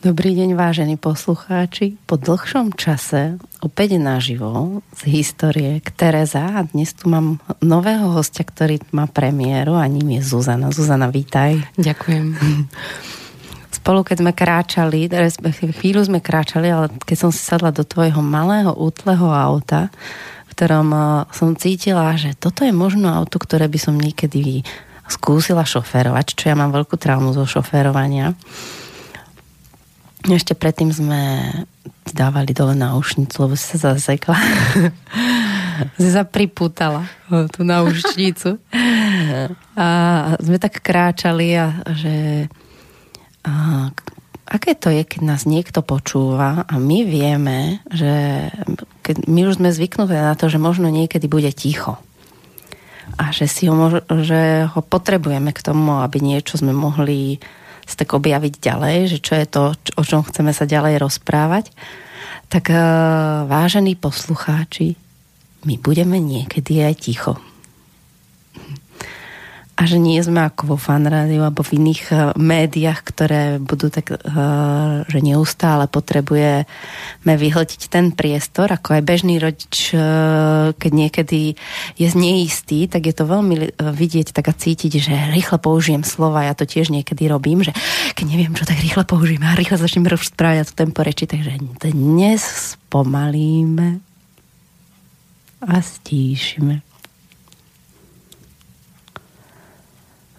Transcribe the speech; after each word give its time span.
Dobrý 0.00 0.32
deň, 0.32 0.56
vážení 0.56 0.96
poslucháči. 0.96 2.00
Po 2.08 2.16
dlhšom 2.16 2.72
čase 2.72 3.36
opäť 3.60 4.00
naživo 4.00 4.80
z 4.96 5.00
histórie 5.12 5.76
k 5.84 5.92
Tereza 5.92 6.40
a 6.56 6.64
dnes 6.64 6.96
tu 6.96 7.12
mám 7.12 7.36
nového 7.60 8.08
hostia, 8.08 8.40
ktorý 8.48 8.80
má 8.96 9.04
premiéru 9.04 9.76
a 9.76 9.84
ním 9.84 10.16
je 10.16 10.24
Zuzana. 10.24 10.72
Zuzana, 10.72 11.12
vítaj. 11.12 11.60
Ďakujem. 11.76 12.32
Spolu, 13.76 14.00
keď 14.00 14.24
sme 14.24 14.32
kráčali, 14.32 15.04
respektíve 15.04 15.76
chvíľu 15.76 16.08
sme 16.08 16.24
kráčali, 16.24 16.72
ale 16.72 16.88
keď 17.04 17.16
som 17.20 17.28
si 17.28 17.44
sadla 17.44 17.68
do 17.68 17.84
tvojho 17.84 18.24
malého, 18.24 18.72
útleho 18.72 19.28
auta, 19.28 19.92
v 20.48 20.52
ktorom 20.56 20.88
eh, 20.96 21.04
som 21.28 21.52
cítila, 21.52 22.16
že 22.16 22.32
toto 22.40 22.64
je 22.64 22.72
možno 22.72 23.12
auto, 23.12 23.36
ktoré 23.36 23.68
by 23.68 23.76
som 23.76 24.00
niekedy 24.00 24.64
skúsila 25.12 25.68
šoférovať, 25.68 26.40
čo 26.40 26.44
ja 26.48 26.56
mám 26.56 26.72
veľkú 26.72 26.96
traumu 26.96 27.36
zo 27.36 27.44
šoférovania 27.44 28.32
ešte 30.28 30.52
predtým 30.52 30.92
sme 30.92 31.22
dávali 32.10 32.52
dole 32.52 32.76
náušnicu, 32.76 33.36
lebo 33.40 33.54
si 33.56 33.78
sa 33.78 33.96
zasekla. 33.96 34.36
si 36.00 36.08
sa 36.12 36.28
pripútala 36.28 37.08
tú 37.54 37.64
náušnicu. 37.64 38.60
A 39.78 39.88
sme 40.42 40.58
tak 40.60 40.84
kráčali 40.84 41.56
a 41.56 41.80
že 41.96 42.46
a, 43.40 43.88
aké 44.44 44.76
to 44.76 44.92
je, 44.92 45.06
keď 45.06 45.20
nás 45.24 45.48
niekto 45.48 45.80
počúva 45.80 46.68
a 46.68 46.74
my 46.76 47.06
vieme, 47.08 47.80
že 47.88 48.48
keď 49.00 49.24
my 49.24 49.40
už 49.48 49.62
sme 49.62 49.72
zvyknuté 49.72 50.20
na 50.20 50.36
to, 50.36 50.52
že 50.52 50.60
možno 50.60 50.92
niekedy 50.92 51.24
bude 51.24 51.48
ticho 51.56 51.96
a 53.16 53.34
že, 53.34 53.50
si 53.50 53.66
ho, 53.66 53.74
že 54.22 54.70
ho 54.70 54.80
potrebujeme 54.84 55.50
k 55.50 55.64
tomu, 55.64 55.98
aby 56.04 56.22
niečo 56.22 56.60
sme 56.60 56.70
mohli 56.70 57.42
tak 57.98 58.14
objaviť 58.14 58.54
ďalej, 58.62 58.96
že 59.16 59.18
čo 59.18 59.34
je 59.38 59.46
to, 59.46 59.62
o 59.74 60.02
čom 60.02 60.22
chceme 60.22 60.54
sa 60.54 60.68
ďalej 60.68 61.02
rozprávať, 61.02 61.74
tak 62.50 62.70
eh, 62.70 62.78
vážení 63.46 63.98
poslucháči, 63.98 64.94
my 65.66 65.76
budeme 65.76 66.16
niekedy 66.16 66.80
aj 66.80 66.94
ticho 67.04 67.32
a 69.80 69.88
že 69.88 69.96
nie 69.96 70.20
sme 70.20 70.44
ako 70.44 70.76
vo 70.76 70.78
fanrádiu 70.78 71.40
alebo 71.40 71.64
v 71.64 71.80
iných 71.80 72.02
uh, 72.12 72.16
médiách, 72.36 73.00
ktoré 73.00 73.56
budú 73.56 73.88
tak, 73.88 74.12
uh, 74.12 75.08
že 75.08 75.24
neustále 75.24 75.88
potrebujeme 75.88 76.68
vyhltiť 77.24 77.88
ten 77.88 78.12
priestor, 78.12 78.68
ako 78.68 79.00
aj 79.00 79.02
bežný 79.08 79.40
rodič, 79.40 79.96
uh, 79.96 80.76
keď 80.76 80.92
niekedy 80.92 81.56
je 81.96 82.08
neistý, 82.12 82.92
tak 82.92 83.08
je 83.08 83.16
to 83.16 83.24
veľmi 83.24 83.72
vidieť 83.80 84.36
tak 84.36 84.52
a 84.52 84.54
cítiť, 84.54 84.92
že 85.00 85.32
rýchle 85.32 85.56
použijem 85.56 86.04
slova, 86.04 86.44
ja 86.44 86.52
to 86.52 86.68
tiež 86.68 86.92
niekedy 86.92 87.24
robím, 87.32 87.64
že 87.64 87.72
keď 88.12 88.26
neviem 88.28 88.52
čo, 88.52 88.68
tak 88.68 88.84
rýchle 88.84 89.08
použijem 89.08 89.40
a 89.48 89.56
rýchle 89.56 89.80
začnem 89.80 90.04
rozprávať 90.04 90.58
a 90.60 90.68
to 90.68 90.74
tempo 90.76 91.00
reči, 91.00 91.24
takže 91.24 91.56
dnes 91.88 92.44
spomalíme 92.76 94.04
a 95.64 95.76
stíšime. 95.80 96.89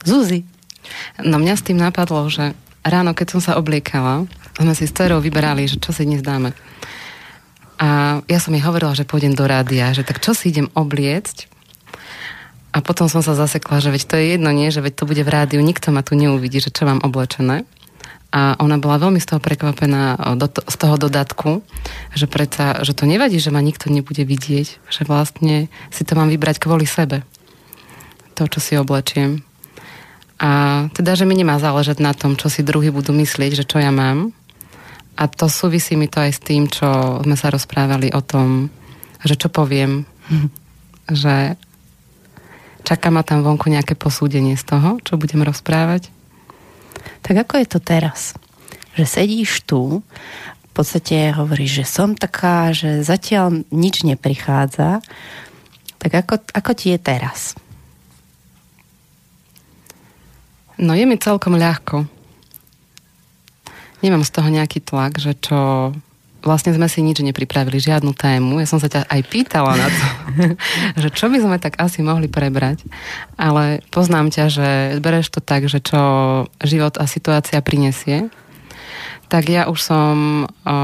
Zuzi. 0.02 0.44
No 1.22 1.38
mňa 1.38 1.56
s 1.58 1.66
tým 1.66 1.78
napadlo, 1.78 2.26
že 2.28 2.58
ráno, 2.82 3.14
keď 3.14 3.38
som 3.38 3.42
sa 3.42 3.58
obliekala, 3.58 4.26
sme 4.58 4.74
si 4.74 4.86
s 4.90 4.94
dcerou 4.94 5.22
vyberali, 5.22 5.66
že 5.70 5.78
čo 5.78 5.94
si 5.94 6.06
dnes 6.06 6.26
dáme. 6.26 6.54
A 7.82 8.22
ja 8.30 8.38
som 8.38 8.54
jej 8.54 8.62
hovorila, 8.62 8.94
že 8.94 9.10
pôjdem 9.10 9.34
do 9.34 9.50
rádia, 9.50 9.90
že 9.94 10.06
tak 10.06 10.22
čo 10.22 10.38
si 10.38 10.54
idem 10.54 10.70
obliecť. 10.78 11.50
A 12.72 12.80
potom 12.80 13.10
som 13.10 13.26
sa 13.26 13.34
zasekla, 13.34 13.84
že 13.84 13.92
veď 13.92 14.04
to 14.06 14.16
je 14.16 14.26
jedno, 14.38 14.50
nie, 14.54 14.70
že 14.72 14.80
veď 14.80 14.94
to 15.02 15.10
bude 15.10 15.24
v 15.26 15.34
rádiu, 15.34 15.60
nikto 15.60 15.92
ma 15.92 16.06
tu 16.06 16.14
neuvidí, 16.16 16.62
že 16.62 16.72
čo 16.72 16.86
mám 16.88 17.04
oblečené. 17.04 17.66
A 18.32 18.56
ona 18.64 18.80
bola 18.80 18.96
veľmi 18.96 19.20
z 19.20 19.28
toho 19.28 19.44
prekvapená 19.44 20.16
do, 20.40 20.48
z 20.48 20.76
toho 20.80 20.96
dodatku, 20.96 21.68
že, 22.16 22.32
predsa, 22.32 22.80
že 22.88 22.96
to 22.96 23.04
nevadí, 23.04 23.44
že 23.44 23.52
ma 23.52 23.60
nikto 23.60 23.92
nebude 23.92 24.24
vidieť, 24.24 24.68
že 24.88 25.02
vlastne 25.04 25.68
si 25.92 26.08
to 26.08 26.16
mám 26.16 26.32
vybrať 26.32 26.64
kvôli 26.64 26.88
sebe. 26.88 27.28
To, 28.40 28.48
čo 28.48 28.64
si 28.64 28.80
oblečiem. 28.80 29.44
A 30.42 30.50
teda, 30.98 31.14
že 31.14 31.30
mi 31.30 31.38
nemá 31.38 31.62
záležať 31.62 32.02
na 32.02 32.18
tom, 32.18 32.34
čo 32.34 32.50
si 32.50 32.66
druhý 32.66 32.90
budú 32.90 33.14
myslieť, 33.14 33.62
že 33.62 33.68
čo 33.70 33.78
ja 33.78 33.94
mám. 33.94 34.34
A 35.14 35.30
to 35.30 35.46
súvisí 35.46 35.94
mi 35.94 36.10
to 36.10 36.18
aj 36.18 36.32
s 36.34 36.42
tým, 36.42 36.66
čo 36.66 37.22
sme 37.22 37.38
sa 37.38 37.54
rozprávali 37.54 38.10
o 38.10 38.26
tom, 38.26 38.74
že 39.22 39.38
čo 39.38 39.54
poviem, 39.54 40.10
že 41.22 41.54
čaká 42.82 43.14
ma 43.14 43.22
tam 43.22 43.46
vonku 43.46 43.70
nejaké 43.70 43.94
posúdenie 43.94 44.58
z 44.58 44.66
toho, 44.66 44.98
čo 45.06 45.22
budem 45.22 45.46
rozprávať. 45.46 46.10
Tak 47.22 47.46
ako 47.46 47.62
je 47.62 47.68
to 47.70 47.78
teraz? 47.78 48.34
Že 48.98 49.06
sedíš 49.06 49.62
tu, 49.70 50.02
v 50.02 50.72
podstate 50.74 51.38
hovoríš, 51.38 51.84
že 51.84 51.86
som 51.86 52.18
taká, 52.18 52.74
že 52.74 53.06
zatiaľ 53.06 53.62
nič 53.70 54.02
neprichádza, 54.02 55.06
tak 56.02 56.12
ako, 56.18 56.42
ako 56.50 56.72
ti 56.74 56.98
je 56.98 57.00
teraz? 57.00 57.54
No 60.82 60.98
je 60.98 61.06
mi 61.06 61.14
celkom 61.14 61.62
ľahko. 61.62 62.10
Nemám 64.02 64.26
z 64.26 64.34
toho 64.34 64.50
nejaký 64.50 64.82
tlak, 64.82 65.22
že 65.22 65.38
čo... 65.38 65.94
Vlastne 66.42 66.74
sme 66.74 66.90
si 66.90 67.06
nič 67.06 67.22
nepripravili, 67.22 67.78
žiadnu 67.78 68.18
tému. 68.18 68.58
Ja 68.58 68.66
som 68.66 68.82
sa 68.82 68.90
ťa 68.90 69.06
aj 69.06 69.22
pýtala 69.30 69.78
na 69.78 69.88
to, 69.94 70.06
že 71.06 71.14
čo 71.14 71.30
by 71.30 71.38
sme 71.38 71.62
tak 71.62 71.78
asi 71.78 72.02
mohli 72.02 72.26
prebrať. 72.26 72.82
Ale 73.38 73.86
poznám 73.94 74.34
ťa, 74.34 74.46
že 74.50 74.70
bereš 74.98 75.30
to 75.30 75.38
tak, 75.38 75.70
že 75.70 75.78
čo 75.86 76.02
život 76.66 76.98
a 76.98 77.06
situácia 77.06 77.62
prinesie. 77.62 78.34
Tak 79.30 79.54
ja 79.54 79.70
už 79.70 79.78
som 79.78 80.50
o, 80.50 80.76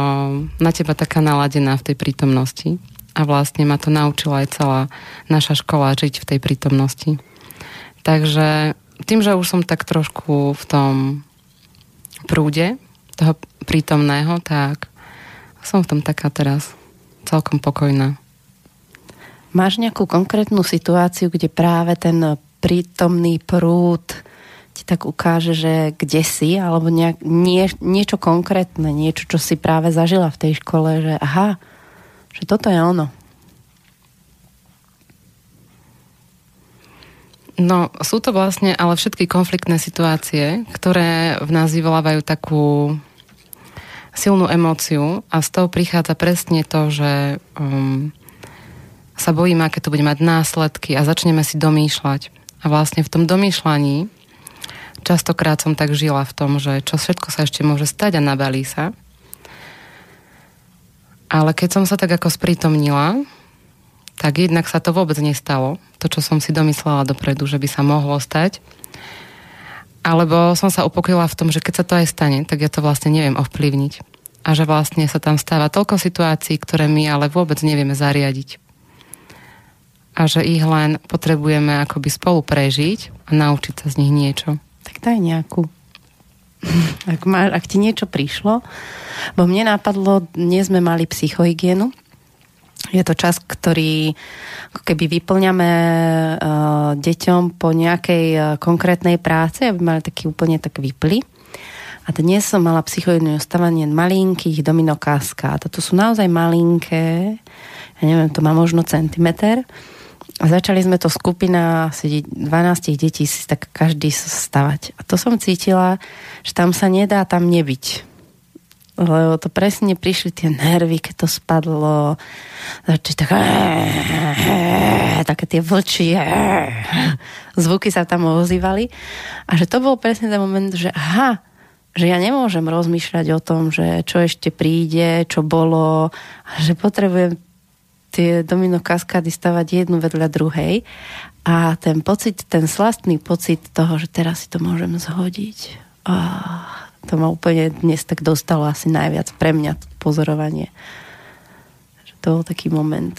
na 0.62 0.72
teba 0.78 0.94
taká 0.94 1.18
naladená 1.26 1.74
v 1.74 1.90
tej 1.90 1.96
prítomnosti. 1.98 2.78
A 3.18 3.26
vlastne 3.26 3.66
ma 3.66 3.82
to 3.82 3.90
naučila 3.90 4.46
aj 4.46 4.62
celá 4.62 4.82
naša 5.26 5.58
škola 5.58 5.98
žiť 5.98 6.22
v 6.22 6.28
tej 6.30 6.40
prítomnosti. 6.40 7.18
Takže 8.06 8.78
tým, 9.06 9.22
že 9.22 9.38
už 9.38 9.46
som 9.46 9.62
tak 9.62 9.86
trošku 9.86 10.58
v 10.58 10.64
tom 10.66 10.94
prúde 12.26 12.82
toho 13.18 13.38
prítomného, 13.66 14.42
tak 14.42 14.90
som 15.62 15.84
v 15.84 15.90
tom 15.90 16.00
taká 16.02 16.32
teraz 16.32 16.72
celkom 17.28 17.60
pokojná. 17.60 18.16
Máš 19.52 19.82
nejakú 19.82 20.06
konkrétnu 20.08 20.64
situáciu, 20.64 21.28
kde 21.28 21.50
práve 21.52 21.98
ten 22.00 22.38
prítomný 22.62 23.42
prúd 23.42 24.06
ti 24.78 24.86
tak 24.86 25.10
ukáže, 25.10 25.58
že 25.58 25.98
kde 25.98 26.22
si, 26.22 26.62
alebo 26.62 26.94
nejak, 26.94 27.26
nie, 27.26 27.66
niečo 27.82 28.22
konkrétne, 28.22 28.94
niečo, 28.94 29.26
čo 29.26 29.42
si 29.42 29.58
práve 29.58 29.90
zažila 29.90 30.30
v 30.30 30.42
tej 30.46 30.54
škole, 30.62 31.02
že 31.02 31.14
aha, 31.18 31.58
že 32.30 32.46
toto 32.46 32.70
je 32.70 32.78
ono. 32.78 33.10
No, 37.58 37.90
sú 38.06 38.22
to 38.22 38.30
vlastne 38.30 38.78
ale 38.78 38.94
všetky 38.94 39.26
konfliktné 39.26 39.82
situácie, 39.82 40.62
ktoré 40.78 41.42
v 41.42 41.50
nás 41.50 41.74
vyvolávajú 41.74 42.22
takú 42.22 42.94
silnú 44.14 44.46
emóciu 44.46 45.26
a 45.34 45.42
z 45.42 45.50
toho 45.50 45.68
prichádza 45.70 46.14
presne 46.14 46.62
to, 46.62 46.94
že 46.94 47.42
um, 47.58 48.14
sa 49.18 49.34
bojíme, 49.34 49.66
aké 49.66 49.82
to 49.82 49.90
bude 49.90 50.06
mať 50.06 50.22
následky 50.22 50.94
a 50.94 51.02
začneme 51.02 51.42
si 51.42 51.58
domýšľať. 51.58 52.30
A 52.62 52.66
vlastne 52.70 53.02
v 53.02 53.10
tom 53.10 53.24
domýšľaní 53.26 54.10
častokrát 55.02 55.58
som 55.58 55.74
tak 55.74 55.98
žila 55.98 56.26
v 56.26 56.36
tom, 56.38 56.62
že 56.62 56.82
čo 56.86 56.98
všetko 57.02 57.34
sa 57.34 57.46
ešte 57.46 57.66
môže 57.66 57.90
stať 57.90 58.18
a 58.18 58.26
nabalí 58.26 58.66
sa. 58.66 58.94
Ale 61.30 61.58
keď 61.58 61.70
som 61.82 61.84
sa 61.90 61.98
tak 61.98 62.14
ako 62.14 62.30
sprítomnila, 62.30 63.22
tak 64.18 64.42
jednak 64.42 64.66
sa 64.66 64.82
to 64.82 64.92
vôbec 64.92 65.16
nestalo. 65.22 65.78
To, 66.02 66.10
čo 66.10 66.26
som 66.26 66.42
si 66.42 66.50
domyslela 66.50 67.06
dopredu, 67.06 67.46
že 67.46 67.62
by 67.62 67.68
sa 67.70 67.86
mohlo 67.86 68.18
stať. 68.18 68.60
Alebo 70.02 70.58
som 70.58 70.74
sa 70.74 70.86
upokojila 70.90 71.30
v 71.30 71.38
tom, 71.38 71.50
že 71.54 71.62
keď 71.62 71.74
sa 71.78 71.86
to 71.86 71.94
aj 72.02 72.08
stane, 72.10 72.40
tak 72.44 72.66
ja 72.66 72.70
to 72.70 72.82
vlastne 72.82 73.14
neviem 73.14 73.38
ovplyvniť. 73.38 73.94
A 74.48 74.56
že 74.58 74.66
vlastne 74.66 75.06
sa 75.06 75.22
tam 75.22 75.38
stáva 75.38 75.70
toľko 75.70 76.02
situácií, 76.02 76.58
ktoré 76.58 76.90
my 76.90 77.06
ale 77.12 77.26
vôbec 77.30 77.62
nevieme 77.62 77.94
zariadiť. 77.94 78.58
A 80.18 80.26
že 80.26 80.42
ich 80.42 80.66
len 80.66 80.98
potrebujeme 81.06 81.86
akoby 81.86 82.10
spolu 82.10 82.42
prežiť 82.42 83.30
a 83.30 83.38
naučiť 83.38 83.86
sa 83.86 83.88
z 83.94 84.02
nich 84.02 84.10
niečo. 84.10 84.58
Tak 84.82 85.04
daj 85.04 85.20
nejakú. 85.22 85.70
Ak, 87.14 87.22
má, 87.30 87.54
ak 87.54 87.70
ti 87.70 87.78
niečo 87.78 88.10
prišlo, 88.10 88.66
bo 89.38 89.44
mne 89.46 89.78
napadlo, 89.78 90.26
dnes 90.34 90.74
sme 90.74 90.82
mali 90.82 91.06
psychohygienu, 91.06 91.94
je 92.92 93.04
to 93.04 93.14
čas, 93.14 93.40
ktorý 93.44 94.16
ako 94.74 94.82
keby 94.88 95.20
vyplňame 95.20 95.72
uh, 96.40 96.92
deťom 96.96 97.60
po 97.60 97.76
nejakej 97.76 98.26
uh, 98.36 98.44
konkrétnej 98.56 99.20
práce, 99.20 99.68
aby 99.68 99.80
mali 99.80 100.00
taký 100.00 100.32
úplne 100.32 100.60
tak 100.60 100.80
vypli. 100.80 101.20
A 102.08 102.16
dnes 102.16 102.48
som 102.48 102.64
mala 102.64 102.80
psychoidné 102.88 103.36
ostávanie 103.36 103.84
malinkých 103.84 104.64
dominokáska. 104.64 105.60
Toto 105.60 105.84
sú 105.84 106.00
naozaj 106.00 106.32
malinké, 106.32 107.36
ja 108.00 108.04
neviem, 108.04 108.32
to 108.32 108.40
má 108.40 108.56
možno 108.56 108.88
centimeter. 108.88 109.68
A 110.40 110.46
začali 110.48 110.80
sme 110.80 110.96
to 110.96 111.12
skupina 111.12 111.92
asi 111.92 112.24
12 112.24 112.96
detí 112.96 113.28
si 113.28 113.44
tak 113.44 113.68
každý 113.76 114.14
stavať. 114.14 114.96
A 114.96 115.02
to 115.04 115.20
som 115.20 115.36
cítila, 115.36 116.00
že 116.48 116.56
tam 116.56 116.72
sa 116.72 116.88
nedá 116.88 117.28
tam 117.28 117.50
nebyť 117.52 118.07
lebo 118.98 119.38
to 119.38 119.54
presne 119.54 119.94
prišli 119.94 120.34
tie 120.34 120.50
nervy, 120.50 120.98
keď 120.98 121.14
to 121.24 121.28
spadlo, 121.30 122.18
začali 122.90 123.16
tak 123.16 123.30
také 125.24 125.46
tie 125.46 125.62
vlči 125.62 126.18
zvuky 127.58 127.90
sa 127.90 128.06
tam 128.06 128.30
ozývali. 128.30 128.88
A 129.50 129.58
že 129.58 129.66
to 129.66 129.82
bol 129.82 129.98
presne 129.98 130.30
ten 130.30 130.40
moment, 130.40 130.70
že 130.72 130.94
aha, 130.94 131.42
že 131.98 132.06
ja 132.06 132.22
nemôžem 132.22 132.64
rozmýšľať 132.64 133.26
o 133.34 133.40
tom, 133.42 133.74
že 133.74 134.06
čo 134.06 134.22
ešte 134.22 134.54
príde, 134.54 135.26
čo 135.26 135.42
bolo, 135.42 136.14
a 136.46 136.52
že 136.62 136.78
potrebujem 136.78 137.42
tie 138.14 138.46
domino 138.46 138.78
kaskády 138.78 139.34
stavať 139.34 139.86
jednu 139.86 139.98
vedľa 139.98 140.28
druhej. 140.30 140.86
A 141.44 141.74
ten 141.82 142.06
pocit, 142.06 142.46
ten 142.46 142.70
slastný 142.70 143.18
pocit 143.18 143.62
toho, 143.74 143.98
že 143.98 144.08
teraz 144.08 144.46
si 144.46 144.48
to 144.54 144.62
môžem 144.62 144.94
zhodiť. 145.02 145.86
Oh 146.08 146.87
to 147.08 147.16
ma 147.16 147.32
úplne 147.32 147.72
dnes 147.72 148.04
tak 148.04 148.20
dostalo 148.20 148.68
asi 148.68 148.92
najviac 148.92 149.32
pre 149.40 149.56
mňa 149.56 149.80
pozorovanie. 150.04 150.68
Že 152.04 152.14
to 152.20 152.28
bol 152.36 152.44
taký 152.44 152.68
moment. 152.68 153.16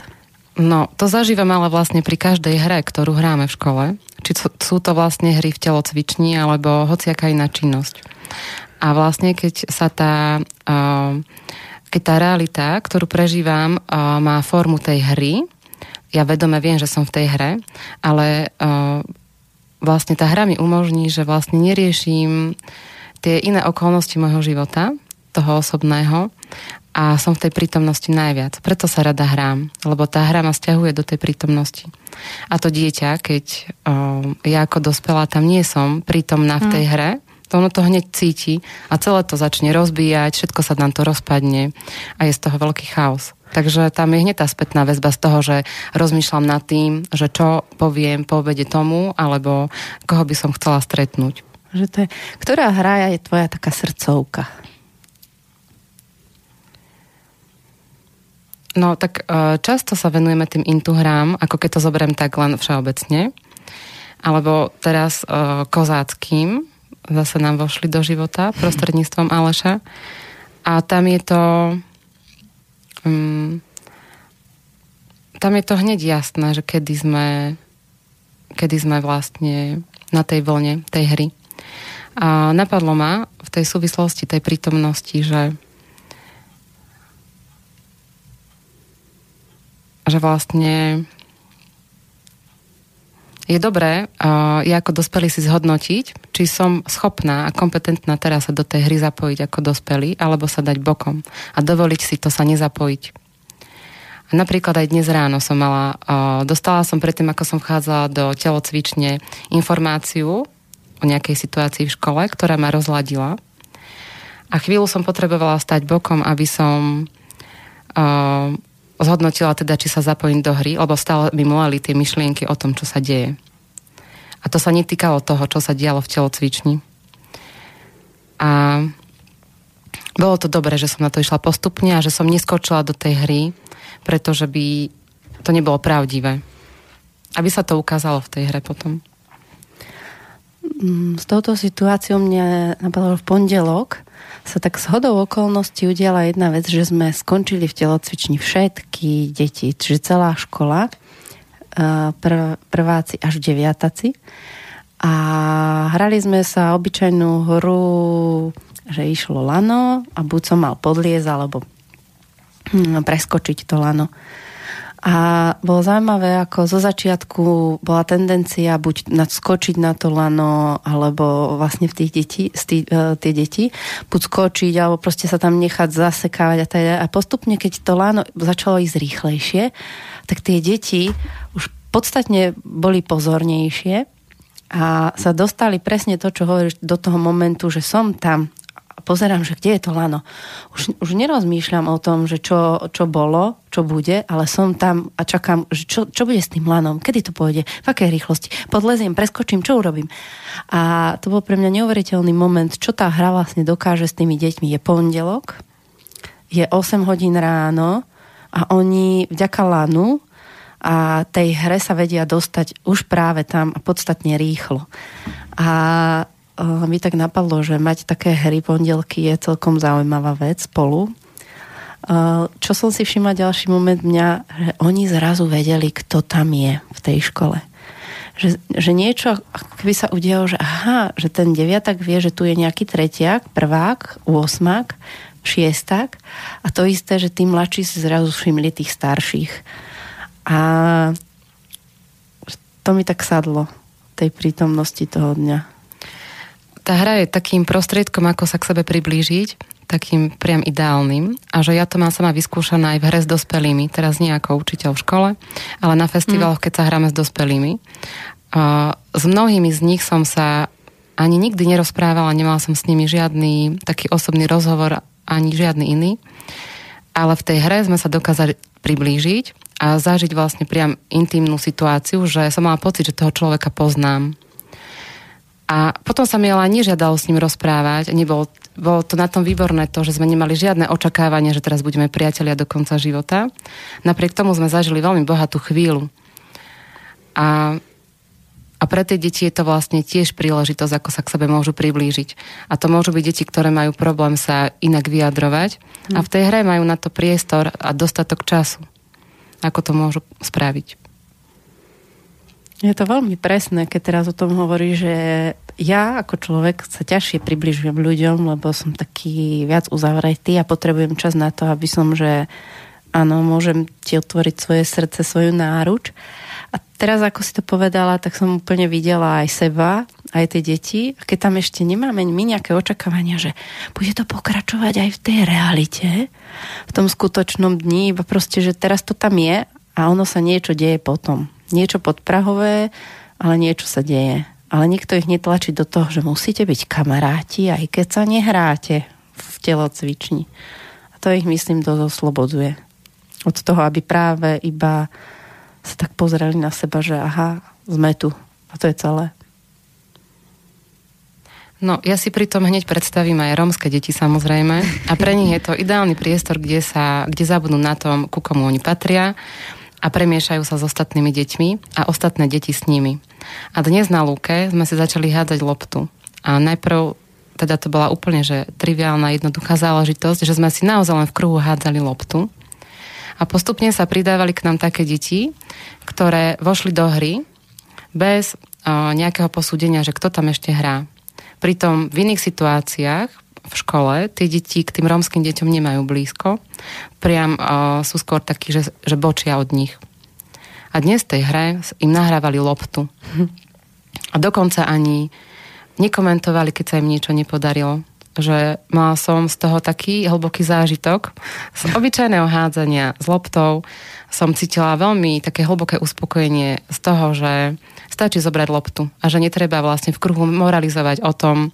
No, 0.58 0.90
to 0.99 1.06
zažívam 1.06 1.49
ale 1.55 1.70
vlastne 1.70 2.02
pri 2.02 2.19
každej 2.19 2.58
hre, 2.58 2.82
ktorú 2.82 3.14
hráme 3.14 3.46
v 3.46 3.55
škole. 3.55 3.85
Či 4.26 4.50
sú 4.58 4.82
to 4.82 4.90
vlastne 4.90 5.31
hry 5.32 5.55
v 5.55 5.62
telocvični, 5.62 6.35
alebo 6.35 6.82
hociaká 6.85 7.31
iná 7.31 7.46
činnosť. 7.46 8.02
A 8.82 8.90
vlastne, 8.90 9.38
keď 9.38 9.70
sa 9.70 9.87
tá, 9.87 10.43
keď 11.88 12.00
tá 12.02 12.14
realita, 12.19 12.67
ktorú 12.82 13.06
prežívam, 13.06 13.79
má 14.19 14.43
formu 14.43 14.82
tej 14.82 15.02
hry, 15.14 15.35
ja 16.11 16.26
vedome 16.26 16.58
viem, 16.58 16.75
že 16.81 16.90
som 16.90 17.06
v 17.06 17.14
tej 17.23 17.26
hre, 17.31 17.50
ale 18.02 18.50
vlastne 19.79 20.19
tá 20.19 20.26
hra 20.26 20.43
mi 20.43 20.58
umožní, 20.58 21.06
že 21.06 21.23
vlastne 21.23 21.62
neriešim 21.62 22.58
tie 23.20 23.43
iné 23.43 23.65
okolnosti 23.65 24.15
môjho 24.19 24.43
života, 24.43 24.94
toho 25.32 25.61
osobného 25.61 26.32
a 26.97 27.15
som 27.20 27.37
v 27.37 27.47
tej 27.47 27.53
prítomnosti 27.55 28.11
najviac. 28.11 28.59
Preto 28.59 28.91
sa 28.91 29.06
rada 29.06 29.23
hrám, 29.23 29.70
lebo 29.87 30.09
tá 30.11 30.26
hra 30.26 30.43
ma 30.43 30.50
stiahuje 30.50 30.91
do 30.97 31.06
tej 31.06 31.20
prítomnosti. 31.20 31.87
A 32.50 32.59
to 32.59 32.75
dieťa, 32.75 33.23
keď 33.23 33.44
o, 33.87 34.35
ja 34.43 34.67
ako 34.67 34.91
dospelá 34.91 35.31
tam 35.31 35.47
nie 35.47 35.62
som 35.62 36.03
prítomná 36.03 36.59
v 36.59 36.67
tej 36.75 36.85
hm. 36.88 36.91
hre, 36.91 37.11
to 37.49 37.65
ono 37.65 37.73
to 37.73 37.81
hneď 37.81 38.12
cíti 38.12 38.61
a 38.93 39.00
celé 39.00 39.25
to 39.25 39.41
začne 39.41 39.73
rozbíjať, 39.73 40.37
všetko 40.37 40.61
sa 40.61 40.76
nám 40.76 40.93
to 40.93 41.00
rozpadne 41.06 41.73
a 42.21 42.21
je 42.29 42.32
z 42.37 42.43
toho 42.44 42.61
veľký 42.61 42.93
chaos. 42.93 43.32
Takže 43.49 43.88
tam 43.88 44.12
je 44.12 44.21
hneď 44.21 44.44
tá 44.44 44.47
spätná 44.50 44.85
väzba 44.85 45.09
z 45.09 45.19
toho, 45.25 45.38
že 45.41 45.56
rozmýšľam 45.97 46.44
nad 46.44 46.61
tým, 46.69 47.09
že 47.09 47.32
čo 47.32 47.64
poviem 47.81 48.29
po 48.29 48.44
obede 48.44 48.69
tomu, 48.69 49.17
alebo 49.17 49.73
koho 50.05 50.29
by 50.29 50.35
som 50.37 50.53
chcela 50.53 50.85
stretnúť. 50.85 51.48
Že 51.73 51.87
to 51.88 51.97
je, 52.05 52.09
ktorá 52.41 52.73
hra 52.73 53.12
je 53.12 53.20
tvoja 53.20 53.47
taká 53.49 53.69
srdcovka? 53.69 54.49
No 58.79 58.94
tak 58.94 59.26
e, 59.26 59.59
často 59.59 59.99
sa 59.99 60.09
venujeme 60.09 60.47
tým 60.47 60.62
intu 60.62 60.94
hrám, 60.94 61.35
ako 61.37 61.56
keď 61.59 61.70
to 61.76 61.85
zoberiem 61.85 62.15
tak 62.15 62.38
len 62.38 62.55
všeobecne. 62.55 63.35
Alebo 64.19 64.75
teraz 64.82 65.23
uh, 65.31 65.62
kozáckým, 65.70 66.67
zase 67.06 67.38
nám 67.38 67.62
vošli 67.62 67.87
do 67.87 68.03
života 68.03 68.50
prostredníctvom 68.50 69.31
Aleša. 69.31 69.79
A 70.67 70.82
tam 70.82 71.06
je 71.06 71.21
to... 71.23 71.43
Um, 73.06 73.62
tam 75.38 75.55
je 75.55 75.62
to 75.62 75.79
hneď 75.79 76.03
jasné, 76.03 76.50
že 76.50 76.67
kedy 76.67 76.94
sme, 76.99 77.26
kedy 78.59 78.76
sme 78.82 78.99
vlastne 78.99 79.87
na 80.11 80.26
tej 80.26 80.43
vlne 80.43 80.82
tej 80.91 81.05
hry. 81.14 81.26
A 82.19 82.50
napadlo 82.50 82.99
ma 82.99 83.31
v 83.38 83.49
tej 83.55 83.62
súvislosti, 83.62 84.26
tej 84.26 84.43
prítomnosti, 84.43 85.15
že 85.23 85.55
že 90.09 90.19
vlastne 90.25 91.05
je 93.49 93.56
dobré 93.56 94.09
uh, 94.20 94.61
ja 94.65 94.81
ako 94.81 95.00
dospelý 95.00 95.32
si 95.32 95.41
zhodnotiť, 95.41 96.32
či 96.37 96.44
som 96.44 96.85
schopná 96.85 97.49
a 97.49 97.55
kompetentná 97.55 98.21
teraz 98.21 98.49
sa 98.49 98.53
do 98.53 98.61
tej 98.61 98.88
hry 98.88 98.97
zapojiť 99.00 99.49
ako 99.49 99.59
dospelý, 99.73 100.21
alebo 100.21 100.44
sa 100.44 100.61
dať 100.61 100.81
bokom 100.85 101.25
a 101.56 101.59
dovoliť 101.64 102.00
si 102.00 102.17
to 102.21 102.29
sa 102.29 102.44
nezapojiť. 102.44 103.03
A 104.29 104.37
napríklad 104.37 104.76
aj 104.76 104.93
dnes 104.93 105.09
ráno 105.09 105.41
som 105.41 105.56
mala, 105.56 105.97
uh, 106.05 106.44
dostala 106.44 106.85
som 106.85 107.00
predtým, 107.00 107.32
ako 107.32 107.44
som 107.49 107.59
vchádzala 107.61 108.12
do 108.12 108.37
telocvične, 108.37 109.25
informáciu 109.49 110.44
o 110.99 111.05
nejakej 111.07 111.37
situácii 111.38 111.87
v 111.87 111.95
škole, 111.95 112.23
ktorá 112.26 112.59
ma 112.59 112.75
rozladila. 112.75 113.38
A 114.49 114.57
chvíľu 114.57 114.88
som 114.88 115.05
potrebovala 115.05 115.61
stať 115.61 115.85
bokom, 115.85 116.25
aby 116.25 116.49
som 116.49 117.05
uh, 117.93 118.49
zhodnotila 118.99 119.55
teda, 119.55 119.78
či 119.78 119.93
sa 119.93 120.02
zapojím 120.02 120.43
do 120.43 120.50
hry, 120.57 120.81
lebo 120.81 120.99
stále 120.99 121.31
mi 121.37 121.47
mleli 121.47 121.78
tie 121.78 121.95
myšlienky 121.95 122.49
o 122.49 122.59
tom, 122.59 122.75
čo 122.75 122.88
sa 122.88 122.99
deje. 122.99 123.38
A 124.43 124.47
to 124.47 124.59
sa 124.59 124.75
netýkalo 124.75 125.23
toho, 125.23 125.45
čo 125.47 125.59
sa 125.61 125.76
dialo 125.76 126.02
v 126.02 126.11
telocvični. 126.11 126.75
A 128.38 128.83
bolo 130.19 130.35
to 130.38 130.50
dobré, 130.50 130.75
že 130.78 130.90
som 130.90 131.07
na 131.07 131.11
to 131.11 131.23
išla 131.23 131.38
postupne 131.38 131.95
a 131.95 132.02
že 132.02 132.11
som 132.11 132.26
neskočila 132.26 132.83
do 132.83 132.95
tej 132.95 133.14
hry, 133.23 133.40
pretože 134.02 134.47
by 134.50 134.90
to 135.47 135.50
nebolo 135.55 135.78
pravdivé. 135.78 136.43
Aby 137.38 137.50
sa 137.50 137.62
to 137.62 137.78
ukázalo 137.78 138.19
v 138.25 138.31
tej 138.35 138.43
hre 138.50 138.59
potom. 138.59 138.99
Mm, 140.69 141.17
s 141.17 141.25
touto 141.25 141.57
situáciou 141.57 142.21
mne 142.21 142.77
napadlo 142.79 143.17
v 143.17 143.25
pondelok 143.25 144.05
sa 144.49 144.61
tak 144.61 144.81
s 144.81 144.89
hodou 144.89 145.21
okolností 145.29 145.85
udiala 145.85 146.29
jedna 146.29 146.49
vec, 146.49 146.65
že 146.65 146.89
sme 146.89 147.13
skončili 147.13 147.69
v 147.69 147.77
telocvični 147.77 148.41
všetky 148.41 149.33
deti, 149.37 149.77
čiže 149.77 150.13
celá 150.13 150.33
škola, 150.41 150.89
prv, 152.17 152.57
prváci 152.73 153.21
až 153.21 153.45
deviataci. 153.45 154.17
A 155.05 155.13
hrali 155.95 156.17
sme 156.19 156.41
sa 156.43 156.73
obyčajnú 156.75 157.31
hru, 157.45 157.85
že 158.89 159.05
išlo 159.05 159.45
lano 159.45 160.03
a 160.17 160.21
buď 160.25 160.43
som 160.43 160.59
mal 160.65 160.81
podliez 160.81 161.23
alebo 161.29 161.63
hm, 162.73 163.05
preskočiť 163.05 163.69
to 163.69 163.77
lano. 163.77 164.09
A 164.99 165.55
bolo 165.62 165.78
zaujímavé, 165.78 166.43
ako 166.43 166.67
zo 166.67 166.83
začiatku 166.83 167.43
bola 167.87 168.02
tendencia 168.02 168.75
buď 168.83 169.07
nadskočiť 169.14 169.78
na 169.78 169.95
to 169.95 170.11
lano, 170.11 170.83
alebo 170.83 171.55
vlastne 171.55 171.87
v 171.87 171.97
tých 172.02 172.11
detí, 172.11 172.45
stý, 172.50 172.83
uh, 172.90 173.14
tie 173.14 173.31
deti, 173.31 173.71
buď 174.11 174.21
skočiť, 174.26 174.75
alebo 174.75 174.99
proste 174.99 175.31
sa 175.31 175.38
tam 175.38 175.62
nechať 175.62 175.95
zasekávať 175.95 176.59
a 176.59 176.67
teda. 176.67 176.95
A 176.99 177.07
postupne, 177.07 177.55
keď 177.55 177.87
to 177.87 177.95
lano 177.95 178.26
začalo 178.35 178.83
ísť 178.83 178.99
rýchlejšie, 178.99 179.62
tak 180.26 180.43
tie 180.43 180.59
deti 180.59 181.14
už 181.55 181.71
podstatne 181.95 182.59
boli 182.67 183.00
pozornejšie 183.00 184.05
a 184.69 185.17
sa 185.17 185.31
dostali 185.33 185.81
presne 185.81 186.21
to, 186.21 186.28
čo 186.28 186.45
hovoríš, 186.45 186.76
do 186.85 187.00
toho 187.00 187.17
momentu, 187.17 187.73
že 187.73 187.81
som 187.81 188.12
tam 188.12 188.52
a 188.99 189.00
pozerám, 189.00 189.47
že 189.47 189.55
kde 189.55 189.78
je 189.78 189.83
to 189.87 189.95
lano. 189.95 190.26
Už, 190.75 190.99
už 190.99 191.14
nerozmýšľam 191.14 191.87
o 191.87 192.02
tom, 192.02 192.26
že 192.26 192.43
čo, 192.43 192.90
čo 192.90 193.07
bolo, 193.07 193.62
čo 193.71 193.87
bude, 193.87 194.26
ale 194.26 194.50
som 194.50 194.75
tam 194.75 195.14
a 195.14 195.23
čakám, 195.23 195.71
že 195.71 195.87
čo, 195.87 196.11
čo 196.11 196.26
bude 196.26 196.43
s 196.43 196.50
tým 196.50 196.67
lanom, 196.67 196.99
kedy 196.99 197.31
to 197.31 197.33
pôjde, 197.33 197.62
v 197.62 197.87
akej 197.87 198.11
rýchlosti. 198.11 198.50
Podleziem, 198.67 199.14
preskočím, 199.14 199.62
čo 199.62 199.78
urobím. 199.78 200.11
A 200.75 201.14
to 201.23 201.31
bol 201.31 201.47
pre 201.47 201.55
mňa 201.55 201.78
neuveriteľný 201.78 202.35
moment, 202.35 202.75
čo 202.75 202.90
tá 202.90 203.07
hra 203.07 203.31
vlastne 203.31 203.62
dokáže 203.62 204.11
s 204.11 204.19
tými 204.19 204.35
deťmi. 204.35 204.67
Je 204.67 204.83
pondelok, 204.83 205.62
je 206.50 206.67
8 206.67 207.07
hodín 207.07 207.38
ráno 207.38 208.02
a 208.50 208.67
oni 208.75 209.31
vďaka 209.31 209.62
lanu 209.62 210.19
a 210.83 211.26
tej 211.26 211.55
hre 211.55 211.78
sa 211.78 211.95
vedia 211.95 212.26
dostať 212.26 212.83
už 212.83 213.07
práve 213.07 213.47
tam 213.47 213.71
a 213.75 213.78
podstatne 213.78 214.35
rýchlo. 214.35 214.90
A 215.55 215.71
mi 216.65 216.99
tak 216.99 217.15
napadlo, 217.15 217.62
že 217.62 217.79
mať 217.79 218.03
také 218.03 218.35
hry 218.35 218.59
pondelky 218.59 219.31
je 219.31 219.38
celkom 219.38 219.79
zaujímavá 219.79 220.35
vec 220.35 220.67
spolu. 220.67 221.07
E, 221.07 221.11
čo 222.50 222.73
som 222.75 222.91
si 222.91 223.07
všimla 223.07 223.38
ďalší 223.38 223.71
moment 223.71 224.03
mňa, 224.03 224.29
že 224.47 224.71
oni 224.83 225.07
zrazu 225.07 225.47
vedeli, 225.47 225.95
kto 225.95 226.23
tam 226.27 226.50
je 226.50 226.83
v 226.83 227.00
tej 227.00 227.19
škole. 227.31 227.62
Že, 228.38 228.59
že 228.75 228.93
niečo, 228.95 229.29
keby 229.83 229.95
sa 229.95 230.11
udialo, 230.11 230.47
že 230.50 230.59
aha, 230.59 231.15
že 231.19 231.31
ten 231.31 231.55
deviatak 231.55 232.03
vie, 232.03 232.19
že 232.23 232.35
tu 232.35 232.47
je 232.47 232.55
nejaký 232.55 232.87
tretiak, 232.87 233.47
prvák, 233.50 234.23
úosmak, 234.27 234.95
šiestak 235.47 236.19
a 236.62 236.69
to 236.75 236.87
isté, 236.87 237.19
že 237.19 237.31
tí 237.31 237.47
mladší 237.47 237.87
si 237.87 237.99
zrazu 238.03 238.31
všimli 238.31 238.71
tých 238.75 238.95
starších. 238.95 239.53
A 240.49 240.59
to 242.83 242.91
mi 242.97 243.05
tak 243.05 243.21
sadlo, 243.21 243.69
tej 244.19 244.33
prítomnosti 244.33 245.03
toho 245.07 245.35
dňa. 245.35 245.77
Tá 246.88 246.97
hra 246.97 247.21
je 247.21 247.28
takým 247.28 247.68
prostriedkom, 247.68 248.25
ako 248.25 248.49
sa 248.49 248.57
k 248.57 248.73
sebe 248.73 248.80
priblížiť, 248.80 249.61
takým 249.85 250.33
priam 250.33 250.64
ideálnym 250.64 251.37
a 251.52 251.61
že 251.61 251.76
ja 251.76 251.85
to 251.85 252.00
mám 252.00 252.09
sama 252.09 252.33
vyskúšaná 252.33 252.97
aj 252.97 252.99
v 253.04 253.07
hre 253.12 253.21
s 253.21 253.28
dospelými, 253.28 253.92
teraz 253.92 254.25
nie 254.25 254.33
ako 254.33 254.57
učiteľ 254.57 254.97
v 254.97 255.02
škole, 255.04 255.28
ale 255.85 255.95
na 256.00 256.09
festivaloch, 256.09 256.57
mm. 256.57 256.64
keď 256.64 256.73
sa 256.73 256.87
hráme 256.88 257.12
s 257.12 257.16
dospelými. 257.16 257.76
A 258.57 258.97
s 259.12 259.25
mnohými 259.28 259.68
z 259.68 259.80
nich 259.85 260.00
som 260.00 260.25
sa 260.25 260.73
ani 261.21 261.37
nikdy 261.37 261.68
nerozprávala, 261.68 262.33
nemala 262.33 262.57
som 262.57 262.73
s 262.73 262.88
nimi 262.88 263.04
žiadny 263.04 263.85
taký 263.85 264.09
osobný 264.09 264.49
rozhovor, 264.49 265.04
ani 265.28 265.52
žiadny 265.52 265.92
iný. 265.92 266.16
Ale 267.12 267.37
v 267.37 267.45
tej 267.52 267.59
hre 267.68 267.85
sme 267.85 268.00
sa 268.00 268.09
dokázali 268.09 268.57
priblížiť 268.80 269.76
a 269.85 270.00
zažiť 270.00 270.33
vlastne 270.33 270.64
priam 270.64 270.97
intimnú 271.12 271.61
situáciu, 271.61 272.25
že 272.25 272.49
som 272.49 272.64
mala 272.64 272.80
pocit, 272.80 273.12
že 273.12 273.18
toho 273.18 273.28
človeka 273.28 273.68
poznám. 273.68 274.40
A 275.69 275.93
potom 276.01 276.25
sa 276.25 276.41
mi 276.41 276.49
ale 276.49 276.65
nežiadalo 276.73 277.13
s 277.21 277.29
ním 277.29 277.37
rozprávať. 277.37 278.17
Nebolo, 278.17 278.49
bolo 278.73 279.05
to 279.05 279.21
na 279.21 279.29
tom 279.29 279.45
výborné 279.45 279.85
to, 279.85 280.01
že 280.01 280.17
sme 280.17 280.25
nemali 280.25 280.57
žiadne 280.57 280.89
očakávanie, 280.89 281.53
že 281.53 281.61
teraz 281.61 281.85
budeme 281.85 282.09
priatelia 282.09 282.57
do 282.57 282.65
konca 282.65 282.97
života. 282.97 283.53
Napriek 284.01 284.33
tomu 284.33 284.57
sme 284.57 284.73
zažili 284.73 285.05
veľmi 285.05 285.29
bohatú 285.29 285.61
chvíľu. 285.61 286.09
A, 287.37 287.77
a 288.81 288.85
pre 288.89 289.05
tie 289.05 289.21
deti 289.21 289.45
je 289.45 289.53
to 289.53 289.69
vlastne 289.69 290.01
tiež 290.01 290.33
príležitosť, 290.33 290.93
ako 290.97 291.11
sa 291.13 291.21
k 291.21 291.37
sebe 291.37 291.45
môžu 291.53 291.77
priblížiť. 291.77 292.33
A 292.73 292.81
to 292.81 292.89
môžu 292.89 293.13
byť 293.13 293.25
deti, 293.29 293.45
ktoré 293.45 293.69
majú 293.69 293.93
problém 293.93 294.41
sa 294.41 294.73
inak 294.81 295.05
vyjadrovať. 295.05 295.77
A 296.17 296.25
v 296.25 296.33
tej 296.33 296.49
hre 296.49 296.65
majú 296.65 296.89
na 296.89 296.97
to 296.97 297.13
priestor 297.13 297.69
a 297.77 297.93
dostatok 297.93 298.49
času 298.49 298.81
ako 299.63 299.81
to 299.83 299.93
môžu 299.95 300.21
spraviť. 300.39 301.08
Je 302.78 302.94
to 302.94 303.11
veľmi 303.11 303.35
presné, 303.35 303.90
keď 303.90 304.00
teraz 304.02 304.25
o 304.30 304.37
tom 304.37 304.54
hovorí, 304.54 304.94
že 304.94 305.14
ja 305.78 306.23
ako 306.23 306.38
človek 306.38 306.87
sa 306.87 307.02
ťažšie 307.02 307.42
približujem 307.42 307.94
ľuďom, 307.94 308.54
lebo 308.54 308.70
som 308.70 308.94
taký 308.94 309.66
viac 309.66 309.90
uzavretý 309.90 310.54
a 310.58 310.66
potrebujem 310.66 311.18
čas 311.18 311.35
na 311.35 311.50
to, 311.50 311.66
aby 311.66 311.90
som, 311.90 312.14
že 312.14 312.47
áno, 313.11 313.42
môžem 313.42 313.90
ti 314.02 314.14
otvoriť 314.14 314.54
svoje 314.58 314.82
srdce, 314.87 315.26
svoju 315.26 315.50
náruč. 315.50 316.14
A 316.70 316.78
teraz, 317.00 317.18
ako 317.18 317.40
si 317.42 317.56
to 317.56 317.66
povedala, 317.66 318.20
tak 318.23 318.38
som 318.38 318.62
úplne 318.62 318.87
videla 318.87 319.42
aj 319.42 319.49
seba, 319.49 319.90
aj 320.30 320.54
tie 320.54 320.62
deti. 320.62 321.02
A 321.18 321.23
keď 321.26 321.50
tam 321.50 321.54
ešte 321.58 321.82
nemáme 321.82 322.23
my 322.23 322.42
nejaké 322.47 322.78
očakávania, 322.78 323.42
že 323.42 323.58
bude 323.97 324.14
to 324.14 324.23
pokračovať 324.23 324.94
aj 325.02 325.11
v 325.16 325.23
tej 325.23 325.38
realite, 325.49 326.08
v 326.87 326.92
tom 326.94 327.11
skutočnom 327.11 327.80
dni, 327.80 328.14
iba 328.14 328.23
proste, 328.23 328.62
že 328.62 328.76
teraz 328.76 329.02
to 329.02 329.18
tam 329.18 329.35
je 329.35 329.66
a 329.99 330.00
ono 330.06 330.23
sa 330.23 330.38
niečo 330.38 330.78
deje 330.78 331.02
potom. 331.02 331.50
Niečo 331.69 332.01
podprahové, 332.01 332.89
ale 333.39 333.55
niečo 333.61 333.85
sa 333.85 334.01
deje. 334.01 334.45
Ale 334.69 334.85
nikto 334.85 335.17
ich 335.17 335.29
netlačí 335.29 335.73
do 335.73 335.89
toho, 335.89 336.13
že 336.13 336.21
musíte 336.21 336.69
byť 336.69 336.89
kamaráti, 336.89 337.73
aj 337.73 337.89
keď 337.89 338.07
sa 338.09 338.23
nehráte 338.29 339.09
v 339.33 339.55
telocvični. 339.65 340.45
A 341.13 341.17
to 341.21 341.33
ich, 341.33 341.49
myslím, 341.49 341.81
dosť 341.81 342.03
osloboduje. 342.13 342.77
Od 343.49 343.57
toho, 343.57 343.81
aby 343.87 344.05
práve 344.05 344.61
iba 344.61 345.09
sa 345.81 345.95
tak 345.97 346.13
pozreli 346.19 346.59
na 346.59 346.69
seba, 346.69 347.01
že 347.01 347.17
aha, 347.17 347.65
sme 347.89 348.13
tu. 348.13 348.29
A 348.69 348.75
to 348.77 348.91
je 348.93 348.97
celé. 348.99 349.33
No, 351.79 352.03
ja 352.03 352.19
si 352.19 352.35
pri 352.35 352.51
tom 352.51 352.67
hneď 352.67 352.91
predstavím 352.91 353.39
aj 353.39 353.55
rómske 353.55 353.87
deti 353.87 354.11
samozrejme 354.11 354.83
a 355.07 355.13
pre 355.15 355.31
nich 355.39 355.55
je 355.55 355.63
to 355.63 355.79
ideálny 355.79 356.19
priestor, 356.19 356.59
kde, 356.59 356.83
sa, 356.83 357.23
kde 357.31 357.47
zabudnú 357.47 357.79
na 357.79 357.95
tom, 357.95 358.27
ku 358.27 358.43
komu 358.43 358.67
oni 358.67 358.83
patria 358.83 359.39
a 359.99 360.07
premiešajú 360.09 360.62
sa 360.62 360.78
s 360.78 360.87
ostatnými 360.87 361.35
deťmi 361.35 361.69
a 361.99 362.07
ostatné 362.07 362.47
deti 362.47 362.71
s 362.71 362.87
nimi. 362.87 363.19
A 363.75 363.83
dnes 363.83 364.11
na 364.12 364.23
lúke 364.23 364.71
sme 364.71 364.87
si 364.87 364.95
začali 364.95 365.31
hádzať 365.31 365.61
loptu. 365.62 366.07
A 366.47 366.62
najprv 366.62 367.19
teda 367.59 367.75
to 367.75 367.90
bola 367.90 368.14
úplne 368.14 368.47
že 368.47 368.71
triviálna, 368.78 369.35
jednoduchá 369.35 369.75
záležitosť, 369.75 370.47
že 370.47 370.55
sme 370.55 370.71
si 370.71 370.87
naozaj 370.87 371.14
len 371.19 371.28
v 371.28 371.35
kruhu 371.35 371.59
hádzali 371.59 371.99
loptu. 371.99 372.47
A 373.38 373.43
postupne 373.47 373.90
sa 373.90 374.07
pridávali 374.07 374.55
k 374.55 374.67
nám 374.67 374.78
také 374.78 375.02
deti, 375.02 375.50
ktoré 376.07 376.59
vošli 376.62 376.95
do 376.95 377.07
hry 377.11 377.43
bez 378.14 378.55
o, 378.55 379.14
nejakého 379.14 379.50
posúdenia, 379.50 380.07
že 380.07 380.14
kto 380.14 380.31
tam 380.31 380.50
ešte 380.50 380.75
hrá. 380.75 381.07
Pritom 381.59 382.11
v 382.11 382.17
iných 382.26 382.40
situáciách 382.43 383.31
v 383.69 383.75
škole 383.77 384.15
tie 384.33 384.49
deti 384.49 384.81
k 384.83 384.91
tým 384.91 385.07
rómskym 385.07 385.45
deťom 385.45 385.69
nemajú 385.69 386.01
blízko. 386.09 386.57
Priam 387.21 387.55
uh, 387.61 388.01
sú 388.03 388.17
skôr 388.17 388.41
takí, 388.41 388.73
že, 388.73 388.91
že 389.05 389.17
bočia 389.21 389.61
od 389.61 389.71
nich. 389.77 389.95
A 390.93 391.05
dnes 391.05 391.23
tej 391.23 391.45
hre 391.45 391.85
im 392.01 392.11
nahrávali 392.11 392.57
loptu. 392.57 393.13
A 394.33 394.37
dokonca 394.41 394.89
ani 394.89 395.29
nekomentovali, 396.01 396.73
keď 396.73 396.85
sa 396.89 396.99
im 397.01 397.13
niečo 397.13 397.37
nepodarilo. 397.37 398.01
Že 398.39 398.79
mal 398.95 399.19
som 399.19 399.51
z 399.51 399.57
toho 399.59 399.83
taký 399.85 400.25
hlboký 400.31 400.63
zážitok. 400.65 401.35
Z 401.77 401.93
obyčajného 401.93 402.47
hádzania 402.47 403.19
s 403.19 403.27
loptou 403.29 403.83
som 404.33 404.55
cítila 404.57 404.97
veľmi 404.97 405.43
také 405.45 405.67
hlboké 405.67 406.01
uspokojenie 406.01 406.81
z 406.89 406.99
toho, 407.03 407.35
že 407.35 407.77
stačí 408.19 408.43
zobrať 408.43 408.67
loptu 408.67 409.07
a 409.23 409.31
že 409.31 409.39
netreba 409.39 409.79
vlastne 409.79 410.11
v 410.11 410.19
kruhu 410.19 410.43
moralizovať 410.43 411.23
o 411.23 411.31
tom, 411.31 411.71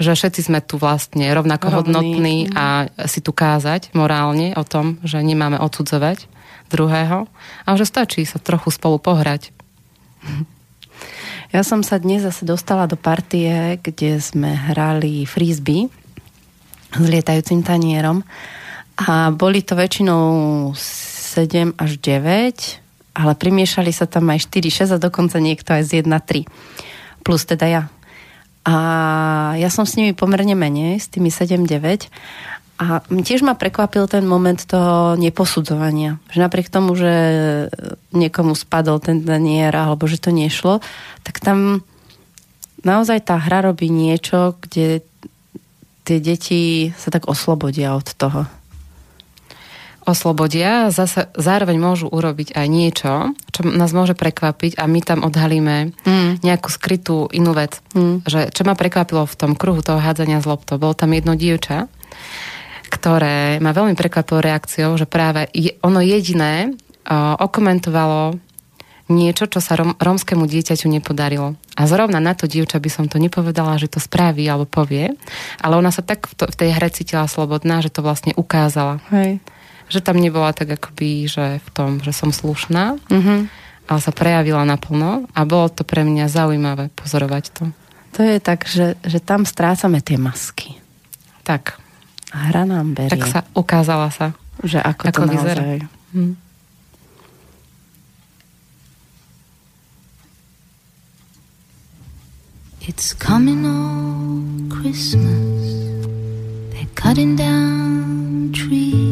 že 0.00 0.16
všetci 0.16 0.48
sme 0.48 0.64
tu 0.64 0.80
vlastne 0.80 1.28
rovnako 1.28 1.68
Rovný. 1.68 1.76
hodnotní 1.76 2.36
a 2.56 2.88
si 3.04 3.20
tu 3.20 3.36
kázať 3.36 3.92
morálne 3.92 4.56
o 4.56 4.64
tom, 4.64 4.96
že 5.04 5.20
nemáme 5.20 5.60
odsudzovať 5.60 6.32
druhého 6.72 7.28
a 7.68 7.70
že 7.76 7.84
stačí 7.84 8.24
sa 8.24 8.40
trochu 8.40 8.72
spolu 8.72 8.96
pohrať. 8.96 9.52
Ja 11.52 11.60
som 11.60 11.84
sa 11.84 12.00
dnes 12.00 12.24
zase 12.24 12.48
dostala 12.48 12.88
do 12.88 12.96
partie, 12.96 13.76
kde 13.84 14.16
sme 14.16 14.56
hrali 14.56 15.28
frisbee 15.28 15.92
s 16.88 17.04
lietajúcim 17.04 17.60
tanierom 17.60 18.24
a 18.96 19.28
boli 19.28 19.60
to 19.60 19.76
väčšinou 19.76 20.72
7 20.72 21.76
až 21.76 22.00
9 22.00 22.81
ale 23.12 23.32
primiešali 23.36 23.92
sa 23.92 24.08
tam 24.08 24.32
aj 24.32 24.48
4, 24.48 24.88
6 24.88 24.96
a 24.96 24.98
dokonca 24.98 25.36
niekto 25.36 25.76
aj 25.76 25.82
z 25.84 25.90
1, 26.04 26.08
3. 26.08 26.48
Plus 27.22 27.42
teda 27.44 27.66
ja. 27.68 27.82
A 28.62 28.74
ja 29.58 29.68
som 29.68 29.84
s 29.84 29.98
nimi 29.98 30.14
pomerne 30.14 30.54
menej, 30.54 31.02
s 31.02 31.10
tými 31.12 31.28
7, 31.28 31.66
9. 31.66 32.08
A 32.82 32.98
tiež 33.04 33.46
ma 33.46 33.54
prekvapil 33.54 34.10
ten 34.10 34.26
moment 34.26 34.58
toho 34.58 35.14
neposudzovania. 35.14 36.18
Že 36.32 36.38
napriek 36.40 36.72
tomu, 36.72 36.96
že 36.98 37.12
niekomu 38.10 38.58
spadol 38.58 38.98
ten 38.98 39.22
danier 39.22 39.70
alebo 39.70 40.08
že 40.10 40.18
to 40.18 40.34
nešlo, 40.34 40.82
tak 41.22 41.38
tam 41.38 41.86
naozaj 42.82 43.22
tá 43.22 43.38
hra 43.38 43.70
robí 43.70 43.86
niečo, 43.86 44.58
kde 44.58 45.04
tie 46.02 46.18
deti 46.18 46.90
sa 46.98 47.14
tak 47.14 47.30
oslobodia 47.30 47.94
od 47.94 48.08
toho 48.18 48.50
oslobodia, 50.02 50.90
zase, 50.90 51.30
zároveň 51.38 51.78
môžu 51.78 52.06
urobiť 52.10 52.58
aj 52.58 52.66
niečo, 52.66 53.12
čo 53.54 53.60
nás 53.66 53.94
môže 53.94 54.18
prekvapiť 54.18 54.78
a 54.78 54.90
my 54.90 55.00
tam 55.02 55.22
odhalíme 55.22 55.94
mm. 56.02 56.42
nejakú 56.42 56.68
skrytú 56.68 57.30
inú 57.30 57.54
vec. 57.54 57.78
Mm. 57.94 58.26
Že, 58.26 58.40
čo 58.50 58.62
ma 58.66 58.74
prekvapilo 58.74 59.24
v 59.26 59.38
tom 59.38 59.52
kruhu 59.54 59.80
toho 59.80 60.02
hádzania 60.02 60.42
z 60.42 60.50
loptou, 60.50 60.78
bolo 60.82 60.98
tam 60.98 61.14
jedno 61.14 61.38
dievča, 61.38 61.86
ktoré 62.92 63.62
ma 63.62 63.70
veľmi 63.72 63.94
prekvapilo 63.94 64.42
reakciou, 64.42 64.98
že 64.98 65.06
práve 65.06 65.48
je, 65.54 65.78
ono 65.80 66.02
jediné 66.02 66.74
o, 67.08 67.38
okomentovalo 67.40 68.36
niečo, 69.12 69.44
čo 69.46 69.60
sa 69.60 69.76
rom, 69.76 69.94
romskému 70.00 70.48
dieťaťu 70.48 70.88
nepodarilo. 70.88 71.54
A 71.76 71.82
zrovna 71.88 72.20
na 72.20 72.32
to 72.36 72.48
dievča 72.48 72.80
by 72.80 72.90
som 72.92 73.06
to 73.08 73.20
nepovedala, 73.20 73.80
že 73.80 73.92
to 73.92 73.98
spraví 74.00 74.44
alebo 74.48 74.68
povie, 74.68 75.12
ale 75.60 75.74
ona 75.76 75.92
sa 75.92 76.00
tak 76.04 76.28
v, 76.28 76.32
to, 76.36 76.44
v 76.48 76.58
tej 76.58 76.70
hre 76.76 76.88
cítila 76.92 77.28
slobodná, 77.28 77.80
že 77.80 77.92
to 77.92 78.04
vlastne 78.04 78.32
ukázala. 78.36 79.00
Hej. 79.12 79.40
Že 79.92 80.00
tam 80.00 80.16
nebola 80.16 80.50
tak 80.50 80.72
akoby, 80.72 81.28
že 81.28 81.60
v 81.60 81.68
tom, 81.70 82.00
že 82.00 82.10
som 82.10 82.32
slušná, 82.32 82.96
Mhm. 83.06 83.52
ale 83.84 84.00
sa 84.00 84.08
prejavila 84.10 84.64
naplno 84.64 85.28
a 85.28 85.40
bolo 85.44 85.68
to 85.68 85.84
pre 85.84 86.00
mňa 86.00 86.26
zaujímavé 86.26 86.88
pozorovať 86.90 87.44
to. 87.52 87.64
To 88.12 88.20
je 88.22 88.36
tak, 88.38 88.64
že, 88.64 88.96
že 89.02 89.20
tam 89.20 89.44
strácame 89.44 90.00
tie 90.00 90.16
masky. 90.16 90.80
Tak, 91.42 91.76
A 92.30 92.48
hra 92.48 92.64
nám 92.64 92.92
berie, 92.92 93.12
tak 93.12 93.24
sa 93.26 93.40
ukázala 93.52 94.08
sa. 94.08 94.32
že 94.62 94.78
ako, 94.78 95.02
ako 95.06 95.20
to 95.20 95.28
vyzerá. 95.28 95.60
naozaj. 95.60 95.78
Hm. 96.14 96.32
It's 102.80 103.14
coming 103.14 103.64
on 103.64 104.68
Christmas. 104.68 105.64
They're 106.72 106.86
cutting 106.94 107.36
down 107.36 108.52
trees. 108.52 109.11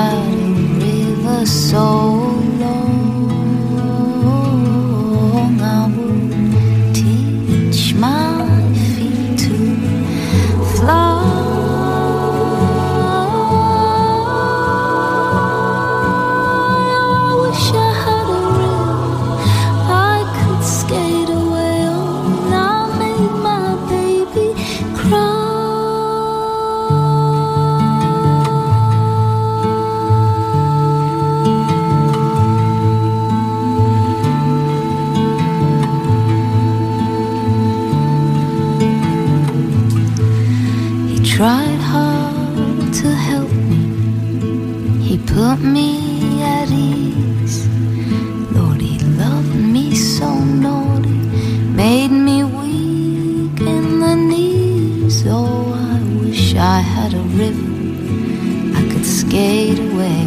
Had 0.00 0.14
a 0.14 0.50
river 0.84 1.46
so 1.46 1.84
long 2.60 2.99
tried 41.40 41.80
hard 41.80 42.92
to 42.92 43.08
help 43.08 43.50
me. 43.50 43.82
He 45.02 45.16
put 45.16 45.58
me 45.60 46.42
at 46.42 46.68
ease. 46.70 47.66
Lord, 48.54 48.82
he 48.82 48.98
loved 49.22 49.56
me 49.56 49.94
so 49.94 50.28
naughty, 50.34 51.18
made 51.82 52.10
me 52.10 52.44
weak 52.44 53.58
in 53.58 54.00
the 54.00 54.16
knees. 54.16 55.24
Oh, 55.26 55.72
I 55.92 55.98
wish 56.22 56.54
I 56.56 56.80
had 56.80 57.14
a 57.14 57.24
river 57.42 57.70
I 58.78 58.82
could 58.90 59.06
skate 59.06 59.78
away. 59.78 60.26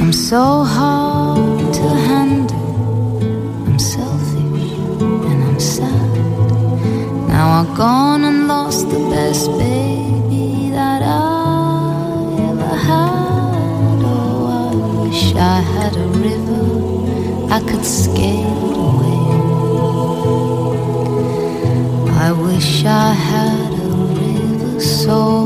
I'm 0.00 0.12
so 0.12 0.64
hard 0.64 1.11
gone 7.76 8.22
and 8.24 8.48
lost 8.48 8.90
the 8.90 8.98
best 9.10 9.46
baby 9.58 10.70
that 10.70 11.02
I 11.02 12.36
ever 12.50 12.74
had. 12.76 13.98
Oh, 14.04 14.46
I 14.60 15.06
wish 15.06 15.34
I 15.34 15.60
had 15.60 15.96
a 15.96 16.08
river 16.26 16.64
I 17.50 17.60
could 17.60 17.84
skate 17.84 18.44
away. 18.76 19.24
I 22.26 22.32
wish 22.32 22.84
I 22.84 23.12
had 23.14 23.72
a 23.72 23.90
river 24.20 24.80
so 24.80 25.41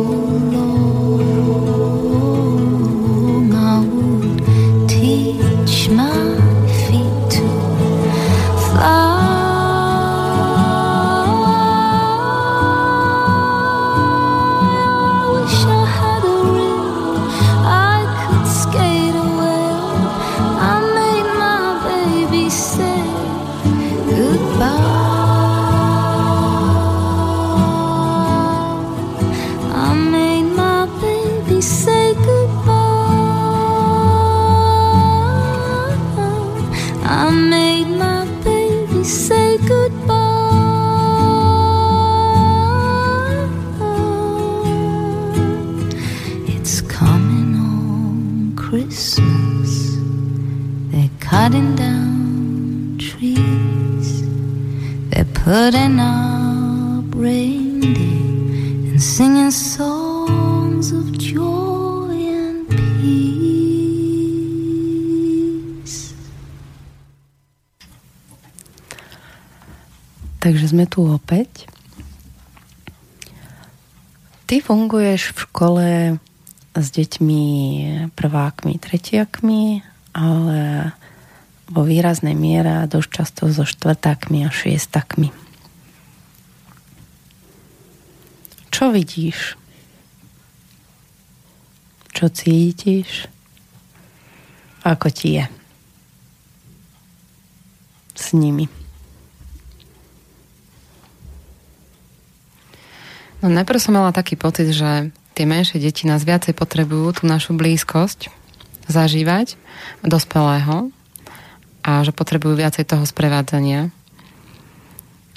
Putting 55.47 56.03
up 56.03 57.07
reindeer 57.15 58.91
and 58.91 58.99
singing 58.99 59.55
songs 59.55 60.91
of 60.91 61.15
joy 61.15 62.11
and 62.19 62.67
peace. 62.67 62.91
Takže 70.43 70.75
sme 70.75 70.91
tu 70.91 71.07
opäť. 71.07 71.71
Ty 74.51 74.59
funguješ 74.67 75.31
v 75.31 75.39
škole 75.47 76.19
s 76.75 76.87
deťmi 76.91 77.47
prvákmi, 78.19 78.83
tretiakmi, 78.83 79.87
ale 80.11 80.91
vo 81.67 81.83
výraznej 81.83 82.39
miere 82.39 82.83
a 82.83 82.91
dosť 82.91 83.11
často 83.11 83.51
so 83.51 83.67
štvrtákmi 83.67 84.47
a 84.47 84.51
šiestakmi. 84.55 85.35
Čo 88.71 88.93
vidíš? 88.93 89.57
Čo 92.13 92.29
cítiš? 92.29 93.29
Ako 94.87 95.11
ti 95.11 95.41
je? 95.41 95.45
S 98.17 98.33
nimi. 98.37 98.69
No 103.45 103.53
najprv 103.53 103.79
som 103.81 103.97
mala 103.97 104.17
taký 104.17 104.39
pocit, 104.39 104.73
že 104.73 105.13
tie 105.37 105.45
menšie 105.45 105.83
deti 105.83 106.09
nás 106.09 106.25
viacej 106.25 106.57
potrebujú 106.57 107.21
tú 107.21 107.23
našu 107.29 107.53
blízkosť 107.53 108.33
zažívať 108.89 109.59
dospelého 110.01 110.95
a 111.87 112.03
že 112.03 112.11
potrebujú 112.11 112.59
viacej 112.59 112.83
toho 112.83 113.07
sprevádzania 113.07 113.95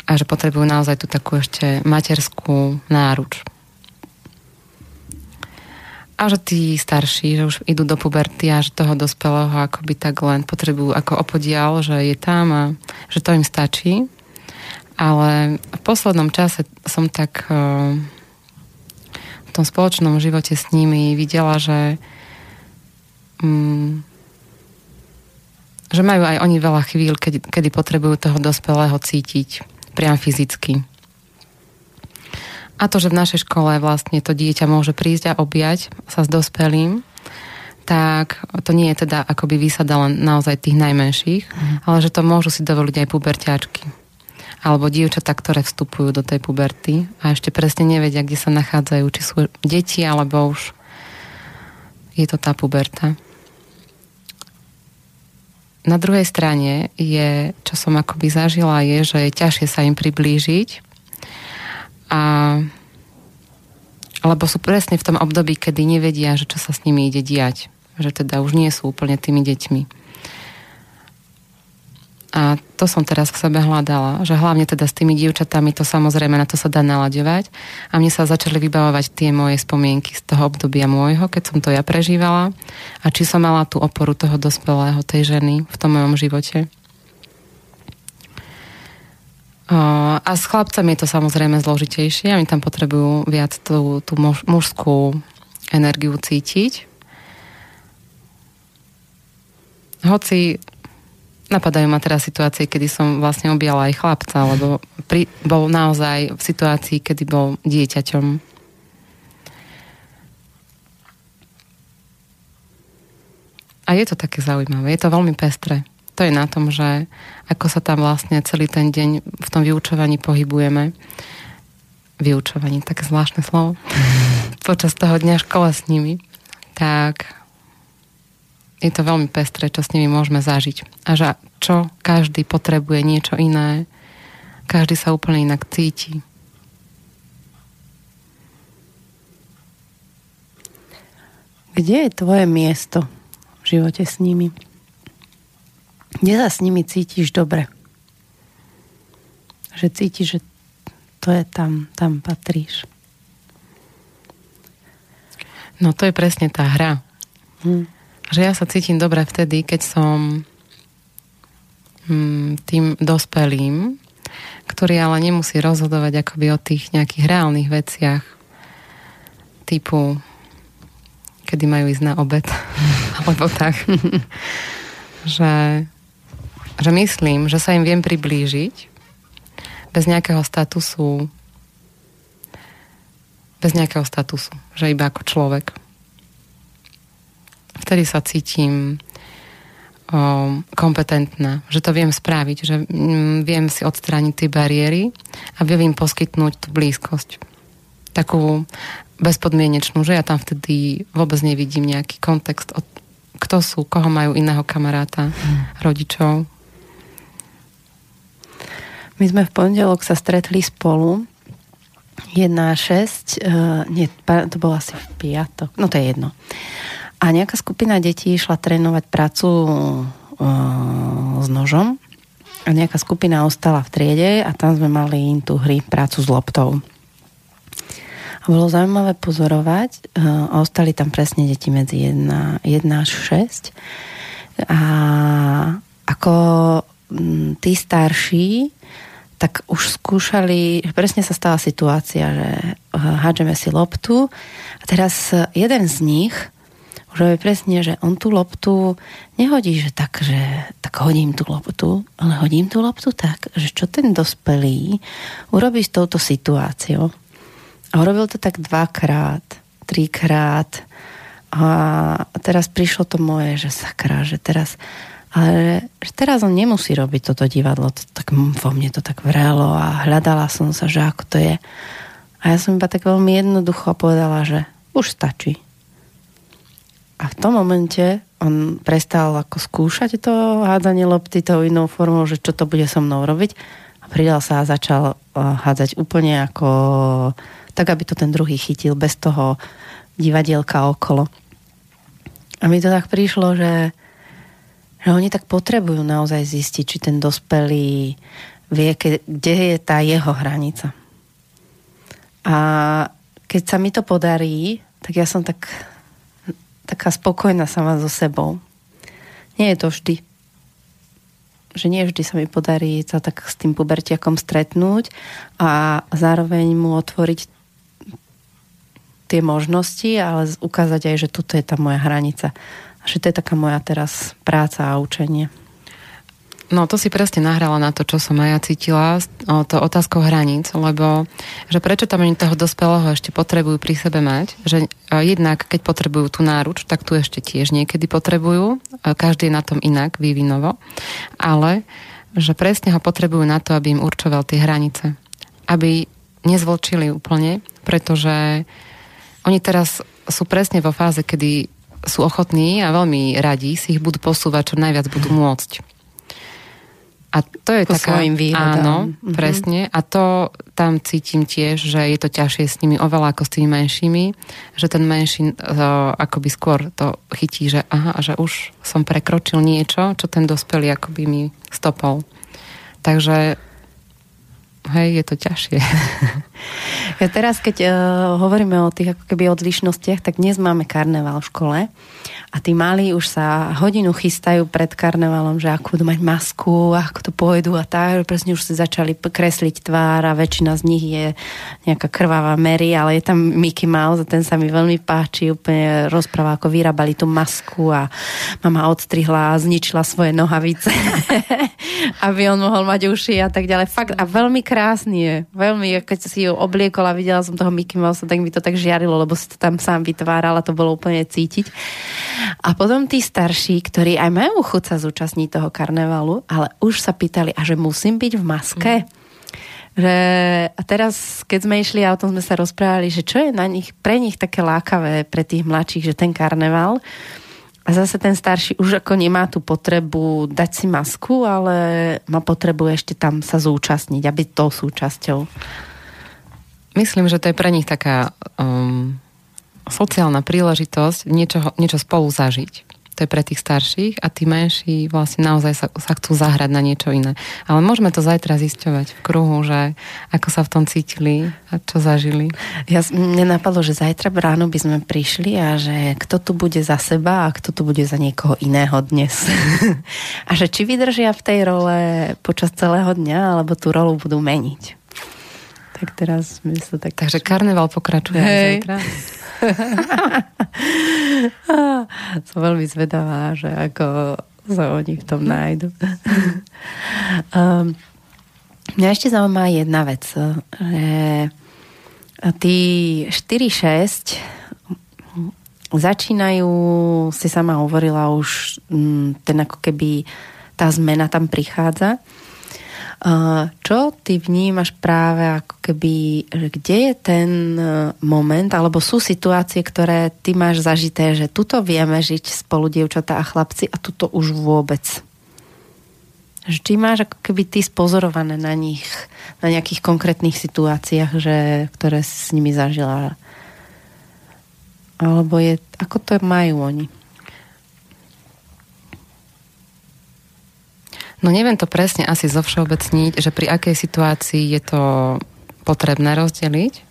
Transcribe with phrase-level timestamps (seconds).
[0.10, 3.46] a že potrebujú naozaj tú takú ešte materskú náruč.
[6.18, 10.20] A že tí starší, že už idú do puberty a že toho dospelého akoby tak
[10.26, 12.64] len potrebujú ako opodial, že je tam a
[13.08, 14.10] že to im stačí.
[15.00, 17.96] Ale v poslednom čase som tak eh,
[19.48, 21.96] v tom spoločnom živote s nimi videla, že
[23.40, 24.09] mm,
[25.90, 29.66] že majú aj oni veľa chvíľ, kedy, kedy potrebujú toho dospelého cítiť
[29.98, 30.86] priam fyzicky.
[32.80, 36.32] A to, že v našej škole vlastne to dieťa môže prísť a objať sa s
[36.32, 37.04] dospelým,
[37.84, 41.76] tak to nie je teda akoby vysada len naozaj tých najmenších, mm.
[41.90, 43.84] ale že to môžu si dovoliť aj puberťačky.
[44.62, 49.22] Alebo dievčatá, ktoré vstupujú do tej puberty a ešte presne nevedia, kde sa nachádzajú, či
[49.26, 50.72] sú deti, alebo už
[52.16, 53.18] je to tá puberta.
[55.90, 60.86] Na druhej strane je, čo som akoby zažila, je, že je ťažšie sa im priblížiť,
[62.10, 62.22] a
[64.20, 67.72] lebo sú presne v tom období, kedy nevedia, že čo sa s nimi ide diať.
[67.96, 69.99] Že teda už nie sú úplne tými deťmi.
[72.30, 76.38] A to som teraz v sebe hľadala, že hlavne teda s tými dievčatami to samozrejme
[76.38, 77.50] na to sa dá nalaďovať
[77.90, 81.74] a mne sa začali vybavovať tie moje spomienky z toho obdobia môjho, keď som to
[81.74, 82.54] ja prežívala
[83.02, 86.70] a či som mala tú oporu toho dospelého, tej ženy v tom mojom živote.
[89.70, 92.34] A s chlapcami je to samozrejme zložitejšie.
[92.34, 94.18] Oni tam potrebujú viac tú, tú
[94.50, 95.14] mužskú
[95.70, 96.90] energiu cítiť.
[100.10, 100.58] Hoci
[101.50, 106.42] napadajú ma teraz situácie, kedy som vlastne objala aj chlapca, lebo pri, bol naozaj v
[106.42, 108.26] situácii, kedy bol dieťaťom.
[113.90, 115.82] A je to také zaujímavé, je to veľmi pestré
[116.20, 117.08] to je na tom, že
[117.48, 120.92] ako sa tam vlastne celý ten deň v tom vyučovaní pohybujeme.
[122.20, 123.80] Vyučovaní, také zvláštne slovo.
[124.68, 126.20] Počas toho dňa škola s nimi.
[126.76, 127.39] Tak
[128.80, 130.88] je to veľmi pestré, čo s nimi môžeme zažiť.
[131.04, 133.84] A že čo každý potrebuje niečo iné.
[134.72, 136.24] Každý sa úplne inak cíti.
[141.76, 143.08] Kde je tvoje miesto
[143.64, 144.52] v živote s nimi?
[146.18, 147.72] kde sa s nimi cítiš dobre.
[149.80, 150.40] Že cítiš, že
[151.24, 152.84] to je tam, tam patríš.
[155.80, 157.00] No to je presne tá hra.
[157.64, 157.88] Hm.
[158.30, 160.46] Že ja sa cítim dobre vtedy, keď som
[162.06, 163.98] hm, tým dospelým,
[164.70, 168.24] ktorý ale nemusí rozhodovať akoby o tých nejakých reálnych veciach.
[169.66, 170.22] Typu
[171.50, 172.46] kedy majú ísť na obed.
[173.18, 173.74] Alebo tak.
[175.26, 175.84] Že
[176.80, 178.76] že myslím, že sa im viem priblížiť
[179.92, 181.28] bez nejakého statusu
[183.60, 185.76] bez nejakého statusu, že iba ako človek.
[187.80, 189.00] Vtedy sa cítim
[190.12, 195.16] o, kompetentná, že to viem spraviť, že mm, viem si odstrániť tie bariéry
[195.58, 197.40] a viem im poskytnúť tú blízkosť.
[198.14, 198.68] Takú
[199.20, 202.88] bezpodmienečnú, že ja tam vtedy vôbec nevidím nejaký kontext, od,
[203.40, 205.84] kto sú, koho majú iného kamaráta, hmm.
[205.84, 206.48] rodičov,
[209.20, 211.28] my sme v pondelok sa stretli spolu
[212.40, 216.32] 1.6, uh, nie, to bolo asi v piatok, no to je jedno.
[217.20, 222.00] A nejaká skupina detí išla trénovať prácu uh, s nožom.
[222.64, 226.80] A nejaká skupina ostala v triede a tam sme mali tú hry, prácu s loptou.
[228.40, 233.76] A bolo zaujímavé pozorovať, uh, a ostali tam presne deti medzi 1, 1 až 6
[234.68, 234.80] a
[236.04, 236.34] ako
[237.16, 238.76] m, tí starší
[239.40, 244.28] tak už skúšali, presne sa stala situácia, že eh, hádžeme si loptu.
[244.80, 246.36] A teraz jeden z nich
[247.14, 248.94] už vie presne, že on tú loptu
[249.42, 250.38] nehodí, že tak, že
[250.78, 255.02] tak hodím tú loptu, ale hodím tú loptu tak, že čo ten dospelý
[255.50, 257.10] urobí s touto situáciou.
[257.90, 259.42] A urobil to tak dvakrát,
[259.90, 260.86] trikrát
[261.50, 261.66] a
[262.46, 264.78] teraz prišlo to moje, že sakra, že teraz
[265.30, 269.78] ale že teraz on nemusí robiť toto divadlo, to, tak vo mne to tak vrelo
[269.78, 271.56] a hľadala som sa, že ako to je.
[272.42, 274.66] A ja som iba tak veľmi jednoducho povedala, že
[274.98, 275.62] už stačí.
[277.20, 282.40] A v tom momente on prestal ako skúšať to hádzanie lopty tou inou formou, že
[282.40, 283.60] čo to bude so mnou robiť
[284.00, 286.70] a pridal sa a začal eh, hádzať úplne ako
[287.76, 289.60] tak, aby to ten druhý chytil bez toho
[290.16, 291.28] divadielka okolo.
[292.60, 293.92] A mi to tak prišlo, že
[295.00, 298.20] že oni tak potrebujú naozaj zistiť, či ten dospelý
[298.70, 298.92] vie,
[299.24, 300.92] kde je tá jeho hranica.
[302.44, 302.58] A
[303.48, 305.72] keď sa mi to podarí, tak ja som tak
[306.90, 308.58] taká spokojná sama so sebou.
[309.62, 310.16] Nie je to vždy.
[311.78, 315.14] že nie vždy sa mi podarí sa tak s tým pubertiakom stretnúť
[315.62, 317.46] a zároveň mu otvoriť
[319.30, 322.58] tie možnosti, ale ukázať aj, že toto je tá moja hranica.
[323.06, 325.54] Že to je taká moja teraz práca a učenie.
[326.70, 329.08] No to si presne nahrala na to, čo som aj ja cítila,
[329.50, 331.26] o, to otázkou hraníc, lebo
[331.66, 336.30] že prečo tam oni toho dospelého ešte potrebujú pri sebe mať, že jednak keď potrebujú
[336.30, 340.78] tú náruč, tak tu ešte tiež niekedy potrebujú, každý je na tom inak, vývinovo,
[341.42, 341.82] ale
[342.38, 345.18] že presne ho potrebujú na to, aby im určoval tie hranice.
[345.66, 346.06] Aby
[346.46, 348.64] nezvlčili úplne, pretože
[349.42, 351.66] oni teraz sú presne vo fáze, kedy
[352.06, 355.99] sú ochotní a veľmi radi si ich budú posúvať, čo najviac budú môcť.
[357.30, 358.26] A to je po taká...
[358.26, 358.82] výhodám.
[358.82, 359.34] Áno, mm-hmm.
[359.38, 359.86] presne.
[359.94, 363.70] A to tam cítim tiež, že je to ťažšie s nimi oveľa ako s tými
[363.70, 364.26] menšími,
[364.74, 370.18] že ten menší uh, akoby skôr to chytí, že aha, že už som prekročil niečo,
[370.18, 372.26] čo ten dospelý akoby mi stopol.
[373.06, 373.62] Takže
[374.90, 375.78] hej, je to ťažšie.
[377.20, 377.92] Ja teraz, keď uh,
[378.40, 381.80] hovoríme o tých ako keby odlišnostiach, tak dnes máme karneval v škole
[382.50, 387.20] a tí malí už sa hodinu chystajú pred karnevalom, že ako budú mať masku, ako
[387.22, 391.26] to pôjdu a tak, presne už si začali kresliť tvár a väčšina z nich je
[391.86, 396.10] nejaká krvavá Mary, ale je tam Mickey Mouse a ten sa mi veľmi páči, úplne
[396.10, 398.10] rozpráva, ako vyrábali tú masku a
[398.66, 400.90] mama odstrihla a zničila svoje nohavice,
[402.26, 403.94] aby on mohol mať uši a tak ďalej.
[403.94, 408.00] Fakt a veľmi krásny je, veľmi, keď si ju obliekol a videla som toho Mickey
[408.00, 410.96] Mouse, tak mi to tak žiarilo, lebo si to tam sám vytváral a to bolo
[410.96, 411.70] úplne cítiť.
[412.64, 417.12] A potom tí starší, ktorí aj majú chuť sa zúčastniť toho karnevalu, ale už sa
[417.14, 418.94] pýtali, a že musím byť v maske?
[419.04, 419.08] Mm.
[420.00, 420.18] Že,
[420.72, 423.68] a teraz, keď sme išli a o tom sme sa rozprávali, že čo je na
[423.68, 427.04] nich, pre nich také lákavé, pre tých mladších, že ten karneval,
[427.90, 431.76] a zase ten starší už ako nemá tú potrebu dať si masku, ale
[432.30, 435.40] má potrebu ešte tam sa zúčastniť a byť tou súčasťou.
[436.98, 439.18] Myslím, že to je pre nich taká um,
[439.90, 442.90] sociálna príležitosť niečo, niečo spolu zažiť.
[443.20, 446.80] To je pre tých starších a tí menší vlastne naozaj sa, sa chcú zahrať na
[446.80, 447.36] niečo iné.
[447.68, 449.92] Ale môžeme to zajtra zisťovať v kruhu, že
[450.32, 452.48] ako sa v tom cítili a čo zažili.
[452.88, 456.96] Ja, mne napadlo, že zajtra ráno by sme prišli a že kto tu bude za
[456.96, 459.36] seba a kto tu bude za niekoho iného dnes.
[460.50, 461.98] a že či vydržia v tej role
[462.40, 464.99] počas celého dňa, alebo tú rolu budú meniť.
[466.00, 467.20] Tak teraz my sa tak...
[467.20, 468.88] Takže karneval pokračuje Hej.
[468.88, 468.98] zajtra.
[472.48, 475.92] Som veľmi zvedavá, že ako sa oni v tom nájdu.
[477.52, 477.92] um,
[478.96, 480.24] mňa ešte zaujíma jedna vec,
[480.80, 481.52] že
[482.64, 482.78] tí
[483.28, 484.40] 4-6
[485.90, 486.70] začínajú,
[487.34, 488.78] si sama hovorila už,
[489.42, 490.22] ten ako keby
[490.78, 492.22] tá zmena tam prichádza
[493.84, 497.84] čo ty vnímaš práve ako keby, kde je ten e,
[498.24, 503.44] moment, alebo sú situácie, ktoré ty máš zažité, že tuto vieme žiť spolu dievčatá a
[503.44, 505.04] chlapci a tuto už vôbec.
[506.64, 509.04] Že ty máš ako keby ty spozorované na nich,
[509.60, 511.58] na nejakých konkrétnych situáciách, že,
[512.00, 513.36] ktoré si s nimi zažila.
[515.20, 517.19] Alebo je, ako to majú oni?
[521.40, 525.02] No neviem to presne asi zovšeobecniť, že pri akej situácii je to
[525.88, 527.08] potrebné rozdeliť,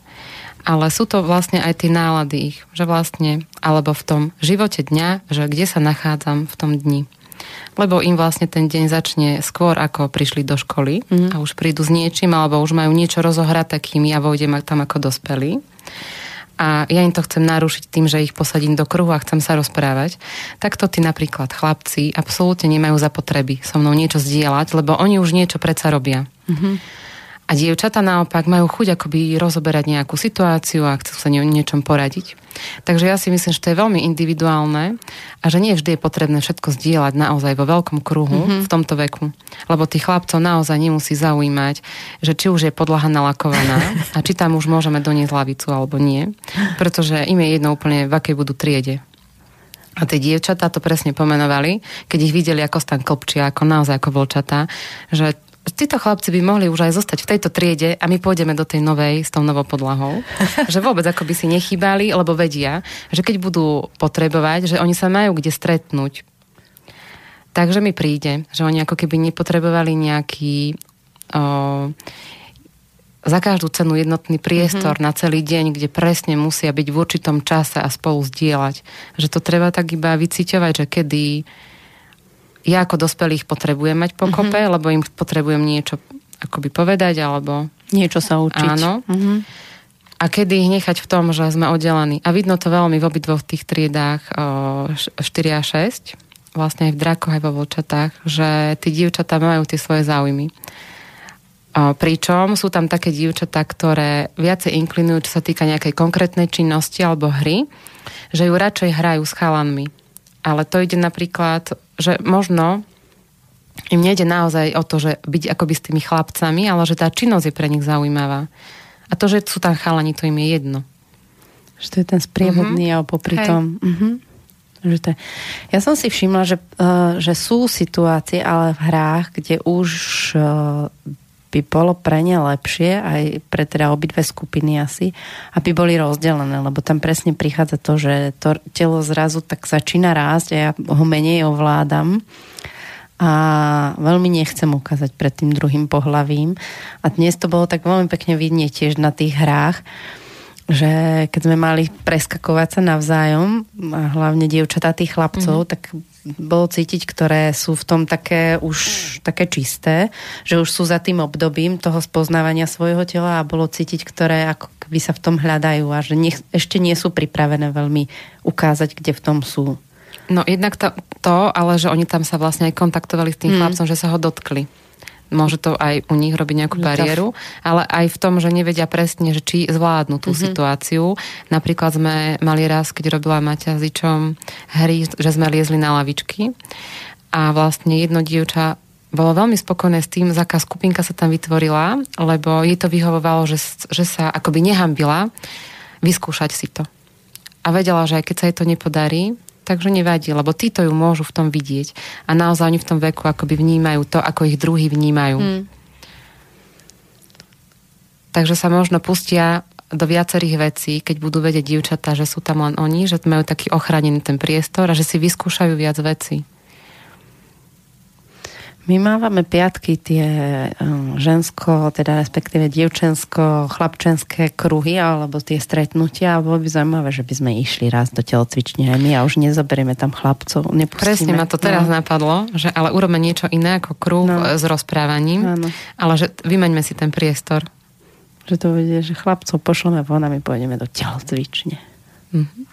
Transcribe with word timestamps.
ale 0.69 0.93
sú 0.93 1.09
to 1.09 1.25
vlastne 1.25 1.65
aj 1.65 1.81
tie 1.81 1.91
nálady 1.91 2.53
ich, 2.53 2.57
že 2.77 2.85
vlastne, 2.85 3.49
alebo 3.65 3.97
v 3.97 4.05
tom 4.05 4.23
živote 4.45 4.85
dňa, 4.85 5.25
že 5.33 5.49
kde 5.49 5.65
sa 5.65 5.81
nachádzam 5.81 6.45
v 6.45 6.55
tom 6.61 6.77
dni. 6.77 7.09
Lebo 7.79 8.03
im 8.03 8.19
vlastne 8.19 8.51
ten 8.51 8.67
deň 8.69 8.85
začne 8.91 9.31
skôr, 9.41 9.79
ako 9.79 10.11
prišli 10.11 10.43
do 10.43 10.59
školy 10.59 11.07
mm. 11.09 11.33
a 11.33 11.41
už 11.41 11.55
prídu 11.55 11.87
s 11.87 11.89
niečím, 11.89 12.35
alebo 12.35 12.61
už 12.61 12.75
majú 12.77 12.91
niečo 12.93 13.23
rozohrať 13.23 13.81
takými 13.81 14.13
a 14.13 14.21
vojdem 14.21 14.59
tam 14.61 14.85
ako 14.85 15.09
dospelí 15.09 15.63
a 16.59 16.85
ja 16.91 17.01
im 17.07 17.15
to 17.15 17.23
chcem 17.23 17.47
narušiť 17.47 17.89
tým, 17.89 18.11
že 18.11 18.21
ich 18.21 18.35
posadím 18.35 18.75
do 18.75 18.83
kruhu 18.85 19.15
a 19.15 19.23
chcem 19.23 19.39
sa 19.39 19.55
rozprávať, 19.55 20.19
tak 20.59 20.75
to 20.75 20.91
tí 20.91 20.99
napríklad 20.99 21.55
chlapci 21.55 22.11
absolútne 22.13 22.67
nemajú 22.67 22.99
za 22.99 23.09
potreby 23.09 23.63
so 23.63 23.79
mnou 23.79 23.95
niečo 23.95 24.19
zdieľať, 24.19 24.75
lebo 24.75 24.99
oni 24.99 25.23
už 25.23 25.31
niečo 25.33 25.63
predsa 25.63 25.95
robia. 25.95 26.27
Mm-hmm. 26.51 27.07
A 27.49 27.57
dievčata 27.57 28.05
naopak 28.05 28.45
majú 28.45 28.69
chuť 28.69 28.93
akoby 28.93 29.41
rozoberať 29.41 29.89
nejakú 29.89 30.21
situáciu 30.21 30.85
a 30.85 31.01
chcú 31.01 31.17
sa 31.17 31.33
niečom 31.33 31.81
poradiť. 31.81 32.37
Takže 32.85 33.09
ja 33.09 33.17
si 33.17 33.33
myslím, 33.33 33.57
že 33.57 33.63
to 33.65 33.73
je 33.73 33.81
veľmi 33.81 34.05
individuálne 34.05 35.01
a 35.41 35.47
že 35.49 35.57
nie 35.57 35.73
vždy 35.73 35.97
je 35.97 36.01
potrebné 36.01 36.45
všetko 36.45 36.77
zdieľať 36.77 37.17
naozaj 37.17 37.57
vo 37.57 37.65
veľkom 37.65 38.05
kruhu 38.05 38.45
mm-hmm. 38.45 38.61
v 38.65 38.69
tomto 38.69 38.95
veku. 39.01 39.33
Lebo 39.65 39.89
tých 39.89 40.05
chlapcov 40.05 40.37
naozaj 40.45 40.77
nemusí 40.77 41.17
zaujímať, 41.17 41.81
že 42.21 42.37
či 42.37 42.53
už 42.53 42.69
je 42.69 42.73
podlaha 42.75 43.09
nalakovaná 43.09 43.81
a 44.17 44.19
či 44.21 44.37
tam 44.37 44.53
už 44.53 44.69
môžeme 44.69 45.01
doniesť 45.01 45.33
hlavicu 45.33 45.73
alebo 45.73 45.97
nie. 45.97 46.37
Pretože 46.77 47.25
im 47.25 47.41
je 47.41 47.49
jedno 47.57 47.73
úplne, 47.73 48.13
v 48.13 48.13
akej 48.13 48.37
budú 48.37 48.53
triede. 48.53 49.01
A 49.99 50.07
tie 50.07 50.21
dievčatá 50.23 50.71
to 50.71 50.79
presne 50.79 51.11
pomenovali, 51.11 51.83
keď 52.07 52.19
ich 52.23 52.37
videli, 52.37 52.63
ako 52.63 52.79
stan 52.79 53.03
klopčia, 53.03 53.51
ako 53.51 53.67
naozaj 53.67 53.99
ako 53.99 54.15
vlčatá, 54.15 54.71
že 55.11 55.35
títo 55.75 55.99
chlapci 55.99 56.31
by 56.31 56.41
mohli 56.45 56.67
už 56.71 56.89
aj 56.89 56.93
zostať 56.99 57.19
v 57.25 57.31
tejto 57.35 57.49
triede 57.51 57.99
a 57.99 58.05
my 58.07 58.23
pôjdeme 58.23 58.55
do 58.55 58.63
tej 58.63 58.85
novej 58.85 59.27
s 59.27 59.31
tou 59.33 59.43
novou 59.43 59.67
podlahou. 59.67 60.23
že 60.73 60.79
vôbec 60.79 61.03
ako 61.05 61.27
by 61.27 61.35
si 61.35 61.47
nechýbali, 61.51 62.15
lebo 62.15 62.37
vedia, 62.39 62.87
že 63.11 63.27
keď 63.27 63.37
budú 63.43 63.91
potrebovať, 63.99 64.75
že 64.75 64.77
oni 64.79 64.95
sa 64.95 65.11
majú 65.11 65.37
kde 65.37 65.51
stretnúť. 65.51 66.23
Takže 67.57 67.83
mi 67.83 67.91
príde, 67.91 68.47
že 68.55 68.63
oni 68.63 68.87
ako 68.87 68.95
keby 68.95 69.19
nepotrebovali 69.19 69.99
nejaký 69.99 70.79
o, 71.35 71.91
za 73.27 73.39
každú 73.43 73.67
cenu 73.75 73.99
jednotný 73.99 74.39
priestor 74.39 74.97
mm-hmm. 74.97 75.07
na 75.07 75.13
celý 75.13 75.43
deň, 75.43 75.75
kde 75.75 75.89
presne 75.91 76.39
musia 76.39 76.71
byť 76.71 76.87
v 76.87 76.97
určitom 76.97 77.43
čase 77.43 77.83
a 77.83 77.89
spolu 77.91 78.23
zdieľať. 78.23 78.87
Že 79.19 79.27
to 79.27 79.41
treba 79.43 79.75
tak 79.75 79.91
iba 79.91 80.15
vyciťovať, 80.15 80.73
že 80.73 80.87
kedy 80.87 81.25
ja 82.69 82.85
ako 82.85 83.01
dospelých 83.01 83.49
potrebujem 83.49 83.97
mať 83.97 84.13
pokope, 84.13 84.61
mm-hmm. 84.61 84.75
lebo 84.77 84.87
im 84.93 85.01
potrebujem 85.01 85.65
niečo 85.65 85.97
akoby 86.45 86.69
povedať, 86.69 87.25
alebo... 87.25 87.73
Niečo 87.91 88.21
sa 88.21 88.37
učiť. 88.45 88.77
Áno. 88.77 89.01
Mm-hmm. 89.09 89.39
A 90.19 90.25
kedy 90.29 90.55
ich 90.61 90.71
nechať 90.71 91.01
v 91.01 91.09
tom, 91.09 91.33
že 91.33 91.49
sme 91.49 91.71
oddelení. 91.71 92.21
A 92.27 92.35
vidno 92.35 92.59
to 92.59 92.69
veľmi 92.69 93.01
v 93.01 93.07
obidvoch 93.07 93.41
tých 93.41 93.65
triedách 93.65 94.27
4 94.29 95.17
a 95.55 95.63
6, 95.63 96.59
vlastne 96.59 96.91
aj 96.91 96.93
v 96.93 97.01
drakoch, 97.01 97.33
aj 97.33 97.43
vo 97.47 97.55
vlčatách, 97.63 98.13
že 98.27 98.75
tí 98.83 98.89
dievčatá 98.91 99.39
majú 99.39 99.63
tie 99.63 99.79
svoje 99.79 100.03
záujmy. 100.03 100.51
Pričom 101.79 102.59
sú 102.59 102.67
tam 102.75 102.91
také 102.91 103.15
dievčatá, 103.15 103.63
ktoré 103.63 104.35
viacej 104.35 104.75
inklinujú, 104.83 105.31
čo 105.31 105.39
sa 105.39 105.43
týka 105.45 105.63
nejakej 105.63 105.95
konkrétnej 105.95 106.51
činnosti 106.51 107.07
alebo 107.07 107.31
hry, 107.31 107.71
že 108.35 108.51
ju 108.51 108.55
radšej 108.59 108.91
hrajú 108.99 109.23
s 109.23 109.39
chalanmi. 109.39 109.87
Ale 110.43 110.67
to 110.67 110.83
ide 110.83 110.99
napríklad, 110.99 111.79
že 111.99 112.17
možno 112.23 112.87
im 113.91 114.01
nejde 114.03 114.27
naozaj 114.27 114.75
o 114.75 114.83
to, 114.83 114.97
že 114.99 115.13
byť 115.23 115.55
akoby 115.55 115.75
s 115.75 115.85
tými 115.85 116.01
chlapcami, 116.03 116.67
ale 116.67 116.83
že 116.87 116.99
tá 116.99 117.11
činnosť 117.11 117.51
je 117.51 117.55
pre 117.55 117.71
nich 117.71 117.87
zaujímavá. 117.87 118.51
A 119.09 119.13
to, 119.17 119.31
že 119.31 119.47
sú 119.47 119.63
tam 119.63 119.79
chalani, 119.79 120.13
to 120.13 120.29
im 120.29 120.37
je 120.39 120.49
jedno. 120.51 120.81
Že 121.79 121.89
to 121.89 121.97
je 122.03 122.07
ten 122.07 122.21
sprievodný 122.21 122.91
uh-huh. 122.93 123.07
a 123.07 123.09
popri 123.09 123.39
Hej. 123.39 123.47
tom. 123.47 123.65
Uh-huh. 123.81 124.13
Že 124.83 124.99
to 124.99 125.07
je... 125.15 125.17
Ja 125.73 125.81
som 125.81 125.95
si 125.95 126.11
všimla, 126.11 126.43
že, 126.45 126.57
uh, 126.59 127.17
že 127.23 127.33
sú 127.33 127.71
situácie, 127.71 128.43
ale 128.43 128.77
v 128.77 128.81
hrách, 128.93 129.27
kde 129.41 129.63
už 129.65 129.89
uh, 130.37 130.91
by 131.49 131.61
bolo 131.65 131.97
pre 131.97 132.21
ne 132.21 132.37
lepšie, 132.37 133.01
aj 133.01 133.23
pre 133.49 133.65
teda 133.65 133.91
obidve 133.91 134.21
skupiny 134.21 134.81
asi, 134.81 135.17
aby 135.57 135.73
boli 135.73 135.97
rozdelené, 135.97 136.61
lebo 136.61 136.85
tam 136.85 137.01
presne 137.01 137.33
prichádza 137.33 137.81
to, 137.81 137.97
že 137.97 138.15
to 138.37 138.61
telo 138.77 139.01
zrazu 139.01 139.41
tak 139.41 139.65
začína 139.65 140.13
rásť 140.13 140.49
a 140.53 140.59
ja 140.59 140.71
ho 140.77 141.05
menej 141.09 141.49
ovládam 141.49 142.21
a 143.19 143.33
veľmi 143.99 144.31
nechcem 144.31 144.71
ukázať 144.71 145.11
pred 145.19 145.35
tým 145.35 145.51
druhým 145.51 145.91
pohlavím. 145.91 146.55
A 147.03 147.11
dnes 147.11 147.35
to 147.35 147.51
bolo 147.51 147.67
tak 147.67 147.83
veľmi 147.83 148.07
pekne 148.07 148.39
vidieť 148.39 148.71
tiež 148.71 148.95
na 149.03 149.11
tých 149.11 149.35
hrách, 149.35 149.83
že 150.71 151.27
keď 151.33 151.41
sme 151.43 151.57
mali 151.59 151.91
preskakovať 152.07 152.79
sa 152.79 152.81
navzájom, 152.85 153.67
a 153.91 154.01
hlavne 154.15 154.47
dievčatá 154.47 154.95
tých 154.95 155.19
chlapcov, 155.19 155.67
mm-hmm. 155.67 155.73
tak 155.73 155.91
bolo 156.27 156.67
cítiť, 156.67 157.07
ktoré 157.07 157.55
sú 157.55 157.79
v 157.79 157.87
tom 157.87 158.01
také 158.05 158.59
už 158.59 158.79
také 159.23 159.47
čisté, 159.47 160.11
že 160.43 160.59
už 160.59 160.69
sú 160.69 160.83
za 160.85 160.99
tým 160.99 161.23
obdobím 161.23 161.79
toho 161.79 162.03
spoznávania 162.03 162.67
svojho 162.67 163.07
tela 163.07 163.39
a 163.39 163.47
bolo 163.47 163.71
cítiť, 163.71 164.03
ktoré 164.03 164.51
ako 164.51 164.69
by 164.89 165.01
sa 165.01 165.13
v 165.13 165.23
tom 165.23 165.37
hľadajú 165.37 165.87
a 165.93 166.01
že 166.01 166.17
nech, 166.17 166.41
ešte 166.51 166.81
nie 166.81 166.97
sú 166.97 167.13
pripravené 167.13 167.71
veľmi 167.71 168.09
ukázať, 168.43 168.97
kde 168.97 169.13
v 169.13 169.23
tom 169.23 169.39
sú. 169.45 169.77
No 170.29 170.45
jednak 170.45 170.77
to, 170.77 170.93
to, 171.25 171.53
ale 171.53 171.81
že 171.81 171.89
oni 171.89 172.05
tam 172.05 172.25
sa 172.25 172.37
vlastne 172.37 172.69
aj 172.69 172.77
kontaktovali 172.77 173.33
s 173.33 173.41
tým 173.41 173.57
mm. 173.57 173.59
chlapcom, 173.61 173.87
že 173.89 173.97
sa 173.97 174.13
ho 174.13 174.19
dotkli. 174.21 174.69
Môže 175.29 175.61
to 175.61 175.77
aj 175.77 176.09
u 176.09 176.15
nich 176.17 176.33
robiť 176.33 176.57
nejakú 176.65 176.79
bariéru, 176.81 177.37
ale 177.61 177.85
aj 177.85 178.07
v 178.13 178.21
tom, 178.21 178.41
že 178.41 178.49
nevedia 178.49 178.89
presne, 178.89 179.37
že 179.37 179.45
či 179.45 179.69
zvládnu 179.69 180.17
tú 180.17 180.33
mm-hmm. 180.33 180.45
situáciu. 180.49 181.05
Napríklad 181.53 182.01
sme 182.01 182.17
mali 182.41 182.65
raz, 182.65 182.97
keď 182.97 183.21
robila 183.21 183.45
Maťa 183.45 183.77
Zičom 183.77 184.41
hry, 184.73 185.05
že 185.05 185.31
sme 185.31 185.53
liezli 185.53 185.77
na 185.77 186.01
lavičky 186.01 186.57
a 187.29 187.53
vlastne 187.53 188.01
jedno 188.01 188.25
dievča 188.25 188.81
bolo 189.09 189.33
veľmi 189.33 189.57
spokojné 189.57 190.05
s 190.05 190.13
tým, 190.13 190.29
aká 190.37 190.61
skupinka 190.61 191.01
sa 191.01 191.17
tam 191.17 191.33
vytvorila, 191.33 192.05
lebo 192.21 192.61
jej 192.61 192.77
to 192.77 192.93
vyhovovalo, 192.93 193.49
že, 193.49 193.57
že 193.89 194.05
sa 194.05 194.29
akoby 194.29 194.61
nehambila 194.61 195.33
vyskúšať 196.05 196.51
si 196.53 196.69
to. 196.69 196.85
A 197.65 197.73
vedela, 197.73 198.05
že 198.05 198.21
aj 198.21 198.25
keď 198.29 198.37
sa 198.37 198.47
jej 198.49 198.57
to 198.57 198.65
nepodarí, 198.69 199.37
takže 199.69 199.93
nevadí, 199.93 200.33
lebo 200.33 200.57
títo 200.57 200.81
ju 200.81 200.97
môžu 200.97 201.29
v 201.29 201.35
tom 201.37 201.47
vidieť. 201.53 201.93
A 202.25 202.33
naozaj 202.33 202.73
oni 202.73 202.81
v 202.81 202.89
tom 202.89 202.99
veku 202.99 203.29
akoby 203.29 203.61
vnímajú 203.61 204.09
to, 204.09 204.17
ako 204.17 204.49
ich 204.49 204.57
druhí 204.57 204.89
vnímajú. 204.89 205.37
Hmm. 205.37 205.63
Takže 208.33 208.57
sa 208.57 208.73
možno 208.73 208.97
pustia 209.05 209.69
do 209.89 210.05
viacerých 210.05 210.57
vecí, 210.57 210.95
keď 211.01 211.17
budú 211.21 211.41
vedieť 211.41 211.65
dievčatá, 211.65 212.13
že 212.13 212.29
sú 212.29 212.45
tam 212.45 212.65
len 212.65 212.77
oni, 212.77 213.09
že 213.09 213.21
majú 213.25 213.45
taký 213.45 213.73
ochránený 213.73 214.21
ten 214.21 214.37
priestor 214.37 214.89
a 214.89 214.97
že 214.97 215.05
si 215.05 215.21
vyskúšajú 215.21 215.77
viac 215.77 215.97
vecí. 216.01 216.45
My 218.89 218.97
mávame 218.97 219.45
piatky 219.45 220.01
tie 220.01 220.27
um, 220.81 221.21
žensko, 221.21 221.93
teda 221.93 222.25
respektíve 222.25 222.73
dievčensko, 222.73 223.69
chlapčenské 223.69 224.49
kruhy 224.49 224.97
alebo 224.97 225.45
tie 225.45 225.61
stretnutia 225.61 226.41
a 226.41 226.43
bolo 226.43 226.57
by 226.57 226.73
zaujímavé, 226.73 227.13
že 227.13 227.21
by 227.21 227.35
sme 227.37 227.51
išli 227.61 227.93
raz 227.93 228.09
do 228.17 228.25
telocvične 228.25 228.89
aj 228.89 228.97
my 228.97 229.11
a 229.13 229.29
už 229.29 229.45
nezoberieme 229.45 229.93
tam 229.93 230.17
chlapcov, 230.17 230.73
nepustíme. 230.73 231.05
Presne 231.05 231.33
ma 231.37 231.45
to 231.45 231.61
teraz 231.61 231.85
no. 231.85 232.01
napadlo, 232.01 232.49
že 232.57 232.73
ale 232.73 232.89
urobme 232.97 233.21
niečo 233.21 233.45
iné 233.53 233.77
ako 233.77 233.93
kruh 233.93 234.25
no. 234.25 234.57
s 234.57 234.65
rozprávaním, 234.65 235.45
ano. 235.45 235.69
ale 236.01 236.13
že 236.17 236.33
vymeňme 236.49 236.81
si 236.81 236.97
ten 236.97 237.13
priestor. 237.13 237.69
Že 238.49 238.57
to 238.57 238.67
bude, 238.73 238.99
že 239.05 239.13
chlapcov 239.13 239.61
pošleme 239.61 240.01
von 240.01 240.25
a 240.25 240.33
my 240.33 240.41
pôjdeme 240.41 240.81
do 240.81 240.89
telocvične. 240.89 241.77
Mhm. 242.33 242.68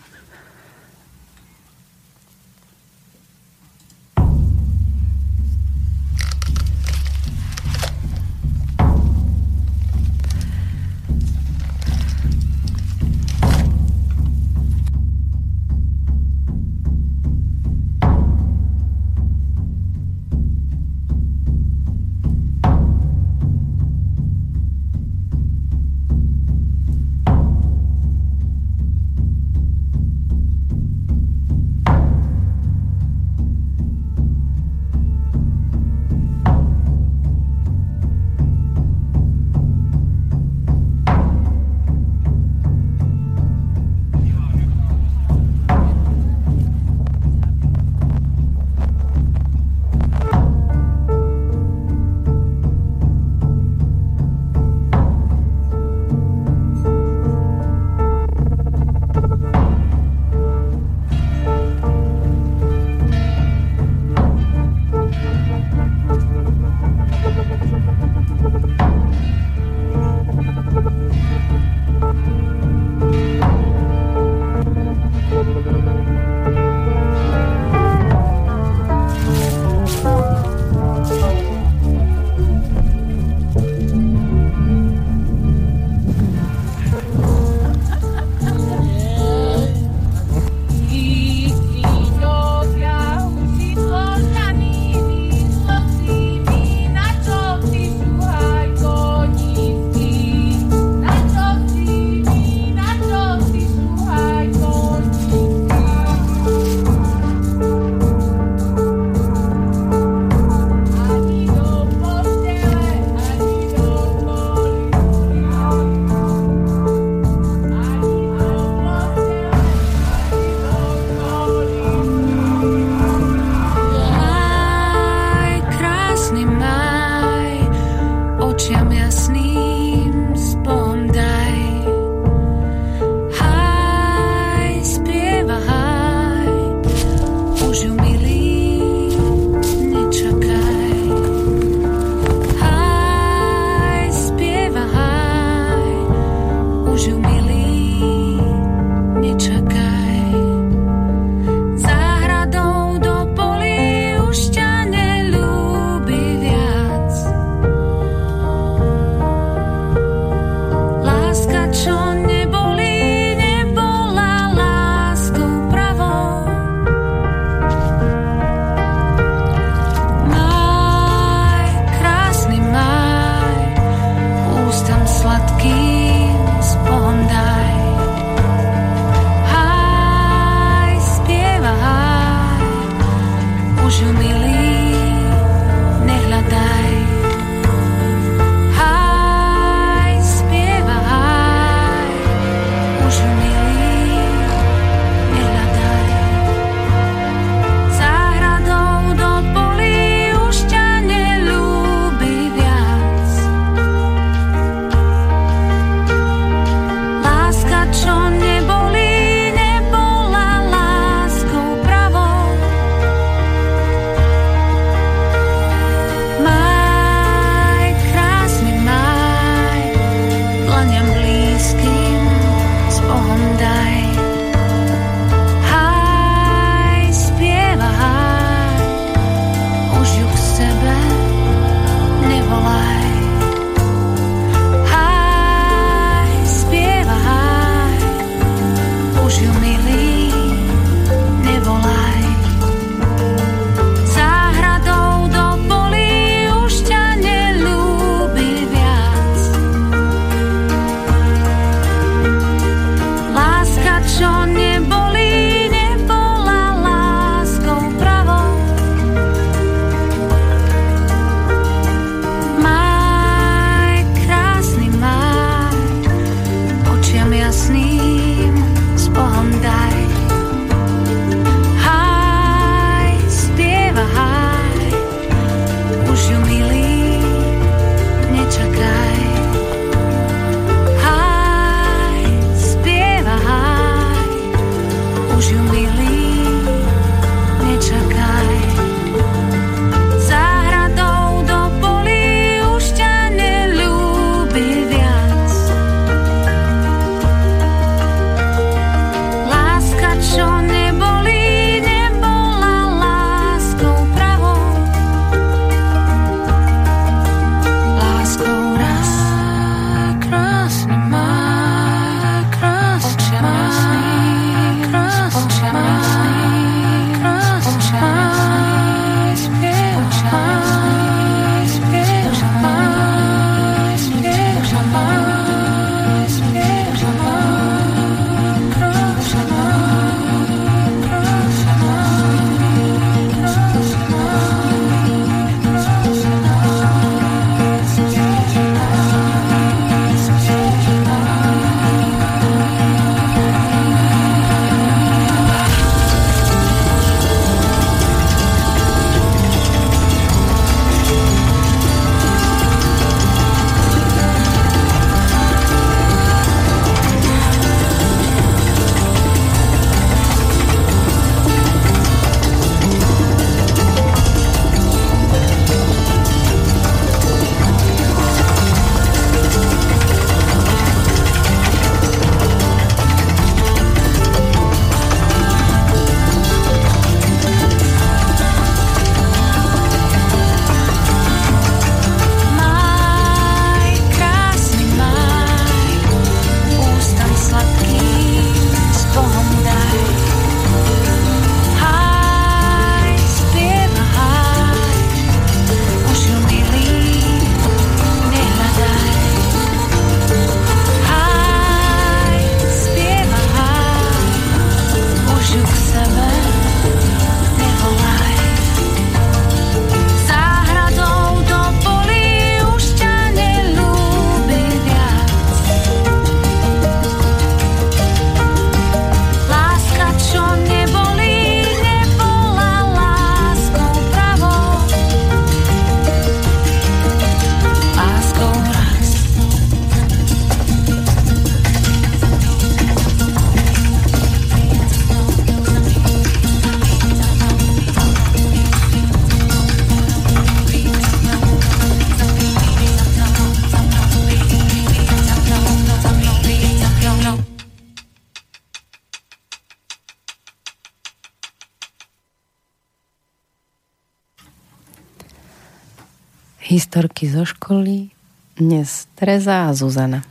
Historky 456.95 457.27
zo 457.27 457.43
školy. 457.43 458.07
Dnes 458.55 459.11
Tereza 459.19 459.67
a 459.67 459.75
Zuzana. 459.75 460.23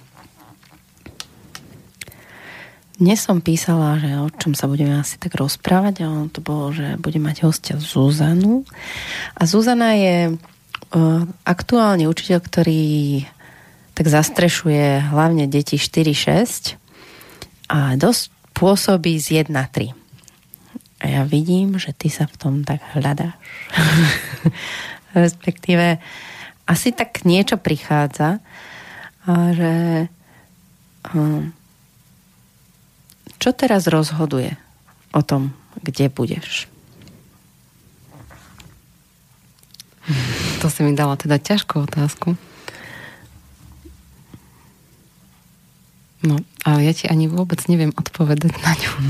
Dnes 2.96 3.20
som 3.20 3.44
písala, 3.44 4.00
že 4.00 4.08
o 4.16 4.32
čom 4.32 4.56
sa 4.56 4.64
budeme 4.64 4.96
asi 4.96 5.20
tak 5.20 5.36
rozprávať 5.36 6.08
a 6.08 6.24
to 6.32 6.40
bolo, 6.40 6.72
že 6.72 6.96
bude 6.96 7.20
mať 7.20 7.44
hostia 7.44 7.76
Zuzanu. 7.76 8.64
A 9.36 9.44
Zuzana 9.44 9.92
je 9.92 10.16
uh, 10.32 11.28
aktuálne 11.44 12.08
učiteľ, 12.08 12.40
ktorý 12.40 13.28
tak 13.92 14.08
zastrešuje 14.08 15.12
hlavne 15.12 15.44
deti 15.44 15.76
4-6 15.76 16.80
a 17.76 17.92
dosť 18.00 18.32
pôsobí 18.56 19.20
z 19.20 19.44
1-3. 19.44 19.92
A 21.04 21.12
ja 21.12 21.28
vidím, 21.28 21.76
že 21.76 21.92
ty 21.92 22.08
sa 22.08 22.24
v 22.24 22.40
tom 22.40 22.64
tak 22.64 22.80
hľadáš. 22.96 23.36
Respektíve 25.12 26.00
asi 26.64 26.92
tak 26.92 27.28
niečo 27.28 27.60
prichádza 27.60 28.40
že 29.28 29.72
hm, 31.08 31.52
čo 33.40 33.50
teraz 33.56 33.88
rozhoduje 33.88 34.56
o 35.16 35.20
tom, 35.24 35.56
kde 35.80 36.12
budeš? 36.12 36.68
To 40.60 40.68
si 40.68 40.84
mi 40.84 40.92
dala 40.92 41.16
teda 41.16 41.40
ťažkú 41.40 41.88
otázku. 41.88 42.36
No, 46.24 46.40
ale 46.64 46.88
ja 46.88 46.92
ti 46.96 47.04
ani 47.08 47.28
vôbec 47.28 47.60
neviem 47.68 47.92
odpovedať 47.92 48.52
na 48.64 48.72
ňu. 48.76 48.92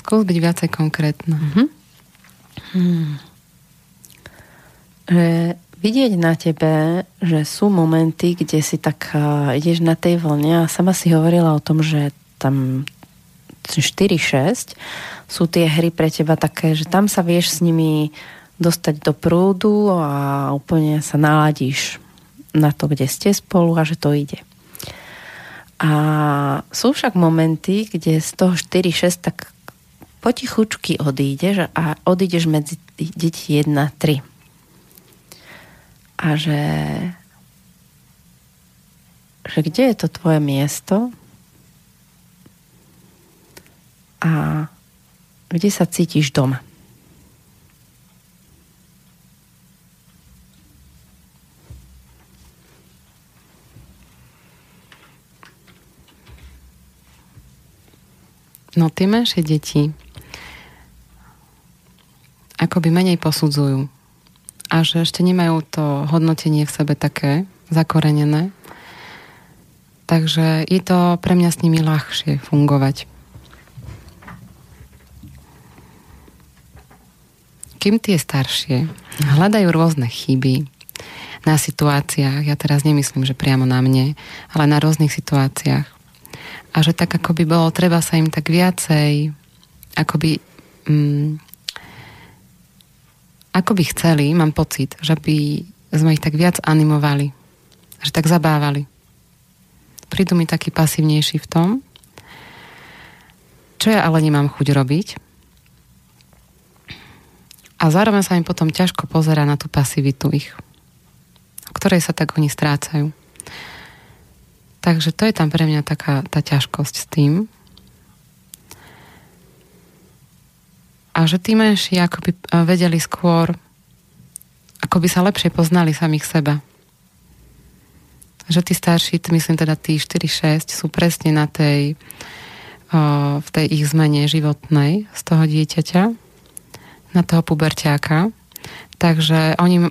Skús 0.00 0.24
byť 0.24 0.36
viacej 0.40 0.68
konkrétna. 0.72 1.36
Mm-hmm. 1.36 1.66
Hmm 2.76 3.29
že 5.10 5.58
vidieť 5.82 6.12
na 6.14 6.38
tebe, 6.38 7.02
že 7.18 7.42
sú 7.42 7.66
momenty, 7.66 8.38
kde 8.38 8.62
si 8.62 8.78
tak 8.78 9.10
uh, 9.10 9.50
ideš 9.58 9.82
na 9.82 9.98
tej 9.98 10.22
vlne 10.22 10.64
a 10.64 10.70
sama 10.70 10.94
si 10.94 11.10
hovorila 11.10 11.56
o 11.56 11.64
tom, 11.64 11.82
že 11.82 12.14
tam 12.38 12.86
4-6 13.66 14.78
sú 15.30 15.42
tie 15.46 15.66
hry 15.66 15.90
pre 15.90 16.10
teba 16.10 16.38
také, 16.38 16.78
že 16.78 16.86
tam 16.86 17.10
sa 17.10 17.26
vieš 17.26 17.58
s 17.58 17.62
nimi 17.62 18.14
dostať 18.60 19.00
do 19.00 19.12
prúdu 19.16 19.88
a 19.88 20.50
úplne 20.52 21.00
sa 21.00 21.16
naladíš 21.16 21.96
na 22.52 22.74
to, 22.74 22.90
kde 22.90 23.08
ste 23.08 23.32
spolu 23.32 23.72
a 23.78 23.86
že 23.86 23.96
to 23.96 24.12
ide. 24.12 24.42
A 25.80 25.90
sú 26.68 26.92
však 26.92 27.16
momenty, 27.16 27.88
kde 27.88 28.20
z 28.20 28.30
toho 28.36 28.52
4-6 28.52 29.24
tak 29.24 29.48
potichučky 30.20 31.00
odídeš 31.00 31.72
a 31.72 31.96
odídeš 32.04 32.44
medzi 32.44 32.76
deti 33.00 33.56
1-3. 33.56 34.20
A 36.20 36.36
že, 36.36 36.60
že 39.48 39.58
kde 39.64 39.82
je 39.88 39.94
to 39.96 40.08
tvoje 40.12 40.36
miesto 40.36 41.08
a 44.20 44.68
kde 45.48 45.68
sa 45.72 45.88
cítiš 45.88 46.28
doma. 46.36 46.60
No 58.78 58.86
tie 58.92 59.10
menšie 59.10 59.42
deti 59.42 59.90
akoby 62.60 62.92
menej 62.92 63.18
posudzujú 63.18 63.99
a 64.70 64.86
že 64.86 65.02
ešte 65.02 65.26
nemajú 65.26 65.66
to 65.66 65.84
hodnotenie 66.06 66.62
v 66.62 66.72
sebe 66.72 66.94
také 66.94 67.44
zakorenené. 67.68 68.54
Takže 70.06 70.66
je 70.66 70.80
to 70.82 71.18
pre 71.18 71.34
mňa 71.34 71.50
s 71.50 71.60
nimi 71.62 71.82
ľahšie 71.82 72.38
fungovať. 72.42 73.06
Kým 77.82 77.98
tie 77.98 78.14
staršie 78.18 78.86
hľadajú 79.38 79.68
rôzne 79.72 80.06
chyby 80.06 80.68
na 81.48 81.56
situáciách, 81.56 82.44
ja 82.44 82.54
teraz 82.54 82.84
nemyslím, 82.84 83.24
že 83.24 83.38
priamo 83.38 83.64
na 83.64 83.80
mne, 83.80 84.12
ale 84.52 84.64
na 84.68 84.76
rôznych 84.78 85.10
situáciách, 85.10 85.88
a 86.70 86.78
že 86.86 86.92
tak 86.94 87.10
ako 87.18 87.34
by 87.34 87.44
bolo 87.48 87.66
treba 87.74 87.98
sa 87.98 88.14
im 88.14 88.30
tak 88.30 88.46
viacej 88.46 89.34
akoby 89.98 90.38
mm, 90.86 91.49
ako 93.50 93.74
by 93.74 93.84
chceli, 93.90 94.30
mám 94.30 94.54
pocit, 94.54 94.94
že 95.02 95.18
by 95.18 95.66
sme 95.90 96.14
ich 96.14 96.22
tak 96.22 96.38
viac 96.38 96.62
animovali, 96.62 97.34
že 98.02 98.10
tak 98.14 98.30
zabávali. 98.30 98.86
Prídu 100.10 100.38
mi 100.38 100.46
taký 100.46 100.70
pasívnejší 100.70 101.42
v 101.42 101.50
tom, 101.50 101.68
čo 103.80 103.94
ja 103.94 104.06
ale 104.06 104.22
nemám 104.22 104.50
chuť 104.50 104.66
robiť. 104.76 105.08
A 107.80 107.88
zároveň 107.88 108.20
sa 108.20 108.36
im 108.36 108.44
potom 108.44 108.68
ťažko 108.68 109.08
pozera 109.08 109.48
na 109.48 109.56
tú 109.56 109.72
pasivitu 109.72 110.28
ich, 110.36 110.52
v 111.64 111.72
ktorej 111.72 112.04
sa 112.04 112.12
tak 112.12 112.36
oni 112.36 112.52
strácajú. 112.52 113.08
Takže 114.84 115.16
to 115.16 115.24
je 115.24 115.32
tam 115.32 115.48
pre 115.48 115.64
mňa 115.64 115.80
taká 115.80 116.20
tá 116.28 116.44
ťažkosť 116.44 116.94
s 116.96 117.06
tým. 117.08 117.48
A 121.10 121.26
že 121.26 121.42
tí 121.42 121.58
menší 121.58 121.98
ako 121.98 122.18
by 122.22 122.30
e, 122.30 122.38
vedeli 122.64 122.98
skôr, 123.02 123.50
ako 124.80 124.96
by 125.02 125.08
sa 125.10 125.26
lepšie 125.26 125.50
poznali 125.50 125.90
samých 125.90 126.24
seba. 126.24 126.54
Že 128.50 128.60
tí 128.66 128.74
starší, 128.74 129.16
myslím 129.30 129.58
teda 129.58 129.74
tí 129.74 129.98
4-6, 129.98 130.70
sú 130.70 130.86
presne 130.90 131.34
na 131.34 131.50
tej, 131.50 131.94
e, 131.94 132.96
v 133.42 133.48
tej 133.50 133.66
ich 133.70 133.84
zmene 133.90 134.30
životnej 134.30 135.10
z 135.10 135.20
toho 135.26 135.44
dieťaťa, 135.46 136.02
na 137.10 137.22
toho 137.26 137.42
puberťáka. 137.42 138.30
Takže 139.02 139.58
oni 139.58 139.90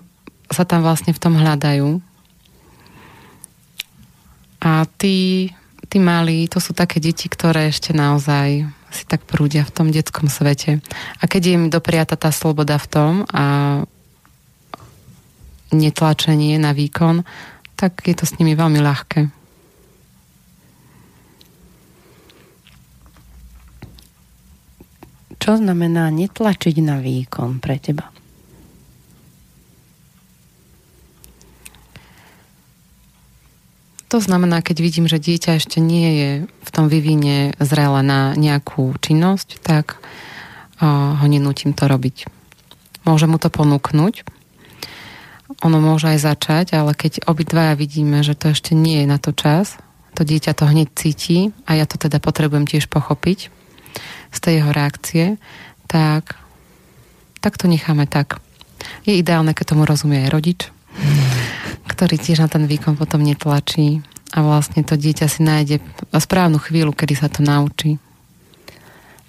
sa 0.49 0.63
tam 0.63 0.81
vlastne 0.81 1.11
v 1.11 1.21
tom 1.21 1.35
hľadajú 1.35 1.99
a 4.59 4.83
tí, 4.99 5.49
tí 5.87 5.97
malí, 6.03 6.51
to 6.51 6.59
sú 6.59 6.75
také 6.75 6.99
deti, 6.99 7.31
ktoré 7.31 7.71
ešte 7.71 7.95
naozaj 7.95 8.67
si 8.89 9.05
tak 9.05 9.25
prúdia 9.25 9.65
v 9.65 9.73
tom 9.73 9.87
detskom 9.93 10.27
svete. 10.27 10.81
A 11.21 11.23
keď 11.29 11.43
im 11.55 11.63
dopriata 11.69 12.17
tá 12.17 12.33
sloboda 12.33 12.77
v 12.81 12.87
tom 12.89 13.13
a 13.29 13.45
netlačenie 15.69 16.57
na 16.57 16.73
výkon, 16.73 17.21
tak 17.77 18.01
je 18.03 18.15
to 18.17 18.25
s 18.25 18.35
nimi 18.41 18.57
veľmi 18.57 18.81
ľahké. 18.81 19.21
Čo 25.39 25.55
znamená 25.55 26.11
netlačiť 26.11 26.75
na 26.83 26.99
výkon 26.99 27.63
pre 27.63 27.79
teba? 27.79 28.18
To 34.09 34.17
znamená, 34.17 34.65
keď 34.65 34.77
vidím, 34.81 35.05
že 35.05 35.21
dieťa 35.21 35.61
ešte 35.61 35.77
nie 35.77 36.09
je 36.17 36.31
v 36.49 36.69
tom 36.73 36.89
vyvine 36.89 37.53
zrele 37.61 38.01
na 38.01 38.33
nejakú 38.33 38.97
činnosť, 38.97 39.61
tak 39.61 40.01
ho 40.81 41.25
nenútim 41.29 41.77
to 41.77 41.85
robiť. 41.85 42.25
Môže 43.05 43.29
mu 43.29 43.37
to 43.37 43.53
ponúknuť, 43.53 44.25
ono 45.59 45.77
môže 45.81 46.09
aj 46.09 46.19
začať, 46.23 46.65
ale 46.77 46.93
keď 46.93 47.25
obidvaja 47.25 47.73
vidíme, 47.73 48.21
že 48.21 48.37
to 48.37 48.53
ešte 48.53 48.77
nie 48.77 49.03
je 49.03 49.07
na 49.09 49.17
to 49.17 49.33
čas, 49.33 49.77
to 50.15 50.25
dieťa 50.25 50.57
to 50.57 50.65
hneď 50.65 50.89
cíti 50.93 51.53
a 51.69 51.77
ja 51.77 51.85
to 51.89 51.97
teda 51.97 52.21
potrebujem 52.21 52.69
tiež 52.69 52.87
pochopiť 52.89 53.49
z 54.29 54.39
tej 54.39 54.61
jeho 54.61 54.71
reakcie, 54.71 55.25
tak, 55.89 56.37
tak 57.41 57.57
to 57.57 57.65
necháme 57.65 58.05
tak. 58.05 58.37
Je 59.03 59.17
ideálne, 59.17 59.51
keď 59.57 59.75
tomu 59.75 59.83
rozumie 59.89 60.25
aj 60.25 60.33
rodič, 60.33 60.59
ktorý 61.89 62.21
tiež 62.21 62.45
na 62.45 62.47
ten 62.47 62.69
výkon 62.69 62.93
potom 62.93 63.25
netlačí 63.25 64.05
a 64.29 64.45
vlastne 64.45 64.85
to 64.85 64.93
dieťa 64.93 65.25
si 65.25 65.41
nájde 65.41 65.81
správnu 66.13 66.61
chvíľu, 66.61 66.93
kedy 66.93 67.13
sa 67.17 67.27
to 67.33 67.41
naučí. 67.41 67.97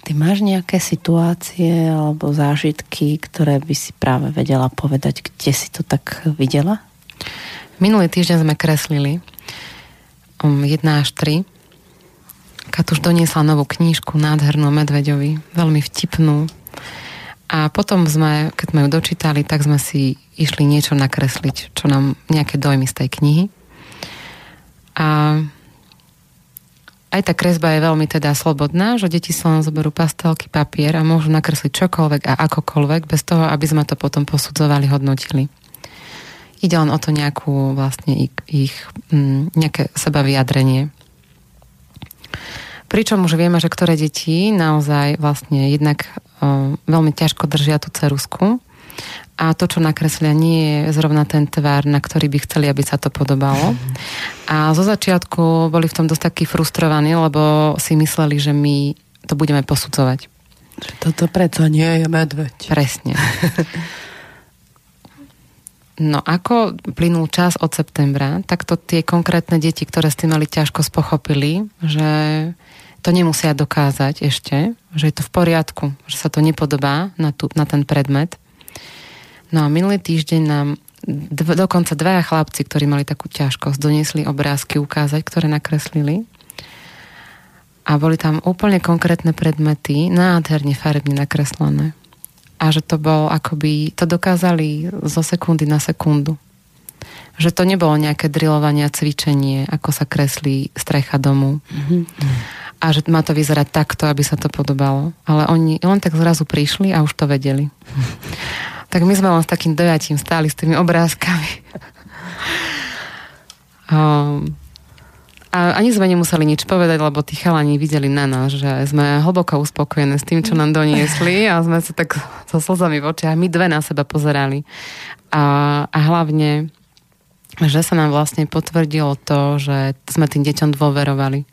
Ty 0.01 0.17
máš 0.17 0.41
nejaké 0.41 0.81
situácie 0.81 1.89
alebo 1.89 2.33
zážitky, 2.33 3.21
ktoré 3.21 3.61
by 3.61 3.75
si 3.77 3.93
práve 3.93 4.33
vedela 4.33 4.69
povedať, 4.69 5.25
kde 5.25 5.51
si 5.53 5.69
to 5.69 5.85
tak 5.85 6.25
videla? 6.37 6.81
Minulý 7.77 8.09
týždeň 8.09 8.45
sme 8.45 8.53
kreslili 8.57 9.21
um, 10.41 10.65
1 10.65 10.81
až 10.85 11.09
3. 11.17 11.45
Katuš 12.73 13.01
doniesla 13.01 13.45
novú 13.45 13.65
knížku 13.65 14.17
nádhernú 14.17 14.73
Medveďovi, 14.73 15.37
veľmi 15.53 15.81
vtipnú. 15.85 16.49
A 17.51 17.67
potom 17.67 18.07
sme, 18.07 18.49
keď 18.55 18.67
sme 18.71 18.79
ju 18.85 18.87
dočítali, 18.89 19.41
tak 19.43 19.67
sme 19.67 19.75
si 19.75 20.15
išli 20.41 20.65
niečo 20.65 20.97
nakresliť, 20.97 21.77
čo 21.77 21.85
nám 21.85 22.17
nejaké 22.27 22.57
dojmy 22.57 22.89
z 22.89 22.97
tej 22.97 23.09
knihy. 23.21 23.43
A 24.97 25.39
aj 27.11 27.21
tá 27.27 27.33
kresba 27.35 27.75
je 27.75 27.83
veľmi 27.83 28.07
teda 28.07 28.31
slobodná, 28.31 28.95
že 28.95 29.11
deti 29.11 29.35
si 29.35 29.43
len 29.43 29.61
zoberú 29.61 29.91
pastelky, 29.91 30.47
papier 30.47 30.95
a 30.95 31.03
môžu 31.03 31.27
nakresliť 31.27 31.71
čokoľvek 31.85 32.21
a 32.23 32.33
akokoľvek, 32.47 33.01
bez 33.03 33.21
toho, 33.27 33.51
aby 33.51 33.65
sme 33.67 33.83
to 33.83 33.99
potom 33.99 34.23
posudzovali, 34.23 34.87
hodnotili. 34.87 35.51
Ide 36.63 36.75
len 36.77 36.93
o 36.93 36.97
to 37.01 37.11
nejakú 37.11 37.75
vlastne 37.75 38.29
ich, 38.29 38.33
ich 38.47 38.75
mm, 39.11 39.57
nejaké 39.59 39.91
seba 39.91 40.23
vyjadrenie. 40.23 40.93
Pričom 42.87 43.23
už 43.27 43.35
vieme, 43.35 43.59
že 43.59 43.71
ktoré 43.71 43.99
deti 43.99 44.51
naozaj 44.51 45.19
vlastne 45.19 45.71
jednak 45.71 46.07
o, 46.39 46.75
veľmi 46.87 47.11
ťažko 47.11 47.47
držia 47.47 47.79
tú 47.79 47.91
cerusku 47.91 48.59
a 49.37 49.57
to, 49.57 49.65
čo 49.65 49.79
nakreslia, 49.81 50.35
nie 50.37 50.85
je 50.85 50.93
zrovna 50.93 51.25
ten 51.25 51.49
tvár, 51.49 51.87
na 51.89 51.97
ktorý 51.97 52.29
by 52.29 52.37
chceli, 52.45 52.65
aby 52.69 52.85
sa 52.85 53.01
to 53.01 53.09
podobalo. 53.09 53.73
A 54.45 54.75
zo 54.77 54.85
začiatku 54.85 55.73
boli 55.73 55.89
v 55.89 55.95
tom 55.97 56.05
dosť 56.05 56.29
takí 56.29 56.43
frustrovaní, 56.45 57.17
lebo 57.17 57.73
si 57.81 57.97
mysleli, 57.97 58.37
že 58.37 58.53
my 58.53 58.93
to 59.25 59.33
budeme 59.33 59.65
posudzovať. 59.65 60.29
Že 60.81 60.93
toto 61.01 61.23
preto 61.29 61.65
nie 61.65 62.03
je 62.03 62.05
medveď. 62.09 62.55
Presne. 62.69 63.17
No 66.01 66.17
ako 66.17 66.81
plynul 66.97 67.29
čas 67.29 67.53
od 67.61 67.69
septembra, 67.77 68.41
tak 68.49 68.65
to 68.65 68.73
tie 68.73 69.05
konkrétne 69.05 69.61
deti, 69.61 69.85
ktoré 69.85 70.09
s 70.09 70.17
tým 70.17 70.33
mali 70.33 70.49
ťažko 70.49 70.81
spochopili, 70.81 71.69
že 71.77 72.09
to 73.05 73.13
nemusia 73.13 73.53
dokázať 73.53 74.25
ešte, 74.25 74.73
že 74.97 75.03
je 75.05 75.13
to 75.13 75.21
v 75.21 75.33
poriadku, 75.33 75.85
že 76.09 76.17
sa 76.17 76.33
to 76.33 76.41
nepodobá 76.41 77.13
na, 77.21 77.29
tu, 77.29 77.53
na 77.53 77.69
ten 77.69 77.85
predmet 77.85 78.40
No 79.51 79.63
a 79.63 79.67
minulý 79.67 79.99
týždeň 79.99 80.41
nám 80.47 80.67
dv- 81.07 81.57
dokonca 81.59 81.91
dvaja 81.91 82.23
chlapci, 82.23 82.63
ktorí 82.63 82.87
mali 82.87 83.03
takú 83.03 83.27
ťažkosť, 83.27 83.77
doniesli 83.77 84.21
obrázky 84.23 84.79
ukázať, 84.79 85.21
ktoré 85.27 85.51
nakreslili. 85.51 86.23
A 87.83 87.97
boli 87.97 88.15
tam 88.15 88.39
úplne 88.45 88.79
konkrétne 88.79 89.33
predmety, 89.33 90.07
nádherne 90.07 90.77
farebne 90.77 91.17
nakreslené. 91.17 91.97
A 92.61 92.69
že 92.69 92.85
to 92.85 93.01
bol 93.01 93.25
akoby, 93.27 93.89
to 93.97 94.05
dokázali 94.05 94.93
zo 95.09 95.25
sekundy 95.25 95.65
na 95.65 95.81
sekundu. 95.81 96.37
Že 97.41 97.57
to 97.57 97.63
nebolo 97.65 97.97
nejaké 97.97 98.29
drillovanie 98.29 98.85
a 98.85 98.93
cvičenie, 98.93 99.65
ako 99.65 99.89
sa 99.89 100.05
kreslí 100.05 100.69
strecha 100.77 101.17
domu. 101.17 101.57
Mm-hmm. 101.73 102.01
A 102.81 102.85
že 102.93 103.01
má 103.09 103.25
to 103.25 103.33
vyzerať 103.33 103.67
takto, 103.73 104.05
aby 104.05 104.21
sa 104.21 104.37
to 104.37 104.45
podobalo. 104.45 105.09
Ale 105.25 105.49
oni 105.49 105.81
len 105.81 105.97
tak 105.97 106.13
zrazu 106.13 106.45
prišli 106.45 106.93
a 106.93 107.01
už 107.01 107.17
to 107.17 107.25
vedeli. 107.25 107.73
Tak 108.91 109.07
my 109.07 109.15
sme 109.15 109.31
len 109.31 109.41
s 109.41 109.47
takým 109.47 109.71
dojatím 109.71 110.19
stáli 110.19 110.51
s 110.51 110.59
tými 110.59 110.75
obrázkami. 110.75 111.51
um, 113.95 114.51
A 115.51 115.75
ani 115.75 115.91
sme 115.91 116.07
nemuseli 116.07 116.47
nič 116.47 116.63
povedať, 116.63 116.99
lebo 116.99 117.19
tí 117.23 117.35
chalani 117.35 117.75
videli 117.75 118.07
na 118.07 118.23
nás, 118.23 118.55
že 118.55 118.87
sme 118.87 119.19
hlboko 119.19 119.59
uspokojené 119.59 120.15
s 120.15 120.27
tým, 120.27 120.43
čo 120.43 120.55
nám 120.55 120.71
doniesli 120.71 121.43
a 121.47 121.59
sme 121.59 121.79
sa 121.83 121.91
tak 121.91 122.15
so 122.47 122.59
slzami 122.59 123.03
v 123.03 123.11
očiach, 123.11 123.35
my 123.35 123.47
dve 123.51 123.67
na 123.67 123.83
seba 123.83 124.07
pozerali. 124.07 124.63
A, 125.31 125.43
a 125.87 125.99
hlavne, 126.07 126.71
že 127.59 127.83
sa 127.83 127.99
nám 127.99 128.15
vlastne 128.15 128.47
potvrdilo 128.47 129.19
to, 129.23 129.59
že 129.59 129.95
sme 130.07 130.27
tým 130.27 130.43
deťom 130.47 130.71
dôverovali 130.75 131.43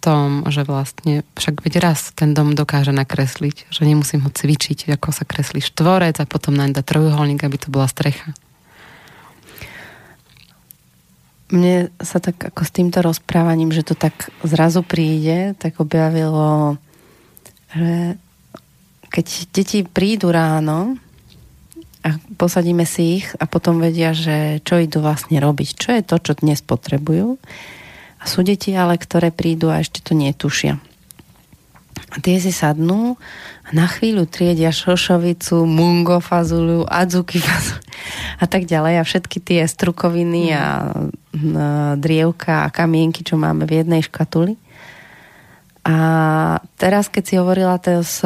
tom, 0.00 0.48
že 0.48 0.64
vlastne 0.64 1.22
však 1.36 1.60
veď 1.60 1.74
raz 1.84 2.10
ten 2.16 2.32
dom 2.32 2.56
dokáže 2.56 2.90
nakresliť, 2.96 3.68
že 3.68 3.82
nemusím 3.84 4.24
ho 4.24 4.30
cvičiť, 4.32 4.96
ako 4.96 5.12
sa 5.12 5.28
kreslí 5.28 5.60
štvorec 5.60 6.16
a 6.18 6.24
potom 6.24 6.56
nám 6.56 6.72
dá 6.72 6.80
trojuholník, 6.80 7.44
aby 7.44 7.56
to 7.60 7.68
bola 7.68 7.86
strecha 7.86 8.32
mne 11.50 11.90
sa 11.98 12.22
tak 12.22 12.38
ako 12.38 12.62
s 12.62 12.70
týmto 12.70 13.02
rozprávaním, 13.02 13.74
že 13.74 13.82
to 13.82 13.98
tak 13.98 14.30
zrazu 14.46 14.86
príde, 14.86 15.58
tak 15.58 15.82
objavilo, 15.82 16.78
že 17.74 18.16
keď 19.10 19.26
deti 19.50 19.82
prídu 19.82 20.30
ráno 20.30 20.94
a 22.06 22.16
posadíme 22.38 22.86
si 22.86 23.20
ich 23.20 23.26
a 23.36 23.44
potom 23.50 23.82
vedia, 23.82 24.14
že 24.14 24.62
čo 24.62 24.78
idú 24.78 25.02
vlastne 25.02 25.42
robiť, 25.42 25.68
čo 25.74 25.90
je 25.98 26.02
to, 26.06 26.16
čo 26.22 26.32
dnes 26.38 26.62
potrebujú. 26.62 27.36
A 28.20 28.28
sú 28.28 28.44
deti 28.44 28.76
ale, 28.76 29.00
ktoré 29.00 29.32
prídu 29.32 29.72
a 29.72 29.80
ešte 29.80 30.04
to 30.04 30.12
netušia. 30.12 30.76
A 32.10 32.16
tie 32.18 32.42
si 32.42 32.50
sadnú 32.50 33.16
a 33.64 33.70
na 33.70 33.86
chvíľu 33.86 34.26
triedia 34.26 34.74
šošovicu, 34.74 35.62
mungo 35.62 36.18
fazulu, 36.18 36.82
adzuki 36.84 37.38
fazulu 37.38 37.80
a 38.42 38.44
tak 38.50 38.66
ďalej 38.66 38.94
a 38.98 39.06
všetky 39.06 39.38
tie 39.38 39.60
strukoviny 39.64 40.50
a 40.52 40.90
drievka 41.94 42.66
a 42.66 42.72
kamienky, 42.74 43.22
čo 43.22 43.38
máme 43.38 43.64
v 43.64 43.84
jednej 43.84 44.02
škatuli. 44.02 44.58
A 45.86 45.96
teraz, 46.76 47.08
keď 47.08 47.22
si 47.24 47.34
hovorila 47.40 47.78
to 47.80 48.04
s 48.04 48.20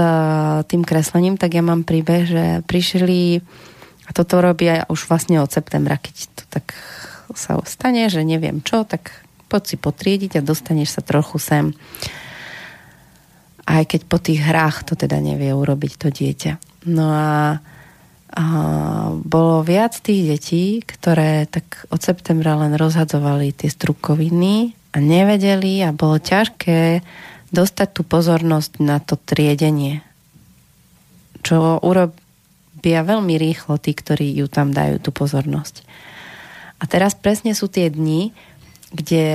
tým 0.66 0.82
kreslením, 0.82 1.38
tak 1.38 1.54
ja 1.54 1.62
mám 1.62 1.86
príbeh, 1.86 2.24
že 2.26 2.44
prišli 2.66 3.44
a 4.04 4.10
toto 4.12 4.40
robia 4.40 4.88
už 4.88 5.06
vlastne 5.06 5.40
od 5.40 5.52
septembra, 5.52 6.00
keď 6.00 6.14
to 6.34 6.44
tak 6.50 6.72
sa 7.34 7.56
stane, 7.64 8.08
že 8.08 8.20
neviem 8.24 8.60
čo, 8.60 8.84
tak 8.84 9.23
poď 9.54 9.62
si 9.70 9.76
potriediť 9.78 10.42
a 10.42 10.46
dostaneš 10.46 10.98
sa 10.98 11.02
trochu 11.06 11.38
sem 11.38 11.70
aj 13.64 13.82
keď 13.88 14.00
po 14.04 14.18
tých 14.20 14.44
hrách 14.44 14.84
to 14.84 14.94
teda 14.94 15.18
nevie 15.24 15.50
urobiť 15.52 15.92
to 15.96 16.08
dieťa. 16.12 16.84
No 16.92 17.08
a, 17.08 17.60
a 18.36 18.44
bolo 19.16 19.64
viac 19.64 19.96
tých 20.04 20.36
detí, 20.36 20.64
ktoré 20.84 21.48
tak 21.48 21.88
od 21.88 22.00
septembra 22.04 22.60
len 22.60 22.76
rozhadzovali 22.76 23.56
tie 23.56 23.72
strukoviny 23.72 24.76
a 24.92 25.00
nevedeli 25.00 25.80
a 25.80 25.96
bolo 25.96 26.20
ťažké 26.20 27.00
dostať 27.50 27.88
tú 27.96 28.02
pozornosť 28.04 28.84
na 28.84 29.00
to 29.00 29.16
triedenie. 29.16 30.04
Čo 31.40 31.80
urobia 31.80 33.00
veľmi 33.00 33.34
rýchlo 33.40 33.80
tí, 33.80 33.96
ktorí 33.96 34.28
ju 34.44 34.46
tam 34.52 34.76
dajú 34.76 35.00
tú 35.00 35.08
pozornosť. 35.08 35.86
A 36.82 36.84
teraz 36.84 37.16
presne 37.16 37.56
sú 37.56 37.70
tie 37.70 37.88
dni, 37.88 38.36
kde 38.94 39.26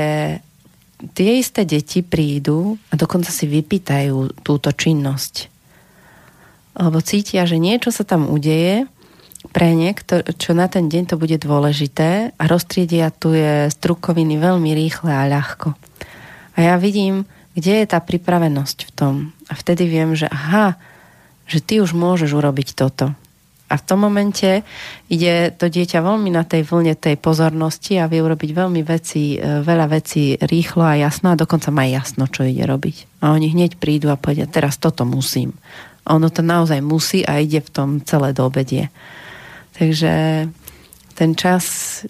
tie 1.16 1.30
isté 1.40 1.68
deti 1.68 2.00
prídu 2.04 2.80
a 2.92 2.94
dokonca 2.96 3.32
si 3.32 3.48
vypýtajú 3.48 4.44
túto 4.44 4.72
činnosť. 4.72 5.52
Lebo 6.80 7.04
cítia, 7.04 7.44
že 7.44 7.60
niečo 7.60 7.92
sa 7.92 8.08
tam 8.08 8.32
udeje 8.32 8.88
pre 9.52 9.72
ne, 9.72 9.96
čo 10.36 10.52
na 10.52 10.68
ten 10.68 10.92
deň 10.92 11.04
to 11.12 11.16
bude 11.16 11.40
dôležité 11.40 12.36
a 12.36 12.44
roztriedia 12.48 13.12
tu 13.12 13.32
je 13.32 13.72
strukoviny 13.72 14.36
veľmi 14.36 14.72
rýchle 14.76 15.12
a 15.12 15.28
ľahko. 15.28 15.76
A 16.56 16.58
ja 16.60 16.76
vidím, 16.76 17.24
kde 17.56 17.84
je 17.84 17.86
tá 17.88 18.04
pripravenosť 18.04 18.78
v 18.88 18.92
tom. 18.92 19.16
A 19.48 19.56
vtedy 19.56 19.88
viem, 19.88 20.12
že 20.16 20.28
aha, 20.28 20.76
že 21.48 21.64
ty 21.64 21.80
už 21.80 21.96
môžeš 21.96 22.36
urobiť 22.36 22.76
toto. 22.76 23.16
A 23.70 23.78
v 23.78 23.86
tom 23.86 24.02
momente 24.02 24.66
ide 25.14 25.54
to 25.54 25.70
dieťa 25.70 26.02
veľmi 26.02 26.34
na 26.34 26.42
tej 26.42 26.66
vlne 26.66 26.98
tej 26.98 27.22
pozornosti 27.22 28.02
a 28.02 28.10
vie 28.10 28.18
urobiť 28.18 28.50
veľmi 28.50 28.82
veci, 28.82 29.38
e, 29.38 29.62
veľa 29.62 29.86
vecí 29.86 30.34
rýchlo 30.42 30.82
a 30.82 30.98
jasno 30.98 31.32
a 31.32 31.40
dokonca 31.40 31.70
má 31.70 31.86
jasno, 31.86 32.26
čo 32.26 32.42
ide 32.42 32.66
robiť. 32.66 33.22
A 33.22 33.38
oni 33.38 33.54
hneď 33.54 33.78
prídu 33.78 34.10
a 34.10 34.18
povedia, 34.18 34.50
teraz 34.50 34.82
toto 34.82 35.06
musím. 35.06 35.54
A 36.10 36.18
ono 36.18 36.34
to 36.34 36.42
naozaj 36.42 36.82
musí 36.82 37.22
a 37.22 37.38
ide 37.38 37.62
v 37.62 37.70
tom 37.70 37.90
celé 38.02 38.34
do 38.34 38.50
obedie. 38.50 38.90
Takže 39.78 40.12
ten 41.14 41.32
čas 41.38 41.64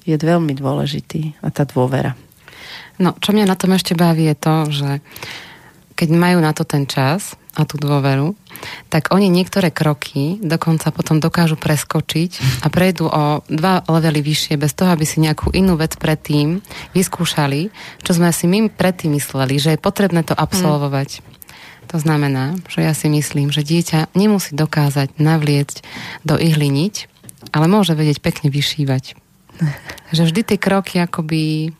je 0.07 0.15
veľmi 0.15 0.55
dôležitý 0.55 1.43
a 1.43 1.51
tá 1.51 1.67
dôvera. 1.67 2.15
No, 2.99 3.15
čo 3.19 3.35
mňa 3.35 3.45
na 3.47 3.59
tom 3.59 3.75
ešte 3.75 3.95
baví 3.95 4.27
je 4.31 4.37
to, 4.37 4.55
že 4.69 4.89
keď 5.99 6.15
majú 6.15 6.39
na 6.39 6.55
to 6.55 6.63
ten 6.63 6.87
čas, 6.87 7.35
a 7.59 7.67
tú 7.67 7.75
dôveru, 7.75 8.37
tak 8.87 9.11
oni 9.11 9.27
niektoré 9.27 9.73
kroky 9.73 10.39
dokonca 10.39 10.95
potom 10.95 11.19
dokážu 11.19 11.59
preskočiť 11.59 12.63
a 12.63 12.71
prejdú 12.71 13.11
o 13.11 13.43
dva 13.51 13.83
levely 13.89 14.23
vyššie 14.23 14.55
bez 14.55 14.71
toho, 14.71 14.95
aby 14.95 15.03
si 15.03 15.19
nejakú 15.19 15.51
inú 15.51 15.75
vec 15.75 15.99
predtým 15.99 16.63
vyskúšali, 16.95 17.73
čo 18.05 18.11
sme 18.15 18.31
si 18.31 18.47
my 18.47 18.71
predtým 18.71 19.17
mysleli, 19.17 19.59
že 19.59 19.75
je 19.75 19.83
potrebné 19.83 20.23
to 20.23 20.37
absolvovať. 20.37 21.19
Mm. 21.19 21.27
To 21.89 21.97
znamená, 21.97 22.53
že 22.69 22.85
ja 22.85 22.93
si 22.93 23.09
myslím, 23.09 23.49
že 23.49 23.65
dieťa 23.65 24.13
nemusí 24.13 24.53
dokázať 24.53 25.17
navliecť 25.17 25.77
do 26.21 26.37
ihly 26.37 26.69
niť, 26.69 27.09
ale 27.49 27.65
môže 27.65 27.97
vedieť 27.97 28.21
pekne 28.21 28.53
vyšívať. 28.53 29.17
Že 30.15 30.21
vždy 30.29 30.41
tie 30.45 30.57
kroky 30.61 31.01
akoby 31.01 31.73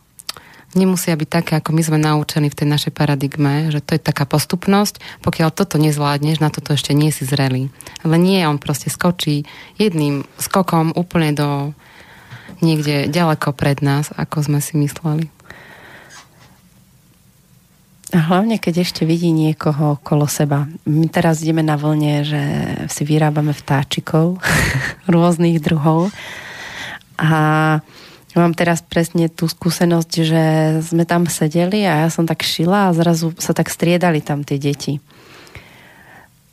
nemusia 0.77 1.17
byť 1.17 1.29
také, 1.29 1.51
ako 1.57 1.73
my 1.73 1.81
sme 1.81 1.97
naučení 1.97 2.49
v 2.49 2.57
tej 2.57 2.67
našej 2.69 2.93
paradigme, 2.93 3.73
že 3.73 3.81
to 3.81 3.97
je 3.97 4.01
taká 4.01 4.29
postupnosť. 4.29 5.01
Pokiaľ 5.25 5.49
toto 5.49 5.81
nezvládneš, 5.81 6.41
na 6.43 6.53
toto 6.53 6.77
ešte 6.77 6.93
nie 6.93 7.09
si 7.09 7.25
zrelý. 7.25 7.73
Ale 8.05 8.21
nie, 8.21 8.41
on 8.45 8.61
proste 8.61 8.93
skočí 8.93 9.49
jedným 9.81 10.25
skokom 10.37 10.93
úplne 10.93 11.33
do 11.33 11.49
niekde 12.59 13.07
ďaleko 13.07 13.55
pred 13.55 13.79
nás, 13.79 14.11
ako 14.13 14.45
sme 14.45 14.59
si 14.59 14.75
mysleli. 14.77 15.31
A 18.09 18.25
hlavne, 18.25 18.57
keď 18.57 18.81
ešte 18.81 19.05
vidí 19.05 19.29
niekoho 19.29 20.01
okolo 20.01 20.25
seba. 20.25 20.65
My 20.89 21.05
teraz 21.13 21.45
ideme 21.45 21.61
na 21.61 21.77
vlne, 21.77 22.25
že 22.25 22.41
si 22.89 23.05
vyrábame 23.05 23.53
vtáčikov 23.53 24.41
rôznych 25.13 25.61
druhov. 25.61 26.09
A 27.21 27.77
Mám 28.37 28.53
teraz 28.53 28.85
presne 28.85 29.25
tú 29.25 29.49
skúsenosť, 29.49 30.11
že 30.21 30.43
sme 30.85 31.01
tam 31.01 31.25
sedeli 31.25 31.81
a 31.89 32.05
ja 32.05 32.09
som 32.13 32.29
tak 32.29 32.45
šila 32.45 32.89
a 32.89 32.95
zrazu 32.95 33.33
sa 33.41 33.57
tak 33.57 33.73
striedali 33.73 34.21
tam 34.21 34.45
tie 34.45 34.61
deti. 34.61 35.01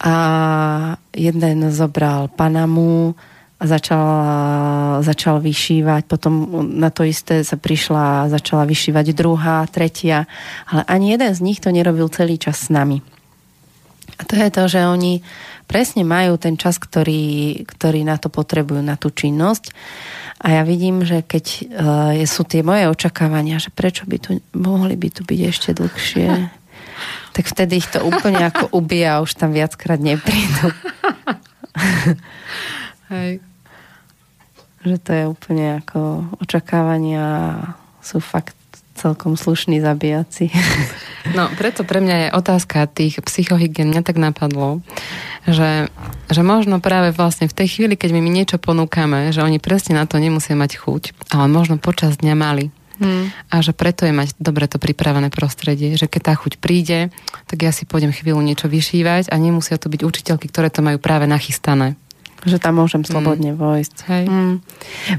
A 0.01 0.15
jeden 1.13 1.69
zobral 1.69 2.33
Panamu 2.33 3.13
a 3.57 3.65
začal, 3.65 4.09
začal 5.01 5.41
vyšívať, 5.41 6.09
potom 6.09 6.65
na 6.77 6.93
to 6.93 7.05
isté 7.05 7.41
sa 7.41 7.57
prišla 7.57 8.25
a 8.25 8.29
začala 8.29 8.69
vyšívať 8.69 9.17
druhá, 9.17 9.65
tretia, 9.69 10.29
ale 10.69 10.85
ani 10.89 11.17
jeden 11.17 11.33
z 11.33 11.41
nich 11.41 11.61
to 11.61 11.73
nerobil 11.73 12.09
celý 12.13 12.37
čas 12.37 12.69
s 12.69 12.73
nami. 12.73 13.01
A 14.17 14.23
to 14.25 14.37
je 14.37 14.49
to, 14.49 14.65
že 14.69 14.81
oni 14.81 15.21
presne 15.69 16.05
majú 16.05 16.41
ten 16.41 16.57
čas, 16.57 16.81
ktorý, 16.81 17.65
ktorý 17.65 18.05
na 18.05 18.17
to 18.17 18.33
potrebujú, 18.33 18.81
na 18.81 18.97
tú 18.97 19.13
činnosť 19.13 19.73
a 20.37 20.47
ja 20.53 20.63
vidím, 20.69 21.01
že 21.01 21.25
keď 21.25 21.47
uh, 21.49 22.27
sú 22.29 22.45
tie 22.45 22.61
moje 22.61 22.93
očakávania, 22.93 23.57
že 23.57 23.73
prečo 23.73 24.05
by 24.05 24.17
tu 24.21 24.31
mohli 24.53 24.93
by 24.93 25.09
tu 25.09 25.25
byť 25.25 25.41
ešte 25.49 25.71
dlhšie, 25.73 26.29
tak 27.37 27.45
vtedy 27.49 27.81
ich 27.81 27.89
to 27.89 28.05
úplne 28.05 28.45
ako 28.45 28.69
ubíja 28.77 29.21
a 29.21 29.23
už 29.25 29.33
tam 29.37 29.57
viackrát 29.57 30.01
neprídu. 30.01 30.69
Hej. 33.13 33.39
že 34.83 34.97
to 34.99 35.11
je 35.15 35.25
úplne 35.31 35.79
ako 35.79 36.27
očakávania 36.43 37.55
sú 38.03 38.19
fakt 38.19 38.57
celkom 38.97 39.37
slušní 39.37 39.79
zabíjaci. 39.85 40.51
No, 41.35 41.51
preto 41.59 41.83
pre 41.83 41.99
mňa 41.99 42.17
je 42.17 42.29
otázka 42.39 42.87
tých 42.87 43.19
psychohygien. 43.19 43.91
Mňa 43.91 44.07
tak 44.07 44.15
napadlo, 44.15 44.79
že, 45.43 45.91
že 46.31 46.43
možno 46.47 46.79
práve 46.79 47.11
vlastne 47.11 47.51
v 47.51 47.57
tej 47.57 47.67
chvíli, 47.67 47.99
keď 47.99 48.15
my, 48.15 48.21
my 48.23 48.31
niečo 48.31 48.63
ponúkame, 48.63 49.35
že 49.35 49.43
oni 49.43 49.59
presne 49.59 49.99
na 49.99 50.07
to 50.07 50.23
nemusia 50.23 50.55
mať 50.55 50.79
chuť, 50.79 51.35
ale 51.35 51.51
možno 51.51 51.83
počas 51.83 52.23
dňa 52.23 52.35
mali. 52.39 52.71
Hmm. 52.97 53.29
A 53.53 53.61
že 53.61 53.77
preto 53.77 54.09
je 54.09 54.15
mať 54.15 54.39
dobre 54.41 54.65
to 54.71 54.81
pripravené 54.81 55.29
prostredie, 55.29 55.99
že 56.01 56.09
keď 56.09 56.33
tá 56.33 56.35
chuť 56.39 56.57
príde, 56.57 57.13
tak 57.45 57.59
ja 57.61 57.75
si 57.75 57.85
pôjdem 57.85 58.15
chvíľu 58.15 58.41
niečo 58.41 58.73
vyšívať 58.73 59.29
a 59.29 59.37
nemusia 59.37 59.77
to 59.77 59.93
byť 59.93 60.01
učiteľky, 60.01 60.49
ktoré 60.49 60.73
to 60.73 60.81
majú 60.81 60.97
práve 60.97 61.29
nachystané. 61.29 61.99
Že 62.47 62.63
tam 62.63 62.79
môžem 62.79 63.03
slobodne 63.03 63.53
mm. 63.53 63.59
vojsť. 63.59 63.97
Hej. 64.07 64.25
Mm. 64.31 64.55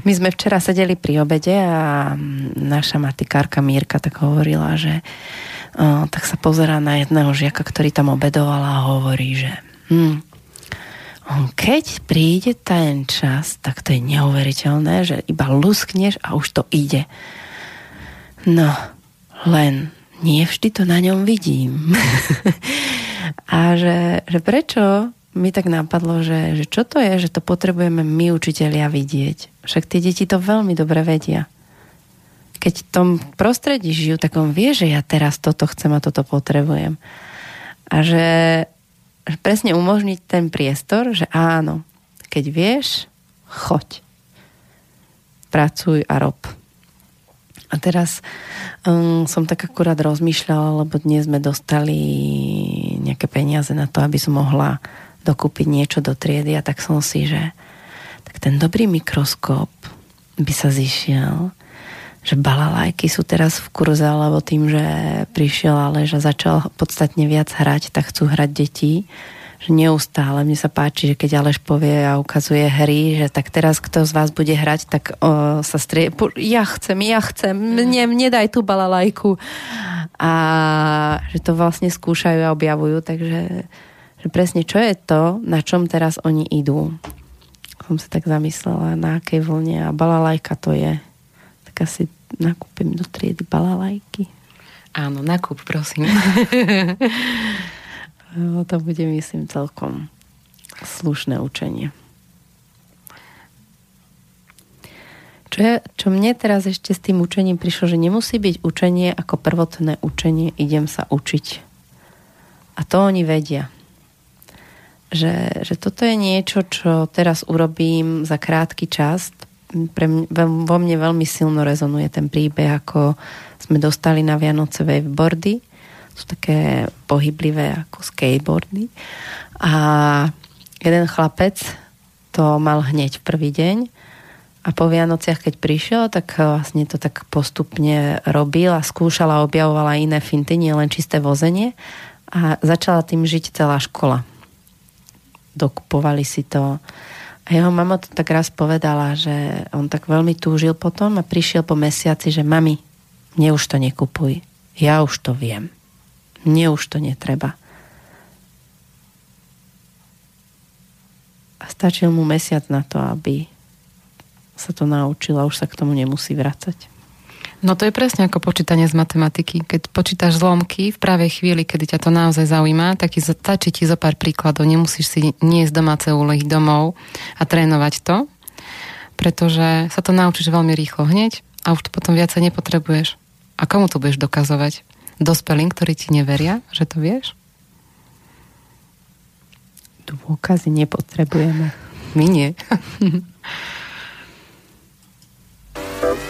My 0.02 0.12
sme 0.16 0.32
včera 0.32 0.58
sedeli 0.58 0.96
pri 0.96 1.20
obede 1.22 1.54
a 1.54 2.16
naša 2.56 2.96
matikárka 2.96 3.60
Mírka 3.60 4.00
tak 4.00 4.24
hovorila, 4.24 4.80
že 4.80 5.04
o, 5.76 6.08
tak 6.08 6.24
sa 6.24 6.40
pozerá 6.40 6.80
na 6.80 7.04
jedného 7.04 7.30
žiaka, 7.36 7.60
ktorý 7.60 7.92
tam 7.92 8.08
obedoval 8.08 8.64
a 8.64 8.88
hovorí, 8.88 9.36
že 9.36 9.52
hm, 9.92 10.24
on 11.28 11.52
keď 11.52 12.08
príde 12.08 12.56
ten 12.56 13.04
čas, 13.04 13.60
tak 13.60 13.84
to 13.84 13.92
je 13.92 14.00
neuveriteľné, 14.00 14.96
že 15.04 15.16
iba 15.28 15.52
luskneš 15.52 16.16
a 16.24 16.32
už 16.32 16.46
to 16.56 16.62
ide. 16.72 17.04
No, 18.48 18.72
Len 19.44 19.92
nie 20.24 20.42
vždy 20.42 20.68
to 20.74 20.82
na 20.82 20.98
ňom 20.98 21.22
vidím. 21.22 21.94
a 23.54 23.76
že, 23.78 24.26
že 24.26 24.38
prečo 24.42 25.14
mi 25.38 25.54
tak 25.54 25.70
napadlo, 25.70 26.20
že, 26.26 26.58
že 26.58 26.64
čo 26.66 26.82
to 26.82 26.98
je, 26.98 27.22
že 27.22 27.30
to 27.30 27.40
potrebujeme 27.40 28.02
my 28.02 28.34
učitelia 28.34 28.90
vidieť. 28.90 29.62
Však 29.62 29.86
tie 29.86 30.02
deti 30.02 30.26
to 30.26 30.42
veľmi 30.42 30.74
dobre 30.74 31.06
vedia. 31.06 31.46
Keď 32.58 32.74
v 32.74 32.88
tom 32.90 33.08
prostredí 33.38 33.94
žijú, 33.94 34.18
tak 34.18 34.34
on 34.34 34.50
vie, 34.50 34.74
že 34.74 34.90
ja 34.90 34.98
teraz 35.06 35.38
toto 35.38 35.70
chcem 35.70 35.94
a 35.94 36.02
toto 36.02 36.26
potrebujem. 36.26 36.98
A 37.86 38.02
že, 38.02 38.28
že 39.30 39.36
presne 39.38 39.78
umožniť 39.78 40.18
ten 40.26 40.50
priestor, 40.50 41.14
že 41.14 41.30
áno, 41.30 41.86
keď 42.26 42.44
vieš, 42.50 43.06
choď. 43.46 44.02
Pracuj 45.48 46.02
a 46.10 46.18
rob. 46.20 46.36
A 47.68 47.76
teraz 47.76 48.24
um, 48.88 49.28
som 49.28 49.44
tak 49.44 49.68
akurát 49.68 49.96
rozmýšľala, 50.00 50.84
lebo 50.84 50.96
dnes 51.00 51.28
sme 51.28 51.36
dostali 51.36 51.96
nejaké 53.04 53.28
peniaze 53.28 53.72
na 53.76 53.84
to, 53.84 54.00
aby 54.00 54.16
som 54.16 54.40
mohla 54.40 54.80
dokúpiť 55.22 55.66
niečo 55.66 55.98
do 56.02 56.14
triedy 56.14 56.54
a 56.54 56.62
tak 56.62 56.82
som 56.82 57.00
si, 57.00 57.26
že 57.26 57.52
tak 58.24 58.42
ten 58.42 58.60
dobrý 58.60 58.86
mikroskop 58.86 59.70
by 60.38 60.52
sa 60.54 60.70
zišiel, 60.70 61.50
že 62.22 62.34
balalajky 62.36 63.08
sú 63.08 63.24
teraz 63.24 63.58
v 63.58 63.72
kurze, 63.72 64.04
alebo 64.04 64.44
tým, 64.44 64.68
že 64.68 64.84
prišiel 65.32 65.74
Aleš 65.74 66.18
a 66.18 66.26
začal 66.28 66.56
podstatne 66.76 67.24
viac 67.24 67.50
hrať, 67.50 67.90
tak 67.90 68.12
chcú 68.12 68.28
hrať 68.28 68.50
deti 68.52 68.94
že 69.58 69.74
neustále. 69.74 70.46
Mne 70.46 70.54
sa 70.54 70.70
páči, 70.70 71.10
že 71.10 71.18
keď 71.18 71.42
Aleš 71.42 71.58
povie 71.58 72.06
a 72.06 72.22
ukazuje 72.22 72.62
hry, 72.70 73.18
že 73.18 73.26
tak 73.26 73.50
teraz 73.50 73.82
kto 73.82 74.06
z 74.06 74.14
vás 74.14 74.30
bude 74.30 74.54
hrať, 74.54 74.86
tak 74.86 75.18
o, 75.18 75.60
sa 75.66 75.78
strie... 75.82 76.14
Ja 76.38 76.62
chcem, 76.62 76.98
ja 77.02 77.18
chcem, 77.18 77.58
mne, 77.58 78.06
mne 78.06 78.30
daj 78.30 78.54
tú 78.54 78.62
balalajku. 78.62 79.34
A 80.18 80.32
že 81.34 81.42
to 81.42 81.58
vlastne 81.58 81.90
skúšajú 81.90 82.46
a 82.46 82.54
objavujú, 82.54 83.02
takže 83.02 83.66
že 84.18 84.28
presne 84.30 84.66
čo 84.66 84.78
je 84.82 84.94
to, 84.98 85.38
na 85.42 85.62
čom 85.62 85.86
teraz 85.86 86.18
oni 86.22 86.46
idú. 86.48 86.94
Som 87.86 87.96
sa 87.96 88.10
tak 88.10 88.28
zamyslela, 88.28 88.98
na 88.98 89.22
akej 89.22 89.40
vlne 89.40 89.88
a 89.88 89.96
balalajka 89.96 90.58
to 90.60 90.76
je. 90.76 91.00
Tak 91.70 91.88
asi 91.88 92.10
nakúpim 92.36 92.92
do 92.92 93.06
triedy 93.06 93.46
balalajky. 93.48 94.28
Áno, 94.92 95.22
nakúp, 95.24 95.62
prosím. 95.64 96.08
To 98.68 98.76
bude, 98.76 99.08
myslím, 99.08 99.48
celkom 99.48 100.12
slušné 100.84 101.40
učenie. 101.40 101.96
Čo, 105.48 105.58
je, 105.64 105.74
čo 105.96 106.06
mne 106.12 106.36
teraz 106.36 106.68
ešte 106.68 106.92
s 106.92 107.00
tým 107.00 107.24
učením 107.24 107.56
prišlo, 107.56 107.88
že 107.88 107.96
nemusí 107.96 108.36
byť 108.36 108.60
učenie 108.60 109.16
ako 109.16 109.40
prvotné 109.40 109.96
učenie, 110.04 110.52
idem 110.60 110.84
sa 110.84 111.08
učiť. 111.08 111.46
A 112.76 112.84
to 112.84 113.00
oni 113.00 113.24
vedia. 113.24 113.72
Že, 115.08 115.64
že 115.64 115.74
toto 115.80 116.04
je 116.04 116.16
niečo, 116.16 116.68
čo 116.68 117.08
teraz 117.08 117.44
urobím 117.48 118.28
za 118.28 118.36
krátky 118.36 118.86
čas. 118.92 119.32
Pre 119.72 120.06
mňa, 120.08 120.28
vo 120.68 120.76
mne 120.76 120.96
veľmi 121.00 121.24
silno 121.24 121.64
rezonuje 121.64 122.08
ten 122.12 122.28
príbeh, 122.28 122.80
ako 122.84 123.16
sme 123.60 123.80
dostali 123.80 124.20
na 124.20 124.36
Vianoce 124.36 124.84
waveboardy 124.84 125.68
sú 126.18 126.24
také 126.26 126.90
pohyblivé 127.06 127.86
ako 127.86 128.02
skateboardy. 128.02 128.90
A 129.62 129.72
jeden 130.82 131.06
chlapec 131.06 131.62
to 132.34 132.58
mal 132.58 132.82
hneď 132.82 133.22
v 133.22 133.26
prvý 133.26 133.50
deň 133.54 133.86
a 134.66 134.74
po 134.74 134.90
Vianociach, 134.90 135.46
keď 135.46 135.54
prišiel, 135.62 136.02
tak 136.10 136.34
vlastne 136.34 136.82
to 136.90 136.98
tak 136.98 137.22
postupne 137.30 138.18
robil 138.26 138.74
a 138.74 138.82
skúšala, 138.82 139.46
objavovala 139.46 140.02
iné 140.02 140.18
finty, 140.18 140.58
nie 140.58 140.74
len 140.74 140.90
čisté 140.90 141.22
vozenie 141.22 141.78
a 142.28 142.58
začala 142.60 143.06
tým 143.06 143.22
žiť 143.22 143.54
celá 143.54 143.78
škola. 143.78 144.26
Dokupovali 145.54 146.24
si 146.26 146.44
to. 146.44 146.82
A 147.44 147.48
jeho 147.48 147.72
mama 147.72 147.96
to 147.96 148.12
tak 148.12 148.28
raz 148.28 148.52
povedala, 148.52 149.16
že 149.16 149.64
on 149.72 149.88
tak 149.88 150.04
veľmi 150.04 150.36
túžil 150.36 150.76
potom 150.76 151.16
a 151.16 151.24
prišiel 151.24 151.64
po 151.64 151.72
mesiaci, 151.72 152.28
že 152.28 152.44
mami, 152.44 152.76
mne 153.40 153.56
už 153.56 153.64
to 153.70 153.80
nekupuj. 153.80 154.44
Ja 154.76 155.00
už 155.00 155.24
to 155.24 155.32
viem. 155.32 155.72
Mne 156.44 156.76
už 156.76 156.92
to 156.92 157.00
netreba. 157.00 157.56
A 161.58 161.64
stačil 161.66 162.12
mu 162.12 162.22
mesiac 162.22 162.62
na 162.70 162.86
to, 162.86 163.00
aby 163.00 163.48
sa 164.58 164.74
to 164.74 164.84
naučil 164.86 165.38
a 165.38 165.46
už 165.46 165.54
sa 165.54 165.66
k 165.70 165.78
tomu 165.78 165.94
nemusí 165.94 166.34
vracať. 166.34 166.97
No 167.58 167.74
to 167.74 167.90
je 167.90 167.92
presne 167.92 168.30
ako 168.30 168.38
počítanie 168.38 168.86
z 168.86 168.94
matematiky. 168.94 169.66
Keď 169.66 169.90
počítaš 169.90 170.38
zlomky 170.38 170.94
v 170.94 170.98
pravej 170.98 171.42
chvíli, 171.42 171.66
kedy 171.66 171.94
ťa 171.94 171.98
to 172.06 172.10
naozaj 172.14 172.46
zaujíma, 172.46 172.94
tak 172.94 173.18
ti 173.18 173.20
stačí 173.20 173.74
ti 173.74 173.82
zo 173.82 173.98
pár 173.98 174.14
príkladov. 174.14 174.62
Nemusíš 174.62 175.06
si 175.10 175.18
niesť 175.42 175.74
domáce 175.74 176.08
úlohy 176.14 176.46
domov 176.46 176.94
a 177.34 177.42
trénovať 177.42 178.06
to, 178.06 178.16
pretože 179.18 179.90
sa 179.90 180.00
to 180.06 180.14
naučíš 180.14 180.54
veľmi 180.54 180.70
rýchlo 180.70 181.10
hneď 181.10 181.42
a 181.66 181.74
už 181.74 181.82
to 181.82 181.90
potom 181.90 182.14
viacej 182.14 182.46
nepotrebuješ. 182.46 183.18
A 183.58 183.66
komu 183.66 183.90
to 183.90 183.98
budeš 183.98 184.22
dokazovať? 184.22 184.86
dospelým, 185.18 185.68
ktorí 185.74 185.98
ti 185.98 186.14
neveria, 186.14 186.62
že 186.70 186.86
to 186.86 187.02
vieš? 187.02 187.34
Dôkazy 190.06 190.72
nepotrebujeme. 190.72 191.74
My 192.16 192.26
nie. 192.26 192.54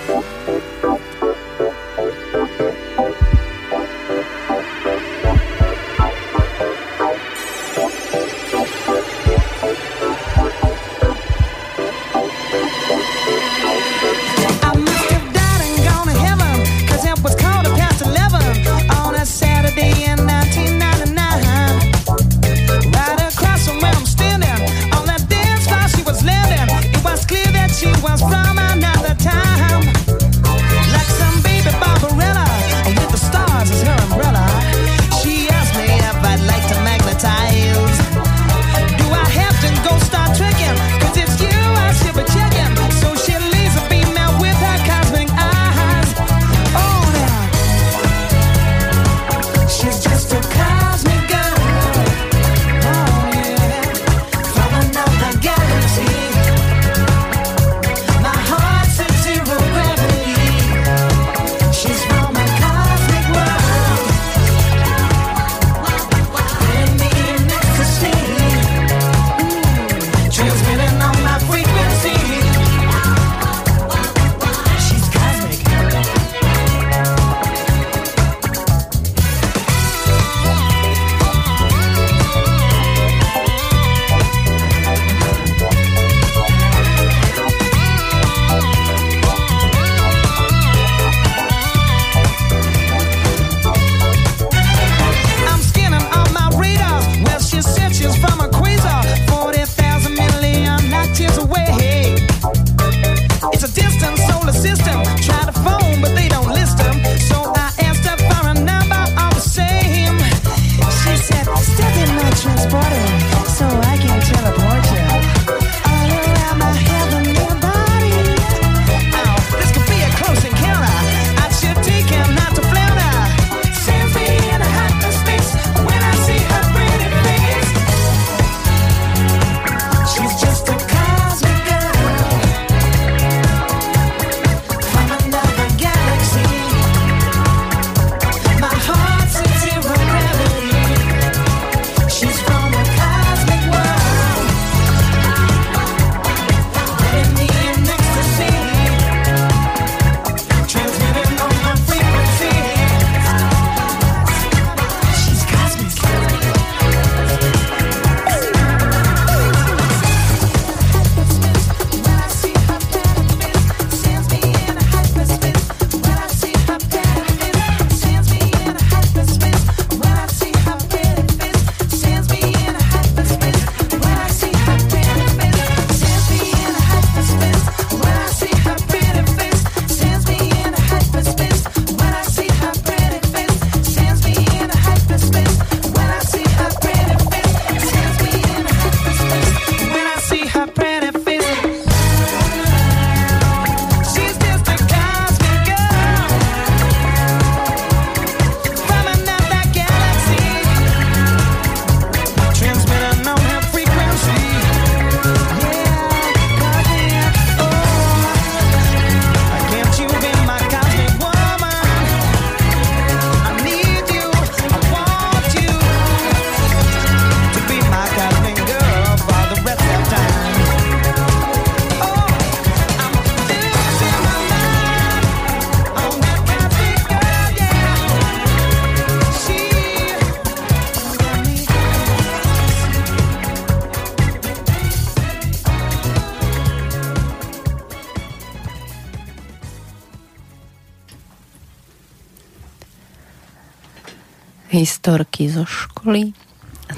historky 244.79 245.51
zo 245.51 245.67
školy. 245.67 246.33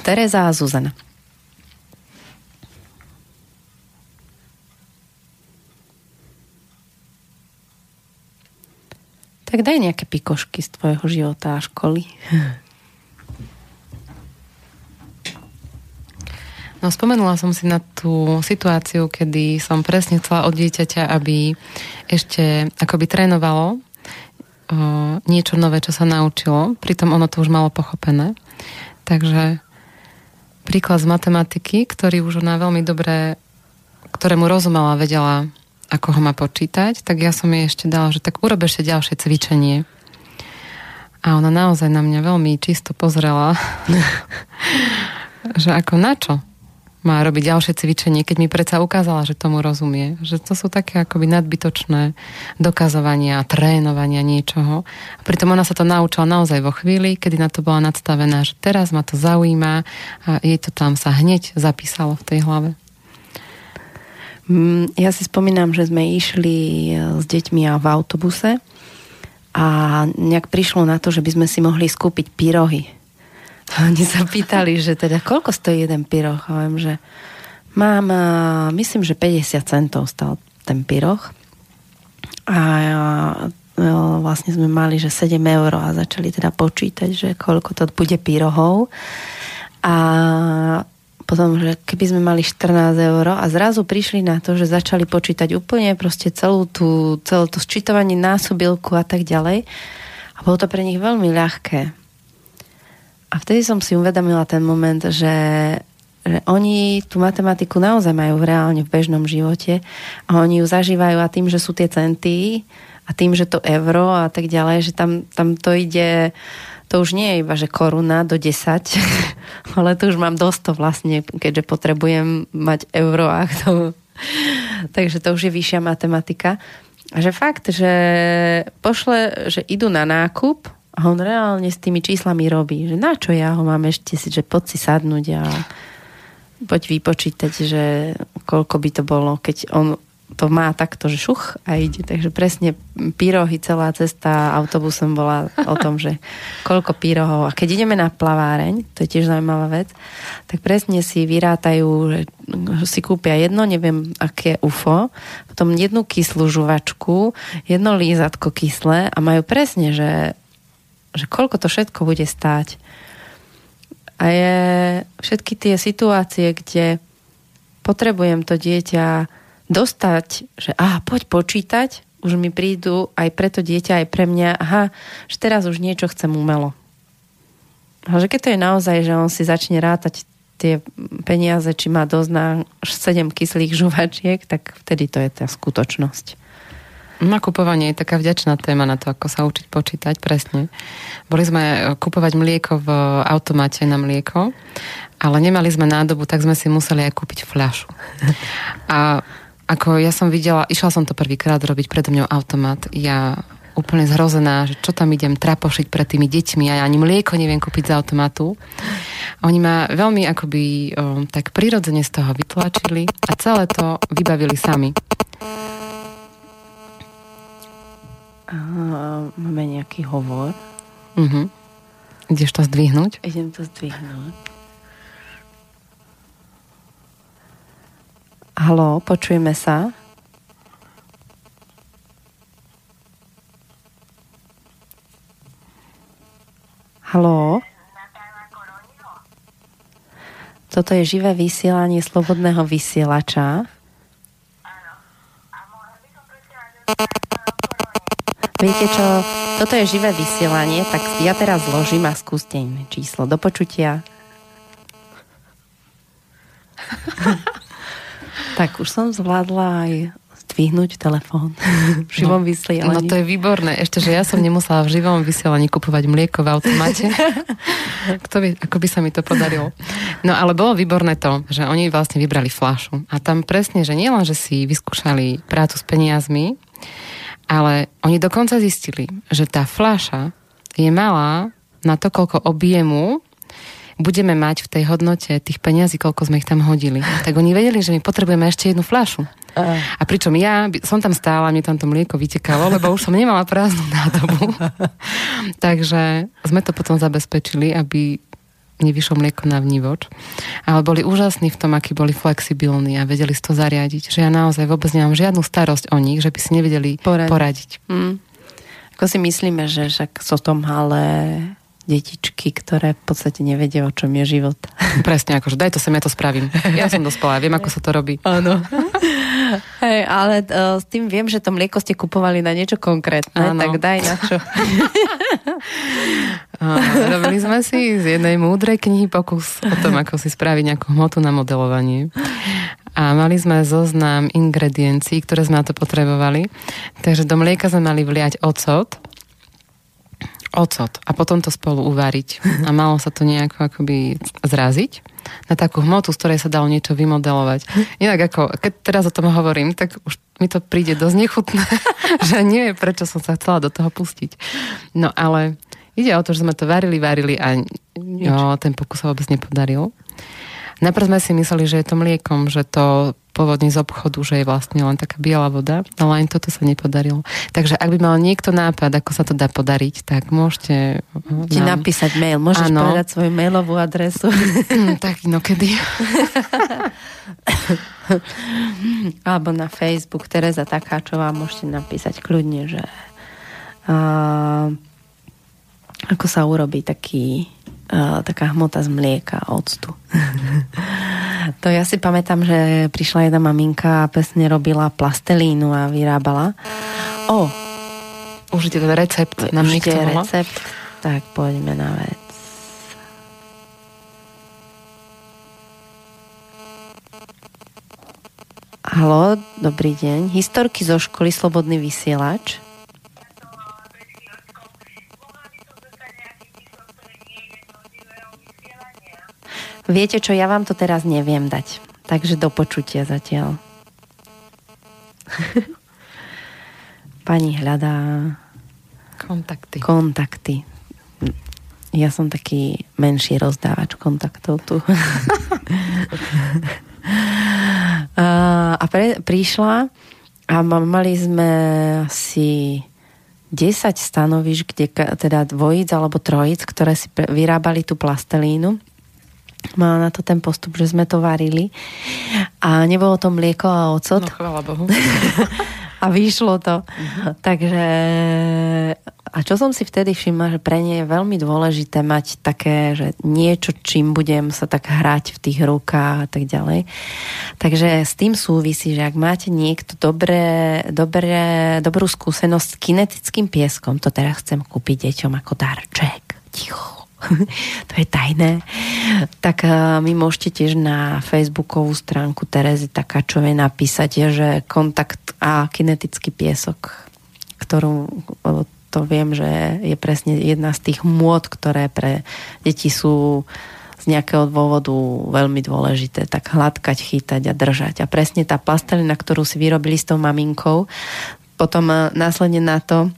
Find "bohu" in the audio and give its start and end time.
454.65-454.85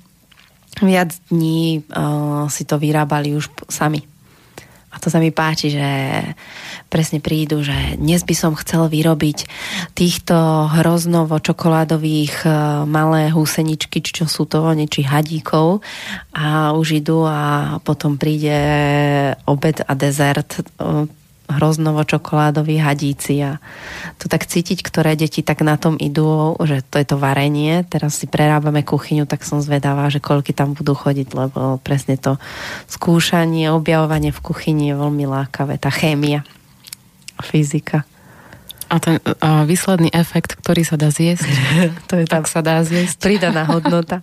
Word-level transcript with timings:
viac 0.81 1.13
dní 1.29 1.85
uh, 1.85 2.49
si 2.49 2.65
to 2.65 2.81
vyrábali 2.81 3.37
už 3.37 3.53
sami. 3.69 4.01
A 4.93 5.01
to 5.01 5.09
sa 5.09 5.25
mi 5.25 5.33
páči, 5.33 5.73
že 5.73 5.89
presne 6.93 7.17
prídu, 7.25 7.65
že 7.65 7.97
dnes 7.97 8.21
by 8.29 8.37
som 8.37 8.53
chcel 8.53 8.93
vyrobiť 8.93 9.49
týchto 9.97 10.69
hroznovo 10.69 11.41
čokoládových 11.41 12.45
uh, 12.45 12.53
malé 12.85 13.33
húseničky, 13.33 14.05
čo 14.05 14.29
sú 14.29 14.45
to 14.45 14.61
či 14.93 15.01
hadíkov 15.05 15.81
a 16.37 16.77
už 16.77 17.01
idú 17.01 17.25
a 17.25 17.81
potom 17.81 18.21
príde 18.21 18.53
obed 19.49 19.81
a 19.81 19.93
dezert 19.97 20.61
uh, 20.77 21.09
hroznovo 21.51 22.07
čokoládový 22.07 22.79
hadíci 22.79 23.43
a 23.43 23.59
to 24.17 24.31
tak 24.31 24.47
cítiť, 24.47 24.81
ktoré 24.81 25.19
deti 25.19 25.43
tak 25.43 25.61
na 25.67 25.75
tom 25.75 25.99
idú, 25.99 26.55
že 26.63 26.87
to 26.87 27.03
je 27.03 27.07
to 27.07 27.17
varenie. 27.19 27.83
Teraz 27.87 28.23
si 28.23 28.31
prerábame 28.31 28.87
kuchyňu, 28.87 29.27
tak 29.27 29.43
som 29.43 29.59
zvedavá, 29.59 30.07
že 30.09 30.23
koľky 30.23 30.55
tam 30.55 30.73
budú 30.79 30.95
chodiť, 30.95 31.29
lebo 31.35 31.83
presne 31.83 32.15
to 32.17 32.39
skúšanie, 32.87 33.69
objavovanie 33.75 34.31
v 34.31 34.41
kuchyni 34.45 34.95
je 34.95 34.99
veľmi 34.99 35.25
lákavé. 35.27 35.77
Tá 35.83 35.91
chémia, 35.91 36.47
fyzika. 37.43 38.07
A 38.93 39.01
ten 39.01 39.17
a 39.41 39.65
výsledný 39.65 40.13
efekt, 40.13 40.53
ktorý 40.61 40.85
sa 40.85 41.01
dá 41.01 41.09
zjesť, 41.09 41.49
to 42.13 42.21
je 42.21 42.25
tak 42.29 42.45
sa 42.45 42.61
dá 42.61 42.85
zjesť. 42.85 43.25
Pridaná 43.25 43.65
hodnota. 43.65 44.21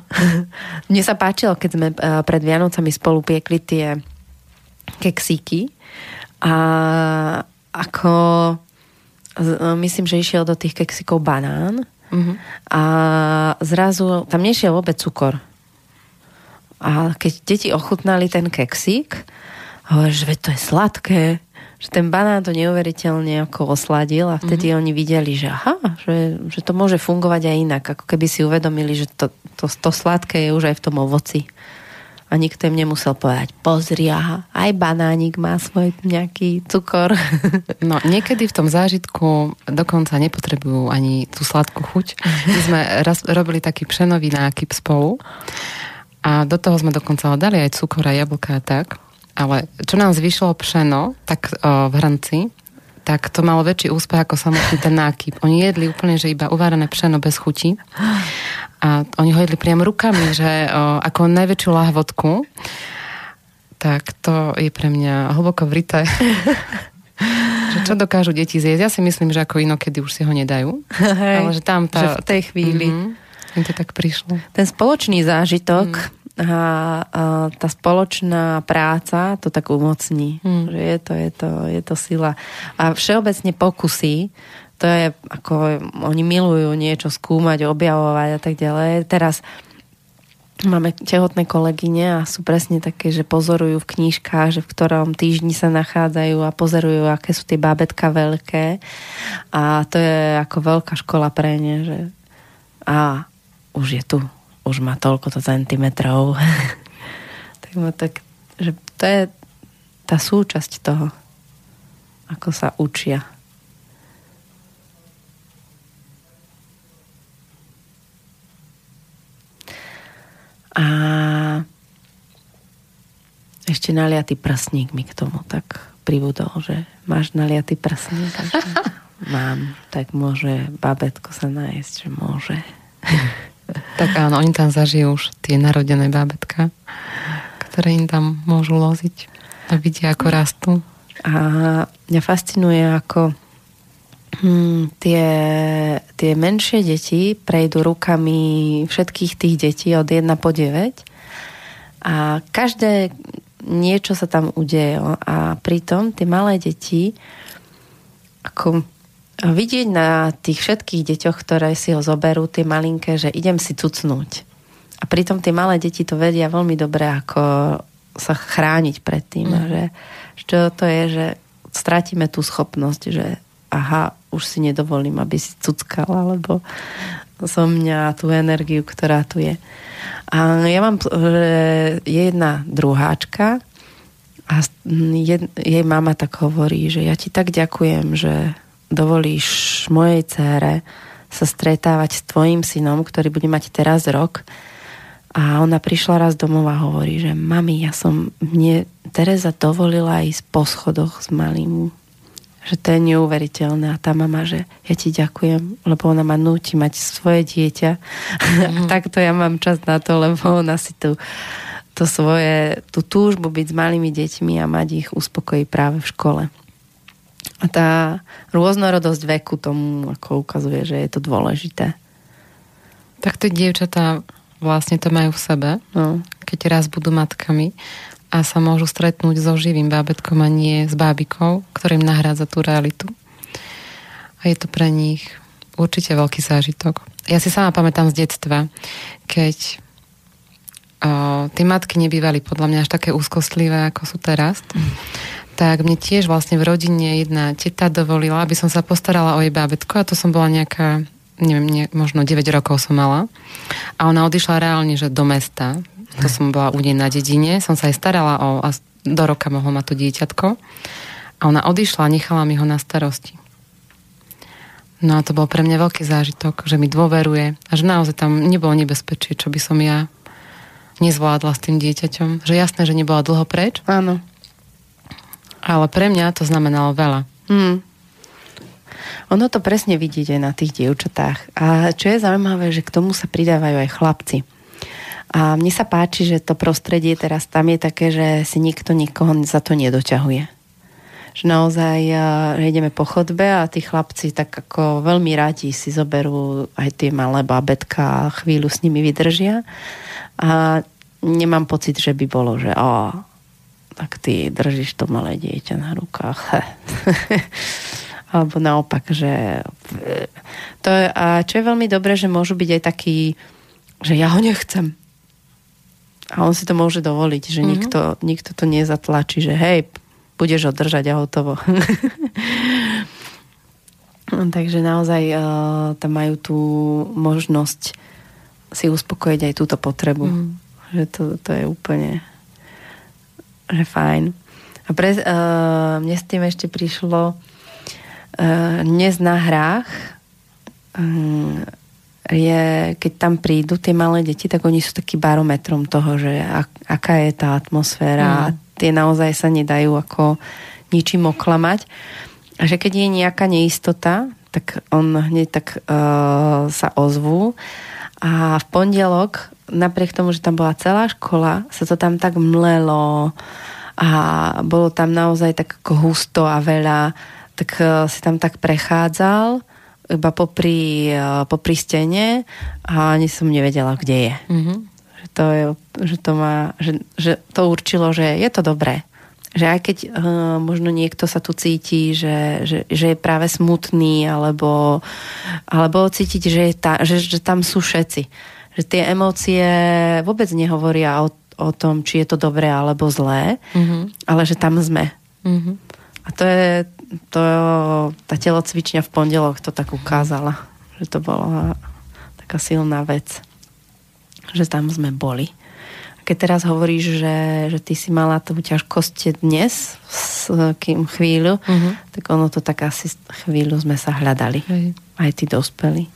Mne 0.90 1.02
sa 1.06 1.14
páčilo, 1.14 1.54
keď 1.54 1.70
sme 1.70 1.88
pred 2.26 2.42
Vianocami 2.42 2.90
spolu 2.90 3.22
piekli 3.22 3.62
tie 3.62 3.94
keksíky 4.98 5.70
a 6.44 6.54
ako 7.72 8.14
myslím, 9.80 10.06
že 10.06 10.20
išiel 10.20 10.46
do 10.46 10.54
tých 10.54 10.78
keksikov 10.78 11.18
banán 11.24 11.82
uh-huh. 12.12 12.34
a 12.70 12.82
zrazu 13.58 14.28
tam 14.30 14.44
nešiel 14.44 14.70
vôbec 14.76 14.94
cukor. 14.94 15.42
A 16.78 17.16
keď 17.16 17.32
deti 17.42 17.68
ochutnali 17.72 18.28
ten 18.30 18.52
keksík, 18.52 19.24
hovorí, 19.90 20.12
že 20.14 20.38
to 20.38 20.52
je 20.52 20.60
sladké, 20.60 21.24
že 21.82 21.88
ten 21.90 22.12
banán 22.12 22.46
to 22.46 22.54
neuveriteľne 22.54 23.48
ako 23.48 23.74
osladil 23.74 24.30
a 24.30 24.38
vtedy 24.38 24.70
uh-huh. 24.70 24.78
oni 24.84 24.92
videli, 24.94 25.34
že 25.34 25.50
aha, 25.50 25.98
že, 26.04 26.38
že 26.52 26.60
to 26.62 26.76
môže 26.76 27.00
fungovať 27.02 27.42
aj 27.50 27.56
inak, 27.58 27.84
ako 27.98 28.04
keby 28.06 28.26
si 28.30 28.46
uvedomili, 28.46 28.94
že 28.94 29.10
to, 29.10 29.34
to, 29.58 29.66
to 29.66 29.90
sladké 29.90 30.48
je 30.48 30.50
už 30.54 30.70
aj 30.70 30.76
v 30.78 30.84
tom 30.84 31.00
ovoci. 31.02 31.48
A 32.34 32.40
nikto 32.40 32.66
im 32.66 32.74
nemusel 32.74 33.14
povedať, 33.14 33.54
pozri, 33.62 34.10
aha, 34.10 34.42
aj 34.50 34.74
banánik 34.74 35.38
má 35.38 35.54
svoj 35.54 35.94
nejaký 36.02 36.66
cukor. 36.66 37.14
No, 37.84 38.00
niekedy 38.00 38.48
v 38.48 38.56
tom 38.56 38.66
zážitku 38.66 39.60
dokonca 39.68 40.16
nepotrebujú 40.16 40.88
ani 40.88 41.28
tú 41.28 41.44
sladkú 41.44 41.84
chuť. 41.84 42.16
My 42.48 42.60
sme 42.64 42.80
raz 43.04 43.20
robili 43.28 43.60
taký 43.60 43.84
pšenový 43.84 44.32
nákyp 44.32 44.72
spolu 44.72 45.20
a 46.24 46.48
do 46.48 46.56
toho 46.56 46.80
sme 46.80 46.90
dokonca 46.90 47.36
dali 47.36 47.60
aj 47.60 47.76
cukor 47.76 48.08
a 48.08 48.16
jablka 48.16 48.56
a 48.56 48.64
tak. 48.64 48.96
Ale 49.36 49.68
čo 49.84 50.00
nám 50.00 50.16
zvyšilo 50.16 50.56
pšeno, 50.56 51.12
tak 51.28 51.52
o, 51.60 51.92
v 51.92 51.94
hrnci, 52.00 52.38
tak 53.04 53.28
to 53.28 53.44
malo 53.44 53.60
väčší 53.60 53.92
úspech 53.92 54.24
ako 54.24 54.40
samotný 54.40 54.80
ten 54.80 54.96
nákyp. 54.96 55.44
Oni 55.44 55.60
jedli 55.60 55.92
úplne, 55.92 56.16
že 56.16 56.32
iba 56.32 56.48
uvarené 56.48 56.88
pšeno 56.88 57.20
bez 57.20 57.36
chuti. 57.36 57.76
A 58.80 59.04
oni 59.20 59.30
ho 59.36 59.40
jedli 59.44 59.60
priam 59.60 59.84
rukami, 59.84 60.32
že 60.32 60.68
o, 60.72 61.00
ako 61.04 61.28
najväčšiu 61.28 61.70
lahvodku. 61.72 62.48
Tak 63.76 64.02
to 64.24 64.56
je 64.56 64.72
pre 64.72 64.88
mňa 64.88 65.36
hlboko 65.36 65.68
vrité. 65.68 66.08
že 67.76 67.78
čo 67.84 67.94
dokážu 67.94 68.32
deti 68.32 68.56
zjesť. 68.56 68.80
Ja 68.80 68.90
si 68.90 69.00
myslím, 69.04 69.36
že 69.36 69.44
ako 69.44 69.60
inokedy 69.60 70.00
už 70.00 70.10
si 70.10 70.22
ho 70.24 70.32
nedajú. 70.32 70.80
Hej, 70.96 71.36
ale 71.44 71.50
že 71.52 71.62
tam 71.62 71.86
tá... 71.86 72.00
Že 72.00 72.08
v 72.20 72.26
tej 72.26 72.40
chvíli. 72.52 72.88
Mm-hmm, 72.88 73.56
im 73.60 73.64
to 73.68 73.72
tak 73.76 73.92
prišlo. 73.92 74.40
Ten 74.56 74.66
spoločný 74.66 75.20
zážitok 75.22 75.88
mm 75.92 76.23
a, 76.34 76.42
a 76.42 76.60
tá 77.54 77.68
spoločná 77.70 78.58
práca 78.66 79.38
to 79.38 79.54
tak 79.54 79.70
umocní. 79.70 80.42
Mm. 80.42 80.66
Že 80.66 80.80
je 80.82 80.98
to, 80.98 81.12
je, 81.14 81.30
to, 81.30 81.50
je 81.70 81.80
to 81.86 81.94
sila. 81.94 82.32
A 82.74 82.90
všeobecne 82.90 83.54
pokusy, 83.54 84.34
to 84.82 84.84
je 84.90 85.14
ako 85.30 85.78
oni 86.02 86.22
milujú 86.26 86.74
niečo 86.74 87.06
skúmať, 87.06 87.70
objavovať 87.70 88.28
a 88.34 88.40
tak 88.42 88.54
ďalej. 88.58 89.06
Teraz 89.06 89.46
máme 90.66 90.90
tehotné 90.90 91.46
kolegyne 91.46 92.18
a 92.18 92.26
sú 92.26 92.42
presne 92.42 92.82
také, 92.82 93.14
že 93.14 93.22
pozorujú 93.22 93.78
v 93.78 93.90
knížkach, 93.94 94.50
že 94.50 94.60
v 94.62 94.70
ktorom 94.74 95.14
týždni 95.14 95.54
sa 95.54 95.70
nachádzajú 95.70 96.42
a 96.42 96.50
pozorujú, 96.50 97.06
aké 97.06 97.30
sú 97.30 97.46
tie 97.46 97.60
bábetka 97.60 98.10
veľké. 98.10 98.82
A 99.54 99.86
to 99.86 100.02
je 100.02 100.42
ako 100.42 100.58
veľká 100.82 100.94
škola 100.98 101.30
pre 101.30 101.62
ne, 101.62 101.76
že 101.86 101.98
a 102.84 103.24
už 103.72 103.88
je 103.96 104.02
tu 104.04 104.18
už 104.64 104.80
má 104.80 104.96
toľko 104.96 105.28
to 105.36 105.40
centimetrov. 105.44 106.40
tak, 107.62 107.72
tak, 107.96 108.12
že 108.56 108.72
to 108.96 109.04
je 109.04 109.20
tá 110.08 110.16
súčasť 110.16 110.72
toho, 110.80 111.12
ako 112.32 112.48
sa 112.52 112.72
učia. 112.80 113.24
A 120.74 120.84
ešte 123.64 123.94
naliatý 123.94 124.34
prsník 124.34 124.90
mi 124.90 125.06
k 125.06 125.14
tomu 125.14 125.46
tak 125.46 125.94
pribudol, 126.02 126.50
že 126.58 126.84
máš 127.06 127.32
naliatý 127.32 127.78
prsník. 127.78 128.34
Mám, 129.30 129.78
tak 129.94 130.10
môže 130.12 130.68
babetko 130.82 131.30
sa 131.30 131.46
nájsť, 131.48 131.92
že 132.04 132.08
môže. 132.10 132.58
Tak 133.70 134.10
áno, 134.18 134.42
oni 134.42 134.52
tam 134.52 134.68
zažijú 134.68 135.16
už 135.16 135.32
tie 135.40 135.56
narodené 135.56 136.12
bábetka, 136.12 136.68
ktoré 137.70 137.96
im 137.96 138.06
tam 138.10 138.44
môžu 138.44 138.76
loziť 138.76 139.30
a 139.72 139.80
vidia, 139.80 140.12
ako 140.12 140.26
rastú. 140.28 140.72
A 141.24 141.32
mňa 141.88 142.20
fascinuje, 142.20 142.84
ako 142.84 143.32
hm, 144.42 144.92
tie, 145.00 145.26
tie 146.18 146.32
menšie 146.36 146.84
deti 146.84 147.32
prejdú 147.32 147.80
rukami 147.80 148.84
všetkých 148.84 149.32
tých 149.40 149.54
detí 149.56 149.90
od 149.96 150.04
1 150.04 150.28
po 150.36 150.52
9 150.52 151.14
a 152.04 152.44
každé 152.52 153.08
niečo 153.64 154.12
sa 154.12 154.28
tam 154.28 154.52
udeje 154.52 155.00
a 155.00 155.56
pritom 155.64 156.12
tie 156.12 156.28
malé 156.28 156.60
deti 156.60 157.16
ako 158.44 158.84
vidieť 159.52 159.86
na 159.90 160.32
tých 160.32 160.64
všetkých 160.64 161.02
deťoch, 161.04 161.36
ktoré 161.36 161.76
si 161.76 161.92
ho 161.92 162.00
zoberú, 162.00 162.48
tie 162.48 162.64
malinké, 162.64 163.20
že 163.20 163.28
idem 163.28 163.60
si 163.60 163.76
cucnúť. 163.76 164.46
A 165.02 165.04
pritom 165.04 165.42
tie 165.42 165.52
malé 165.52 165.76
deti 165.76 166.06
to 166.06 166.16
vedia 166.16 166.48
veľmi 166.48 166.78
dobre, 166.80 167.04
ako 167.04 167.42
sa 168.14 168.34
chrániť 168.34 169.04
pred 169.04 169.24
tým. 169.26 169.50
Mm. 169.52 169.66
Že, 169.68 169.82
čo 170.48 170.58
to 170.72 170.84
je, 170.86 171.02
že 171.10 171.26
stratíme 171.74 172.30
tú 172.30 172.40
schopnosť, 172.40 173.02
že 173.10 173.26
aha, 173.74 174.14
už 174.30 174.42
si 174.46 174.58
nedovolím, 174.62 175.18
aby 175.18 175.36
si 175.36 175.52
cuckala, 175.58 176.38
lebo 176.38 176.62
som 177.44 177.68
mňa 177.68 178.14
tú 178.16 178.30
energiu, 178.30 178.86
ktorá 178.86 179.26
tu 179.26 179.42
je. 179.42 179.58
A 180.30 180.64
ja 180.64 180.80
mám, 180.80 180.96
že 181.02 181.52
je 182.06 182.22
jedna 182.32 182.64
druháčka 182.64 183.60
a 184.48 184.54
jej 185.60 185.84
mama 185.84 186.14
tak 186.16 186.38
hovorí, 186.40 186.88
že 186.88 187.04
ja 187.04 187.18
ti 187.18 187.28
tak 187.28 187.50
ďakujem, 187.50 188.16
že 188.16 188.54
dovolíš 188.94 189.86
mojej 189.90 190.22
cére 190.24 190.74
sa 191.34 191.44
stretávať 191.44 192.22
s 192.22 192.26
tvojim 192.30 192.62
synom, 192.62 193.02
ktorý 193.02 193.28
bude 193.34 193.50
mať 193.50 193.74
teraz 193.74 194.06
rok. 194.06 194.46
A 195.34 195.58
ona 195.58 195.82
prišla 195.82 196.22
raz 196.22 196.38
domov 196.38 196.70
a 196.70 196.78
hovorí, 196.78 197.18
že 197.18 197.34
mami, 197.34 197.82
ja 197.82 197.90
som, 197.90 198.30
mne 198.38 198.86
Tereza 199.10 199.50
dovolila 199.50 200.22
ísť 200.22 200.42
po 200.54 200.62
schodoch 200.62 201.18
s 201.18 201.34
malým. 201.34 201.90
Že 202.64 202.74
to 202.80 202.88
je 202.94 203.00
neuveriteľné. 203.12 203.86
A 203.90 203.98
tá 203.98 204.14
mama, 204.14 204.46
že 204.46 204.62
ja 204.86 204.94
ti 204.94 205.10
ďakujem, 205.10 205.82
lebo 205.82 206.02
ona 206.06 206.22
ma 206.22 206.38
núti 206.38 206.78
mať 206.78 206.94
svoje 206.96 207.42
dieťa. 207.44 207.90
Mm. 208.54 208.86
takto 208.86 209.18
ja 209.18 209.34
mám 209.34 209.58
čas 209.58 209.82
na 209.82 209.98
to, 209.98 210.14
lebo 210.22 210.62
ona 210.62 210.78
si 210.78 210.94
tu 210.94 211.18
to 211.94 212.06
svoje, 212.06 212.82
tú 212.90 213.02
túžbu 213.06 213.50
byť 213.50 213.66
s 213.70 213.74
malými 213.74 214.10
deťmi 214.10 214.58
a 214.62 214.66
mať 214.66 214.88
ich 214.94 215.08
uspokojí 215.14 215.66
práve 215.66 216.02
v 216.02 216.10
škole. 216.10 216.42
A 217.62 217.66
tá 217.70 217.88
rôznorodosť 218.50 219.22
veku 219.38 219.54
tomu 219.54 220.10
ako 220.10 220.42
ukazuje, 220.42 220.82
že 220.82 220.96
je 220.98 221.08
to 221.10 221.20
dôležité. 221.22 221.94
Tak 223.22 223.38
tie 223.38 223.50
dievčatá 223.50 224.26
vlastne 224.58 224.98
to 224.98 225.12
majú 225.14 225.30
v 225.30 225.40
sebe, 225.40 225.70
no. 225.94 226.24
keď 226.42 226.78
raz 226.78 226.84
budú 226.90 227.14
matkami 227.14 227.72
a 228.34 228.42
sa 228.42 228.58
môžu 228.58 228.90
stretnúť 228.90 229.38
so 229.38 229.54
živým 229.54 229.86
bábetkom 229.86 230.42
a 230.42 230.50
nie 230.50 230.90
s 230.90 230.94
bábikou, 230.98 231.62
ktorým 231.76 232.02
nahrádza 232.02 232.50
tú 232.50 232.64
realitu. 232.64 233.06
A 234.42 234.50
je 234.50 234.56
to 234.58 234.66
pre 234.66 234.90
nich 234.90 235.22
určite 235.78 236.12
veľký 236.12 236.42
zážitok. 236.42 237.00
Ja 237.30 237.38
si 237.40 237.48
sama 237.48 237.70
pamätám 237.70 238.10
z 238.10 238.26
detstva, 238.26 238.68
keď 239.30 239.80
o, 241.00 241.48
tie 241.48 241.64
matky 241.64 241.96
nebývali 241.96 242.44
podľa 242.44 242.66
mňa 242.68 242.78
až 242.84 242.88
také 242.92 243.14
úzkostlivé, 243.14 243.88
ako 243.88 244.02
sú 244.04 244.16
teraz. 244.20 244.60
Mm 244.74 245.43
tak 245.54 245.86
mne 245.86 245.94
tiež 245.94 246.26
vlastne 246.26 246.58
v 246.58 246.66
rodine 246.66 247.22
jedna 247.22 247.54
teta 247.54 247.86
dovolila, 247.86 248.42
aby 248.42 248.58
som 248.58 248.66
sa 248.66 248.82
postarala 248.82 249.38
o 249.38 249.40
jej 249.40 249.54
bábetko 249.54 250.02
a 250.02 250.06
to 250.06 250.18
som 250.18 250.34
bola 250.34 250.50
nejaká, 250.50 251.06
neviem, 251.38 251.66
nie, 251.66 251.84
možno 251.94 252.26
9 252.26 252.42
rokov 252.50 252.82
som 252.82 252.98
mala. 252.98 253.30
A 253.96 254.10
ona 254.10 254.26
odišla 254.26 254.58
reálne, 254.58 254.98
že 254.98 255.14
do 255.14 255.22
mesta. 255.22 255.78
To 256.18 256.28
som 256.30 256.50
bola 256.50 256.74
u 256.74 256.78
nej 256.82 256.94
na 256.94 257.06
dedine. 257.06 257.62
Som 257.62 257.78
sa 257.78 257.90
aj 257.90 257.98
starala 257.98 258.34
o, 258.38 258.48
a 258.62 258.70
do 259.06 259.24
roka 259.26 259.50
mohlo 259.50 259.70
mať 259.70 259.84
to 259.90 259.94
dieťatko. 259.98 260.46
A 261.38 261.42
ona 261.46 261.62
odišla 261.66 262.06
a 262.06 262.12
nechala 262.12 262.42
mi 262.46 262.58
ho 262.58 262.66
na 262.66 262.78
starosti. 262.78 263.38
No 265.04 265.20
a 265.20 265.24
to 265.26 265.36
bol 265.36 265.44
pre 265.44 265.60
mňa 265.60 265.76
veľký 265.76 266.02
zážitok, 266.06 266.64
že 266.64 266.80
mi 266.80 266.88
dôveruje 266.88 267.58
a 267.58 267.72
že 267.76 267.84
naozaj 267.84 268.14
tam 268.16 268.40
nebolo 268.40 268.72
nebezpečie, 268.72 269.36
čo 269.36 269.52
by 269.52 269.60
som 269.60 269.76
ja 269.82 270.08
nezvládla 271.02 271.52
s 271.52 271.60
tým 271.60 271.76
dieťaťom. 271.82 272.46
Že 272.46 272.54
jasné, 272.54 272.82
že 272.86 272.94
nebola 272.96 273.20
dlho 273.20 273.44
preč. 273.44 273.84
Áno. 273.84 274.22
Ale 275.64 275.88
pre 275.88 276.12
mňa 276.12 276.36
to 276.36 276.44
znamenalo 276.44 276.92
veľa. 276.92 277.24
Hmm. 277.48 277.80
Ono 279.32 279.48
to 279.48 279.64
presne 279.64 279.96
vidíte 279.96 280.36
na 280.36 280.52
tých 280.52 280.76
dievčatách. 280.76 281.56
A 281.56 281.96
čo 281.96 282.12
je 282.12 282.20
zaujímavé, 282.20 282.68
že 282.68 282.84
k 282.84 282.92
tomu 282.92 283.16
sa 283.16 283.24
pridávajú 283.24 283.76
aj 283.80 283.94
chlapci. 283.96 284.38
A 285.34 285.56
mne 285.56 285.72
sa 285.72 285.88
páči, 285.88 286.28
že 286.28 286.44
to 286.44 286.54
prostredie 286.54 287.16
teraz 287.16 287.48
tam 287.48 287.72
je 287.72 287.78
také, 287.80 288.12
že 288.12 288.46
si 288.46 288.60
nikto 288.60 288.94
nikoho 288.94 289.34
za 289.42 289.58
to 289.58 289.74
nedoťahuje. 289.74 290.46
Že 291.34 291.44
naozaj 291.50 291.98
že 292.62 292.64
ideme 292.70 292.94
po 292.94 293.02
chodbe 293.02 293.42
a 293.42 293.66
tí 293.66 293.82
chlapci 293.82 294.30
tak 294.30 294.54
ako 294.54 295.02
veľmi 295.02 295.34
radi 295.34 295.74
si 295.74 295.90
zoberú 295.90 296.70
aj 296.78 296.94
tie 296.94 297.10
malé 297.10 297.42
babetka 297.42 298.30
a 298.30 298.32
chvíľu 298.38 298.70
s 298.70 298.86
nimi 298.86 299.02
vydržia. 299.02 299.66
A 300.38 300.84
nemám 301.26 301.66
pocit, 301.66 301.98
že 301.98 302.14
by 302.14 302.26
bolo, 302.30 302.54
že 302.54 302.70
o, 302.70 303.10
tak 303.94 304.18
ty 304.18 304.50
držíš 304.50 304.98
to 304.98 305.06
malé 305.06 305.38
dieťa 305.38 305.78
na 305.78 305.94
rukách. 305.94 306.66
Alebo 308.34 308.58
naopak, 308.58 309.06
že 309.14 309.62
to 310.82 310.90
je, 310.90 311.06
a 311.06 311.46
čo 311.46 311.62
je 311.62 311.68
veľmi 311.70 311.86
dobré, 311.86 312.18
že 312.18 312.26
môžu 312.26 312.58
byť 312.58 312.70
aj 312.74 312.82
takí, 312.82 313.38
že 314.02 314.18
ja 314.18 314.26
ho 314.34 314.42
nechcem. 314.42 314.98
A 316.34 316.42
on 316.42 316.50
si 316.50 316.66
to 316.66 316.74
môže 316.74 316.98
dovoliť, 316.98 317.44
že 317.46 317.62
mm-hmm. 317.62 317.70
nikto, 317.70 317.98
nikto 318.26 318.50
to 318.50 318.66
nezatlačí, 318.66 319.38
že 319.38 319.54
hej, 319.54 319.86
budeš 320.34 320.66
ho 320.66 320.72
držať 320.74 321.14
a 321.14 321.18
hotovo. 321.22 321.54
Takže 324.34 324.82
naozaj 324.82 325.22
uh, 325.30 325.40
tam 325.94 326.10
majú 326.10 326.34
tú 326.34 326.58
možnosť 327.14 327.94
si 328.74 328.90
uspokojiť 328.90 329.40
aj 329.46 329.54
túto 329.54 329.78
potrebu. 329.78 330.26
Mm. 330.26 330.58
Že 330.90 331.04
to, 331.06 331.22
to 331.38 331.50
je 331.54 331.64
úplne 331.70 332.18
že 333.70 333.84
fajn. 333.84 334.32
A 334.84 334.90
pre, 334.92 335.16
uh, 335.16 335.96
mne 336.02 336.16
s 336.16 336.24
tým 336.28 336.44
ešte 336.44 336.68
prišlo 336.68 337.32
uh, 337.32 338.80
dnes 338.84 339.16
na 339.16 339.40
hrách 339.40 339.88
um, 340.98 341.64
je, 342.28 342.96
keď 342.96 343.12
tam 343.20 343.36
prídu 343.36 343.76
tie 343.76 343.92
malé 343.92 344.24
deti, 344.24 344.48
tak 344.48 344.64
oni 344.64 344.80
sú 344.80 344.96
taký 344.96 345.20
barometrom 345.20 345.84
toho, 345.84 346.16
že 346.16 346.40
ak, 346.40 346.68
aká 346.88 347.20
je 347.20 347.32
tá 347.36 347.52
atmosféra 347.52 348.24
mm. 348.24 348.36
a 348.40 348.44
tie 348.80 348.90
naozaj 348.92 349.30
sa 349.36 349.48
nedajú 349.52 349.92
ako 349.96 350.40
ničím 350.88 351.28
oklamať. 351.28 351.84
A 352.56 352.64
že 352.64 352.80
keď 352.80 352.92
je 352.96 353.08
nejaká 353.24 353.44
neistota, 353.44 354.30
tak 354.54 354.80
on 354.88 355.12
hneď 355.12 355.48
tak 355.50 355.66
uh, 355.84 356.70
sa 356.70 356.88
ozvú 356.94 357.52
a 358.22 358.56
v 358.56 358.64
pondelok, 358.72 359.52
napriek 359.70 360.12
tomu, 360.12 360.32
že 360.32 360.44
tam 360.44 360.56
bola 360.58 360.76
celá 360.76 361.08
škola, 361.08 361.64
sa 361.72 361.84
to 361.88 361.96
tam 361.96 362.20
tak 362.20 362.36
mlelo 362.36 363.32
a 363.94 364.08
bolo 364.66 364.90
tam 364.90 365.14
naozaj 365.14 365.54
tak 365.54 365.78
ako 365.82 366.10
husto 366.10 366.42
a 366.44 366.58
veľa, 366.58 367.14
tak 367.54 367.78
uh, 367.78 368.10
si 368.10 368.18
tam 368.20 368.42
tak 368.42 368.58
prechádzal 368.58 369.62
iba 370.04 370.30
popri, 370.36 371.14
uh, 371.14 371.48
popri 371.48 371.78
stene 371.78 372.44
a 372.84 373.14
ani 373.16 373.30
som 373.30 373.48
nevedela, 373.48 373.96
kde 373.96 374.16
je. 374.28 374.34
Mm-hmm. 374.50 374.78
Že, 375.14 375.26
to 375.32 375.44
je 375.48 375.64
že, 376.04 376.16
to 376.20 376.30
má, 376.34 376.56
že, 376.82 376.92
že 377.16 377.32
to 377.54 377.70
určilo, 377.70 378.10
že 378.12 378.36
je 378.36 378.48
to 378.50 378.60
dobré 378.60 379.06
že 379.54 379.70
aj 379.70 379.80
keď 379.86 379.96
uh, 380.10 380.58
možno 380.58 380.90
niekto 380.90 381.30
sa 381.30 381.38
tu 381.38 381.54
cíti, 381.54 382.10
že, 382.10 382.66
že, 382.66 382.78
že 382.90 383.14
je 383.14 383.16
práve 383.16 383.46
smutný, 383.46 384.26
alebo, 384.26 384.98
alebo 385.70 386.10
cítiť, 386.10 386.42
že, 386.42 386.62
je 386.66 386.74
ta, 386.74 386.98
že, 387.06 387.22
že 387.22 387.38
tam 387.38 387.62
sú 387.62 387.78
všetci. 387.78 388.26
Že 388.74 388.82
tie 388.90 389.02
emócie 389.10 389.66
vôbec 390.26 390.50
nehovoria 390.50 391.22
o, 391.22 391.30
o 391.58 391.70
tom, 391.70 392.02
či 392.02 392.22
je 392.22 392.26
to 392.34 392.36
dobré 392.38 392.66
alebo 392.66 393.06
zlé, 393.10 393.62
mm-hmm. 393.72 394.26
ale 394.26 394.42
že 394.42 394.58
tam 394.58 394.78
sme. 394.82 395.14
Mm-hmm. 395.46 395.74
A 396.24 396.28
to 396.32 396.42
je 396.42 396.66
to, 397.30 397.42
tá 398.26 398.34
telocvičňa 398.34 399.04
v 399.04 399.12
pondelok 399.12 399.60
to 399.60 399.70
tak 399.70 399.92
ukázala, 399.92 400.58
že 400.98 401.06
to 401.06 401.22
bola 401.22 401.78
taká 402.40 402.58
silná 402.58 403.04
vec, 403.06 403.44
že 404.56 404.64
tam 404.66 404.90
sme 404.90 405.14
boli 405.14 405.52
keď 406.24 406.36
teraz 406.40 406.60
hovoríš, 406.64 407.20
že, 407.20 407.36
že 407.76 407.78
ty 407.84 407.92
si 407.92 408.08
mala 408.08 408.40
tú 408.40 408.56
ťažkosť 408.56 409.44
dnes, 409.44 410.00
s 410.08 410.48
kým 410.80 411.04
chvíľu, 411.04 411.60
uh-huh. 411.60 411.92
tak 412.16 412.24
ono 412.32 412.48
to 412.48 412.64
tak 412.64 412.88
asi 412.88 413.12
chvíľu 413.44 413.84
sme 413.84 414.00
sa 414.00 414.16
hľadali. 414.16 414.64
Hej. 414.64 414.96
Aj 415.20 415.30
tí 415.36 415.44
dospelí. 415.44 416.08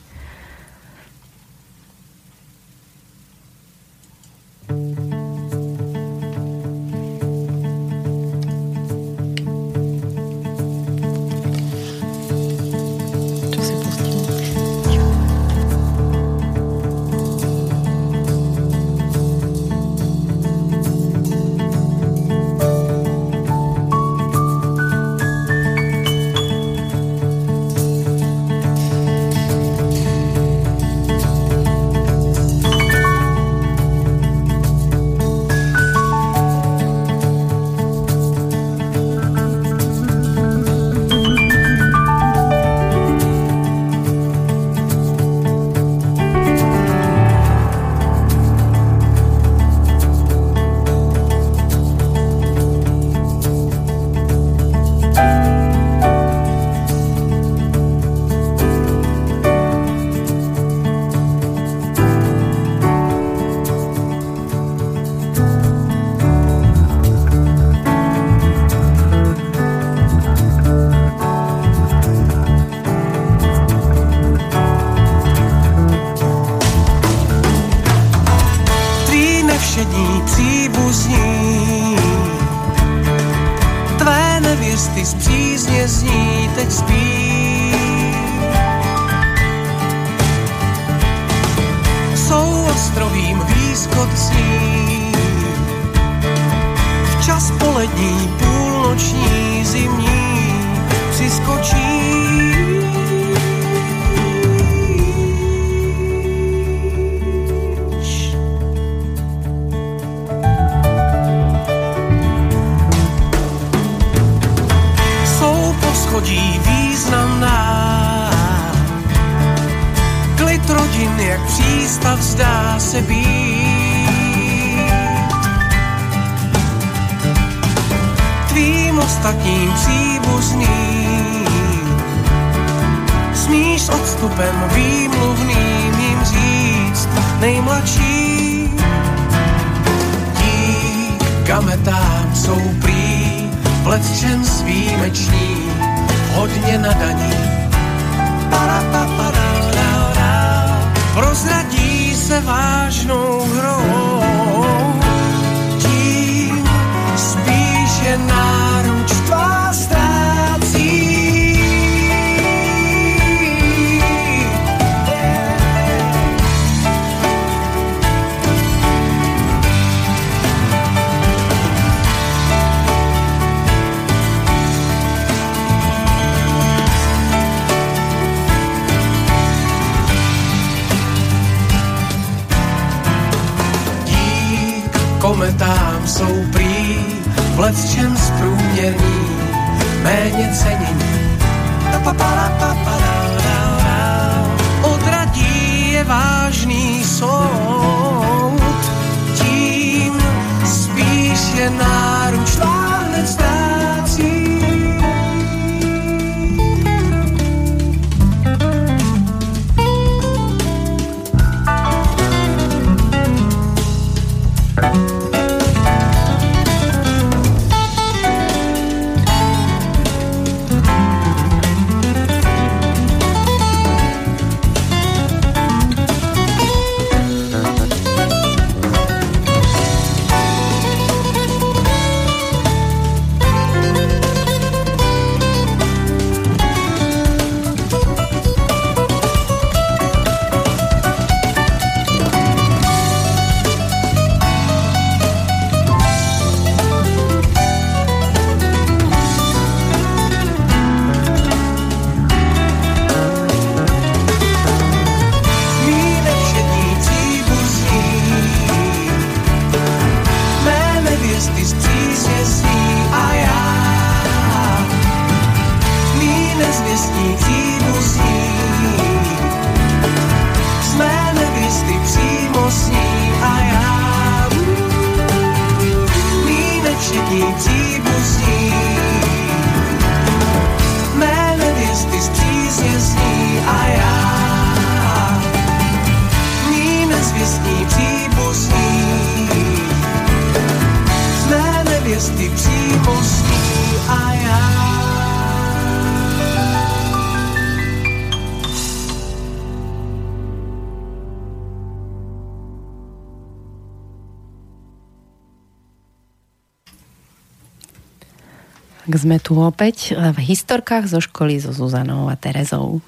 Tak 309.19 309.27
sme 309.27 309.43
tu 309.43 309.59
opäť 309.59 310.15
v 310.15 310.39
historkách 310.39 311.11
zo 311.11 311.19
školy 311.19 311.59
so 311.59 311.74
Zuzanou 311.74 312.31
a 312.31 312.39
Terezou. 312.39 313.03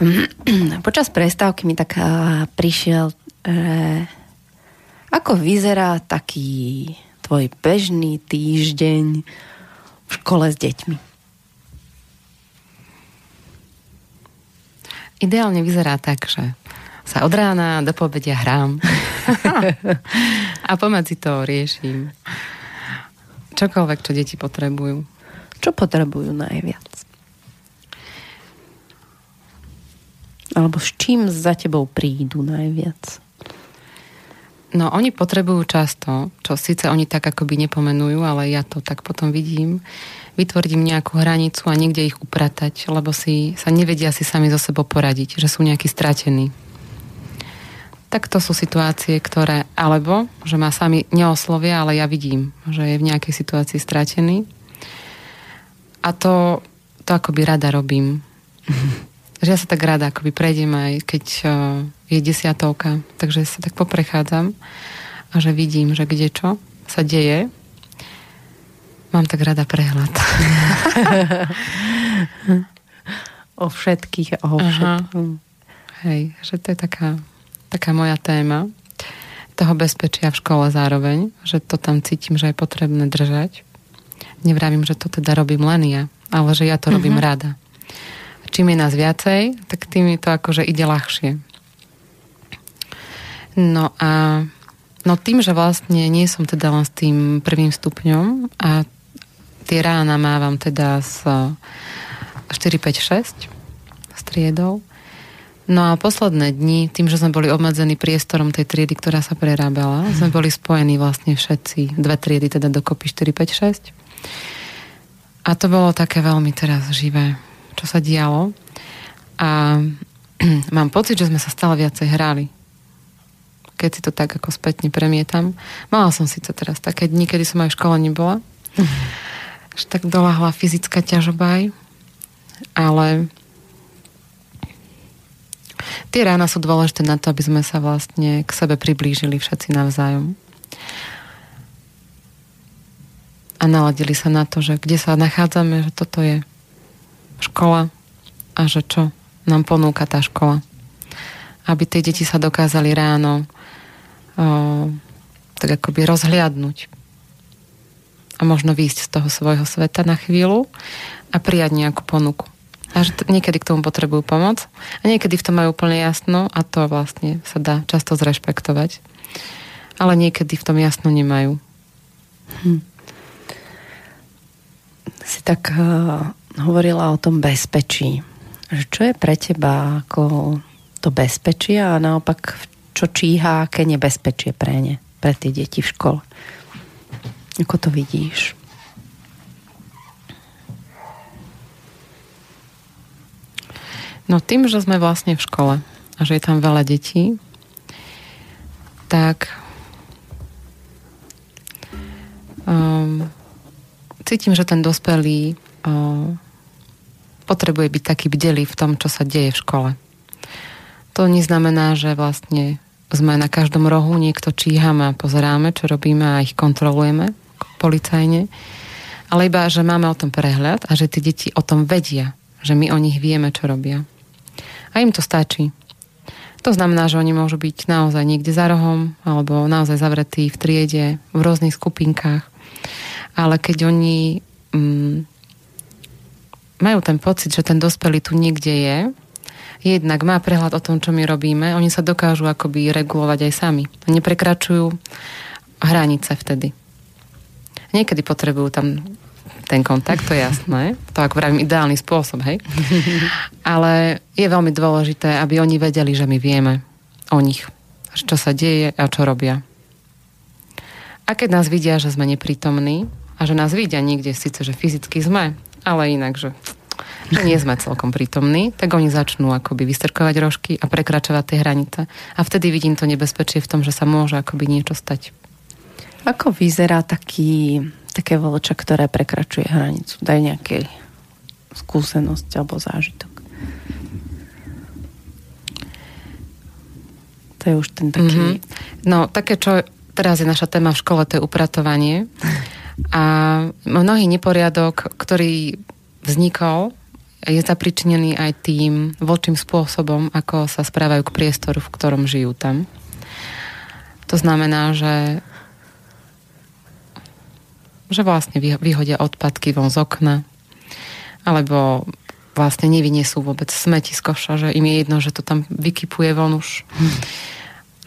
Počas 0.88 1.12
prestávky 1.12 1.68
mi 1.68 1.76
tak 1.76 2.00
prišiel, 2.56 3.12
že 3.44 4.08
ako 5.12 5.36
vyzerá 5.36 6.00
taký 6.00 6.96
tvoj 7.20 7.52
bežný 7.60 8.16
týždeň 8.16 9.28
v 10.08 10.12
škole 10.24 10.48
s 10.48 10.56
deťmi? 10.56 10.96
Ideálne 15.20 15.60
vyzerá 15.60 16.00
tak, 16.00 16.24
že 16.32 16.56
sa 17.04 17.28
od 17.28 17.32
rána 17.36 17.84
do 17.84 17.92
povedia 17.92 18.40
hrám 18.40 18.80
a 20.64 20.72
pomedzi 20.80 21.20
to 21.20 21.44
riešim 21.44 22.08
čokoľvek, 23.58 23.98
čo 24.06 24.14
deti 24.14 24.38
potrebujú. 24.38 25.02
Čo 25.58 25.74
potrebujú 25.74 26.30
najviac? 26.30 26.86
Alebo 30.54 30.78
s 30.78 30.94
čím 30.94 31.26
za 31.26 31.58
tebou 31.58 31.90
prídu 31.90 32.46
najviac? 32.46 33.18
No, 34.68 34.92
oni 34.92 35.10
potrebujú 35.10 35.64
často, 35.64 36.30
čo 36.44 36.52
síce 36.54 36.92
oni 36.92 37.08
tak 37.08 37.24
akoby 37.24 37.66
nepomenujú, 37.66 38.20
ale 38.20 38.52
ja 38.52 38.60
to 38.62 38.84
tak 38.84 39.00
potom 39.00 39.32
vidím, 39.32 39.80
vytvoriť 40.36 40.70
im 40.76 40.84
nejakú 40.84 41.16
hranicu 41.18 41.66
a 41.66 41.74
niekde 41.74 42.04
ich 42.04 42.20
upratať, 42.20 42.92
lebo 42.92 43.10
si 43.16 43.56
sa 43.56 43.72
nevedia 43.72 44.12
si 44.12 44.28
sami 44.28 44.52
so 44.52 44.60
sebou 44.60 44.84
poradiť, 44.84 45.40
že 45.40 45.48
sú 45.48 45.64
nejakí 45.64 45.88
stratení 45.88 46.52
tak 48.08 48.24
to 48.32 48.40
sú 48.40 48.56
situácie, 48.56 49.20
ktoré, 49.20 49.68
alebo, 49.76 50.32
že 50.48 50.56
ma 50.56 50.72
sami 50.72 51.04
neoslovia, 51.12 51.84
ale 51.84 52.00
ja 52.00 52.08
vidím, 52.08 52.56
že 52.64 52.96
je 52.96 52.96
v 52.96 53.06
nejakej 53.12 53.34
situácii 53.36 53.76
stratený. 53.76 54.48
A 56.00 56.16
to, 56.16 56.64
to 57.04 57.10
akoby 57.12 57.44
rada 57.44 57.68
robím. 57.68 58.24
že 59.44 59.54
ja 59.54 59.58
sa 59.60 59.68
tak 59.70 59.84
rada 59.84 60.10
akoby 60.10 60.34
prejdem 60.34 60.72
aj 60.74 60.92
keď 61.06 61.24
uh, 61.46 61.52
je 62.10 62.18
desiatovka, 62.18 62.98
takže 63.20 63.46
sa 63.46 63.62
tak 63.62 63.76
poprechádzam 63.78 64.56
a 65.30 65.34
že 65.38 65.52
vidím, 65.54 65.94
že 65.94 66.08
kde 66.08 66.32
čo 66.32 66.56
sa 66.88 67.04
deje. 67.04 67.52
Mám 69.12 69.24
tak 69.28 69.40
rada 69.44 69.64
prehľad. 69.64 70.12
o 73.64 73.68
všetkých 73.68 74.40
a 74.40 74.44
o 74.48 74.58
všetkých. 74.60 75.32
Hej, 76.04 76.20
že 76.44 76.54
to 76.60 76.66
je 76.72 76.78
taká 76.78 77.18
taká 77.68 77.92
moja 77.92 78.16
téma 78.16 78.68
toho 79.58 79.74
bezpečia 79.74 80.30
v 80.30 80.38
škole 80.38 80.70
zároveň, 80.70 81.34
že 81.42 81.58
to 81.58 81.80
tam 81.80 81.98
cítim, 81.98 82.38
že 82.38 82.50
je 82.50 82.56
potrebné 82.56 83.10
držať. 83.10 83.66
Nevravím, 84.46 84.86
že 84.86 84.94
to 84.94 85.10
teda 85.10 85.34
robím 85.34 85.66
len 85.66 85.82
ja, 85.82 86.02
ale 86.30 86.54
že 86.54 86.62
ja 86.62 86.78
to 86.78 86.88
uh-huh. 86.88 87.02
robím 87.02 87.18
mhm. 87.18 87.24
rada. 87.24 87.50
Čím 88.48 88.72
je 88.72 88.76
nás 88.80 88.94
viacej, 88.96 89.60
tak 89.68 89.84
tým 89.90 90.14
je 90.14 90.18
to 90.18 90.30
akože 90.32 90.64
ide 90.64 90.84
ľahšie. 90.86 91.36
No 93.58 93.90
a 93.98 94.42
no 95.02 95.12
tým, 95.18 95.42
že 95.42 95.52
vlastne 95.52 96.06
nie 96.06 96.24
som 96.30 96.46
teda 96.46 96.70
len 96.70 96.86
s 96.86 96.92
tým 96.94 97.42
prvým 97.42 97.74
stupňom 97.74 98.54
a 98.62 98.86
tie 99.66 99.78
rána 99.82 100.16
mávam 100.16 100.56
teda 100.56 101.02
s 101.02 101.26
4, 101.26 102.78
5, 102.78 103.50
6 103.50 103.50
striedou, 104.16 104.80
No 105.68 105.92
a 105.92 106.00
posledné 106.00 106.56
dni, 106.56 106.88
tým, 106.88 107.12
že 107.12 107.20
sme 107.20 107.28
boli 107.28 107.52
obmedzení 107.52 108.00
priestorom 108.00 108.48
tej 108.48 108.64
triedy, 108.64 108.96
ktorá 108.96 109.20
sa 109.20 109.36
prerábala, 109.36 110.08
sme 110.16 110.32
boli 110.32 110.48
spojení 110.48 110.96
vlastne 110.96 111.36
všetci, 111.36 112.00
dve 112.00 112.16
triedy, 112.16 112.48
teda 112.48 112.72
dokopy 112.72 113.12
4, 113.12 113.36
5, 113.36 113.92
6. 115.44 115.44
A 115.44 115.50
to 115.52 115.68
bolo 115.68 115.92
také 115.92 116.24
veľmi 116.24 116.56
teraz 116.56 116.88
živé, 116.88 117.36
čo 117.76 117.84
sa 117.84 118.00
dialo. 118.00 118.56
A 119.36 119.80
mám 120.76 120.88
pocit, 120.88 121.20
že 121.20 121.28
sme 121.28 121.36
sa 121.36 121.52
stále 121.52 121.84
viacej 121.84 122.08
hrali. 122.16 122.48
Keď 123.76 123.90
si 123.92 124.00
to 124.00 124.10
tak 124.10 124.40
ako 124.40 124.48
spätne 124.48 124.88
premietam. 124.88 125.52
Mala 125.92 126.08
som 126.10 126.24
síce 126.24 126.48
teraz 126.56 126.80
také 126.80 127.06
dni, 127.06 127.28
kedy 127.28 127.44
som 127.44 127.60
aj 127.60 127.70
v 127.70 127.76
škole 127.76 127.96
nebola. 128.00 128.40
Že 129.78 129.84
tak 129.86 130.02
dolahla 130.08 130.50
fyzická 130.50 131.04
ťažoba 131.04 131.70
ale 132.74 133.30
Tie 136.08 136.24
rána 136.24 136.48
sú 136.48 136.58
dôležité 136.64 137.04
na 137.04 137.20
to, 137.20 137.28
aby 137.28 137.44
sme 137.44 137.60
sa 137.60 137.84
vlastne 137.84 138.40
k 138.40 138.50
sebe 138.50 138.80
priblížili 138.80 139.36
všetci 139.36 139.76
navzájom. 139.76 140.32
A 143.58 143.64
naladili 143.66 144.14
sa 144.16 144.32
na 144.32 144.48
to, 144.48 144.64
že 144.64 144.80
kde 144.80 144.96
sa 144.96 145.18
nachádzame, 145.18 145.84
že 145.84 145.92
toto 145.92 146.24
je 146.24 146.40
škola 147.42 147.92
a 148.56 148.62
že 148.64 148.80
čo 148.86 149.12
nám 149.44 149.68
ponúka 149.68 150.08
tá 150.08 150.24
škola. 150.24 150.64
Aby 151.68 151.84
tie 151.84 152.00
deti 152.00 152.24
sa 152.24 152.40
dokázali 152.40 152.96
ráno 152.96 153.44
o, 154.38 154.88
tak 155.60 155.76
akoby 155.76 156.08
rozhliadnúť 156.08 156.88
a 158.38 158.46
možno 158.46 158.72
výjsť 158.72 158.98
z 159.04 159.08
toho 159.10 159.28
svojho 159.28 159.66
sveta 159.66 160.06
na 160.06 160.14
chvíľu 160.14 160.70
a 161.34 161.36
prijať 161.42 161.74
nejakú 161.74 162.06
ponuku. 162.06 162.46
A 162.96 163.04
že 163.04 163.12
t- 163.12 163.28
niekedy 163.28 163.60
k 163.60 163.68
tomu 163.68 163.84
potrebujú 163.84 164.24
pomoc 164.24 164.64
a 165.00 165.04
niekedy 165.04 165.36
v 165.36 165.44
tom 165.44 165.60
majú 165.60 165.76
úplne 165.76 166.00
jasno 166.00 166.48
a 166.48 166.60
to 166.64 166.88
vlastne 166.88 167.40
sa 167.44 167.60
dá 167.60 167.74
často 167.84 168.16
zrešpektovať. 168.16 169.04
Ale 169.98 170.16
niekedy 170.16 170.56
v 170.56 170.66
tom 170.66 170.76
jasno 170.80 171.12
nemajú. 171.12 171.60
Hm. 172.64 172.80
Si 175.20 175.40
tak 175.44 175.68
uh, 175.76 176.32
hovorila 176.56 177.12
o 177.12 177.20
tom 177.20 177.44
bezpečí. 177.44 178.24
Čo 178.68 179.00
je 179.08 179.14
pre 179.16 179.36
teba 179.36 180.04
ako 180.04 180.56
to 181.00 181.08
bezpečie 181.14 181.78
a 181.80 181.96
naopak 181.96 182.58
čo 182.92 183.06
číha, 183.06 183.70
aké 183.70 183.86
nebezpečie 183.86 184.50
pre 184.50 184.74
ne, 184.82 184.94
pre 185.22 185.30
tie 185.30 185.54
deti 185.54 185.78
v 185.78 185.90
škole. 185.94 186.20
Ako 187.62 187.78
to 187.78 187.88
vidíš? 187.94 188.57
No 194.28 194.44
tým, 194.44 194.68
že 194.68 194.84
sme 194.84 195.00
vlastne 195.00 195.34
v 195.34 195.44
škole 195.44 195.74
a 195.80 196.20
že 196.20 196.36
je 196.36 196.42
tam 196.44 196.60
veľa 196.60 196.84
detí, 196.84 197.40
tak 199.08 199.48
um, 202.68 203.24
cítim, 204.28 204.52
že 204.52 204.68
ten 204.68 204.84
dospelý 204.84 205.56
um, 205.88 206.36
potrebuje 207.48 207.88
byť 207.88 208.02
taký 208.04 208.26
bdelý 208.28 208.68
v 208.68 208.76
tom, 208.76 209.00
čo 209.00 209.08
sa 209.08 209.24
deje 209.24 209.56
v 209.56 209.60
škole. 209.64 209.90
To 211.16 211.24
neznamená, 211.24 211.96
že 211.96 212.12
vlastne 212.12 212.76
sme 213.08 213.40
na 213.40 213.48
každom 213.48 213.88
rohu, 213.88 214.12
niekto 214.20 214.52
číhame 214.52 215.08
a 215.08 215.16
pozeráme, 215.16 215.72
čo 215.72 215.88
robíme 215.88 216.36
a 216.36 216.44
ich 216.44 216.52
kontrolujeme 216.52 217.32
policajne, 217.80 218.50
ale 219.32 219.40
iba, 219.48 219.64
že 219.70 219.86
máme 219.86 220.10
o 220.10 220.18
tom 220.18 220.28
prehľad 220.28 220.84
a 220.84 220.92
že 220.92 221.08
tie 221.08 221.24
deti 221.24 221.48
o 221.54 221.62
tom 221.64 221.88
vedia, 221.88 222.36
že 222.60 222.76
my 222.76 222.92
o 222.92 222.98
nich 223.00 223.22
vieme, 223.22 223.48
čo 223.54 223.70
robia. 223.70 224.04
A 224.92 225.00
im 225.00 225.12
to 225.12 225.20
stačí. 225.20 225.72
To 226.66 226.74
znamená, 226.74 227.06
že 227.06 227.20
oni 227.20 227.30
môžu 227.30 227.56
byť 227.56 227.86
naozaj 227.86 228.24
niekde 228.26 228.50
za 228.50 228.66
rohom 228.66 229.14
alebo 229.22 229.70
naozaj 229.70 229.96
zavretí 229.96 230.50
v 230.50 230.56
triede, 230.58 231.06
v 231.30 231.40
rôznych 231.40 231.74
skupinkách. 231.74 232.42
Ale 233.38 233.62
keď 233.62 233.86
oni 233.86 234.42
mm, 234.74 235.16
majú 236.82 236.98
ten 237.00 237.22
pocit, 237.22 237.54
že 237.54 237.62
ten 237.62 237.78
dospelý 237.78 238.18
tu 238.18 238.34
niekde 238.34 238.74
je, 238.74 238.98
jednak 239.86 240.26
má 240.26 240.42
prehľad 240.42 240.74
o 240.74 240.82
tom, 240.82 240.98
čo 240.98 241.14
my 241.14 241.22
robíme, 241.22 241.78
oni 241.78 241.90
sa 241.90 242.02
dokážu 242.02 242.50
akoby 242.50 242.90
regulovať 242.90 243.46
aj 243.46 243.52
sami. 243.54 243.84
Neprekračujú 244.10 244.90
hranice 245.78 246.34
vtedy. 246.34 246.74
Niekedy 247.94 248.26
potrebujú 248.26 248.68
tam 248.74 248.98
ten 249.68 249.84
kontakt, 249.84 250.24
to 250.24 250.32
je 250.32 250.40
jasné. 250.40 250.96
To 251.12 251.20
ako 251.20 251.36
vravím 251.36 251.60
ideálny 251.60 252.00
spôsob, 252.00 252.40
hej. 252.48 252.56
Ale 253.76 254.24
je 254.32 254.48
veľmi 254.48 254.72
dôležité, 254.72 255.36
aby 255.44 255.60
oni 255.60 255.76
vedeli, 255.76 256.16
že 256.16 256.24
my 256.24 256.40
vieme 256.40 256.80
o 257.28 257.38
nich. 257.44 257.68
Čo 258.16 258.40
sa 258.40 258.56
deje 258.56 258.96
a 258.96 259.04
čo 259.06 259.28
robia. 259.28 259.60
A 261.28 261.36
keď 261.36 261.60
nás 261.60 261.68
vidia, 261.68 262.00
že 262.00 262.08
sme 262.08 262.24
neprítomní 262.24 263.04
a 263.36 263.44
že 263.44 263.52
nás 263.52 263.76
vidia 263.76 264.00
niekde, 264.00 264.32
síce, 264.32 264.64
že 264.64 264.72
fyzicky 264.72 265.20
sme, 265.20 265.52
ale 265.84 266.16
inak, 266.16 266.40
že, 266.40 266.56
že 267.28 267.44
nie 267.44 267.60
sme 267.60 267.76
celkom 267.76 268.08
prítomní, 268.08 268.72
tak 268.72 268.96
oni 268.96 269.12
začnú 269.12 269.52
akoby 269.52 269.84
vystrkovať 269.84 270.34
rožky 270.40 270.72
a 270.80 270.88
prekračovať 270.88 271.44
tie 271.44 271.60
hranice. 271.60 272.00
A 272.08 272.40
vtedy 272.40 272.72
vidím 272.72 272.96
to 272.96 273.04
nebezpečie 273.04 273.60
v 273.60 273.68
tom, 273.68 273.80
že 273.84 273.92
sa 273.92 274.08
môže 274.08 274.40
akoby 274.40 274.64
niečo 274.64 274.96
stať. 274.96 275.36
Ako 276.24 276.56
vyzerá 276.56 277.04
taký 277.04 277.84
také 278.12 278.40
vlča, 278.40 278.74
ktoré 278.74 279.06
prekračuje 279.06 279.68
hranicu? 279.68 280.18
Daj 280.20 280.38
nejaký 280.40 280.78
skúsenosť 281.74 282.48
alebo 282.58 282.80
zážitok. 282.80 283.32
To 287.58 287.64
je 287.66 287.74
už 287.74 287.88
ten 287.94 288.08
taký... 288.14 288.58
Mm-hmm. 288.58 289.06
No, 289.06 289.26
také, 289.26 289.58
čo 289.58 289.82
teraz 290.14 290.42
je 290.42 290.46
naša 290.46 290.70
téma 290.70 290.94
v 290.94 291.00
škole, 291.02 291.22
to 291.26 291.38
je 291.38 291.44
upratovanie. 291.44 292.30
A 293.14 293.22
mnohý 293.86 294.26
neporiadok, 294.26 295.14
ktorý 295.18 295.78
vznikol, 296.26 296.94
je 297.46 297.62
zapričinený 297.62 298.34
aj 298.34 298.50
tým 298.66 299.14
vočím 299.22 299.54
spôsobom, 299.54 300.34
ako 300.34 300.66
sa 300.66 300.82
správajú 300.82 301.22
k 301.22 301.34
priestoru, 301.34 301.78
v 301.78 301.92
ktorom 301.94 302.26
žijú 302.26 302.50
tam. 302.52 302.90
To 304.28 304.36
znamená, 304.36 304.92
že 304.92 305.40
že 308.08 308.24
vlastne 308.24 308.58
vyhodia 308.60 309.20
odpadky 309.20 309.76
von 309.76 309.92
z 309.92 310.00
okna, 310.00 310.34
alebo 311.44 312.08
vlastne 312.58 312.90
nevyniesú 312.90 313.38
vôbec 313.44 313.70
smeti 313.70 314.16
z 314.16 314.20
koša, 314.24 314.54
že 314.58 314.68
im 314.74 314.82
je 314.82 314.94
jedno, 314.98 315.16
že 315.22 315.30
to 315.30 315.46
tam 315.46 315.62
vykypuje 315.70 316.34
von 316.34 316.58
už. 316.58 316.82
Hm. 316.98 317.18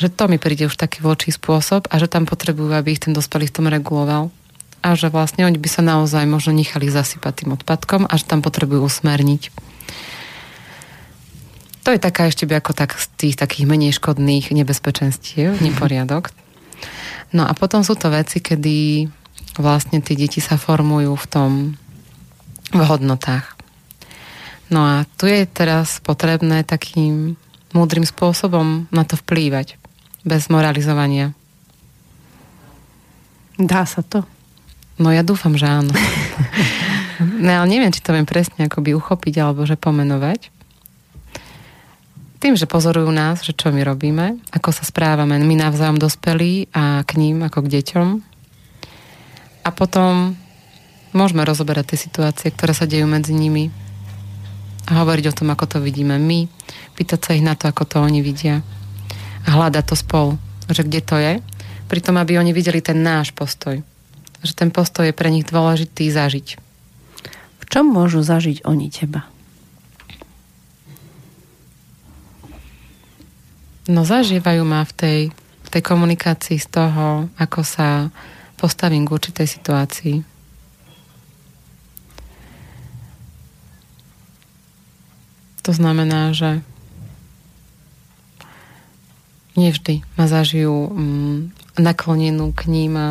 Že 0.02 0.08
to 0.12 0.24
mi 0.28 0.38
príde 0.42 0.68
už 0.68 0.76
taký 0.76 1.00
vočí 1.00 1.32
spôsob 1.32 1.88
a 1.88 1.96
že 2.02 2.12
tam 2.12 2.28
potrebujú, 2.28 2.74
aby 2.74 2.98
ich 2.98 3.04
ten 3.06 3.16
dospelý 3.16 3.48
v 3.48 3.56
tom 3.56 3.66
reguloval 3.72 4.34
a 4.82 4.98
že 4.98 5.14
vlastne 5.14 5.46
oni 5.46 5.62
by 5.62 5.70
sa 5.70 5.86
naozaj 5.86 6.26
možno 6.26 6.58
nechali 6.58 6.90
zasypať 6.90 7.46
tým 7.46 7.54
odpadkom 7.54 8.10
a 8.10 8.14
že 8.18 8.26
tam 8.26 8.42
potrebujú 8.42 8.90
usmerniť. 8.90 9.54
To 11.82 11.90
je 11.94 12.00
taká 12.02 12.30
ešte 12.30 12.46
by 12.46 12.62
ako 12.62 12.78
tak 12.78 12.98
z 12.98 13.06
tých 13.18 13.36
takých 13.38 13.66
menej 13.70 13.98
škodných 13.98 14.54
nebezpečenstiev, 14.54 15.58
neporiadok. 15.66 16.34
No 17.32 17.46
a 17.48 17.54
potom 17.54 17.86
sú 17.86 17.96
to 17.96 18.12
veci, 18.12 18.42
kedy 18.42 19.08
vlastne 19.60 20.00
tie 20.00 20.16
deti 20.16 20.40
sa 20.40 20.56
formujú 20.56 21.16
v 21.16 21.26
tom 21.28 21.52
v 22.72 22.82
hodnotách. 22.88 23.60
No 24.72 24.88
a 24.88 25.04
tu 25.20 25.28
je 25.28 25.44
teraz 25.44 26.00
potrebné 26.00 26.64
takým 26.64 27.36
múdrym 27.76 28.08
spôsobom 28.08 28.88
na 28.88 29.04
to 29.04 29.20
vplývať. 29.20 29.76
Bez 30.24 30.48
moralizovania. 30.48 31.36
Dá 33.60 33.84
sa 33.84 34.00
to? 34.00 34.24
No 34.96 35.12
ja 35.12 35.28
dúfam, 35.28 35.60
že 35.60 35.68
áno. 35.68 35.92
no 37.44 37.50
ale 37.52 37.68
neviem, 37.68 37.92
či 37.92 38.00
to 38.00 38.16
viem 38.16 38.24
presne 38.24 38.72
akoby 38.72 38.96
uchopiť 38.96 39.44
alebo 39.44 39.68
že 39.68 39.76
pomenovať. 39.76 40.48
Tým, 42.42 42.58
že 42.58 42.66
pozorujú 42.66 43.12
nás, 43.14 43.46
že 43.46 43.54
čo 43.54 43.70
my 43.70 43.86
robíme, 43.86 44.42
ako 44.50 44.74
sa 44.74 44.82
správame 44.82 45.38
my 45.38 45.56
navzájom 45.62 46.02
dospelí 46.02 46.74
a 46.74 47.06
k 47.06 47.22
ním 47.22 47.46
ako 47.46 47.68
k 47.68 47.72
deťom. 47.78 48.31
A 49.62 49.70
potom 49.70 50.34
môžeme 51.14 51.46
rozoberať 51.46 51.94
tie 51.94 52.00
situácie, 52.10 52.50
ktoré 52.50 52.74
sa 52.74 52.90
dejú 52.90 53.06
medzi 53.06 53.36
nimi 53.36 53.70
a 54.90 55.02
hovoriť 55.02 55.26
o 55.30 55.38
tom, 55.38 55.54
ako 55.54 55.66
to 55.66 55.78
vidíme 55.78 56.18
my, 56.18 56.50
pýtať 56.98 57.20
sa 57.22 57.32
ich 57.38 57.46
na 57.46 57.54
to, 57.54 57.70
ako 57.70 57.86
to 57.86 57.98
oni 58.02 58.26
vidia 58.26 58.66
a 59.46 59.50
hľadať 59.54 59.84
to 59.86 59.96
spolu, 59.98 60.32
že 60.70 60.82
kde 60.82 61.02
to 61.06 61.16
je, 61.22 61.34
pritom 61.86 62.18
aby 62.18 62.42
oni 62.42 62.52
videli 62.56 62.82
ten 62.82 63.00
náš 63.06 63.30
postoj 63.36 63.86
že 64.42 64.58
ten 64.58 64.74
postoj 64.74 65.10
je 65.10 65.16
pre 65.16 65.30
nich 65.30 65.46
dôležitý 65.46 66.10
zažiť. 66.10 66.58
V 67.62 67.64
čom 67.70 67.86
môžu 67.88 68.26
zažiť 68.26 68.66
oni 68.66 68.90
teba? 68.90 69.30
No 73.90 74.06
zažívajú 74.06 74.62
ma 74.66 74.86
v 74.86 74.94
tej, 74.94 75.20
v 75.66 75.70
tej 75.70 75.82
komunikácii 75.86 76.58
z 76.58 76.68
toho, 76.70 77.30
ako 77.38 77.62
sa 77.66 78.10
postavím 78.62 79.10
k 79.10 79.14
určitej 79.18 79.48
situácii. 79.50 80.16
To 85.66 85.72
znamená, 85.74 86.34
že 86.38 86.62
nevždy 89.58 90.06
ma 90.18 90.26
zažijú 90.30 90.90
mm, 90.90 91.38
naklonenú 91.82 92.54
k 92.54 92.62
ním 92.70 92.94
a 92.98 93.08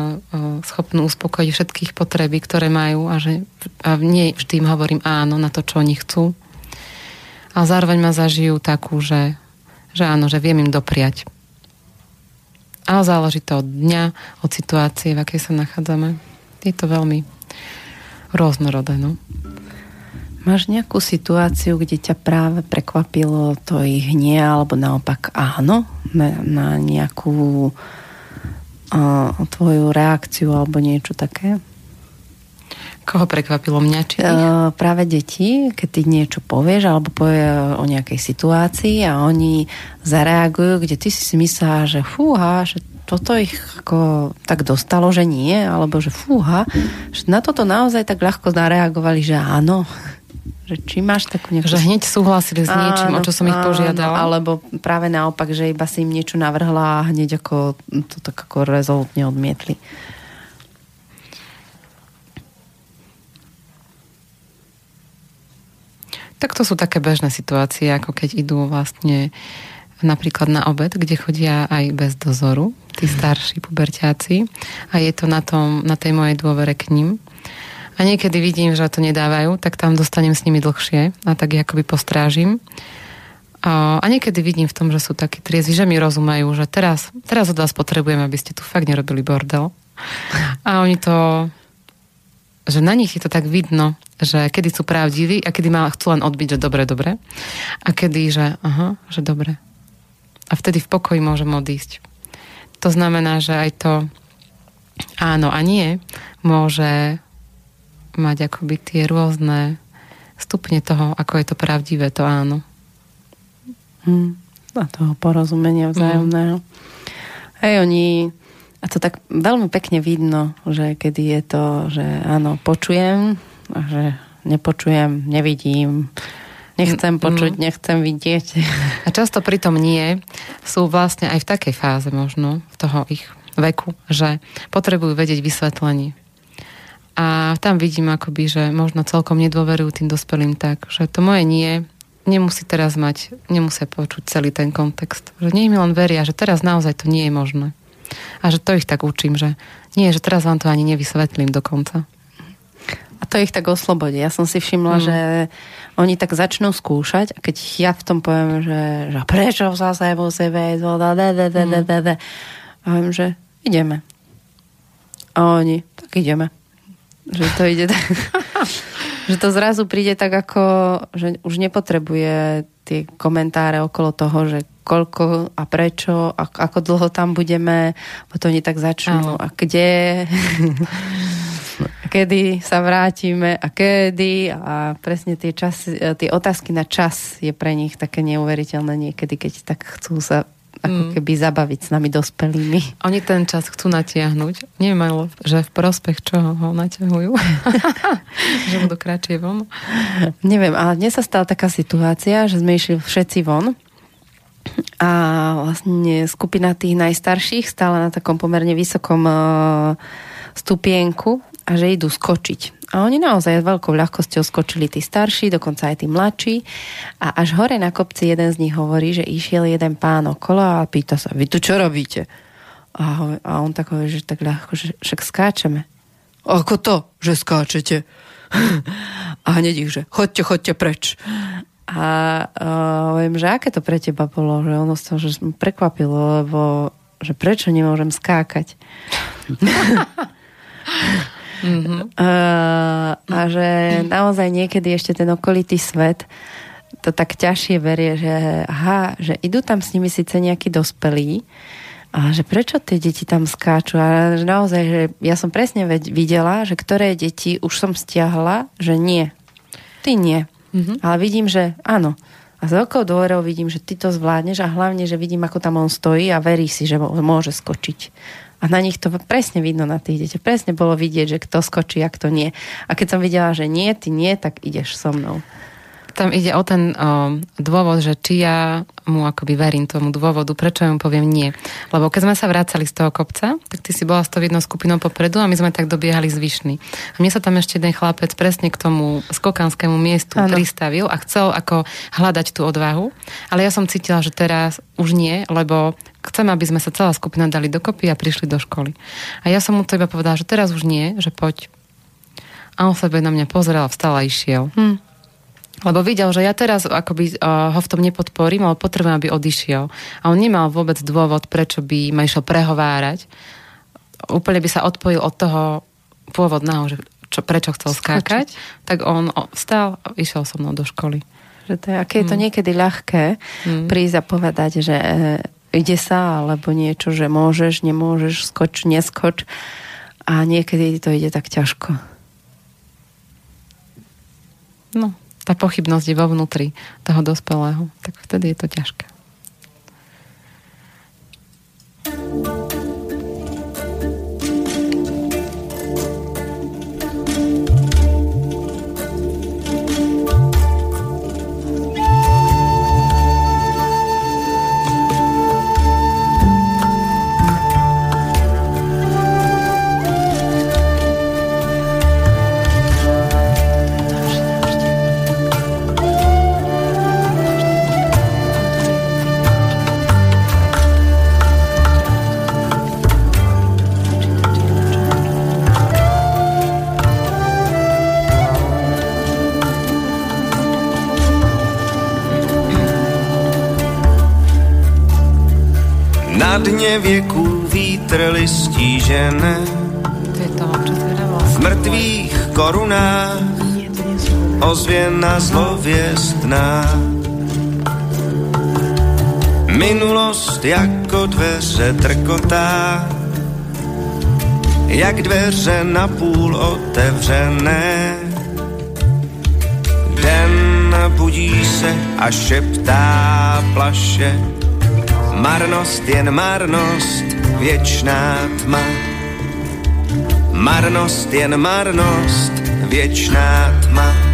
schopnú 0.63 1.07
uspokojiť 1.07 1.49
všetkých 1.51 1.91
potreby, 1.97 2.39
ktoré 2.39 2.71
majú 2.71 3.11
a 3.11 3.19
že 3.19 3.43
a 3.83 3.97
nie 3.99 4.31
vždy 4.31 4.63
im 4.63 4.67
hovorím 4.69 5.01
áno 5.03 5.35
na 5.35 5.49
to, 5.49 5.65
čo 5.65 5.81
oni 5.81 5.95
chcú. 5.97 6.37
A 7.51 7.67
zároveň 7.67 7.99
ma 7.99 8.15
zažijú 8.15 8.63
takú, 8.63 9.03
že, 9.03 9.35
že 9.91 10.07
áno, 10.07 10.31
že 10.31 10.39
viem 10.39 10.63
im 10.63 10.71
dopriať. 10.71 11.27
Ale 12.89 13.01
záleží 13.05 13.41
to 13.41 13.61
od 13.61 13.67
dňa, 13.67 14.03
od 14.41 14.51
situácie, 14.51 15.13
v 15.13 15.21
akej 15.21 15.39
sa 15.39 15.53
nachádzame. 15.53 16.17
Je 16.65 16.73
to 16.73 16.89
veľmi 16.89 17.25
rôznorodé. 18.33 18.97
No. 18.97 19.17
Máš 20.41 20.65
nejakú 20.65 20.97
situáciu, 20.97 21.77
kde 21.77 22.01
ťa 22.01 22.17
práve 22.17 22.65
prekvapilo 22.65 23.53
to 23.61 23.85
ich 23.85 24.09
nie, 24.17 24.41
alebo 24.41 24.73
naopak 24.73 25.29
áno, 25.37 25.85
na, 26.17 26.41
na 26.41 26.67
nejakú 26.81 27.69
o 28.91 29.43
tvoju 29.47 29.95
reakciu 29.95 30.51
alebo 30.51 30.83
niečo 30.83 31.15
také? 31.15 31.63
Koho 33.11 33.27
prekvapilo 33.27 33.83
mňa? 33.83 34.01
Či 34.07 34.17
uh, 34.23 34.71
práve 34.71 35.03
deti, 35.03 35.67
keď 35.75 35.87
ty 35.91 36.01
niečo 36.07 36.39
povieš 36.39 36.87
alebo 36.87 37.11
povie 37.11 37.43
o 37.75 37.83
nejakej 37.83 38.15
situácii 38.15 39.03
a 39.03 39.19
oni 39.27 39.67
zareagujú, 40.07 40.79
kde 40.79 40.95
ty 40.95 41.11
si 41.11 41.35
myslela, 41.35 41.91
že 41.91 42.07
fúha, 42.07 42.63
že 42.63 42.79
toto 43.03 43.35
ich 43.35 43.51
ako 43.83 44.31
tak 44.47 44.63
dostalo, 44.63 45.11
že 45.11 45.27
nie, 45.27 45.59
alebo 45.59 45.99
že 45.99 46.07
fúha, 46.07 46.63
že 47.11 47.27
na 47.27 47.43
toto 47.43 47.67
naozaj 47.67 48.07
tak 48.07 48.23
ľahko 48.23 48.55
zareagovali, 48.55 49.19
že 49.19 49.35
áno. 49.35 49.83
Že 50.71 50.87
či 50.87 50.97
máš 51.03 51.27
takú 51.27 51.51
nejakú... 51.51 51.67
Že 51.67 51.83
hneď 51.83 52.01
súhlasili 52.07 52.63
s 52.63 52.71
niečím, 52.71 53.11
áno, 53.11 53.19
o 53.19 53.25
čo 53.27 53.35
som 53.35 53.43
ich 53.43 53.59
požiadala. 53.59 54.23
Alebo 54.23 54.63
práve 54.79 55.11
naopak, 55.11 55.51
že 55.51 55.67
iba 55.67 55.83
si 55.83 56.07
im 56.07 56.15
niečo 56.15 56.39
navrhla 56.39 57.03
a 57.03 57.07
hneď 57.11 57.43
ako 57.43 57.75
to 58.07 58.17
tak 58.23 58.47
ako 58.47 58.63
rezolutne 58.63 59.27
odmietli. 59.27 59.75
Tak 66.41 66.57
to 66.57 66.65
sú 66.65 66.73
také 66.73 66.97
bežné 66.97 67.29
situácie, 67.29 67.93
ako 67.93 68.17
keď 68.17 68.41
idú 68.41 68.65
vlastne 68.65 69.29
napríklad 70.01 70.49
na 70.49 70.65
obed, 70.65 70.97
kde 70.97 71.13
chodia 71.13 71.69
aj 71.69 71.93
bez 71.93 72.11
dozoru, 72.17 72.73
tí 72.97 73.05
starší 73.05 73.61
puberťáci 73.61 74.49
a 74.89 74.97
je 74.97 75.11
to 75.13 75.29
na, 75.29 75.45
tom, 75.45 75.85
na 75.85 75.93
tej 75.93 76.17
mojej 76.17 76.33
dôvere 76.33 76.73
k 76.73 76.89
ním 76.89 77.21
a 77.97 77.99
niekedy 78.01 78.41
vidím, 78.41 78.73
že 78.73 78.89
to 78.89 78.97
nedávajú, 78.97 79.61
tak 79.61 79.77
tam 79.77 79.93
dostanem 79.93 80.33
s 80.33 80.41
nimi 80.41 80.57
dlhšie 80.57 81.13
a 81.21 81.31
tak 81.37 81.53
ich 81.53 81.61
akoby 81.61 81.85
postrážim. 81.85 82.57
A, 83.61 84.01
niekedy 84.09 84.41
vidím 84.41 84.65
v 84.65 84.73
tom, 84.73 84.89
že 84.89 84.97
sú 84.97 85.13
takí 85.13 85.37
triezvi, 85.37 85.77
že 85.77 85.85
mi 85.85 86.01
rozumajú, 86.01 86.49
že 86.57 86.65
teraz, 86.65 87.13
teraz 87.29 87.53
od 87.53 87.61
vás 87.61 87.77
potrebujem, 87.77 88.17
aby 88.25 88.33
ste 88.41 88.57
tu 88.57 88.65
fakt 88.65 88.89
nerobili 88.89 89.21
bordel. 89.21 89.69
A 90.65 90.81
oni 90.81 90.97
to 90.97 91.45
že 92.69 92.79
na 92.79 92.93
nich 92.93 93.17
je 93.17 93.21
to 93.21 93.29
tak 93.29 93.49
vidno, 93.49 93.97
že 94.21 94.53
kedy 94.53 94.69
sú 94.69 94.85
pravdiví 94.85 95.41
a 95.41 95.49
kedy 95.49 95.73
ma 95.73 95.89
chcú 95.89 96.13
len 96.13 96.21
odbiť, 96.21 96.55
že 96.55 96.61
dobre, 96.61 96.85
dobre. 96.85 97.17
A 97.81 97.89
kedy, 97.89 98.21
že 98.29 98.45
aha, 98.61 99.01
že 99.09 99.25
dobre. 99.25 99.57
A 100.47 100.53
vtedy 100.53 100.77
v 100.77 100.91
pokoji 100.91 101.19
môžem 101.19 101.49
odísť. 101.49 101.99
To 102.85 102.93
znamená, 102.93 103.41
že 103.41 103.57
aj 103.57 103.71
to 103.81 103.93
áno 105.17 105.49
a 105.49 105.59
nie 105.65 105.97
môže 106.45 107.17
mať 108.13 108.51
akoby 108.51 108.75
tie 108.77 109.01
rôzne 109.09 109.81
stupne 110.37 110.81
toho, 110.81 111.13
ako 111.17 111.33
je 111.41 111.45
to 111.45 111.55
pravdivé, 111.57 112.13
to 112.13 112.25
áno. 112.25 112.61
Hmm. 114.05 114.37
A 114.73 114.85
toho 114.89 115.13
porozumenia 115.19 115.91
vzájomného. 115.93 116.63
Mm. 116.63 116.65
Hej, 117.61 117.75
oni 117.85 118.05
a 118.81 118.85
to 118.89 118.97
tak 118.97 119.21
veľmi 119.29 119.69
pekne 119.69 120.01
vidno, 120.01 120.57
že 120.65 120.97
kedy 120.97 121.37
je 121.37 121.41
to, 121.45 121.65
že 121.93 122.01
áno, 122.25 122.57
počujem, 122.57 123.37
že 123.75 124.15
nepočujem, 124.43 125.27
nevidím, 125.27 126.09
nechcem 126.77 127.21
počuť, 127.21 127.57
mm. 127.57 127.61
nechcem 127.61 127.97
vidieť. 128.01 128.45
A 129.05 129.13
často 129.13 129.39
pritom 129.43 129.77
nie 129.77 130.19
sú 130.65 130.89
vlastne 130.89 131.29
aj 131.29 131.45
v 131.45 131.49
takej 131.49 131.73
fáze 131.75 132.09
možno, 132.09 132.65
v 132.73 132.75
toho 132.77 133.05
ich 133.07 133.25
veku, 133.59 133.93
že 134.07 134.39
potrebujú 134.71 135.13
vedieť 135.13 135.43
vysvetlenie. 135.43 136.15
A 137.19 137.59
tam 137.59 137.75
vidím 137.75 138.07
akoby, 138.07 138.47
že 138.47 138.63
možno 138.71 139.03
celkom 139.03 139.35
nedôverujú 139.37 140.01
tým 140.01 140.07
dospelým 140.07 140.55
tak, 140.55 140.87
že 140.87 141.11
to 141.11 141.19
moje 141.19 141.43
nie 141.43 141.83
nemusí 142.25 142.63
teraz 142.65 142.97
mať, 142.97 143.33
nemusia 143.49 143.89
počuť 143.89 144.29
celý 144.29 144.53
ten 144.53 144.69
kontext. 144.69 145.33
Že 145.41 145.53
nie 145.57 145.67
mi 145.67 145.77
len 145.77 145.97
veria, 145.97 146.21
že 146.21 146.37
teraz 146.37 146.61
naozaj 146.61 147.03
to 147.03 147.05
nie 147.09 147.27
je 147.27 147.33
možné. 147.33 147.67
A 148.43 148.51
že 148.51 148.59
to 148.61 148.75
ich 148.77 148.85
tak 148.85 149.01
učím, 149.01 149.39
že 149.39 149.55
nie, 149.97 150.11
že 150.13 150.21
teraz 150.21 150.45
vám 150.45 150.59
to 150.59 150.69
ani 150.69 150.85
nevysvetlím 150.85 151.49
dokonca. 151.49 152.05
A 153.21 153.23
to 153.29 153.37
ich 153.37 153.53
tak 153.53 153.69
oslobodí. 153.69 154.17
Ja 154.17 154.33
som 154.33 154.49
si 154.49 154.57
všimla, 154.57 154.97
mm. 154.97 155.03
že 155.05 155.17
oni 156.01 156.17
tak 156.17 156.33
začnú 156.33 156.73
skúšať 156.73 157.37
a 157.37 157.39
keď 157.39 157.55
ja 157.77 157.91
v 157.93 158.01
tom 158.01 158.17
poviem, 158.25 158.65
že, 158.65 159.13
že 159.13 159.19
prečo 159.29 159.69
zase 159.77 160.17
sebe 160.33 160.73
mm. 160.73 162.17
a 162.81 162.87
viem, 162.97 163.13
že 163.13 163.37
ideme. 163.61 164.01
A 165.37 165.61
oni, 165.61 165.85
tak 165.93 166.17
ideme. 166.17 166.49
Že 167.29 167.45
to 167.53 167.63
ide 167.69 167.85
tak, 167.85 168.03
že 169.29 169.37
to 169.37 169.47
zrazu 169.53 169.85
príde 169.85 170.17
tak 170.17 170.33
ako, 170.33 170.63
že 171.13 171.37
už 171.45 171.61
nepotrebuje 171.61 172.65
tie 172.83 173.05
komentáre 173.21 173.79
okolo 173.85 174.09
toho, 174.11 174.49
že 174.49 174.59
koľko 174.81 175.53
a 175.53 175.63
prečo 175.69 176.33
a 176.33 176.43
ako 176.43 176.81
dlho 176.81 177.07
tam 177.13 177.37
budeme, 177.37 177.93
potom 178.27 178.49
oni 178.49 178.65
tak 178.65 178.81
začnú 178.81 179.37
Áno. 179.37 179.39
a 179.39 179.47
kde. 179.53 180.25
kedy 182.11 182.59
sa 182.59 182.83
vrátime 182.83 183.55
a 183.55 183.67
kedy 183.71 184.51
a 184.51 184.99
presne 184.99 185.39
tie, 185.39 185.55
časy, 185.55 185.95
tie 186.19 186.27
otázky 186.27 186.75
na 186.75 186.83
čas 186.83 187.39
je 187.39 187.55
pre 187.55 187.71
nich 187.71 187.95
také 187.95 188.19
neuveriteľné 188.19 188.99
niekedy, 188.99 189.39
keď 189.39 189.53
tak 189.63 189.87
chcú 189.87 190.19
sa 190.19 190.43
ako 190.81 191.01
mm. 191.07 191.11
keby 191.13 191.31
zabaviť 191.37 191.79
s 191.87 191.89
nami 191.93 192.09
dospelými. 192.09 192.81
Oni 193.05 193.21
ten 193.21 193.45
čas 193.45 193.69
chcú 193.69 193.87
natiahnuť. 193.93 194.81
Neviem, 194.81 195.01
ale 195.05 195.29
že 195.45 195.61
v 195.61 195.71
prospech 195.71 196.25
čoho 196.25 196.57
ho 196.57 196.69
naťahujú. 196.73 197.31
že 198.73 198.75
budú 198.81 198.97
kratšie 198.97 199.37
von. 199.37 199.69
Neviem, 200.41 200.73
ale 200.73 200.97
dnes 200.97 201.13
sa 201.13 201.21
stala 201.21 201.45
taká 201.45 201.69
situácia, 201.69 202.49
že 202.49 202.59
sme 202.59 202.75
išli 202.75 202.97
všetci 202.97 203.45
von 203.45 203.77
a 205.01 205.09
vlastne 205.69 206.25
skupina 206.25 206.73
tých 206.73 206.97
najstarších 206.97 207.65
stála 207.65 207.97
na 207.97 208.09
takom 208.13 208.37
pomerne 208.37 208.77
vysokom 208.77 209.21
uh, 209.25 209.97
stupienku 210.53 211.41
a 211.71 211.79
že 211.79 211.95
idú 211.95 212.11
skočiť. 212.11 212.91
A 212.91 213.07
oni 213.07 213.15
naozaj 213.15 213.63
s 213.63 213.67
veľkou 213.67 213.95
ľahkosťou 213.95 214.43
skočili 214.43 214.91
tí 214.91 214.99
starší, 214.99 215.47
dokonca 215.47 215.87
aj 215.87 216.03
tí 216.03 216.11
mladší. 216.11 216.55
A 217.23 217.31
až 217.39 217.55
hore 217.55 217.79
na 217.79 217.95
kopci 217.95 218.27
jeden 218.27 218.51
z 218.51 218.59
nich 218.59 218.75
hovorí, 218.75 219.15
že 219.15 219.23
išiel 219.23 219.63
jeden 219.63 219.95
pán 219.95 220.27
okolo 220.27 220.59
a 220.59 220.83
pýta 220.83 221.15
sa, 221.15 221.31
vy 221.31 221.47
tu 221.47 221.63
čo 221.63 221.79
robíte? 221.79 222.27
A, 222.99 223.39
a 223.39 223.63
on 223.63 223.71
tak 223.71 223.95
hovorí, 223.95 224.11
že 224.11 224.27
tak 224.27 224.43
ľahko, 224.43 224.75
že 224.75 224.99
však 224.99 225.23
skáčeme. 225.23 225.87
Ako 226.43 226.75
to, 226.75 227.07
že 227.23 227.39
skáčete? 227.39 228.03
a 229.47 229.49
hneď 229.55 229.87
ich, 229.87 229.91
že 229.95 230.03
chodte, 230.11 230.43
chodte 230.43 230.75
preč. 230.75 231.15
A 231.87 232.03
uh, 233.23 233.31
že 233.31 233.47
aké 233.47 233.71
to 233.71 233.79
pre 233.79 234.03
teba 234.03 234.27
bolo, 234.27 234.59
že 234.67 234.75
ono 234.75 234.99
sa 234.99 235.15
že 235.15 235.39
prekvapilo, 235.39 236.43
lebo 236.43 236.91
že 237.23 237.31
prečo 237.31 237.71
nemôžem 237.71 238.11
skákať. 238.11 238.75
Mm-hmm. 241.61 242.17
Uh, 242.17 243.13
a 243.17 243.39
že 243.49 244.01
naozaj 244.09 244.49
niekedy 244.49 244.93
ešte 244.97 245.13
ten 245.13 245.29
okolitý 245.29 245.77
svet 245.77 246.25
to 247.01 247.09
tak 247.09 247.33
ťažšie 247.33 247.81
berie, 247.81 248.13
že 248.19 248.65
aha, 248.69 249.17
že 249.17 249.33
idú 249.41 249.65
tam 249.65 249.81
s 249.81 249.95
nimi 249.97 250.11
síce 250.11 250.37
nejakí 250.37 250.69
dospelí, 250.69 251.41
a 252.11 252.35
že 252.35 252.43
prečo 252.43 252.75
tie 252.83 252.99
deti 252.99 253.23
tam 253.23 253.47
skáču? 253.47 253.95
A 253.95 254.35
že 254.35 254.43
naozaj, 254.43 254.83
že 254.83 255.01
ja 255.23 255.39
som 255.39 255.47
presne 255.47 255.87
videla, 255.87 256.67
že 256.67 256.75
ktoré 256.75 257.15
deti 257.15 257.55
už 257.63 257.71
som 257.71 257.91
stiahla, 257.95 258.67
že 258.83 258.99
nie. 258.99 259.31
Ty 260.03 260.19
nie. 260.19 260.43
Mm-hmm. 260.75 260.99
Ale 260.99 261.15
vidím, 261.23 261.47
že 261.47 261.79
áno. 261.87 262.19
A 262.59 262.67
s 262.67 262.75
veľkou 262.75 263.07
dôverou 263.07 263.39
vidím, 263.39 263.71
že 263.71 263.79
ty 263.79 263.95
to 263.95 264.11
zvládneš 264.11 264.59
a 264.59 264.69
hlavne, 264.69 265.07
že 265.07 265.15
vidím, 265.15 265.47
ako 265.47 265.63
tam 265.63 265.79
on 265.79 265.87
stojí 265.87 266.29
a 266.35 266.43
verí 266.43 266.67
si, 266.67 266.83
že 266.83 266.99
môže 266.99 267.55
skočiť. 267.55 267.99
A 268.61 268.69
na 268.69 268.77
nich 268.77 269.01
to 269.01 269.09
presne 269.25 269.65
vidno 269.65 269.89
na 269.89 269.97
tých 269.97 270.21
deťoch. 270.21 270.45
Presne 270.45 270.71
bolo 270.77 270.93
vidieť, 270.93 271.37
že 271.37 271.41
kto 271.41 271.65
skočí 271.65 271.99
a 272.05 272.13
kto 272.13 272.29
nie. 272.29 272.53
A 272.85 272.93
keď 272.93 273.17
som 273.17 273.19
videla, 273.19 273.57
že 273.57 273.65
nie, 273.65 273.89
ty 273.97 274.13
nie, 274.13 274.37
tak 274.37 274.61
ideš 274.61 274.93
so 274.93 275.09
mnou. 275.09 275.41
Tam 276.11 276.29
ide 276.35 276.51
o 276.53 276.61
ten 276.61 276.93
o, 276.93 277.39
dôvod, 277.57 278.03
že 278.03 278.13
či 278.19 278.43
ja 278.43 278.83
mu 279.09 279.25
akoby 279.25 279.57
verím 279.57 279.85
tomu 279.89 280.13
dôvodu, 280.13 280.53
prečo 280.53 280.85
mu 280.85 281.01
poviem 281.01 281.25
nie. 281.25 281.49
Lebo 281.89 282.13
keď 282.13 282.21
sme 282.29 282.35
sa 282.37 282.45
vracali 282.45 282.85
z 282.85 282.93
toho 282.93 283.09
kopca, 283.09 283.57
tak 283.57 283.79
ty 283.81 283.91
si 283.91 284.05
bola 284.05 284.21
s 284.21 284.29
tou 284.29 284.43
jednou 284.43 284.61
skupinou 284.61 285.01
popredu 285.01 285.41
a 285.41 285.49
my 285.49 285.55
sme 285.57 285.73
tak 285.73 285.89
dobiehali 285.89 286.29
zvyšný. 286.29 286.77
A 286.77 287.17
mne 287.17 287.31
sa 287.33 287.41
tam 287.41 287.57
ešte 287.57 287.81
jeden 287.81 287.95
chlapec 287.95 288.31
presne 288.37 288.69
k 288.69 288.77
tomu 288.77 289.25
skokanskému 289.33 289.97
miestu 289.97 290.37
ano. 290.37 290.53
pristavil 290.53 291.09
a 291.09 291.17
chcel 291.23 291.49
ako 291.49 291.83
hľadať 292.13 292.47
tú 292.53 292.61
odvahu. 292.67 293.09
Ale 293.49 293.65
ja 293.65 293.71
som 293.73 293.89
cítila, 293.89 294.21
že 294.21 294.29
teraz 294.29 294.83
už 295.01 295.17
nie, 295.17 295.43
lebo 295.49 295.97
chcem, 296.21 296.45
aby 296.47 296.65
sme 296.69 296.77
sa 296.77 296.93
celá 296.93 297.11
skupina 297.17 297.49
dali 297.49 297.67
dokopy 297.67 298.07
a 298.11 298.19
prišli 298.19 298.45
do 298.45 298.61
školy. 298.61 298.93
A 299.41 299.49
ja 299.49 299.57
som 299.57 299.73
mu 299.73 299.83
to 299.83 299.97
iba 299.97 300.05
povedala, 300.05 300.37
že 300.37 300.45
teraz 300.45 300.69
už 300.69 300.85
nie, 300.85 301.17
že 301.17 301.33
poď. 301.33 301.67
A 302.77 302.87
on 302.87 302.95
sebe 302.95 303.19
na 303.19 303.33
mňa 303.33 303.49
pozrel 303.49 303.81
a 303.83 303.91
vstal 303.91 304.15
a 304.15 304.25
išiel. 304.25 304.69
Hm. 304.77 305.10
Lebo 305.81 306.05
videl, 306.05 306.29
že 306.29 306.45
ja 306.45 306.53
teraz 306.53 306.85
akoby 306.85 307.41
uh, 307.41 307.73
ho 307.73 307.81
v 307.81 307.89
tom 307.89 308.01
nepodporím, 308.05 308.69
ale 308.69 308.77
potrebujem, 308.77 309.17
aby 309.17 309.33
odišiel. 309.33 309.89
A 310.21 310.25
on 310.29 310.37
nemal 310.37 310.69
vôbec 310.69 311.01
dôvod, 311.01 311.49
prečo 311.49 311.81
by 311.81 312.13
ma 312.13 312.29
išiel 312.29 312.45
prehovárať. 312.45 313.25
Úplne 314.29 314.61
by 314.61 314.69
sa 314.69 314.85
odpojil 314.85 315.17
od 315.17 315.33
toho 315.33 315.61
pôvodného, 316.29 316.83
že 316.85 316.97
čo, 317.31 317.41
prečo 317.41 317.73
chcel 317.73 317.97
skákať. 317.97 318.53
Skočiť. 318.53 318.85
Tak 318.85 319.07
on 319.07 319.33
vstal 319.55 319.97
a 320.05 320.13
išiel 320.19 320.45
so 320.45 320.61
mnou 320.61 320.77
do 320.77 320.85
školy. 320.85 321.25
Že 321.65 321.75
to 321.79 321.85
je, 321.89 321.97
aké 321.97 322.15
je 322.21 322.27
to 322.27 322.35
mm. 322.35 322.41
niekedy 322.45 322.71
ľahké 322.75 323.25
mm. 323.39 323.85
prísť 323.87 324.15
a 324.19 324.23
povedať, 324.27 324.71
že 324.83 324.95
ide 325.71 325.97
sa, 325.97 326.43
alebo 326.43 326.75
niečo, 326.75 327.15
že 327.15 327.31
môžeš, 327.31 327.87
nemôžeš, 327.87 328.51
skoč, 328.51 328.83
neskoč. 328.83 329.47
A 330.27 330.43
niekedy 330.45 330.99
to 330.99 331.09
ide 331.09 331.31
tak 331.31 331.47
ťažko. 331.47 331.97
No, 334.91 335.15
tá 335.51 335.59
pochybnosť 335.59 336.07
je 336.07 336.15
vo 336.15 336.31
vnútri 336.31 336.71
toho 337.03 337.19
dospelého. 337.19 337.91
Tak 338.07 338.15
vtedy 338.23 338.55
je 338.55 338.57
to 338.63 338.67
ťažké. 338.71 339.05
thank 342.01 342.47
you 342.47 342.70
dně 386.57 386.99
věků 386.99 387.65
vítr 387.73 388.29
listí 388.31 388.99
žene. 388.99 389.57
V 391.43 391.59
mrtvých 391.59 392.49
korunách 392.53 393.37
ozvěna 394.61 395.39
zlověstná. 395.39 396.99
Minulost 399.77 400.65
jako 400.65 401.25
dveře 401.25 401.93
trkotá, 401.93 403.09
jak 404.87 405.21
dveře 405.21 405.83
na 405.83 406.07
půl 406.07 406.55
otevřené. 406.55 408.15
Den 410.21 410.95
budí 411.17 411.65
se 411.65 411.95
a 412.17 412.31
šeptá 412.31 413.63
plaše, 413.73 414.39
Marnost, 415.41 416.07
jen 416.07 416.31
marnost, 416.31 417.25
věčná 417.59 418.37
tma. 418.63 418.83
Marnost, 420.51 421.33
jen 421.33 421.57
marnost, 421.57 422.53
věčná 422.89 423.81
tma. 423.83 424.30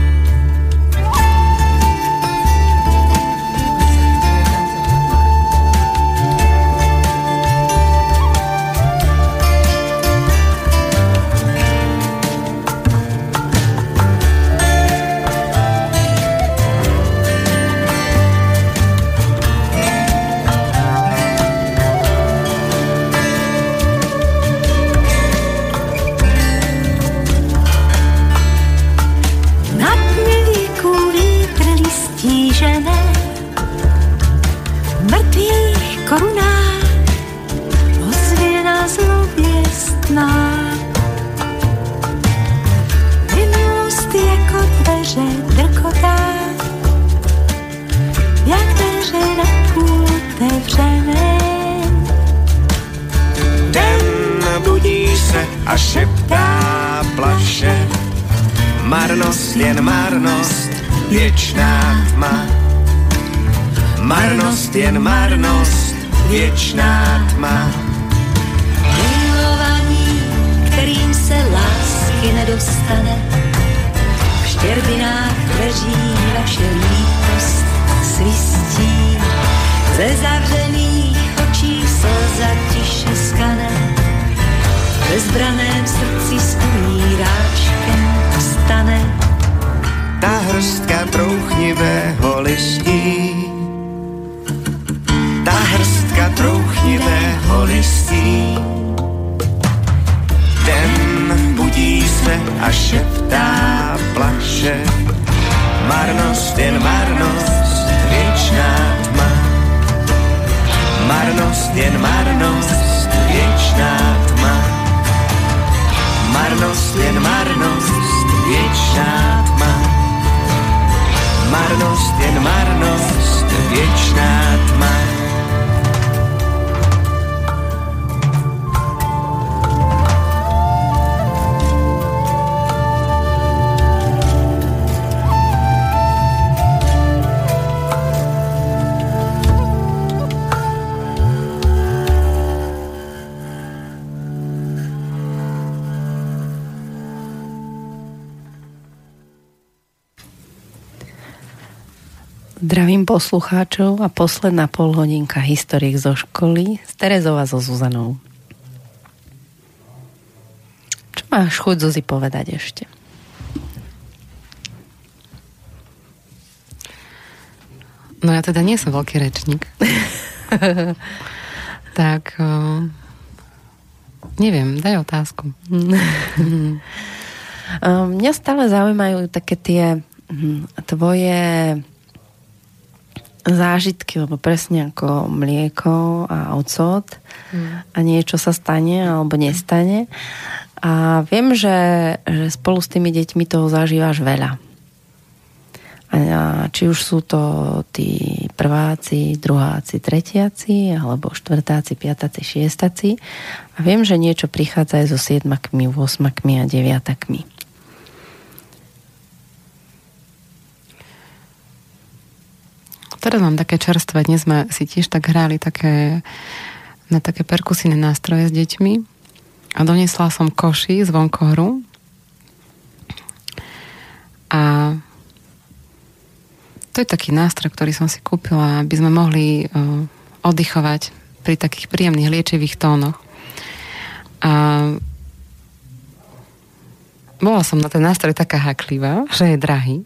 Poslucháčov 153.28 154.00
a 154.00 154.08
posledná 154.08 154.72
polhodinka 154.72 155.44
historiek 155.44 156.00
zo 156.00 156.16
školy 156.16 156.80
s 156.80 156.96
Terezou 156.96 157.36
a 157.36 157.44
so 157.44 157.60
Zuzanou. 157.60 158.16
Čo 161.12 161.28
máš 161.28 161.60
chuť 161.60 161.76
Zuzi 161.76 162.00
povedať 162.08 162.56
ešte? 162.56 162.88
No 168.24 168.32
ja 168.32 168.40
teda 168.40 168.64
nie 168.64 168.80
som 168.80 168.96
veľký 168.96 169.20
rečník. 169.20 169.68
tak 172.00 172.32
uh, 172.40 172.88
neviem, 174.40 174.80
daj 174.80 175.04
otázku. 175.04 175.52
Mňa 178.16 178.32
stále 178.32 178.72
zaujímajú 178.72 179.28
také 179.28 179.60
tie 179.60 180.00
hm, 180.32 180.72
tvoje 180.88 181.44
zážitky, 183.48 184.20
lebo 184.20 184.36
presne 184.36 184.92
ako 184.92 185.32
mlieko 185.32 186.28
a 186.28 186.54
ocot 186.60 187.08
mm. 187.56 187.96
a 187.96 187.98
niečo 188.04 188.36
sa 188.36 188.52
stane 188.52 189.08
alebo 189.08 189.40
nestane. 189.40 190.12
A 190.78 191.24
viem, 191.26 191.56
že, 191.58 191.78
že 192.28 192.54
spolu 192.54 192.84
s 192.84 192.92
tými 192.92 193.10
deťmi 193.10 193.50
toho 193.50 193.72
zažívaš 193.72 194.22
veľa. 194.22 194.62
A 196.08 196.72
či 196.72 196.88
už 196.88 197.00
sú 197.04 197.20
to 197.20 197.40
tí 197.92 198.48
prváci, 198.56 199.36
druháci, 199.36 200.00
tretiaci, 200.00 200.96
alebo 200.96 201.36
štvrtáci, 201.36 202.00
piatáci, 202.00 202.42
šiestaci. 202.48 203.10
A 203.76 203.84
viem, 203.84 204.08
že 204.08 204.16
niečo 204.16 204.48
prichádza 204.48 205.04
aj 205.04 205.08
so 205.12 205.20
siedmakmi, 205.20 205.92
osmakmi 205.92 206.64
a 206.64 206.70
deviatakmi. 206.70 207.57
Teraz 213.18 213.42
mám 213.42 213.58
také 213.58 213.82
čerstvé. 213.82 214.30
Dnes 214.30 214.46
sme 214.46 214.70
si 214.70 214.86
tiež 214.86 215.10
tak 215.10 215.34
hrali 215.34 215.58
také, 215.58 216.22
na 217.10 217.18
také 217.18 217.42
perkusijné 217.42 217.98
nástroje 217.98 218.50
s 218.50 218.54
deťmi. 218.54 218.94
A 219.78 219.82
donesla 219.82 220.30
som 220.30 220.54
koši 220.54 221.02
z 221.02 221.10
vonkohru. 221.10 221.82
A 224.54 224.94
to 226.94 227.06
je 227.06 227.14
taký 227.14 227.30
nástroj, 227.30 227.74
ktorý 227.74 227.94
som 227.94 228.10
si 228.10 228.22
kúpila, 228.26 228.82
aby 228.82 228.96
sme 228.98 229.14
mohli 229.14 229.70
uh, 229.70 230.06
oddychovať 230.42 231.14
pri 231.46 231.54
takých 231.54 231.94
príjemných 231.94 232.32
liečivých 232.32 232.78
tónoch. 232.78 233.22
A 234.42 234.52
bola 237.38 237.62
som 237.62 237.78
na 237.78 237.90
ten 237.90 238.02
nástroj 238.02 238.34
taká 238.34 238.58
haklivá, 238.58 239.30
že 239.30 239.54
je 239.54 239.58
drahý. 239.62 239.98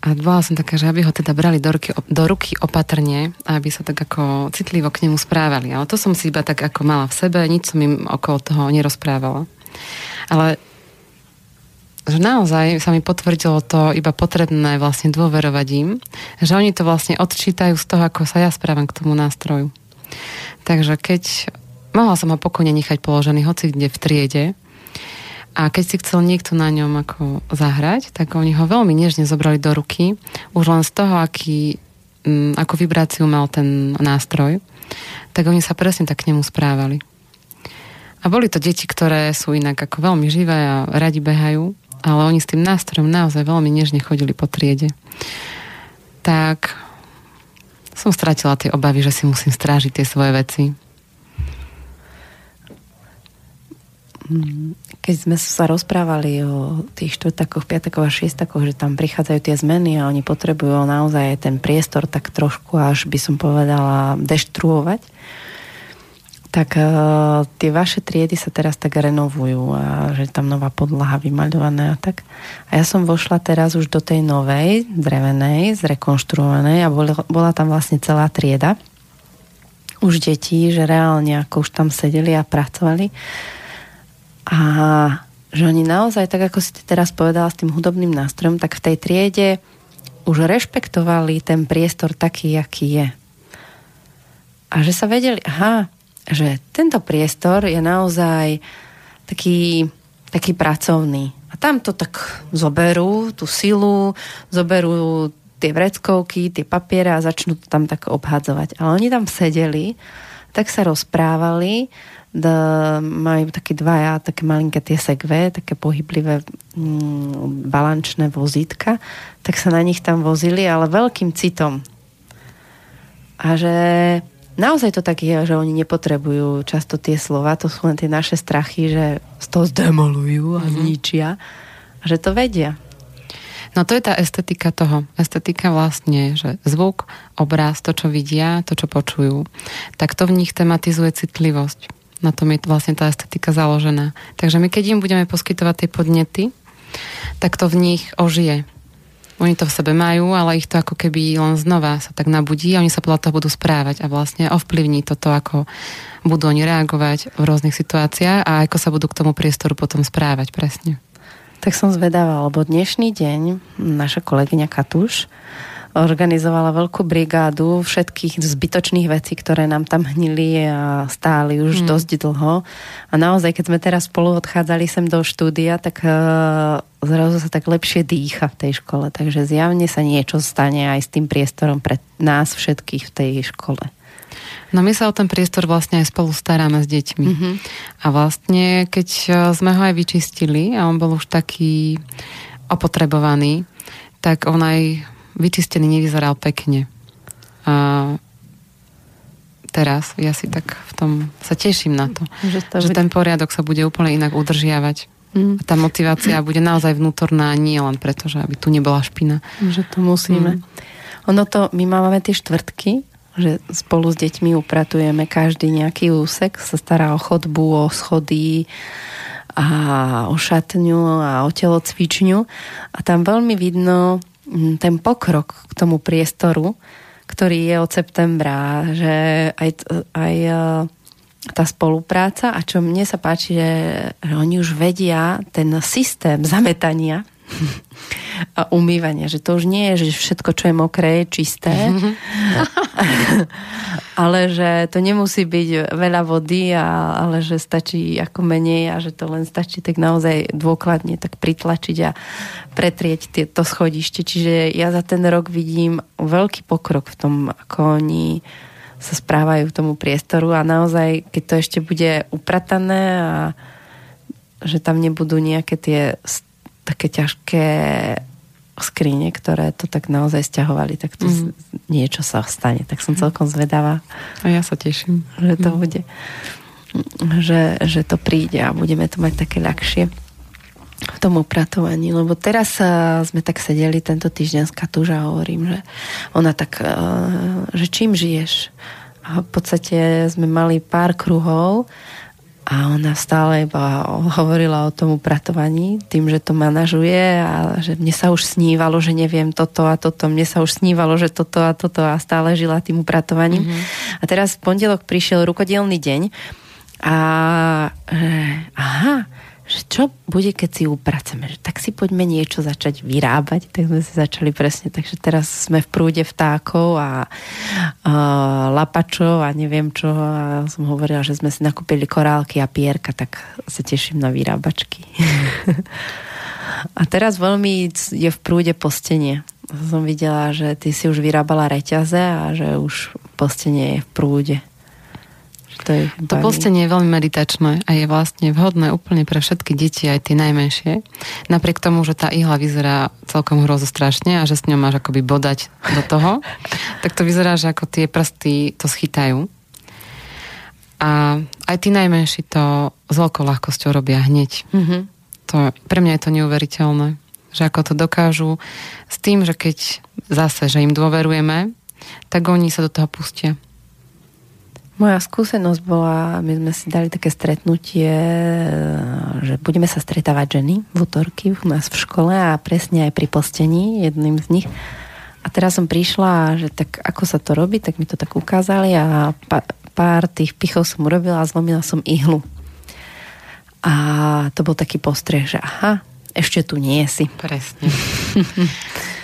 A 0.00 0.16
bola 0.16 0.40
som 0.40 0.56
taká, 0.56 0.80
že 0.80 0.88
aby 0.88 1.04
ho 1.04 1.12
teda 1.12 1.36
brali 1.36 1.60
do 1.60 1.76
ruky, 1.76 1.92
do 2.08 2.24
ruky 2.24 2.56
opatrne 2.56 3.36
aby 3.44 3.68
sa 3.68 3.84
tak 3.84 4.00
ako 4.00 4.48
citlivo 4.48 4.88
k 4.88 5.04
nemu 5.04 5.20
správali. 5.20 5.76
Ale 5.76 5.84
to 5.84 6.00
som 6.00 6.16
si 6.16 6.32
iba 6.32 6.40
tak 6.40 6.64
ako 6.64 6.88
mala 6.88 7.04
v 7.04 7.18
sebe, 7.20 7.44
nič 7.44 7.76
som 7.76 7.84
im 7.84 8.08
okolo 8.08 8.40
toho 8.40 8.72
nerozprávala. 8.72 9.44
Ale 10.32 10.56
že 12.08 12.16
naozaj 12.16 12.80
sa 12.80 12.96
mi 12.96 13.04
potvrdilo 13.04 13.60
to 13.60 13.92
iba 13.92 14.10
potrebné 14.10 14.80
vlastne 14.80 15.12
dôverovať 15.12 15.66
im, 15.76 15.88
že 16.40 16.56
oni 16.56 16.72
to 16.72 16.82
vlastne 16.82 17.20
odčítajú 17.20 17.76
z 17.76 17.84
toho, 17.84 18.02
ako 18.08 18.24
sa 18.24 18.40
ja 18.40 18.50
správam 18.50 18.88
k 18.88 18.96
tomu 18.96 19.12
nástroju. 19.12 19.68
Takže 20.64 20.96
keď 20.96 21.52
mohla 21.92 22.16
som 22.16 22.32
ho 22.32 22.38
pokojne 22.40 22.72
nechať 22.72 22.98
položený 23.04 23.44
hoci 23.46 23.70
kde 23.70 23.92
v 23.92 23.98
triede, 24.00 24.44
a 25.54 25.66
keď 25.66 25.84
si 25.84 25.96
chcel 25.98 26.22
niekto 26.22 26.54
na 26.54 26.70
ňom 26.70 27.02
ako 27.02 27.42
zahrať, 27.50 28.14
tak 28.14 28.38
oni 28.38 28.54
ho 28.54 28.70
veľmi 28.70 28.94
nežne 28.94 29.26
zobrali 29.26 29.58
do 29.58 29.74
ruky, 29.74 30.14
už 30.54 30.64
len 30.70 30.82
z 30.86 30.90
toho, 30.94 31.18
aký, 31.18 31.82
m, 32.22 32.54
ako 32.54 32.78
vibráciu 32.78 33.26
mal 33.26 33.50
ten 33.50 33.98
nástroj, 33.98 34.62
tak 35.34 35.50
oni 35.50 35.58
sa 35.58 35.74
presne 35.74 36.06
tak 36.06 36.22
k 36.22 36.30
nemu 36.30 36.46
správali. 36.46 37.02
A 38.20 38.28
boli 38.28 38.52
to 38.52 38.60
deti, 38.60 38.84
ktoré 38.84 39.32
sú 39.32 39.56
inak 39.56 39.80
ako 39.80 40.12
veľmi 40.12 40.28
živé 40.28 40.54
a 40.54 40.84
radi 40.86 41.18
behajú, 41.24 41.72
ale 42.04 42.20
oni 42.30 42.38
s 42.38 42.48
tým 42.48 42.60
nástrojom 42.60 43.08
naozaj 43.08 43.44
veľmi 43.44 43.72
nežne 43.72 44.00
chodili 44.00 44.36
po 44.36 44.44
triede. 44.44 44.92
Tak 46.20 46.72
som 47.96 48.12
stratila 48.12 48.56
tie 48.56 48.72
obavy, 48.72 49.04
že 49.04 49.12
si 49.12 49.24
musím 49.28 49.52
strážiť 49.52 50.00
tie 50.00 50.06
svoje 50.08 50.32
veci. 50.32 50.64
Keď 55.00 55.16
sme 55.16 55.36
sa 55.40 55.64
rozprávali 55.64 56.44
o 56.44 56.84
tých 56.92 57.16
štvrtakoch, 57.16 57.64
piatakoch 57.64 58.04
a 58.04 58.12
šiestakoch, 58.12 58.68
že 58.68 58.76
tam 58.76 59.00
prichádzajú 59.00 59.40
tie 59.40 59.56
zmeny 59.56 59.96
a 59.96 60.06
oni 60.12 60.20
potrebujú 60.20 60.84
naozaj 60.84 61.40
ten 61.40 61.56
priestor 61.56 62.04
tak 62.04 62.28
trošku 62.28 62.76
až 62.76 63.08
by 63.08 63.16
som 63.16 63.40
povedala 63.40 64.20
deštruovať, 64.20 65.00
tak 66.50 66.74
uh, 66.76 67.46
tie 67.62 67.70
vaše 67.70 68.02
triedy 68.02 68.34
sa 68.34 68.50
teraz 68.50 68.74
tak 68.74 68.98
renovujú 68.98 69.70
a 69.72 70.12
že 70.18 70.26
tam 70.28 70.50
nová 70.50 70.68
podlaha 70.68 71.16
vymaľovaná 71.22 71.94
a 71.94 71.96
tak. 71.96 72.26
A 72.68 72.82
ja 72.82 72.84
som 72.84 73.06
vošla 73.06 73.38
teraz 73.38 73.78
už 73.78 73.86
do 73.88 74.02
tej 74.02 74.20
novej, 74.20 74.84
drevenej, 74.90 75.78
zrekonštruovanej 75.78 76.84
a 76.84 76.92
bola, 76.92 77.14
bola 77.30 77.54
tam 77.54 77.70
vlastne 77.70 78.02
celá 78.02 78.26
trieda 78.28 78.76
už 80.00 80.20
detí, 80.20 80.72
že 80.72 80.88
reálne 80.88 81.44
ako 81.44 81.62
už 81.62 81.68
tam 81.76 81.88
sedeli 81.92 82.32
a 82.32 82.42
pracovali. 82.42 83.12
A 84.46 84.58
že 85.50 85.66
oni 85.66 85.82
naozaj, 85.82 86.30
tak 86.30 86.46
ako 86.46 86.62
si 86.62 86.70
teraz 86.86 87.10
povedala 87.10 87.50
s 87.50 87.58
tým 87.58 87.74
hudobným 87.74 88.14
nástrojom, 88.14 88.62
tak 88.62 88.78
v 88.78 88.84
tej 88.86 88.96
triede 88.96 89.48
už 90.24 90.46
rešpektovali 90.46 91.42
ten 91.42 91.66
priestor 91.66 92.14
taký, 92.14 92.54
aký 92.54 93.02
je. 93.02 93.08
A 94.70 94.76
že 94.86 94.94
sa 94.94 95.10
vedeli, 95.10 95.42
aha, 95.42 95.90
že 96.30 96.62
tento 96.70 97.02
priestor 97.02 97.66
je 97.66 97.82
naozaj 97.82 98.62
taký, 99.26 99.90
taký 100.30 100.54
pracovný. 100.54 101.34
A 101.50 101.58
tam 101.58 101.82
to 101.82 101.90
tak 101.90 102.46
zoberú, 102.54 103.34
tú 103.34 103.50
silu, 103.50 104.14
zoberú 104.54 105.34
tie 105.58 105.74
vreckovky, 105.74 106.54
tie 106.54 106.62
papiere 106.62 107.10
a 107.10 107.24
začnú 107.24 107.58
to 107.58 107.66
tam 107.66 107.90
tak 107.90 108.06
obhádzovať. 108.06 108.78
Ale 108.78 109.02
oni 109.02 109.08
tam 109.10 109.26
sedeli, 109.26 109.98
tak 110.54 110.70
sa 110.70 110.86
rozprávali, 110.86 111.90
da, 112.30 112.98
majú 113.02 113.50
také 113.50 113.74
dvaja, 113.74 114.22
také 114.22 114.46
malinké 114.46 114.78
tie 114.78 114.94
segve, 114.94 115.50
také 115.50 115.74
pohyblivé 115.74 116.46
mm, 116.78 117.66
balančné 117.66 118.30
vozítka, 118.30 119.02
tak 119.42 119.58
sa 119.58 119.74
na 119.74 119.82
nich 119.82 119.98
tam 119.98 120.22
vozili, 120.22 120.62
ale 120.62 120.86
veľkým 120.86 121.34
citom. 121.34 121.82
A 123.40 123.56
že 123.58 123.74
naozaj 124.54 124.94
to 124.94 125.02
tak 125.02 125.24
je, 125.26 125.42
že 125.42 125.58
oni 125.58 125.72
nepotrebujú 125.74 126.62
často 126.62 127.00
tie 127.00 127.18
slova, 127.18 127.58
to 127.58 127.66
sú 127.66 127.88
len 127.90 127.98
tie 127.98 128.06
naše 128.06 128.38
strachy, 128.38 128.92
že 128.92 129.06
z 129.42 129.46
toho 129.50 129.64
zdemolujú 129.66 130.60
a 130.60 130.64
Mhm. 130.64 130.70
zničia. 130.70 131.28
A 132.00 132.04
že 132.06 132.16
to 132.16 132.32
vedia. 132.32 132.78
No 133.76 133.86
to 133.86 133.94
je 133.94 134.02
tá 134.02 134.18
estetika 134.18 134.74
toho. 134.74 135.06
Estetika 135.14 135.70
vlastne, 135.70 136.34
že 136.34 136.58
zvuk, 136.66 137.06
obraz, 137.38 137.78
to, 137.78 137.94
čo 137.94 138.10
vidia, 138.10 138.66
to, 138.66 138.74
čo 138.74 138.90
počujú, 138.90 139.46
tak 139.94 140.18
to 140.18 140.26
v 140.26 140.42
nich 140.42 140.50
tematizuje 140.50 141.14
citlivosť. 141.14 141.99
Na 142.20 142.36
tom 142.36 142.52
je 142.52 142.60
vlastne 142.68 142.92
tá 142.92 143.08
estetika 143.08 143.52
založená. 143.52 144.12
Takže 144.36 144.60
my 144.60 144.68
keď 144.68 144.96
im 144.96 145.00
budeme 145.00 145.24
poskytovať 145.24 145.74
tie 145.84 145.88
podnety, 145.88 146.42
tak 147.40 147.56
to 147.56 147.66
v 147.70 147.76
nich 147.80 148.02
ožije. 148.20 148.68
Oni 149.40 149.56
to 149.56 149.64
v 149.64 149.72
sebe 149.72 149.96
majú, 149.96 150.36
ale 150.36 150.60
ich 150.60 150.68
to 150.68 150.76
ako 150.76 150.92
keby 150.92 151.40
len 151.40 151.56
znova 151.56 151.96
sa 151.96 152.12
tak 152.12 152.28
nabudí 152.28 152.76
a 152.76 152.84
oni 152.84 152.92
sa 152.92 153.00
podľa 153.00 153.24
toho 153.24 153.40
budú 153.40 153.48
správať 153.48 154.04
a 154.04 154.06
vlastne 154.12 154.52
ovplyvní 154.52 155.00
toto, 155.00 155.32
ako 155.32 155.64
budú 156.28 156.52
oni 156.52 156.60
reagovať 156.68 157.40
v 157.40 157.42
rôznych 157.48 157.72
situáciách 157.72 158.44
a 158.44 158.68
ako 158.68 158.76
sa 158.76 158.92
budú 158.92 159.08
k 159.08 159.16
tomu 159.16 159.32
priestoru 159.32 159.72
potom 159.72 160.04
správať 160.04 160.52
presne. 160.52 161.00
Tak 161.64 161.72
som 161.72 161.88
zvedavá, 161.88 162.44
lebo 162.44 162.68
dnešný 162.68 163.16
deň 163.16 163.40
naša 163.80 164.20
kolegyňa 164.20 164.68
Katuš 164.68 165.24
organizovala 165.90 166.70
veľkú 166.70 167.02
brigádu 167.02 167.82
všetkých 167.82 168.38
zbytočných 168.38 169.10
vecí, 169.10 169.34
ktoré 169.34 169.66
nám 169.66 169.90
tam 169.90 170.06
hnili 170.06 170.62
a 170.70 171.10
stáli 171.10 171.58
už 171.58 171.82
mm. 171.82 171.86
dosť 171.90 172.08
dlho. 172.22 172.62
A 173.10 173.14
naozaj, 173.18 173.58
keď 173.58 173.64
sme 173.66 173.78
teraz 173.82 174.06
spolu 174.06 174.38
odchádzali 174.38 174.86
sem 174.86 175.06
do 175.10 175.26
štúdia, 175.26 175.82
tak 175.82 176.06
uh, 176.06 176.78
zrazu 177.02 177.42
sa 177.42 177.50
tak 177.50 177.66
lepšie 177.66 178.06
dýcha 178.06 178.46
v 178.54 178.58
tej 178.66 178.72
škole. 178.78 179.10
Takže 179.10 179.48
zjavne 179.50 179.90
sa 179.90 180.06
niečo 180.06 180.38
stane 180.38 180.94
aj 180.94 181.00
s 181.04 181.08
tým 181.10 181.26
priestorom 181.26 181.82
pre 181.82 181.98
nás 182.22 182.54
všetkých 182.54 183.10
v 183.10 183.14
tej 183.14 183.30
škole. 183.50 183.82
No 184.70 184.86
my 184.86 184.94
sa 184.94 185.10
o 185.10 185.16
ten 185.16 185.26
priestor 185.26 185.66
vlastne 185.66 185.98
aj 185.98 186.14
spolu 186.14 186.30
staráme 186.30 186.78
s 186.78 186.86
deťmi. 186.86 187.26
Mm-hmm. 187.26 187.54
A 188.02 188.06
vlastne, 188.14 188.86
keď 188.86 189.08
e, 189.10 189.30
sme 189.58 189.74
ho 189.74 189.82
aj 189.82 189.94
vyčistili 189.98 190.78
a 190.78 190.86
on 190.86 191.02
bol 191.02 191.18
už 191.18 191.26
taký 191.26 191.98
opotrebovaný, 192.70 193.66
tak 194.22 194.46
on 194.46 194.62
aj 194.62 195.02
vyčistený 195.36 196.00
nevyzeral 196.00 196.34
pekne. 196.34 196.88
A 197.68 198.16
teraz 199.70 200.14
ja 200.18 200.34
si 200.34 200.50
tak 200.50 200.74
v 200.74 200.92
tom 200.98 201.10
sa 201.40 201.54
teším 201.54 201.94
na 201.94 202.10
to, 202.10 202.26
Že 202.42 202.60
to 202.66 202.76
že 202.82 202.90
ten 202.90 203.06
poriadok 203.06 203.54
sa 203.54 203.62
bude 203.62 203.82
úplne 203.86 204.14
inak 204.14 204.34
udržiavať. 204.34 205.06
Mm. 205.30 205.58
A 205.58 205.62
tá 205.62 205.78
motivácia 205.78 206.42
bude 206.42 206.58
naozaj 206.58 206.98
vnútorná, 206.98 207.54
nie 207.54 207.78
len 207.78 207.94
preto, 207.94 208.26
že 208.26 208.42
aby 208.42 208.58
tu 208.58 208.66
nebola 208.74 208.98
špina. 208.98 209.38
Že 209.62 209.86
to 209.86 209.98
musíme. 210.02 210.58
Mm. 210.58 210.62
Ono 211.30 211.42
to, 211.46 211.70
my 211.70 211.86
máme 211.86 212.18
tie 212.18 212.34
štvrtky, 212.34 213.06
že 213.38 213.62
spolu 213.70 214.10
s 214.10 214.18
deťmi 214.18 214.58
upratujeme 214.58 215.30
každý 215.30 215.70
nejaký 215.70 216.10
úsek, 216.10 216.58
sa 216.58 216.74
stará 216.74 217.14
o 217.14 217.20
chodbu, 217.22 217.86
o 217.86 217.88
schody 217.94 218.66
a 219.54 219.66
o 220.26 220.34
šatňu 220.34 221.02
a 221.22 221.32
o 221.46 221.50
telocvičňu 221.50 222.38
a 222.90 222.98
tam 223.06 223.22
veľmi 223.22 223.54
vidno 223.54 224.18
ten 224.78 224.98
pokrok 224.98 225.54
k 225.70 225.72
tomu 225.78 226.02
priestoru, 226.02 226.74
ktorý 227.30 227.58
je 227.70 227.76
od 227.78 227.90
septembra, 227.90 228.90
že 228.90 229.14
aj, 229.54 229.70
aj 230.12 230.34
e, 230.34 230.52
tá 231.54 231.64
spolupráca 231.64 232.52
a 232.52 232.60
čo 232.60 232.82
mne 232.82 233.06
sa 233.06 233.16
páči, 233.16 233.56
že, 233.56 233.72
že 234.18 234.34
oni 234.34 234.58
už 234.58 234.74
vedia 234.74 235.38
ten 235.54 235.70
systém 235.80 236.42
zametania 236.42 237.22
a 238.56 238.72
umývania, 238.72 239.28
že 239.28 239.42
to 239.42 239.56
už 239.60 239.68
nie 239.68 239.92
je, 239.92 240.08
že 240.08 240.16
všetko, 240.16 240.50
čo 240.56 240.64
je 240.72 240.74
mokré, 240.74 241.22
je 241.22 241.42
čisté, 241.42 241.72
ale 244.22 244.48
že 244.48 244.88
to 244.88 244.98
nemusí 245.04 245.44
byť 245.44 245.92
veľa 245.92 246.22
vody, 246.24 246.72
a, 246.72 247.20
ale 247.20 247.44
že 247.44 247.60
stačí 247.60 248.16
ako 248.16 248.40
menej 248.40 248.94
a 248.94 248.96
že 248.98 249.12
to 249.12 249.28
len 249.28 249.44
stačí 249.44 249.84
tak 249.84 250.00
naozaj 250.00 250.50
dôkladne 250.56 251.20
tak 251.20 251.36
pritlačiť 251.36 251.96
a 252.06 252.10
pretrieť 252.72 253.20
tie, 253.28 253.44
to 253.44 253.62
schodište. 253.62 254.24
Čiže 254.24 254.72
ja 254.72 254.88
za 254.94 255.04
ten 255.04 255.20
rok 255.26 255.52
vidím 255.52 256.00
veľký 256.16 256.64
pokrok 256.64 257.12
v 257.12 257.18
tom, 257.18 257.34
ako 257.52 258.00
oni 258.00 258.40
sa 259.00 259.16
správajú 259.16 259.72
k 259.72 259.76
tomu 259.76 259.92
priestoru 259.96 260.52
a 260.52 260.60
naozaj, 260.60 261.24
keď 261.32 261.42
to 261.44 261.54
ešte 261.56 261.78
bude 261.80 262.28
upratané 262.28 263.02
a 263.16 263.32
že 264.60 264.76
tam 264.76 265.00
nebudú 265.00 265.40
nejaké 265.40 265.80
tie 265.80 266.00
také 266.84 267.12
ťažké 267.12 267.66
skrine, 268.80 269.28
ktoré 269.28 269.76
to 269.76 269.84
tak 269.84 270.08
naozaj 270.08 270.40
stiahovali, 270.40 270.96
tak 270.96 271.14
to 271.20 271.28
mm. 271.28 271.52
niečo 271.92 272.24
sa 272.24 272.40
stane. 272.48 272.88
Tak 272.88 273.04
som 273.04 273.12
celkom 273.12 273.44
zvedavá, 273.44 274.00
A 274.40 274.48
ja 274.48 274.64
sa 274.64 274.74
teším. 274.74 275.22
že 275.36 275.54
to 275.60 275.76
bude 275.76 276.00
že, 277.38 277.78
že 277.86 278.02
to 278.02 278.18
príde 278.18 278.58
a 278.58 278.74
budeme 278.74 279.06
to 279.06 279.22
mať 279.22 279.46
také 279.46 279.62
ľahšie 279.62 280.10
v 281.00 281.18
tom 281.22 281.40
upratovaní, 281.40 282.12
lebo 282.12 282.36
teraz 282.36 282.76
uh, 282.76 283.24
sme 283.24 283.40
tak 283.40 283.56
sedeli 283.56 284.04
tento 284.04 284.28
týždeň 284.28 284.68
s 284.68 284.74
Katúža 284.74 285.24
a 285.24 285.28
hovorím, 285.32 285.72
že 285.72 285.78
ona 286.36 286.52
tak, 286.52 286.82
uh, 286.84 287.64
že 287.72 287.88
čím 287.88 288.12
žiješ? 288.12 288.68
A 289.24 289.40
v 289.40 289.48
podstate 289.48 290.28
sme 290.28 290.44
mali 290.44 290.82
pár 290.82 291.16
kruhov 291.16 291.88
a 292.70 292.86
ona 292.94 293.18
stále 293.18 293.66
iba 293.66 294.06
hovorila 294.30 294.86
o 294.86 294.94
tom 294.94 295.18
upratovaní, 295.18 295.98
tým, 296.06 296.30
že 296.30 296.38
to 296.38 296.54
manažuje 296.54 297.42
a 297.42 297.82
že 297.82 297.98
mne 297.98 298.14
sa 298.14 298.30
už 298.30 298.46
snívalo, 298.46 299.02
že 299.02 299.10
neviem 299.10 299.50
toto 299.50 299.90
a 299.90 299.98
toto, 299.98 300.30
mne 300.30 300.46
sa 300.46 300.62
už 300.62 300.78
snívalo, 300.78 301.18
že 301.18 301.34
toto 301.34 301.66
a 301.66 301.74
toto 301.74 302.06
a 302.06 302.14
stále 302.22 302.54
žila 302.54 302.78
tým 302.78 303.02
upratovaním. 303.02 303.66
Mm-hmm. 303.66 304.22
A 304.22 304.24
teraz 304.30 304.54
v 304.54 304.70
pondelok 304.70 305.02
prišiel 305.02 305.42
rukodielný 305.50 305.98
deň 305.98 306.30
a 307.02 307.16
že, 308.06 308.30
aha, 308.78 309.26
že 309.70 309.86
čo 309.86 310.02
bude, 310.26 310.50
keď 310.50 310.70
si 310.74 310.84
upraceme, 310.90 311.46
že 311.46 311.62
tak 311.62 311.78
si 311.78 311.94
poďme 311.94 312.26
niečo 312.26 312.58
začať 312.58 313.06
vyrábať, 313.06 313.70
tak 313.70 313.86
sme 313.86 314.02
si 314.02 314.18
začali 314.18 314.50
presne, 314.50 314.90
takže 314.90 315.14
teraz 315.14 315.70
sme 315.70 315.78
v 315.78 315.86
prúde 315.86 316.26
vtákov 316.26 316.98
a, 316.98 317.30
a 318.02 318.12
lapačov 318.74 319.46
a 319.46 319.54
neviem 319.54 319.94
čo 319.94 320.10
a 320.10 320.66
som 320.66 320.90
hovorila, 320.90 321.22
že 321.22 321.38
sme 321.38 321.54
si 321.54 321.62
nakúpili 321.62 322.10
korálky 322.10 322.58
a 322.58 322.66
pierka, 322.66 323.14
tak 323.14 323.38
sa 323.70 323.86
teším 323.86 324.18
na 324.18 324.34
vyrábačky. 324.34 325.06
a 326.98 327.02
teraz 327.06 327.38
veľmi 327.38 327.94
je 328.10 328.26
v 328.26 328.42
prúde 328.42 328.74
postenie. 328.74 329.46
Som 329.70 330.02
videla, 330.02 330.50
že 330.50 330.74
ty 330.74 330.90
si 330.90 331.06
už 331.06 331.22
vyrábala 331.22 331.70
reťaze 331.70 332.18
a 332.18 332.50
že 332.58 332.74
už 332.74 333.14
postenie 333.38 333.98
je 333.98 334.00
v 334.02 334.08
prúde. 334.10 334.56
To, 335.86 335.90
je 335.96 336.04
To 336.28 336.36
postenie 336.44 336.84
je 336.84 336.92
veľmi 336.92 337.08
meditačné 337.08 337.84
a 337.84 337.90
je 337.96 338.04
vlastne 338.04 338.52
vhodné 338.52 338.92
úplne 338.92 339.24
pre 339.24 339.40
všetky 339.40 339.72
deti, 339.72 340.06
aj 340.12 340.28
tie 340.28 340.36
najmenšie. 340.36 341.00
Napriek 341.48 341.80
tomu, 341.80 342.04
že 342.04 342.12
tá 342.12 342.28
ihla 342.28 342.60
vyzerá 342.60 343.08
celkom 343.24 343.64
hrozostrašne 343.64 344.40
a 344.40 344.48
že 344.48 344.60
s 344.60 344.68
ňou 344.68 344.76
máš 344.76 345.00
akoby 345.00 345.24
bodať 345.24 345.72
do 345.96 346.02
toho, 346.04 346.30
tak 347.02 347.16
to 347.16 347.24
vyzerá, 347.24 347.56
že 347.56 347.72
ako 347.72 347.88
tie 347.88 348.04
prsty 348.10 348.76
to 348.76 348.86
schytajú. 348.90 349.48
A 351.00 351.40
aj 351.64 351.76
tí 351.80 351.88
najmenší 351.88 352.44
to 352.44 352.92
s 353.08 353.16
veľkou 353.16 353.40
ľahkosťou 353.40 353.88
robia 353.96 354.20
hneď. 354.20 354.68
Mm-hmm. 354.68 355.00
To, 355.50 355.72
pre 355.88 355.98
mňa 356.04 356.12
je 356.20 356.22
to 356.28 356.30
neuveriteľné, 356.36 357.08
že 357.56 357.62
ako 357.64 357.80
to 357.88 357.92
dokážu 357.96 358.60
s 359.08 359.16
tým, 359.16 359.48
že 359.48 359.56
keď 359.56 360.04
zase, 360.28 360.68
že 360.68 360.84
im 360.84 360.92
dôverujeme, 360.92 361.72
tak 362.28 362.52
oni 362.52 362.68
sa 362.68 362.84
do 362.84 362.92
toho 362.92 363.08
pustia. 363.08 363.56
Moja 365.00 365.16
skúsenosť 365.16 365.80
bola, 365.80 366.44
my 366.44 366.60
sme 366.60 366.72
si 366.76 366.92
dali 366.92 367.08
také 367.08 367.32
stretnutie, 367.32 368.12
že 369.40 369.56
budeme 369.56 369.88
sa 369.88 369.96
stretávať 369.96 370.60
ženy 370.60 370.84
v 370.92 370.98
útorky 371.00 371.56
u 371.56 371.64
nás 371.64 371.88
v 371.88 371.96
škole 372.04 372.36
a 372.36 372.60
presne 372.60 373.08
aj 373.08 373.16
pri 373.16 373.24
postení 373.24 374.04
jedným 374.04 374.36
z 374.36 374.46
nich. 374.52 374.68
A 375.40 375.48
teraz 375.48 375.80
som 375.80 375.88
prišla, 375.88 376.60
že 376.60 376.68
tak 376.68 377.00
ako 377.00 377.24
sa 377.24 377.40
to 377.40 377.56
robí, 377.56 377.80
tak 377.80 377.96
mi 377.96 378.04
to 378.04 378.20
tak 378.20 378.36
ukázali 378.36 378.92
a 378.92 379.32
pár 379.96 380.28
tých 380.28 380.52
pichov 380.52 380.84
som 380.84 381.08
urobila 381.08 381.40
a 381.40 381.48
zlomila 381.48 381.80
som 381.80 382.04
ihlu. 382.04 382.44
A 383.80 384.52
to 384.52 384.60
bol 384.60 384.76
taký 384.76 385.00
postreh, 385.00 385.48
že 385.48 385.56
aha, 385.64 386.04
ešte 386.36 386.60
tu 386.60 386.76
nie 386.76 387.08
si. 387.08 387.24
Presne. 387.40 387.88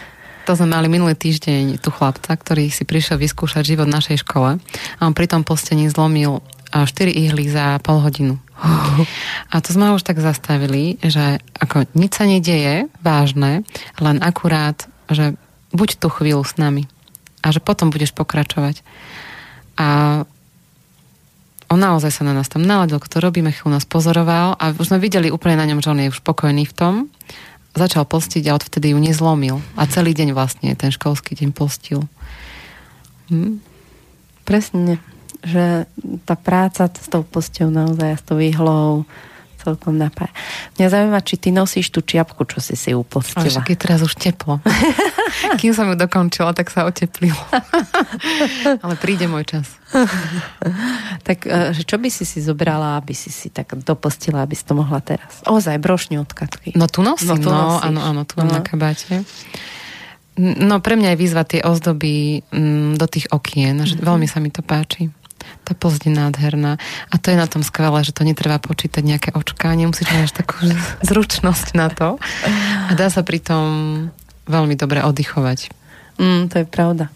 To 0.47 0.55
sme 0.55 0.79
mali 0.79 0.87
minulý 0.87 1.19
týždeň 1.19 1.83
tu 1.83 1.91
chlapca, 1.91 2.31
ktorý 2.31 2.71
si 2.71 2.87
prišiel 2.87 3.19
vyskúšať 3.19 3.67
život 3.67 3.91
v 3.91 3.99
našej 3.99 4.23
škole 4.23 4.63
a 4.63 5.01
on 5.03 5.11
pri 5.11 5.27
tom 5.27 5.43
postení 5.43 5.91
zlomil 5.91 6.39
4 6.71 6.87
ihly 7.11 7.51
za 7.51 7.83
pol 7.83 7.99
hodinu. 7.99 8.39
A 9.53 9.59
to 9.59 9.75
sme 9.75 9.91
už 9.91 10.07
tak 10.07 10.23
zastavili, 10.23 11.03
že 11.03 11.43
ako 11.59 11.91
nič 11.99 12.15
sa 12.15 12.31
nedieje 12.31 12.87
vážne, 13.03 13.67
len 13.99 14.17
akurát, 14.23 14.87
že 15.11 15.35
buď 15.75 15.99
tú 15.99 16.09
chvíľu 16.15 16.47
s 16.47 16.55
nami 16.63 16.87
a 17.43 17.51
že 17.51 17.59
potom 17.59 17.91
budeš 17.91 18.15
pokračovať. 18.15 18.87
A 19.83 20.23
on 21.67 21.79
naozaj 21.83 22.15
sa 22.15 22.23
na 22.23 22.31
nás 22.31 22.47
tam 22.47 22.63
naladil, 22.63 23.03
to 23.03 23.19
robíme, 23.19 23.51
chvíľu 23.51 23.83
nás 23.83 23.87
pozoroval 23.87 24.55
a 24.63 24.71
už 24.71 24.95
sme 24.95 25.03
videli 25.03 25.35
úplne 25.35 25.59
na 25.59 25.67
ňom, 25.67 25.83
že 25.83 25.91
on 25.91 25.99
je 25.99 26.13
už 26.15 26.23
spokojný 26.23 26.71
v 26.71 26.75
tom. 26.75 26.95
Začal 27.77 28.09
postiť 28.09 28.49
a 28.49 28.57
odvtedy 28.57 28.97
ju 28.97 28.99
nezlomil. 28.99 29.61
A 29.77 29.85
celý 29.85 30.17
deň 30.17 30.33
vlastne, 30.33 30.73
ten 30.73 30.89
školský 30.89 31.37
deň 31.37 31.53
postil. 31.53 32.09
Hm. 33.29 33.61
Presne, 34.49 34.97
že 35.45 35.85
tá 36.25 36.35
práca 36.41 36.89
s 36.89 37.07
tou 37.13 37.21
posťou 37.21 37.69
naozaj 37.69 38.17
s 38.17 38.23
tou 38.25 38.41
výhľou 38.41 39.05
celkom 39.67 39.99
napája. 39.99 40.31
Mňa 40.79 40.87
zaujíma, 40.87 41.21
či 41.27 41.35
ty 41.43 41.51
nosíš 41.51 41.91
tú 41.91 42.07
čiapku, 42.07 42.47
čo 42.47 42.63
si 42.63 42.79
si 42.79 42.95
upostila. 42.95 43.43
Ale 43.43 43.67
je 43.67 43.75
teraz 43.75 43.99
už 44.07 44.15
teplo. 44.15 44.63
Kým 45.61 45.75
som 45.75 45.91
ju 45.91 45.99
dokončila, 45.99 46.55
tak 46.55 46.71
sa 46.71 46.87
oteplilo. 46.87 47.39
Ale 48.85 48.95
príde 48.95 49.27
môj 49.27 49.59
čas. 49.59 49.67
tak 51.27 51.51
e, 51.51 51.75
čo 51.83 51.99
by 51.99 52.09
si 52.09 52.23
si 52.23 52.39
zobrala, 52.39 53.03
aby 53.03 53.11
si 53.11 53.35
si 53.35 53.51
tak 53.51 53.75
dopostila, 53.83 54.47
aby 54.47 54.55
si 54.55 54.63
to 54.63 54.79
mohla 54.79 55.03
teraz? 55.03 55.43
Ozaj, 55.43 55.83
brošňu 55.83 56.23
od 56.23 56.31
Katky. 56.31 56.79
No 56.79 56.87
tu 56.87 57.03
nosím, 57.03 57.35
no, 57.35 57.43
tu 57.43 57.51
no 57.51 57.83
áno, 57.83 58.01
áno, 58.01 58.23
tu 58.23 58.39
no. 58.39 58.47
na 58.47 58.63
kabáte. 58.63 59.27
No 60.37 60.85
pre 60.85 61.01
mňa 61.01 61.17
je 61.17 61.21
výzva 61.21 61.49
tie 61.49 61.65
ozdoby 61.65 62.45
mm, 62.53 63.01
do 63.01 63.07
tých 63.09 63.33
okien, 63.33 63.81
že 63.89 63.97
mm-hmm. 63.97 64.07
veľmi 64.07 64.27
sa 64.29 64.39
mi 64.39 64.53
to 64.53 64.61
páči. 64.61 65.09
Tá 65.67 65.75
pozď 65.75 66.09
je 66.09 66.13
nádherná. 66.15 66.79
A 67.11 67.15
to 67.19 67.35
je 67.35 67.37
na 67.37 67.51
tom 67.51 67.67
skvelé, 67.67 68.07
že 68.07 68.15
to 68.15 68.23
netreba 68.23 68.63
počítať 68.63 69.03
nejaké 69.03 69.31
očká, 69.35 69.75
nemusíš 69.75 70.07
mať 70.11 70.47
takú 70.47 70.63
zručnosť 71.09 71.67
na 71.75 71.91
to. 71.91 72.23
A 72.89 72.93
dá 72.95 73.11
sa 73.11 73.27
pri 73.27 73.43
tom 73.43 73.67
veľmi 74.47 74.79
dobre 74.79 75.03
oddychovať. 75.03 75.71
Mm, 76.23 76.49
to 76.49 76.63
je 76.63 76.67
pravda. 76.67 77.11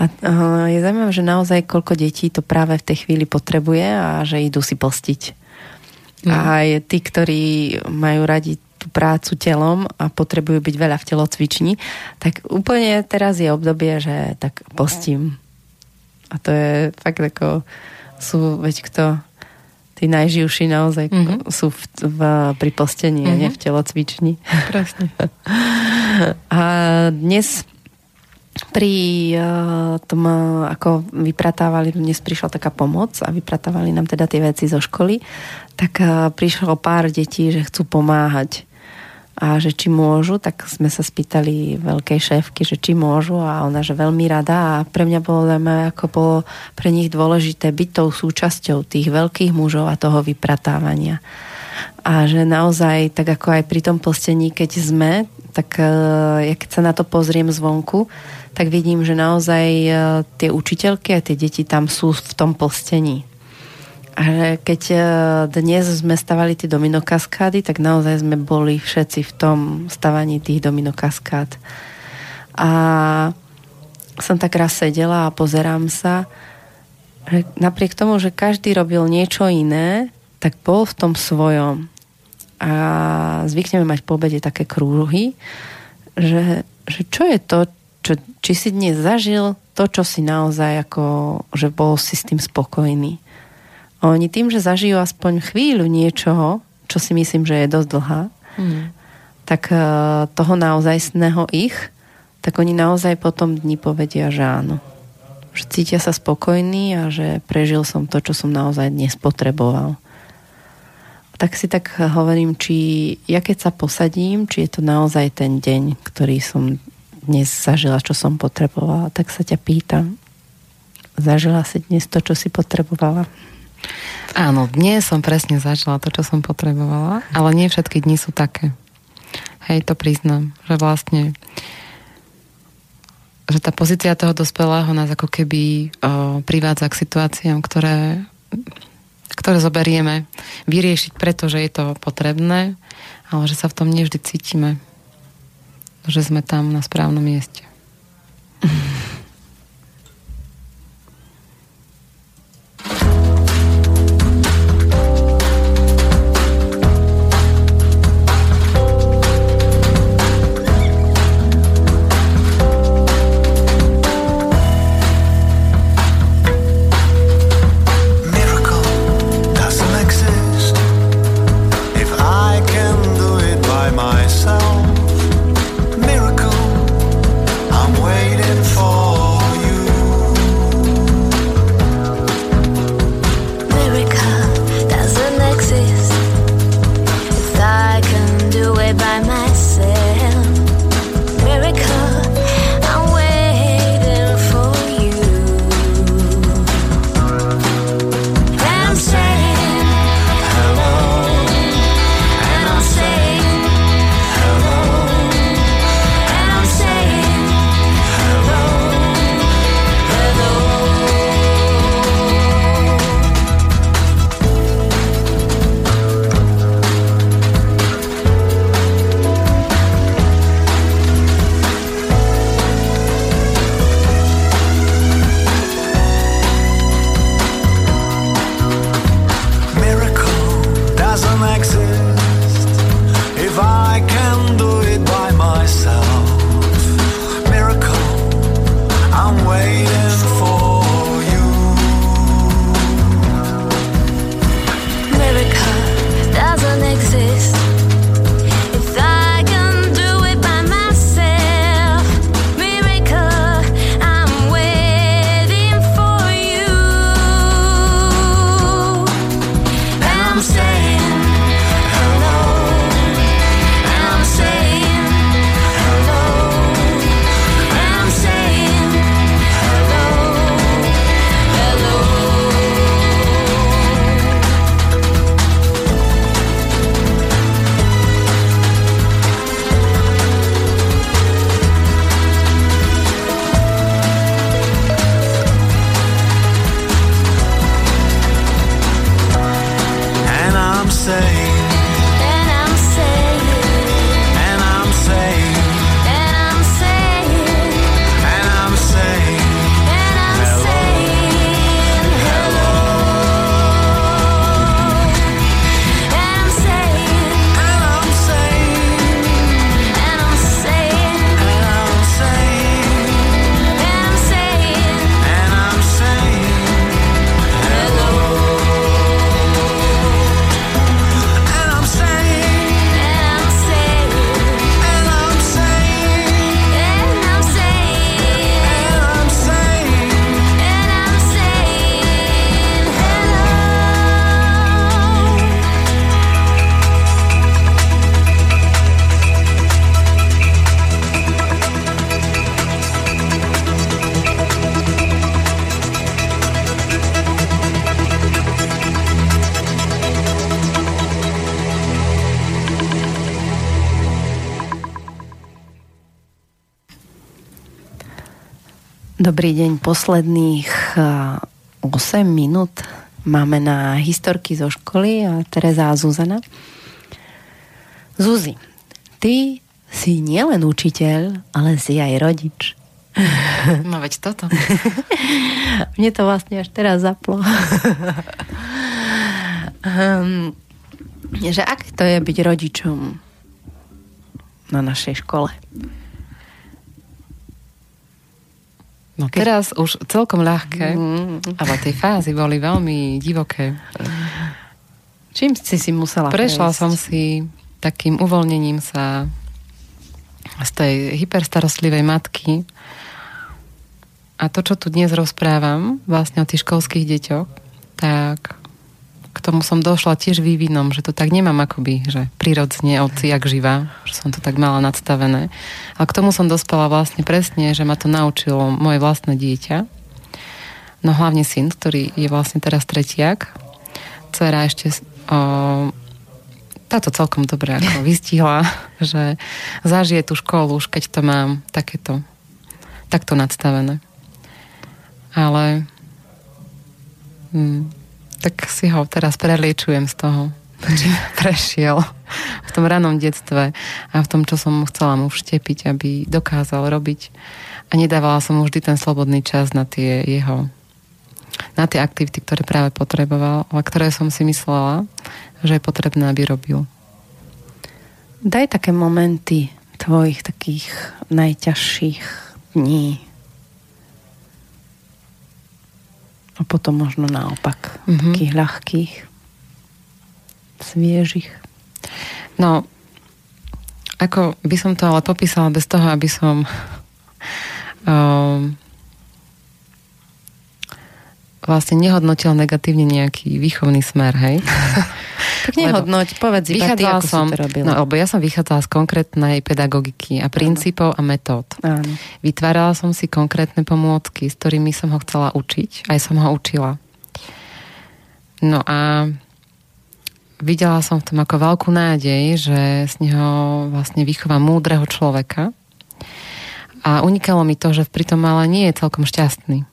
A, 0.00 0.08
a 0.08 0.32
je 0.72 0.80
zaujímavé, 0.80 1.12
že 1.12 1.22
naozaj 1.22 1.68
koľko 1.68 1.94
detí 1.94 2.32
to 2.32 2.40
práve 2.40 2.74
v 2.74 2.86
tej 2.86 3.06
chvíli 3.06 3.28
potrebuje 3.28 3.86
a 3.86 4.24
že 4.24 4.40
idú 4.40 4.64
si 4.64 4.74
postiť. 4.74 5.36
Mm. 6.26 6.30
A 6.32 6.36
aj 6.64 6.68
tí, 6.88 6.98
ktorí 7.02 7.42
majú 7.86 8.24
radi 8.24 8.56
tú 8.82 8.90
prácu 8.90 9.38
telom 9.38 9.86
a 9.86 10.10
potrebujú 10.10 10.58
byť 10.58 10.74
veľa 10.74 10.98
v 10.98 11.06
telocvični, 11.06 11.72
tak 12.18 12.42
úplne 12.50 12.98
teraz 13.06 13.38
je 13.38 13.46
obdobie, 13.54 14.02
že 14.02 14.34
tak 14.42 14.66
postím. 14.74 15.38
A 16.32 16.40
to 16.40 16.48
je 16.48 16.72
fakt 16.96 17.20
ako 17.20 17.60
sú, 18.16 18.56
veď 18.56 18.76
kto 18.88 19.04
tí 20.02 20.10
najživší 20.10 20.66
naozaj 20.66 21.06
mm-hmm. 21.14 21.46
sú 21.46 21.70
v, 21.70 21.82
v, 22.02 22.20
pri 22.58 22.70
postení 22.74 23.22
mm-hmm. 23.22 23.38
a 23.38 23.40
nie 23.46 23.50
v 23.54 23.60
telocvični. 23.60 24.32
Presne. 24.72 25.14
a 26.58 26.62
dnes 27.14 27.62
pri 28.74 28.94
uh, 29.38 29.96
tom, 30.04 30.26
uh, 30.26 30.66
ako 30.68 31.06
vypratávali, 31.08 31.94
dnes 31.94 32.18
prišla 32.18 32.50
taká 32.50 32.74
pomoc 32.74 33.14
a 33.22 33.30
vypratávali 33.30 33.94
nám 33.94 34.10
teda 34.10 34.26
tie 34.26 34.42
veci 34.42 34.66
zo 34.66 34.82
školy, 34.82 35.22
tak 35.78 36.02
uh, 36.02 36.28
prišlo 36.34 36.76
pár 36.76 37.08
detí, 37.08 37.54
že 37.54 37.64
chcú 37.64 37.86
pomáhať 37.86 38.66
a 39.42 39.58
že 39.58 39.74
či 39.74 39.90
môžu, 39.90 40.38
tak 40.38 40.62
sme 40.70 40.86
sa 40.86 41.02
spýtali 41.02 41.74
veľkej 41.82 42.20
šéfky, 42.22 42.62
že 42.62 42.78
či 42.78 42.94
môžu 42.94 43.42
a 43.42 43.66
ona, 43.66 43.82
že 43.82 43.98
veľmi 43.98 44.30
rada 44.30 44.54
a 44.54 44.86
pre 44.86 45.02
mňa 45.02 45.18
bolo 45.18 45.50
zaujímavé, 45.50 45.90
ako 45.90 46.04
bolo 46.06 46.36
pre 46.78 46.94
nich 46.94 47.10
dôležité 47.10 47.74
byť 47.74 47.88
tou 47.90 48.14
súčasťou 48.14 48.86
tých 48.86 49.10
veľkých 49.10 49.50
mužov 49.50 49.90
a 49.90 49.98
toho 49.98 50.22
vypratávania. 50.22 51.18
A 52.06 52.30
že 52.30 52.46
naozaj, 52.46 53.18
tak 53.18 53.34
ako 53.34 53.58
aj 53.58 53.62
pri 53.66 53.80
tom 53.82 53.98
postení, 53.98 54.54
keď 54.54 54.70
sme, 54.78 55.12
tak 55.50 55.74
ja 56.38 56.54
keď 56.54 56.68
sa 56.70 56.80
na 56.86 56.94
to 56.94 57.02
pozriem 57.02 57.50
zvonku, 57.50 58.06
tak 58.54 58.70
vidím, 58.70 59.02
že 59.02 59.16
naozaj 59.16 59.66
e, 59.66 59.90
tie 60.36 60.52
učiteľky 60.52 61.16
a 61.16 61.24
tie 61.24 61.40
deti 61.40 61.64
tam 61.64 61.88
sú 61.88 62.12
v 62.12 62.32
tom 62.36 62.52
postení 62.52 63.24
a 64.12 64.60
keď 64.60 64.82
e, 64.92 64.96
dnes 65.48 65.88
sme 65.88 66.12
stavali 66.12 66.52
tie 66.52 66.68
dominokaskády, 66.68 67.64
tak 67.64 67.80
naozaj 67.80 68.20
sme 68.20 68.36
boli 68.36 68.76
všetci 68.76 69.20
v 69.24 69.32
tom 69.32 69.58
stavaní 69.88 70.36
tých 70.36 70.60
dominokaskád. 70.60 71.56
A 72.52 72.70
som 74.20 74.36
tak 74.36 74.52
raz 74.60 74.76
sedela 74.76 75.24
a 75.24 75.34
pozerám 75.34 75.88
sa, 75.88 76.28
že 77.24 77.48
napriek 77.56 77.96
tomu, 77.96 78.20
že 78.20 78.34
každý 78.34 78.76
robil 78.76 79.08
niečo 79.08 79.48
iné, 79.48 80.12
tak 80.42 80.60
bol 80.60 80.84
v 80.84 80.96
tom 80.98 81.12
svojom. 81.16 81.88
A 82.60 82.72
zvykneme 83.48 83.88
mať 83.88 84.04
po 84.04 84.20
obede 84.20 84.44
také 84.44 84.68
krúhy, 84.68 85.32
že, 86.18 86.68
že 86.84 87.00
čo 87.08 87.24
je 87.24 87.38
to, 87.40 87.58
čo, 88.04 88.12
či 88.44 88.52
si 88.52 88.68
dnes 88.74 88.98
zažil 88.98 89.56
to, 89.72 89.88
čo 89.88 90.04
si 90.04 90.20
naozaj 90.20 90.84
ako, 90.84 91.06
že 91.56 91.72
bol 91.72 91.96
si 91.96 92.18
s 92.18 92.26
tým 92.26 92.42
spokojný. 92.42 93.21
Oni 94.02 94.26
tým, 94.26 94.50
že 94.50 94.58
zažijú 94.58 94.98
aspoň 94.98 95.38
chvíľu 95.38 95.86
niečoho, 95.86 96.58
čo 96.90 96.98
si 96.98 97.14
myslím, 97.14 97.46
že 97.46 97.64
je 97.64 97.72
dosť 97.72 97.88
dlhá, 97.88 98.22
mm. 98.58 98.82
tak 99.46 99.70
e, 99.70 99.78
toho 100.34 100.54
naozajstného 100.58 101.46
ich, 101.54 101.74
tak 102.42 102.58
oni 102.58 102.74
naozaj 102.74 103.14
potom 103.22 103.54
dni 103.54 103.78
povedia, 103.78 104.28
že 104.34 104.42
áno. 104.42 104.82
Že 105.54 105.64
cítia 105.70 105.98
sa 106.02 106.10
spokojní 106.10 106.98
a 106.98 107.02
že 107.14 107.38
prežil 107.46 107.86
som 107.86 108.10
to, 108.10 108.18
čo 108.18 108.34
som 108.34 108.50
naozaj 108.50 108.90
dnes 108.90 109.14
potreboval. 109.14 109.94
Tak 111.38 111.54
si 111.54 111.70
tak 111.70 111.94
hovorím, 111.94 112.58
či 112.58 112.74
ja 113.30 113.38
keď 113.38 113.56
sa 113.64 113.70
posadím, 113.70 114.50
či 114.50 114.66
je 114.66 114.70
to 114.78 114.80
naozaj 114.82 115.30
ten 115.30 115.62
deň, 115.62 115.94
ktorý 116.02 116.42
som 116.42 116.82
dnes 117.22 117.46
zažila, 117.46 118.02
čo 118.02 118.18
som 118.18 118.34
potrebovala, 118.34 119.14
tak 119.14 119.30
sa 119.30 119.46
ťa 119.46 119.58
pýtam. 119.62 120.18
Zažila 121.14 121.62
si 121.62 121.78
dnes 121.86 122.10
to, 122.10 122.18
čo 122.18 122.34
si 122.34 122.50
potrebovala? 122.50 123.30
Áno, 124.32 124.64
dnes 124.70 125.04
som 125.04 125.20
presne 125.20 125.60
zažila 125.60 126.00
to, 126.00 126.08
čo 126.08 126.24
som 126.24 126.40
potrebovala, 126.40 127.20
ale 127.36 127.48
nie 127.52 127.68
všetky 127.68 128.00
dni 128.00 128.16
sú 128.16 128.32
také. 128.32 128.72
Hej, 129.68 129.86
to 129.86 129.94
priznám, 129.94 130.56
že 130.66 130.74
vlastne 130.80 131.22
že 133.52 133.60
tá 133.60 133.68
pozícia 133.68 134.16
toho 134.16 134.32
dospelého 134.32 134.88
nás 134.96 135.12
ako 135.12 135.28
keby 135.28 135.92
o, 136.00 136.40
privádza 136.40 136.88
k 136.88 137.04
situáciám, 137.04 137.60
ktoré, 137.60 138.24
ktoré 139.36 139.60
zoberieme 139.60 140.24
vyriešiť, 140.64 141.12
pretože 141.20 141.60
je 141.60 141.68
to 141.68 141.84
potrebné, 142.00 142.80
ale 143.28 143.42
že 143.44 143.58
sa 143.58 143.68
v 143.68 143.76
tom 143.76 143.88
nevždy 143.92 144.18
cítime, 144.24 144.80
že 146.08 146.24
sme 146.24 146.40
tam 146.40 146.72
na 146.72 146.80
správnom 146.80 147.20
mieste. 147.20 147.66
Dobrý 359.32 359.56
deň, 359.56 359.80
posledných 359.80 360.68
8 360.92 361.88
minút 362.20 362.84
máme 363.24 363.64
na 363.64 363.96
historky 363.96 364.52
zo 364.52 364.68
školy 364.68 365.24
a 365.24 365.40
Tereza 365.48 365.88
a 365.88 365.96
Zuzana. 365.96 366.36
Zuzi, 368.20 368.60
ty 369.24 369.64
si 369.88 370.20
nielen 370.20 370.60
učiteľ, 370.68 371.48
ale 371.56 371.80
si 371.80 371.96
aj 371.96 372.20
rodič. 372.20 372.76
No 373.88 374.04
veď 374.04 374.20
toto. 374.20 374.52
Mne 375.96 376.10
to 376.12 376.28
vlastne 376.28 376.60
až 376.60 376.68
teraz 376.68 377.00
zaplo. 377.00 377.40
um, 379.80 380.52
že 381.56 381.64
ak 381.64 381.88
to 381.96 382.04
je 382.04 382.20
byť 382.20 382.36
rodičom 382.36 383.16
na 384.76 384.80
našej 384.84 385.24
škole? 385.24 385.48
No 389.22 389.30
teraz 389.30 389.70
už 389.70 390.02
celkom 390.10 390.42
ľahké, 390.42 390.98
mm. 390.98 391.54
ale 391.62 391.74
tie 391.78 391.94
fázy 391.94 392.34
boli 392.34 392.58
veľmi 392.58 393.22
divoké. 393.22 393.78
Čím 395.30 395.54
si 395.54 395.78
si 395.78 395.94
musela 395.94 396.26
Prešla 396.26 396.74
prejsť? 396.74 396.80
som 396.82 396.92
si 396.98 397.46
takým 397.78 398.18
uvoľnením 398.18 398.82
sa 398.82 399.30
z 400.58 400.70
tej 400.74 400.94
hyperstarostlivej 401.22 402.02
matky 402.02 402.66
a 404.42 404.50
to, 404.50 404.60
čo 404.66 404.74
tu 404.74 404.90
dnes 404.90 405.14
rozprávam 405.14 406.02
vlastne 406.02 406.42
o 406.42 406.46
tých 406.46 406.66
školských 406.66 407.06
deťoch, 407.06 407.48
tak 407.94 408.58
k 409.32 409.38
tomu 409.40 409.64
som 409.64 409.80
došla 409.80 410.20
tiež 410.20 410.44
vývinom, 410.44 410.92
že 410.92 411.00
to 411.00 411.16
tak 411.16 411.32
nemám 411.32 411.56
akoby, 411.64 412.04
že 412.04 412.28
prirodzne 412.36 413.00
od 413.00 413.16
jak 413.16 413.40
živa, 413.48 413.88
že 414.04 414.20
som 414.20 414.28
to 414.28 414.44
tak 414.44 414.60
mala 414.60 414.84
nadstavené. 414.84 415.48
A 415.96 416.04
k 416.04 416.12
tomu 416.12 416.36
som 416.36 416.52
dospela 416.52 416.92
vlastne 416.92 417.24
presne, 417.24 417.72
že 417.72 417.88
ma 417.88 417.96
to 417.96 418.12
naučilo 418.12 418.68
moje 418.68 419.00
vlastné 419.00 419.40
dieťa. 419.40 419.88
No 421.02 421.10
hlavne 421.16 421.48
syn, 421.48 421.72
ktorý 421.72 422.12
je 422.12 422.28
vlastne 422.28 422.60
teraz 422.60 422.84
tretiak. 422.84 423.50
Cera 424.36 424.68
ešte 424.68 424.92
o, 425.32 425.90
táto 426.92 427.08
celkom 427.08 427.48
dobre 427.48 427.80
ako 427.80 428.04
vystihla, 428.08 428.68
že 429.00 429.40
zažije 429.80 430.28
tú 430.28 430.36
školu 430.36 430.76
už 430.76 430.92
keď 430.92 431.08
to 431.08 431.20
mám 431.24 431.64
takéto, 431.72 432.20
takto 433.08 433.32
nadstavené. 433.32 433.96
Ale 435.32 435.88
hm, 437.56 438.01
tak 438.42 438.66
si 438.66 438.90
ho 438.90 439.06
teraz 439.06 439.38
preliečujem 439.38 440.10
z 440.10 440.14
toho, 440.18 440.50
čím 440.82 441.14
prešiel 441.40 442.02
v 442.66 442.70
tom 442.74 442.84
ranom 442.90 443.22
detstve 443.22 443.70
a 444.10 444.16
v 444.18 444.26
tom, 444.26 444.42
čo 444.42 444.58
som 444.58 444.74
mu 444.74 444.84
chcela 444.90 445.14
mu 445.14 445.30
vštepiť, 445.30 445.86
aby 445.86 446.26
dokázal 446.26 446.90
robiť. 446.90 447.30
A 447.92 448.00
nedávala 448.00 448.42
som 448.42 448.58
mu 448.58 448.66
vždy 448.66 448.92
ten 448.92 448.96
slobodný 448.98 449.44
čas 449.46 449.70
na 449.70 449.86
tie 449.86 450.26
jeho 450.26 450.66
na 451.76 451.84
tie 451.84 452.00
aktivity, 452.00 452.40
ktoré 452.40 452.64
práve 452.64 452.90
potreboval, 452.90 453.68
ale 453.68 453.82
ktoré 453.84 454.08
som 454.08 454.32
si 454.32 454.42
myslela, 454.42 455.04
že 455.60 455.78
je 455.78 455.84
potrebné, 455.84 456.32
aby 456.32 456.48
robil. 456.48 456.88
Daj 458.42 458.74
také 458.74 458.90
momenty 458.90 459.70
tvojich 460.00 460.42
takých 460.42 460.90
najťažších 461.30 462.24
dní, 462.74 463.22
A 466.62 466.64
potom 466.64 467.02
možno 467.02 467.26
naopak, 467.26 467.98
mm-hmm. 468.06 468.32
takých 468.38 468.52
ľahkých, 468.54 469.12
sviežich. 470.78 471.50
No, 472.58 472.86
ako 474.22 474.54
by 474.62 474.76
som 474.78 474.94
to 474.94 475.10
ale 475.10 475.26
popísala 475.26 475.74
bez 475.74 475.90
toho, 475.90 476.06
aby 476.06 476.30
som 476.30 476.62
um, 478.06 478.78
vlastne 481.64 481.98
nehodnotil 481.98 482.52
negatívne 482.54 483.06
nejaký 483.06 483.58
výchovný 483.58 484.02
smer, 484.02 484.34
hej? 484.36 484.56
Tak 485.62 485.78
nehodnoť, 485.78 486.42
povedz 486.42 486.74
iba 486.74 486.90
ty, 486.98 487.06
ako 487.06 487.22
som, 487.22 487.46
si 487.46 487.54
to 487.54 487.62
robila. 487.62 487.86
No, 487.86 488.02
lebo 488.02 488.18
ja 488.18 488.26
som 488.26 488.42
vychádzala 488.42 488.82
z 488.82 488.88
konkrétnej 488.90 489.56
pedagogiky 489.62 490.42
a 490.42 490.50
princípov 490.50 491.14
a 491.14 491.22
metód. 491.22 491.66
Áno. 491.86 492.18
Vytvárala 492.42 492.98
som 492.98 493.14
si 493.14 493.30
konkrétne 493.30 493.86
pomôcky, 493.86 494.50
s 494.50 494.58
ktorými 494.58 494.90
som 494.90 495.14
ho 495.14 495.18
chcela 495.22 495.54
učiť. 495.54 496.10
Aj 496.10 496.18
som 496.18 496.34
ho 496.38 496.48
učila. 496.50 496.98
No 498.58 498.82
a 498.82 499.30
videla 500.62 500.98
som 501.02 501.22
v 501.22 501.26
tom 501.30 501.38
ako 501.42 501.58
veľkú 501.58 501.88
nádej, 501.94 502.58
že 502.58 502.80
z 503.10 503.14
neho 503.22 503.86
vlastne 503.90 504.26
vychová 504.26 504.58
múdreho 504.58 505.06
človeka. 505.06 505.70
A 507.02 507.22
unikalo 507.26 507.66
mi 507.66 507.74
to, 507.74 507.90
že 507.90 508.06
pritom 508.06 508.42
ale 508.46 508.70
nie 508.70 508.86
je 508.90 508.98
celkom 508.98 509.26
šťastný. 509.26 509.91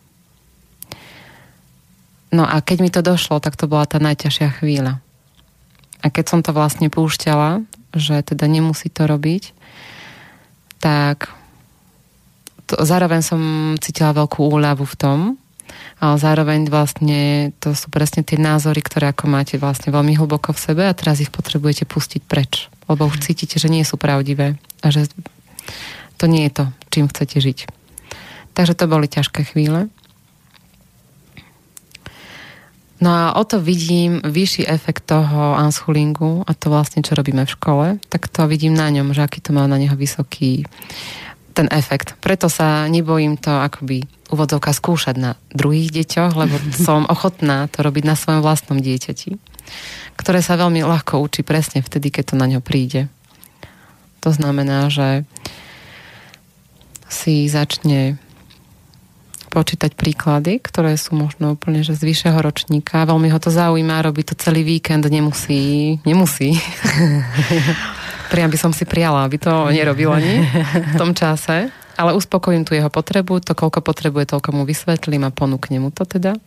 No 2.30 2.46
a 2.46 2.62
keď 2.62 2.78
mi 2.82 2.90
to 2.94 3.02
došlo, 3.02 3.42
tak 3.42 3.58
to 3.58 3.66
bola 3.66 3.90
tá 3.90 3.98
najťažšia 3.98 4.62
chvíľa. 4.62 5.02
A 6.00 6.08
keď 6.14 6.26
som 6.30 6.40
to 6.46 6.54
vlastne 6.54 6.88
púšťala, 6.88 7.66
že 7.98 8.22
teda 8.22 8.46
nemusí 8.46 8.88
to 8.88 9.10
robiť, 9.10 9.52
tak 10.80 11.34
to, 12.70 12.78
zároveň 12.86 13.26
som 13.26 13.42
cítila 13.82 14.14
veľkú 14.14 14.46
úľavu 14.46 14.86
v 14.86 14.96
tom, 14.96 15.20
ale 16.00 16.16
zároveň 16.16 16.72
vlastne 16.72 17.52
to 17.60 17.76
sú 17.76 17.92
presne 17.92 18.24
tie 18.24 18.40
názory, 18.40 18.80
ktoré 18.80 19.12
ako 19.12 19.26
máte 19.28 19.60
vlastne 19.60 19.92
veľmi 19.92 20.16
hlboko 20.16 20.56
v 20.56 20.64
sebe 20.64 20.84
a 20.88 20.96
teraz 20.96 21.20
ich 21.20 21.34
potrebujete 21.34 21.84
pustiť 21.84 22.22
preč, 22.24 22.72
lebo 22.88 23.10
už 23.10 23.26
cítite, 23.26 23.60
že 23.60 23.68
nie 23.68 23.84
sú 23.84 24.00
pravdivé 24.00 24.56
a 24.80 24.88
že 24.94 25.12
to 26.16 26.26
nie 26.30 26.48
je 26.48 26.64
to, 26.64 26.66
čím 26.94 27.06
chcete 27.12 27.38
žiť. 27.42 27.60
Takže 28.56 28.74
to 28.76 28.86
boli 28.88 29.08
ťažké 29.12 29.50
chvíle. 29.50 29.92
No 33.00 33.10
a 33.16 33.24
o 33.40 33.44
to 33.48 33.64
vidím 33.64 34.20
vyšší 34.28 34.68
efekt 34.68 35.08
toho 35.08 35.56
unschoolingu 35.56 36.44
a 36.44 36.52
to 36.52 36.68
vlastne, 36.68 37.00
čo 37.00 37.16
robíme 37.16 37.48
v 37.48 37.54
škole, 37.56 37.86
tak 38.12 38.28
to 38.28 38.44
vidím 38.44 38.76
na 38.76 38.92
ňom, 38.92 39.16
že 39.16 39.24
aký 39.24 39.40
to 39.40 39.56
má 39.56 39.64
na 39.72 39.80
neho 39.80 39.96
vysoký 39.96 40.68
ten 41.56 41.72
efekt. 41.72 42.20
Preto 42.20 42.52
sa 42.52 42.92
nebojím 42.92 43.40
to 43.40 43.52
akoby 43.56 44.04
uvodzovka 44.30 44.76
skúšať 44.76 45.16
na 45.16 45.32
druhých 45.56 45.96
deťoch, 45.96 46.32
lebo 46.36 46.56
som 46.88 47.08
ochotná 47.08 47.72
to 47.72 47.84
robiť 47.84 48.04
na 48.04 48.20
svojom 48.20 48.44
vlastnom 48.44 48.80
dieťati, 48.84 49.40
ktoré 50.20 50.44
sa 50.44 50.60
veľmi 50.60 50.84
ľahko 50.84 51.24
učí 51.24 51.48
presne 51.48 51.80
vtedy, 51.80 52.12
keď 52.12 52.36
to 52.36 52.36
na 52.36 52.52
ňo 52.52 52.60
príde. 52.60 53.08
To 54.28 54.36
znamená, 54.36 54.92
že 54.92 55.24
si 57.08 57.48
začne 57.48 58.20
počítať 59.50 59.98
príklady, 59.98 60.62
ktoré 60.62 60.94
sú 60.94 61.18
možno 61.18 61.58
úplne 61.58 61.82
že 61.82 61.98
z 61.98 62.06
vyššieho 62.06 62.40
ročníka. 62.40 63.04
Veľmi 63.10 63.34
ho 63.34 63.40
to 63.42 63.50
zaujíma, 63.50 64.06
robí 64.06 64.22
to 64.22 64.38
celý 64.38 64.62
víkend, 64.62 65.10
nemusí, 65.10 65.98
nemusí. 66.06 66.54
Priam 68.32 68.54
by 68.54 68.58
som 68.62 68.70
si 68.70 68.86
prijala, 68.86 69.26
aby 69.26 69.42
to 69.42 69.74
nerobil 69.74 70.14
ani 70.14 70.46
v 70.94 70.96
tom 70.96 71.18
čase. 71.18 71.74
Ale 72.00 72.16
uspokojím 72.16 72.64
tu 72.64 72.78
jeho 72.78 72.88
potrebu, 72.88 73.44
to 73.44 73.58
koľko 73.58 73.84
potrebuje, 73.84 74.32
toľko 74.32 74.56
mu 74.56 74.64
vysvetlím 74.64 75.28
a 75.28 75.36
ponúknem 75.36 75.84
mu 75.84 75.92
to 75.92 76.08
teda. 76.08 76.38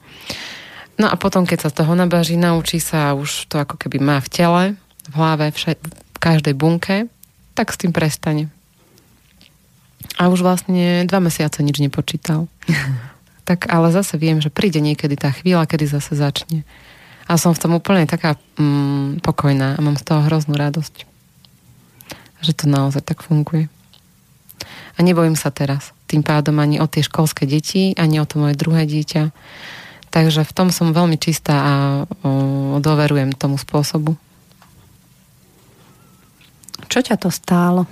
No 0.97 1.11
a 1.11 1.19
potom, 1.19 1.43
keď 1.45 1.67
sa 1.67 1.69
z 1.75 1.85
toho 1.85 1.93
nabaží, 1.93 2.39
naučí 2.39 2.79
sa 2.79 3.13
už 3.13 3.51
to 3.51 3.59
ako 3.59 3.77
keby 3.77 3.99
má 4.01 4.23
v 4.23 4.29
tele, 4.31 4.65
v 5.11 5.15
hlave, 5.19 5.51
v, 5.51 5.77
v 5.83 6.19
každej 6.23 6.55
bunke, 6.55 7.11
tak 7.53 7.75
s 7.75 7.77
tým 7.83 7.93
prestane. 7.93 8.49
A 10.21 10.29
už 10.29 10.45
vlastne 10.45 11.09
dva 11.09 11.21
mesiace 11.23 11.65
nič 11.65 11.81
nepočítal. 11.81 12.49
tak 13.49 13.67
ale 13.69 13.91
zase 13.91 14.17
viem, 14.17 14.39
že 14.39 14.53
príde 14.53 14.79
niekedy 14.79 15.19
tá 15.19 15.35
chvíľa, 15.35 15.67
kedy 15.67 15.85
zase 15.89 16.15
začne. 16.15 16.63
A 17.27 17.39
som 17.39 17.55
v 17.55 17.63
tom 17.63 17.73
úplne 17.79 18.07
taká 18.07 18.37
mm, 18.59 19.23
pokojná 19.23 19.79
a 19.79 19.81
mám 19.83 19.99
z 19.99 20.05
toho 20.07 20.27
hroznú 20.27 20.59
radosť. 20.59 21.07
Že 22.43 22.53
to 22.55 22.65
naozaj 22.67 23.03
tak 23.03 23.23
funguje. 23.23 23.71
A 24.97 24.99
nebojím 25.01 25.39
sa 25.39 25.51
teraz. 25.55 25.95
Tým 26.11 26.21
pádom 26.21 26.59
ani 26.61 26.79
o 26.83 26.87
tie 26.87 27.01
školské 27.01 27.49
deti, 27.49 27.95
ani 27.97 28.21
o 28.21 28.29
to 28.29 28.43
moje 28.43 28.59
druhé 28.59 28.85
dieťa. 28.85 29.33
Takže 30.13 30.45
v 30.45 30.53
tom 30.53 30.69
som 30.69 30.93
veľmi 30.93 31.17
čistá 31.17 31.57
a 31.57 31.75
o, 32.05 32.77
doverujem 32.79 33.33
tomu 33.33 33.57
spôsobu. 33.57 34.15
Čo 36.93 37.01
ťa 37.01 37.17
to 37.17 37.33
stálo? 37.33 37.89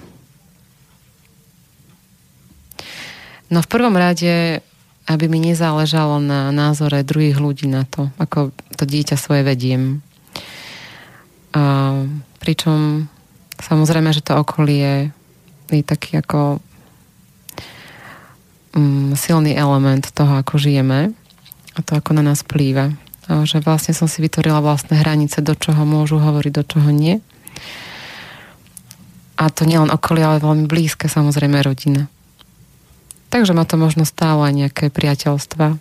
No 3.51 3.59
v 3.61 3.71
prvom 3.71 3.99
rade, 3.99 4.63
aby 5.11 5.27
mi 5.27 5.43
nezáležalo 5.43 6.23
na 6.23 6.55
názore 6.55 7.03
druhých 7.03 7.43
ľudí 7.43 7.67
na 7.67 7.83
to, 7.83 8.15
ako 8.23 8.55
to 8.79 8.87
dieťa 8.87 9.19
svoje 9.19 9.43
vediem. 9.43 10.07
A, 11.51 11.99
pričom 12.39 13.11
samozrejme, 13.59 14.15
že 14.15 14.23
to 14.23 14.39
okolie 14.39 15.11
je 15.71 15.83
taký 15.83 16.19
ako 16.19 16.63
um, 18.75 19.15
silný 19.15 19.55
element 19.55 20.07
toho, 20.15 20.39
ako 20.39 20.59
žijeme 20.59 21.15
a 21.75 21.79
to, 21.83 21.99
ako 21.99 22.11
na 22.15 22.23
nás 22.23 22.43
plýva. 22.43 22.95
A 23.31 23.47
že 23.47 23.63
vlastne 23.63 23.95
som 23.95 24.11
si 24.11 24.23
vytvorila 24.23 24.59
vlastné 24.59 24.99
hranice, 24.99 25.39
do 25.43 25.55
čoho 25.55 25.87
môžu 25.87 26.19
hovoriť, 26.19 26.53
do 26.55 26.65
čoho 26.67 26.91
nie. 26.91 27.23
A 29.39 29.49
to 29.49 29.63
nielen 29.65 29.95
okolie, 29.95 30.27
ale 30.27 30.43
veľmi 30.43 30.67
blízke 30.67 31.07
samozrejme 31.07 31.63
rodina. 31.63 32.11
Takže 33.31 33.55
ma 33.55 33.63
to 33.63 33.79
možno 33.79 34.03
stálo 34.03 34.43
aj 34.43 34.55
nejaké 34.55 34.85
priateľstva. 34.91 35.79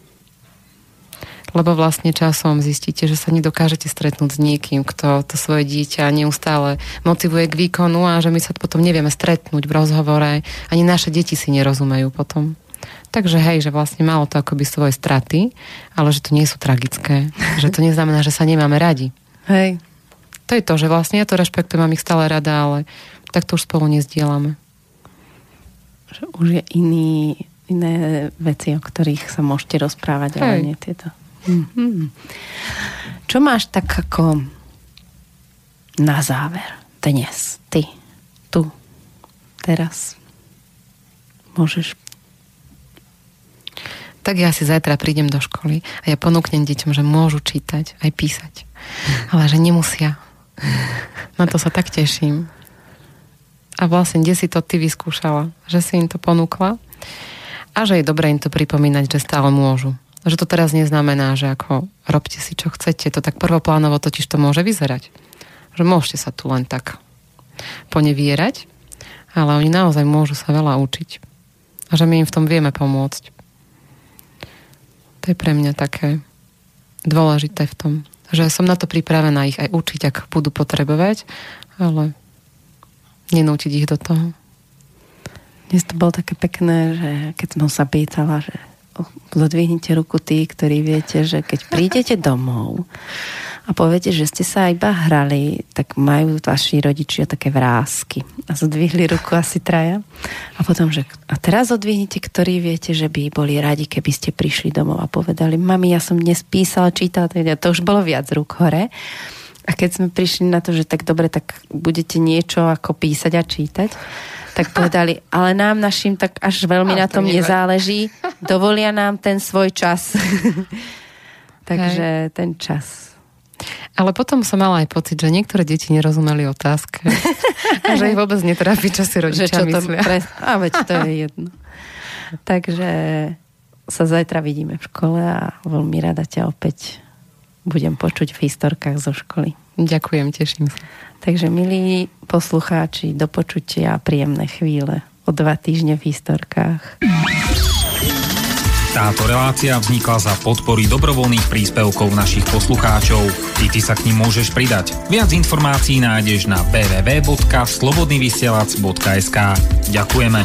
Lebo 1.49 1.73
vlastne 1.73 2.13
časom 2.13 2.61
zistíte, 2.61 3.09
že 3.09 3.17
sa 3.17 3.33
nedokážete 3.33 3.89
stretnúť 3.89 4.37
s 4.37 4.39
niekým, 4.39 4.85
kto 4.85 5.25
to 5.25 5.33
svoje 5.33 5.65
dieťa 5.65 6.05
neustále 6.13 6.77
motivuje 7.01 7.49
k 7.49 7.59
výkonu 7.65 8.05
a 8.05 8.21
že 8.21 8.29
my 8.29 8.37
sa 8.37 8.53
potom 8.53 8.85
nevieme 8.85 9.09
stretnúť 9.09 9.65
v 9.65 9.73
rozhovore. 9.73 10.45
Ani 10.69 10.83
naše 10.85 11.09
deti 11.09 11.33
si 11.33 11.49
nerozumejú 11.49 12.13
potom. 12.13 12.53
Takže 13.09 13.41
hej, 13.41 13.65
že 13.65 13.73
vlastne 13.73 14.05
malo 14.05 14.29
to 14.29 14.37
akoby 14.37 14.61
svoje 14.61 14.93
straty, 14.93 15.49
ale 15.97 16.13
že 16.13 16.21
to 16.21 16.37
nie 16.37 16.45
sú 16.45 16.61
tragické. 16.61 17.33
že 17.61 17.73
to 17.73 17.81
neznamená, 17.81 18.21
že 18.21 18.29
sa 18.29 18.45
nemáme 18.45 18.77
radi. 18.77 19.09
Hej. 19.49 19.81
To 20.45 20.53
je 20.53 20.65
to, 20.65 20.73
že 20.77 20.89
vlastne 20.89 21.17
ja 21.17 21.25
to 21.25 21.37
rešpektujem, 21.37 21.81
mám 21.81 21.93
ich 21.97 22.01
stále 22.01 22.29
rada, 22.29 22.53
ale 22.53 22.77
tak 23.33 23.45
to 23.45 23.57
už 23.57 23.65
spolu 23.65 23.89
nezdielame. 23.89 24.57
Že 26.09 26.23
už 26.35 26.47
je 26.59 26.63
iný, 26.75 27.37
iné 27.69 27.93
veci, 28.41 28.73
o 28.73 28.81
ktorých 28.81 29.29
sa 29.29 29.45
môžete 29.45 29.77
rozprávať, 29.81 30.39
hej. 30.39 30.41
ale 30.41 30.55
nie 30.65 30.75
tieto. 30.77 31.13
Mm-hmm. 31.45 32.11
Čo 33.29 33.37
máš 33.39 33.69
tak 33.71 33.87
ako 33.87 34.43
na 36.01 36.19
záver 36.25 36.65
dnes, 36.99 37.61
ty, 37.71 37.87
tu, 38.51 38.67
teraz? 39.61 40.19
Môžeš 41.55 41.95
tak 44.29 44.37
ja 44.37 44.53
si 44.53 44.61
zajtra 44.61 44.99
prídem 44.99 45.25
do 45.25 45.41
školy 45.41 45.81
a 46.03 46.13
ja 46.13 46.17
ponúknem 46.19 46.61
deťom, 46.61 46.93
že 46.93 47.01
môžu 47.01 47.41
čítať, 47.41 47.97
aj 47.97 48.11
písať. 48.13 48.53
Ale 49.33 49.49
že 49.49 49.57
nemusia. 49.57 50.21
Na 51.41 51.49
to 51.49 51.57
sa 51.57 51.73
tak 51.73 51.89
teším. 51.89 52.45
A 53.79 53.87
vlastne, 53.87 54.19
kde 54.19 54.35
si 54.35 54.51
to 54.51 54.59
ty 54.59 54.75
vyskúšala? 54.75 55.55
Že 55.71 55.79
si 55.79 55.93
im 55.95 56.11
to 56.11 56.19
ponúkla? 56.19 56.75
A 57.71 57.79
že 57.87 57.95
je 57.95 58.03
dobré 58.03 58.27
im 58.27 58.43
to 58.43 58.51
pripomínať, 58.51 59.07
že 59.07 59.23
stále 59.23 59.47
môžu. 59.55 59.95
Že 60.27 60.43
to 60.43 60.45
teraz 60.51 60.75
neznamená, 60.75 61.39
že 61.39 61.47
ako 61.47 61.87
robte 62.03 62.43
si, 62.43 62.59
čo 62.59 62.67
chcete. 62.67 63.07
To 63.07 63.23
tak 63.23 63.39
prvoplánovo 63.39 63.95
totiž 64.03 64.27
to 64.27 64.35
môže 64.35 64.67
vyzerať. 64.67 65.07
Že 65.79 65.83
môžete 65.87 66.17
sa 66.19 66.35
tu 66.35 66.51
len 66.51 66.67
tak 66.67 66.99
ponevierať, 67.87 68.67
ale 69.31 69.63
oni 69.63 69.71
naozaj 69.71 70.03
môžu 70.03 70.35
sa 70.35 70.51
veľa 70.51 70.75
učiť. 70.75 71.23
A 71.89 71.95
že 71.95 72.03
my 72.03 72.19
im 72.19 72.27
v 72.27 72.35
tom 72.35 72.45
vieme 72.51 72.75
pomôcť. 72.75 73.31
To 75.23 75.25
je 75.31 75.35
pre 75.39 75.55
mňa 75.55 75.71
také 75.71 76.19
dôležité 77.07 77.63
v 77.63 77.75
tom, 77.79 77.93
že 78.35 78.51
som 78.51 78.67
na 78.67 78.75
to 78.75 78.91
pripravená 78.91 79.47
ich 79.47 79.55
aj 79.55 79.71
učiť, 79.71 80.01
ak 80.11 80.15
budú 80.27 80.51
potrebovať, 80.51 81.23
ale 81.79 82.11
nenútiť 83.31 83.71
ich 83.73 83.87
do 83.89 83.97
toho. 83.97 84.33
Dnes 85.69 85.85
to 85.85 85.93
bolo 85.93 86.09
také 86.09 86.33
pekné, 86.33 86.77
že 86.97 87.11
keď 87.37 87.47
som 87.61 87.69
sa 87.69 87.85
pýtala, 87.85 88.41
že 88.41 88.57
zodvihnite 89.31 89.95
ruku 89.95 90.19
tí, 90.19 90.43
ktorí 90.43 90.81
viete, 90.81 91.23
že 91.23 91.45
keď 91.45 91.59
prídete 91.73 92.15
domov 92.17 92.83
a 93.69 93.71
poviete, 93.77 94.09
že 94.09 94.25
ste 94.25 94.41
sa 94.41 94.73
iba 94.73 94.89
hrali, 94.89 95.61
tak 95.77 95.93
majú 95.93 96.41
vaši 96.41 96.81
rodičia 96.81 97.29
také 97.29 97.53
vrázky. 97.53 98.25
A 98.49 98.57
zodvihli 98.57 99.05
ruku 99.05 99.37
asi 99.37 99.61
traja. 99.61 100.01
A 100.57 100.65
potom, 100.65 100.89
že 100.89 101.05
a 101.29 101.37
teraz 101.37 101.69
odvihnite, 101.69 102.17
ktorí 102.17 102.57
viete, 102.65 102.97
že 102.97 103.13
by 103.13 103.29
boli 103.29 103.61
radi, 103.61 103.85
keby 103.85 104.09
ste 104.09 104.33
prišli 104.33 104.73
domov 104.73 105.05
a 105.05 105.05
povedali, 105.05 105.53
mami, 105.53 105.93
ja 105.93 106.01
som 106.01 106.17
dnes 106.17 106.41
písal, 106.41 106.89
čítal, 106.97 107.29
teda 107.29 107.61
to 107.61 107.69
už 107.69 107.85
bolo 107.85 108.01
viac 108.01 108.25
rúk 108.33 108.57
hore. 108.57 108.89
A 109.69 109.77
keď 109.77 109.89
sme 110.01 110.07
prišli 110.09 110.49
na 110.49 110.65
to, 110.65 110.73
že 110.73 110.89
tak 110.89 111.05
dobre, 111.05 111.29
tak 111.29 111.53
budete 111.69 112.17
niečo 112.17 112.65
ako 112.65 112.97
písať 112.97 113.33
a 113.37 113.43
čítať, 113.45 113.89
tak 114.57 114.65
povedali, 114.75 115.21
ale 115.29 115.53
nám 115.53 115.77
našim 115.77 116.17
tak 116.17 116.41
až 116.41 116.65
veľmi 116.65 116.97
na 116.97 117.05
tom 117.05 117.29
nezáleží, 117.29 118.09
dovolia 118.51 118.89
nám 118.89 119.21
ten 119.21 119.37
svoj 119.37 119.69
čas. 119.69 120.17
Takže 121.69 122.33
ten 122.33 122.57
čas 122.57 123.09
ale 123.99 124.15
potom 124.15 124.47
som 124.47 124.55
mala 124.55 124.79
aj 124.79 124.87
pocit, 124.87 125.19
že 125.19 125.27
niektoré 125.27 125.67
deti 125.67 125.91
nerozumeli 125.91 126.47
otázke. 126.47 127.03
a 127.83 127.91
že 127.99 128.15
ich 128.15 128.15
vôbec 128.15 128.39
netrápi, 128.39 128.87
čo 128.95 129.03
si 129.03 129.19
rodičia 129.19 129.59
čo 129.59 129.67
myslia. 129.67 129.99
Pre... 129.99 130.17
A 130.39 130.55
veď 130.55 130.73
to 130.87 130.93
je 131.03 131.11
jedno. 131.27 131.51
Takže 132.47 132.91
sa 133.91 134.03
zajtra 134.07 134.39
vidíme 134.39 134.79
v 134.79 134.87
škole 134.87 135.19
a 135.19 135.59
veľmi 135.67 135.97
rada 135.99 136.23
ťa 136.23 136.47
opäť 136.47 137.03
budem 137.69 137.95
počuť 137.95 138.33
v 138.33 138.49
historkách 138.49 138.97
zo 138.97 139.13
školy. 139.13 139.53
Ďakujem, 139.79 140.27
teším 140.33 140.67
sa. 140.67 140.75
Takže 141.23 141.47
milí 141.47 142.11
poslucháči, 142.27 143.15
do 143.15 143.29
počutia 143.29 143.95
a 143.95 144.01
príjemné 144.01 144.49
chvíle 144.49 145.05
o 145.23 145.31
dva 145.31 145.55
týždne 145.55 145.95
v 145.95 146.09
historkách. 146.09 146.99
Táto 148.89 149.29
relácia 149.29 149.77
vznikla 149.77 150.17
za 150.17 150.33
podpory 150.41 150.89
dobrovoľných 150.89 151.45
príspevkov 151.45 152.09
našich 152.09 152.41
poslucháčov. 152.49 153.21
Ty, 153.61 153.69
ty 153.69 153.85
sa 153.85 153.93
k 153.93 154.09
ním 154.09 154.25
môžeš 154.25 154.49
pridať. 154.49 154.97
Viac 155.13 155.29
informácií 155.29 156.01
nájdeš 156.01 156.49
na 156.49 156.57
www.slobodnyvysielac.sk 156.73 159.37
Ďakujeme. 159.93 160.41